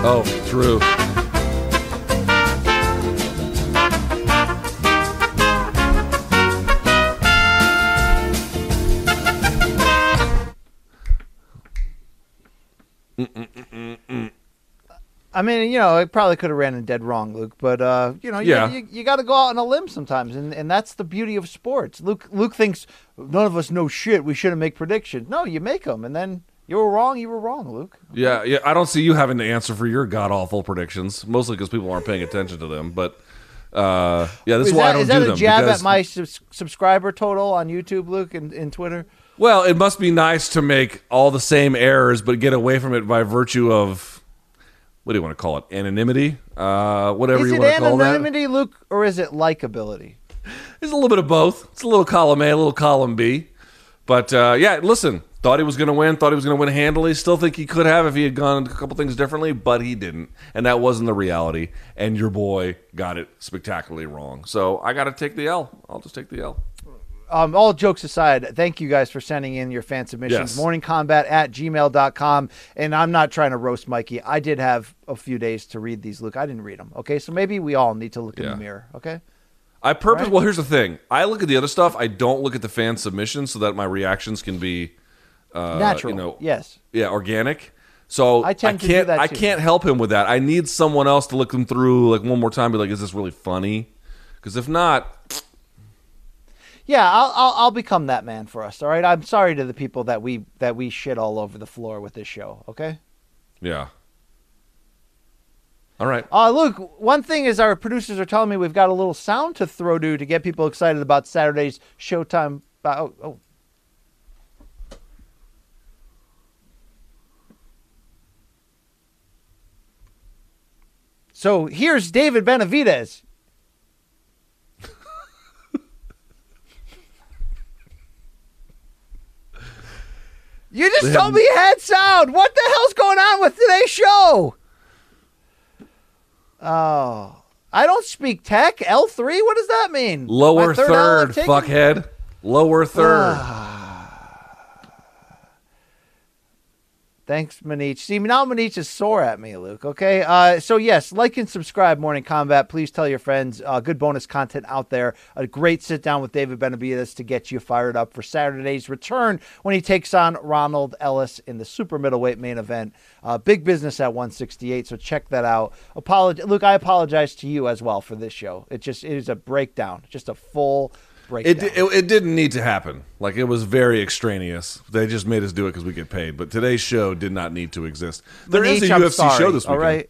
Oh, 0.03 0.23
true. 0.48 0.80
I 15.34 15.41
mean, 15.44 15.72
you 15.72 15.80
know, 15.80 15.98
it 15.98 16.11
probably 16.11 16.36
could 16.36 16.49
have 16.49 16.57
ran 16.60 16.76
in 16.76 16.84
dead 16.84 17.03
wrong, 17.03 17.34
Luke. 17.34 17.53
But 17.57 17.82
uh, 17.82 18.14
you 18.22 18.32
know, 18.32 18.40
you- 18.40 18.49
Yeah. 18.49 18.69
you, 18.69 18.86
you, 18.91 19.03
got 19.03 19.15
to 19.15 19.23
go 19.23 19.34
out 19.34 19.49
on 19.52 19.57
a 19.57 19.64
limb 19.64 19.88
sometimes, 19.88 20.36
and, 20.36 20.53
and 20.53 20.69
that's 20.69 20.94
the 20.94 21.06
beauty 21.06 21.38
of 21.38 21.48
sports. 21.48 22.02
Luke 22.02 22.28
Luke 22.32 22.53
thinks 22.53 22.86
none 23.18 23.45
of 23.45 23.56
us 23.56 23.72
know 23.72 23.88
shit. 23.88 24.26
We 24.26 24.34
shouldn't 24.34 24.60
make 24.60 24.76
predictions. 24.76 25.30
No, 25.30 25.45
you 25.45 25.61
make 25.61 25.86
them, 25.86 26.03
and 26.03 26.14
then 26.15 26.44
you 26.67 26.77
were 26.77 26.89
wrong. 26.89 27.17
You 27.17 27.29
were 27.29 27.39
wrong, 27.39 27.69
Luke. 27.71 27.97
Yeah, 28.13 28.43
yeah. 28.43 28.59
I 28.65 28.73
don't 28.73 28.88
see 28.88 29.01
you 29.01 29.13
having 29.13 29.38
to 29.39 29.43
answer 29.45 29.73
for 29.75 29.88
your 29.88 30.05
god 30.05 30.31
awful 30.31 30.63
predictions, 30.63 31.25
mostly 31.27 31.55
because 31.55 31.69
people 31.69 31.91
aren't 31.91 32.05
paying 32.05 32.23
attention 32.23 32.59
to 32.59 32.67
them. 32.67 32.91
But 32.91 33.19
uh, 33.73 34.27
yeah, 34.45 34.57
this 34.57 34.67
is, 34.67 34.73
is 34.73 34.77
why 34.77 34.83
that, 34.83 34.89
I 34.89 34.93
don't 34.93 35.01
is 35.03 35.07
that 35.09 35.21
a 35.21 35.25
them. 35.25 35.35
jab 35.38 35.61
because- 35.63 35.79
at 35.79 35.83
my 35.83 36.01
subs- 36.01 36.39
subscriber 36.51 37.11
total 37.11 37.53
on 37.53 37.67
YouTube, 37.67 38.07
Luke, 38.07 38.33
and, 38.33 38.53
and 38.53 38.71
Twitter? 38.71 39.05
Well, 39.38 39.63
it 39.63 39.75
must 39.75 39.99
be 39.99 40.11
nice 40.11 40.49
to 40.49 40.61
make 40.61 41.03
all 41.09 41.31
the 41.31 41.39
same 41.39 41.75
errors, 41.75 42.21
but 42.21 42.39
get 42.39 42.53
away 42.53 42.77
from 42.79 42.93
it 42.93 43.07
by 43.07 43.23
virtue 43.23 43.71
of 43.73 44.21
what 45.03 45.13
do 45.13 45.17
you 45.17 45.23
want 45.23 45.35
to 45.35 45.41
call 45.41 45.57
it? 45.57 45.63
Anonymity, 45.71 46.38
uh, 46.55 47.11
whatever 47.13 47.45
Is 47.45 47.51
you 47.51 47.55
it 47.55 47.59
want 47.59 47.73
to 47.73 47.79
call 47.79 47.97
that. 47.97 48.09
anonymity, 48.15 48.45
Luke, 48.45 48.85
or 48.91 49.03
is 49.03 49.17
it 49.17 49.29
likability? 49.29 50.15
It's 50.79 50.91
a 50.91 50.95
little 50.95 51.09
bit 51.09 51.17
of 51.17 51.27
both. 51.27 51.67
It's 51.71 51.81
a 51.81 51.88
little 51.88 52.05
column 52.05 52.41
A, 52.41 52.51
a 52.51 52.55
little 52.55 52.71
column 52.73 53.15
B. 53.15 53.47
But 54.05 54.31
uh, 54.31 54.55
yeah, 54.59 54.77
listen, 54.83 55.23
thought 55.41 55.59
he 55.59 55.63
was 55.63 55.77
going 55.77 55.88
to 55.88 55.93
win, 55.93 56.18
thought 56.18 56.31
he 56.31 56.35
was 56.35 56.45
going 56.45 56.55
to 56.55 56.59
win 56.59 56.73
handily. 56.73 57.13
Still 57.13 57.38
think 57.38 57.55
he 57.55 57.65
could 57.65 57.85
have 57.85 58.05
if 58.05 58.15
he 58.15 58.23
had 58.23 58.35
gone 58.35 58.65
a 58.65 58.69
couple 58.69 58.95
things 58.95 59.15
differently, 59.15 59.51
but 59.53 59.81
he 59.81 59.95
didn't. 59.95 60.30
And 60.53 60.65
that 60.65 60.80
wasn't 60.80 61.07
the 61.07 61.13
reality. 61.13 61.69
And 61.95 62.18
your 62.18 62.30
boy 62.30 62.77
got 62.95 63.18
it 63.18 63.30
spectacularly 63.39 64.05
wrong. 64.05 64.45
So 64.45 64.80
I 64.80 64.93
got 64.93 65.05
to 65.05 65.11
take 65.11 65.35
the 65.35 65.47
L. 65.47 65.69
I'll 65.89 65.99
just 65.99 66.13
take 66.13 66.30
the 66.30 66.41
L. 66.41 66.63
um, 67.30 67.55
all 67.55 67.73
jokes 67.73 68.03
aside, 68.03 68.55
thank 68.55 68.80
you 68.80 68.89
guys 68.89 69.09
for 69.09 69.22
sending 69.22 69.55
in 69.55 69.72
your 69.72 69.81
fan 69.81 70.05
submissions. 70.05 70.55
Yes. 70.55 70.59
Morningkombat 70.59 71.30
at 71.31 71.51
gmail.com. 71.51 72.49
And 72.76 72.93
I'm 72.93 73.11
not 73.11 73.31
trying 73.31 73.51
to 73.51 73.57
roast 73.57 73.88
Mikey. 73.88 74.22
I 74.22 74.39
did 74.39 74.59
have 74.59 74.93
a 75.07 75.15
few 75.15 75.39
days 75.39 75.65
to 75.68 75.80
read 75.80 76.01
these, 76.01 76.22
Luke. 76.22 76.38
I 76.38 76.45
didn't 76.45 76.63
read 76.63 76.80
them. 76.80 76.91
Okay. 76.95 77.18
So 77.18 77.31
maybe 77.31 77.59
we 77.59 77.73
all 77.73 77.95
need 77.95 78.13
to 78.13 78.22
look 78.22 78.39
in 78.39 78.45
the 78.45 78.57
mirror. 78.57 78.88
Okay. 78.93 79.22
I 79.84 79.93
purpose. 79.93 80.26
Right. 80.26 80.31
Well, 80.34 80.43
here's 80.43 80.57
the 80.57 80.63
thing. 80.63 80.99
I 81.09 81.23
look 81.23 81.41
at 81.41 81.47
the 81.47 81.57
other 81.57 81.68
stuff. 81.68 81.95
I 81.95 82.05
don't 82.05 82.41
look 82.43 82.53
at 82.53 82.61
the 82.61 82.69
fan 82.69 82.97
submissions 82.97 83.49
so 83.49 83.57
that 83.59 83.73
my 83.73 83.85
reactions 83.85 84.43
can 84.43 84.59
be 84.59 84.91
uh, 85.53 85.80
Natural. 85.80 86.11
You 86.11 86.18
know, 86.18 86.38
yes. 86.40 86.80
yeah, 86.91 87.10
organic. 87.10 87.73
So 88.07 88.44
I 88.44 88.53
to 88.53 88.78
can't. 88.78 89.10
I 89.10 89.28
can't 89.28 89.61
help 89.61 89.86
him 89.86 89.98
with 89.98 90.10
that. 90.10 90.30
I 90.30 90.40
need 90.40 90.68
someone 90.68 91.07
else 91.07 91.28
to 91.28 91.38
look 91.38 91.52
them 91.52 91.65
through 91.65 92.11
like 92.11 92.23
one 92.23 92.40
more 92.40 92.49
time. 92.52 92.72
Be 92.72 92.78
like, 92.78 92.90
is 92.90 92.99
this 92.99 93.14
really 93.14 93.32
funny? 93.32 93.94
Because 94.36 94.57
if 94.57 94.68
not, 94.68 95.18
Yeah, 96.86 97.10
I'll, 97.10 97.32
I'll 97.36 97.53
I'll 97.56 97.72
become 97.72 98.07
that 98.07 98.26
man 98.26 98.48
for 98.48 98.64
us. 98.64 98.82
All 98.82 98.90
right. 98.90 99.06
I'm 99.06 99.23
sorry 99.23 99.56
to 99.56 99.64
the 99.64 99.73
people 99.73 100.03
that 100.06 100.22
we 100.22 100.45
that 100.60 100.76
we 100.76 100.90
shit 100.90 101.18
all 101.18 101.40
over 101.40 101.57
the 101.57 101.65
floor 101.65 102.02
with 102.02 102.14
this 102.14 102.28
show. 102.28 102.65
Okay. 102.68 102.99
yeah. 103.61 103.88
All 105.99 106.07
right. 106.07 106.26
Uh, 106.32 106.49
Luke, 106.49 106.99
one 106.99 107.22
thing 107.22 107.45
is 107.45 107.60
our 107.60 107.76
producers 107.76 108.19
are 108.19 108.26
telling 108.26 108.49
me 108.49 108.57
we've 108.57 108.73
got 108.73 108.90
a 108.90 108.94
little 108.94 109.14
sound 109.14 109.56
to 109.57 109.68
throw 109.68 109.99
to 109.99 110.18
to 110.18 110.26
get 110.26 110.41
people 110.44 110.65
excited 110.65 111.02
about 111.02 111.28
Saturday's 111.28 111.80
Showtime. 111.99 112.61
Oh, 112.84 113.14
oh. 113.23 113.40
So 121.41 121.65
here's 121.65 122.11
David 122.11 122.45
Benavidez. 122.45 123.23
You 130.69 130.88
just 130.91 131.07
They 131.07 131.13
told 131.13 131.34
me 131.34 131.41
you 131.41 131.51
had 131.55 131.81
sound. 131.81 132.31
What 132.31 132.53
the 132.53 132.61
hell's 132.63 132.93
going 132.93 133.18
on 133.18 133.41
with 133.41 133.57
today's 133.57 133.89
show? 133.89 134.55
Oh, 136.61 137.43
I 137.73 137.88
don't 137.88 138.05
speak 138.05 138.43
tech. 138.43 138.77
L3, 138.77 139.18
what 139.18 139.57
does 139.57 139.68
that 139.68 139.89
mean? 139.91 140.27
Lower 140.27 140.76
My 140.76 140.84
L 140.84 140.88
third, 140.88 141.30
I've 141.39 141.45
fuckhead. 141.47 142.07
Lower 142.43 142.85
third. 142.85 143.38
Ah. 143.39 143.81
Thanks, 147.32 147.62
Manich. 147.62 147.99
See, 147.99 148.20
now 148.20 148.44
Manich 148.44 148.78
is 148.78 148.90
sore 148.90 149.24
at 149.24 149.40
me, 149.40 149.56
Luke. 149.56 149.86
Okay. 149.86 150.22
Uh, 150.22 150.60
so, 150.60 150.76
yes, 150.76 151.14
like 151.14 151.38
and 151.38 151.48
subscribe, 151.48 151.98
Morning 151.98 152.26
Kombat. 152.26 152.68
Please 152.68 152.91
tell 152.91 153.08
your 153.08 153.20
friends. 153.20 153.62
Uh, 153.66 153.80
good 153.80 153.98
bonus 153.98 154.26
content 154.26 154.66
out 154.68 154.90
there. 154.90 155.14
A 155.38 155.48
great 155.48 155.82
sit 155.82 156.03
down 156.03 156.22
with 156.22 156.34
David 156.34 156.60
Benavidez 156.60 157.16
to 157.16 157.24
get 157.24 157.49
you 157.49 157.62
fired 157.62 157.95
up 157.95 158.12
for 158.12 158.22
Saturday's 158.22 158.90
return 158.90 159.40
when 159.64 159.74
he 159.74 159.80
takes 159.80 160.14
on 160.14 160.34
Ronald 160.44 160.95
Ellis 160.99 161.40
in 161.48 161.58
the 161.58 161.64
super 161.64 161.98
middleweight 161.98 162.38
main 162.38 162.58
event. 162.58 162.94
Uh, 163.24 163.38
big 163.38 163.64
business 163.64 164.02
at 164.02 164.14
168. 164.14 164.88
So, 164.88 164.98
check 164.98 165.30
that 165.30 165.45
out. 165.45 165.72
Apolog- 165.95 166.45
Luke, 166.45 166.64
I 166.64 166.74
apologize 166.74 167.34
to 167.36 167.48
you 167.48 167.70
as 167.70 167.82
well 167.82 168.02
for 168.02 168.18
this 168.18 168.34
show. 168.34 168.68
It 168.70 168.82
just 168.82 169.06
it 169.06 169.14
is 169.14 169.30
a 169.30 169.36
breakdown, 169.36 170.03
just 170.10 170.28
a 170.28 170.36
full 170.36 170.91
breakdown. 171.32 171.56
It, 171.56 171.78
it, 171.78 171.84
it 171.94 172.08
didn't 172.08 172.36
need 172.36 172.52
to 172.52 172.62
happen. 172.62 173.03
Like 173.20 173.36
it 173.36 173.45
was 173.45 173.64
very 173.64 174.02
extraneous. 174.02 174.82
They 174.91 175.08
just 175.08 175.26
made 175.26 175.41
us 175.44 175.52
do 175.52 175.66
it 175.66 175.70
because 175.70 175.84
we 175.84 175.94
get 175.94 176.10
paid. 176.12 176.38
But 176.38 176.52
today's 176.52 176.82
show 176.82 177.16
did 177.16 177.32
not 177.32 177.52
need 177.52 177.72
to 177.72 177.86
exist. 177.86 178.22
There 178.48 178.64
is 178.64 178.82
Manich, 178.82 178.90
a 178.91 178.94
I'm 178.94 179.02
UFC 179.02 179.12
sorry, 179.14 179.38
show 179.40 179.52
this 179.52 179.66
All 179.66 179.78
weekend. 179.78 179.84
right. 179.84 180.10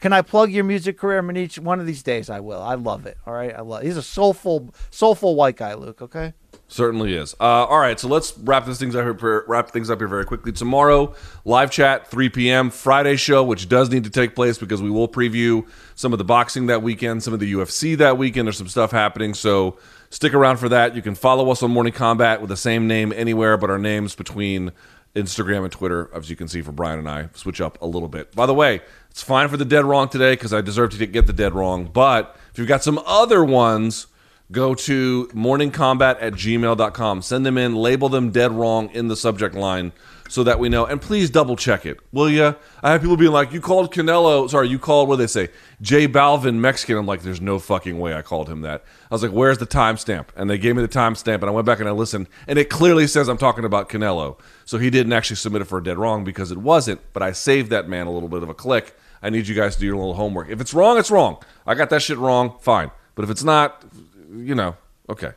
Can 0.00 0.14
I 0.14 0.22
plug 0.22 0.50
your 0.50 0.64
music 0.64 0.96
career, 0.98 1.22
Manich? 1.22 1.58
One 1.58 1.78
of 1.78 1.86
these 1.86 2.02
days, 2.02 2.30
I 2.30 2.40
will. 2.40 2.62
I 2.62 2.74
love 2.74 3.04
it. 3.06 3.18
All 3.26 3.34
right, 3.34 3.54
I 3.54 3.60
love. 3.60 3.82
He's 3.82 3.98
a 3.98 4.02
soulful, 4.02 4.74
soulful 4.90 5.36
white 5.36 5.56
guy, 5.56 5.74
Luke. 5.74 6.00
Okay. 6.00 6.32
Certainly 6.68 7.14
is. 7.14 7.34
Uh, 7.38 7.66
all 7.66 7.80
right, 7.80 7.98
so 7.98 8.06
let's 8.08 8.36
wrap 8.38 8.64
this 8.64 8.78
things 8.78 8.94
up 8.94 9.02
here. 9.02 9.44
Wrap 9.46 9.70
things 9.70 9.90
up 9.90 9.98
here 9.98 10.08
very 10.08 10.24
quickly. 10.24 10.52
Tomorrow, 10.52 11.14
live 11.44 11.70
chat, 11.70 12.06
3 12.06 12.28
p.m. 12.30 12.70
Friday 12.70 13.16
show, 13.16 13.42
which 13.44 13.68
does 13.68 13.90
need 13.90 14.04
to 14.04 14.10
take 14.10 14.34
place 14.34 14.56
because 14.56 14.80
we 14.80 14.88
will 14.88 15.08
preview 15.08 15.66
some 15.96 16.12
of 16.12 16.18
the 16.18 16.24
boxing 16.24 16.66
that 16.66 16.80
weekend, 16.80 17.22
some 17.22 17.34
of 17.34 17.40
the 17.40 17.52
UFC 17.52 17.96
that 17.98 18.16
weekend. 18.16 18.46
There's 18.46 18.56
some 18.56 18.68
stuff 18.68 18.92
happening, 18.92 19.34
so 19.34 19.78
stick 20.10 20.34
around 20.34 20.58
for 20.58 20.68
that. 20.68 20.94
You 20.94 21.02
can 21.02 21.14
follow 21.14 21.50
us 21.50 21.62
on 21.62 21.70
Morning 21.70 21.92
Kombat 21.92 22.40
with 22.40 22.50
the 22.50 22.56
same 22.56 22.86
name 22.86 23.12
anywhere, 23.14 23.56
but 23.56 23.70
our 23.70 23.78
names 23.78 24.14
between 24.14 24.72
Instagram 25.14 25.64
and 25.64 25.72
Twitter, 25.72 26.10
as 26.14 26.30
you 26.30 26.36
can 26.36 26.46
see 26.46 26.62
for 26.62 26.72
Brian 26.72 26.98
and 26.98 27.08
I, 27.08 27.30
switch 27.34 27.60
up 27.60 27.80
a 27.80 27.86
little 27.86 28.08
bit. 28.08 28.34
By 28.34 28.46
the 28.46 28.54
way, 28.54 28.80
it's 29.10 29.22
fine 29.22 29.48
for 29.48 29.56
the 29.56 29.64
dead 29.64 29.84
wrong 29.84 30.08
today 30.08 30.32
because 30.32 30.52
I 30.52 30.60
deserve 30.60 30.90
to 30.90 31.06
get 31.06 31.26
the 31.26 31.32
dead 31.32 31.54
wrong. 31.54 31.86
But 31.86 32.36
if 32.52 32.58
you've 32.58 32.68
got 32.68 32.84
some 32.84 33.00
other 33.06 33.44
ones 33.44 34.06
go 34.52 34.74
to 34.74 35.26
morningkombat 35.28 36.18
at 36.20 36.32
gmail.com. 36.34 37.22
Send 37.22 37.46
them 37.46 37.56
in, 37.56 37.74
label 37.74 38.08
them 38.08 38.30
dead 38.30 38.52
wrong 38.52 38.90
in 38.90 39.08
the 39.08 39.16
subject 39.16 39.54
line 39.54 39.92
so 40.30 40.44
that 40.44 40.60
we 40.60 40.68
know. 40.68 40.86
And 40.86 41.02
please 41.02 41.28
double 41.28 41.56
check 41.56 41.84
it, 41.84 41.98
will 42.12 42.30
you? 42.30 42.54
I 42.84 42.92
have 42.92 43.00
people 43.00 43.16
being 43.16 43.32
like, 43.32 43.52
you 43.52 43.60
called 43.60 43.92
Canelo, 43.92 44.48
sorry, 44.48 44.68
you 44.68 44.78
called, 44.78 45.08
what 45.08 45.16
they 45.16 45.26
say? 45.26 45.48
J 45.82 46.06
Balvin 46.06 46.54
Mexican. 46.60 46.96
I'm 46.96 47.04
like, 47.04 47.22
there's 47.22 47.40
no 47.40 47.58
fucking 47.58 47.98
way 47.98 48.14
I 48.14 48.22
called 48.22 48.48
him 48.48 48.60
that. 48.60 48.84
I 49.10 49.14
was 49.14 49.24
like, 49.24 49.32
where's 49.32 49.58
the 49.58 49.66
timestamp? 49.66 50.26
And 50.36 50.48
they 50.48 50.56
gave 50.56 50.76
me 50.76 50.82
the 50.82 50.88
timestamp, 50.88 51.34
and 51.34 51.46
I 51.46 51.50
went 51.50 51.66
back 51.66 51.80
and 51.80 51.88
I 51.88 51.92
listened, 51.92 52.28
and 52.46 52.60
it 52.60 52.70
clearly 52.70 53.08
says 53.08 53.28
I'm 53.28 53.38
talking 53.38 53.64
about 53.64 53.88
Canelo. 53.88 54.38
So 54.64 54.78
he 54.78 54.88
didn't 54.88 55.12
actually 55.12 55.36
submit 55.36 55.62
it 55.62 55.64
for 55.64 55.78
a 55.78 55.82
dead 55.82 55.98
wrong 55.98 56.22
because 56.22 56.52
it 56.52 56.58
wasn't, 56.58 57.00
but 57.12 57.24
I 57.24 57.32
saved 57.32 57.70
that 57.70 57.88
man 57.88 58.06
a 58.06 58.12
little 58.12 58.28
bit 58.28 58.44
of 58.44 58.48
a 58.48 58.54
click. 58.54 58.96
I 59.22 59.30
need 59.30 59.48
you 59.48 59.56
guys 59.56 59.74
to 59.74 59.80
do 59.80 59.86
your 59.86 59.96
little 59.96 60.14
homework. 60.14 60.48
If 60.48 60.60
it's 60.60 60.72
wrong, 60.72 60.96
it's 60.96 61.10
wrong. 61.10 61.42
I 61.66 61.74
got 61.74 61.90
that 61.90 62.02
shit 62.02 62.18
wrong, 62.18 62.56
fine. 62.60 62.92
But 63.16 63.24
if 63.24 63.30
it's 63.30 63.42
not, 63.42 63.84
you 64.32 64.54
know, 64.54 64.76
okay. 65.08 65.32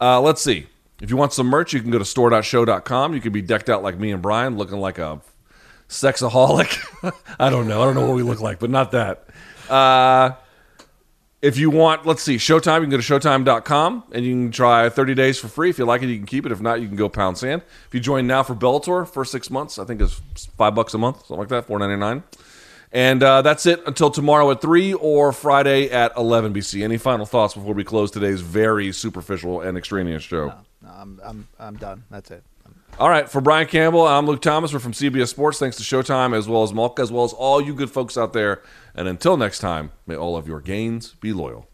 Uh, 0.00 0.20
let's 0.20 0.40
see. 0.40 0.68
If 1.00 1.10
you 1.10 1.16
want 1.16 1.32
some 1.32 1.46
merch, 1.46 1.72
you 1.72 1.80
can 1.80 1.90
go 1.90 1.98
to 1.98 2.04
store.sho.com. 2.04 3.14
You 3.14 3.20
can 3.20 3.32
be 3.32 3.42
decked 3.42 3.68
out 3.70 3.82
like 3.82 3.98
me 3.98 4.10
and 4.10 4.20
Brian, 4.20 4.56
looking 4.56 4.78
like 4.78 4.98
a 4.98 5.20
sexaholic. 5.88 7.12
I 7.38 7.50
don't 7.50 7.68
know. 7.68 7.82
I 7.82 7.84
don't 7.84 7.94
know 7.94 8.06
what 8.06 8.16
we 8.16 8.22
look 8.22 8.40
like, 8.40 8.58
but 8.58 8.70
not 8.70 8.90
that. 8.92 9.26
Uh, 9.68 10.32
if 11.40 11.56
you 11.56 11.70
want, 11.70 12.04
let's 12.04 12.22
see, 12.22 12.36
Showtime, 12.36 12.76
you 12.76 12.82
can 12.82 12.90
go 12.90 12.96
to 12.96 13.02
showtime.com 13.02 14.04
and 14.10 14.24
you 14.24 14.32
can 14.32 14.50
try 14.50 14.88
30 14.88 15.14
days 15.14 15.38
for 15.38 15.46
free. 15.46 15.70
If 15.70 15.78
you 15.78 15.84
like 15.84 16.02
it, 16.02 16.08
you 16.08 16.16
can 16.16 16.26
keep 16.26 16.44
it. 16.44 16.50
If 16.50 16.60
not, 16.60 16.80
you 16.80 16.88
can 16.88 16.96
go 16.96 17.08
pound 17.08 17.38
sand. 17.38 17.62
If 17.86 17.94
you 17.94 18.00
join 18.00 18.26
now 18.26 18.42
for 18.42 18.56
Bellator, 18.56 19.08
first 19.08 19.30
six 19.30 19.48
months, 19.50 19.78
I 19.78 19.84
think 19.84 20.00
it's 20.00 20.20
five 20.56 20.74
bucks 20.74 20.94
a 20.94 20.98
month, 20.98 21.18
something 21.18 21.38
like 21.38 21.48
that, 21.48 21.66
four 21.66 21.78
ninety 21.78 21.96
nine. 21.96 22.24
And 22.90 23.22
uh, 23.22 23.42
that's 23.42 23.66
it 23.66 23.82
until 23.86 24.10
tomorrow 24.10 24.50
at 24.50 24.62
3 24.62 24.94
or 24.94 25.30
Friday 25.32 25.90
at 25.90 26.16
11 26.16 26.54
BC. 26.54 26.82
Any 26.82 26.96
final 26.96 27.26
thoughts 27.26 27.52
before 27.52 27.74
we 27.74 27.84
close 27.84 28.10
today's 28.10 28.40
very 28.40 28.92
superficial 28.92 29.60
and 29.60 29.76
extraneous 29.76 30.22
show? 30.22 30.46
No, 30.48 30.54
I'm, 30.92 31.20
I'm, 31.24 31.48
I'm 31.58 31.76
done. 31.76 32.04
That's 32.10 32.30
it. 32.30 32.42
All 32.98 33.08
right, 33.08 33.28
for 33.28 33.40
Brian 33.40 33.68
Campbell, 33.68 34.06
I'm 34.06 34.26
Luke 34.26 34.42
Thomas. 34.42 34.72
We're 34.72 34.80
from 34.80 34.92
CBS 34.92 35.28
Sports. 35.28 35.58
Thanks 35.58 35.76
to 35.76 35.82
Showtime 35.82 36.36
as 36.36 36.48
well 36.48 36.64
as 36.64 36.72
Malka, 36.72 37.00
as 37.02 37.12
well 37.12 37.24
as 37.24 37.32
all 37.32 37.60
you 37.60 37.74
good 37.74 37.90
folks 37.90 38.18
out 38.18 38.32
there. 38.32 38.62
And 38.94 39.06
until 39.06 39.36
next 39.36 39.60
time, 39.60 39.92
may 40.06 40.16
all 40.16 40.36
of 40.36 40.48
your 40.48 40.60
gains 40.60 41.14
be 41.20 41.32
loyal. 41.32 41.68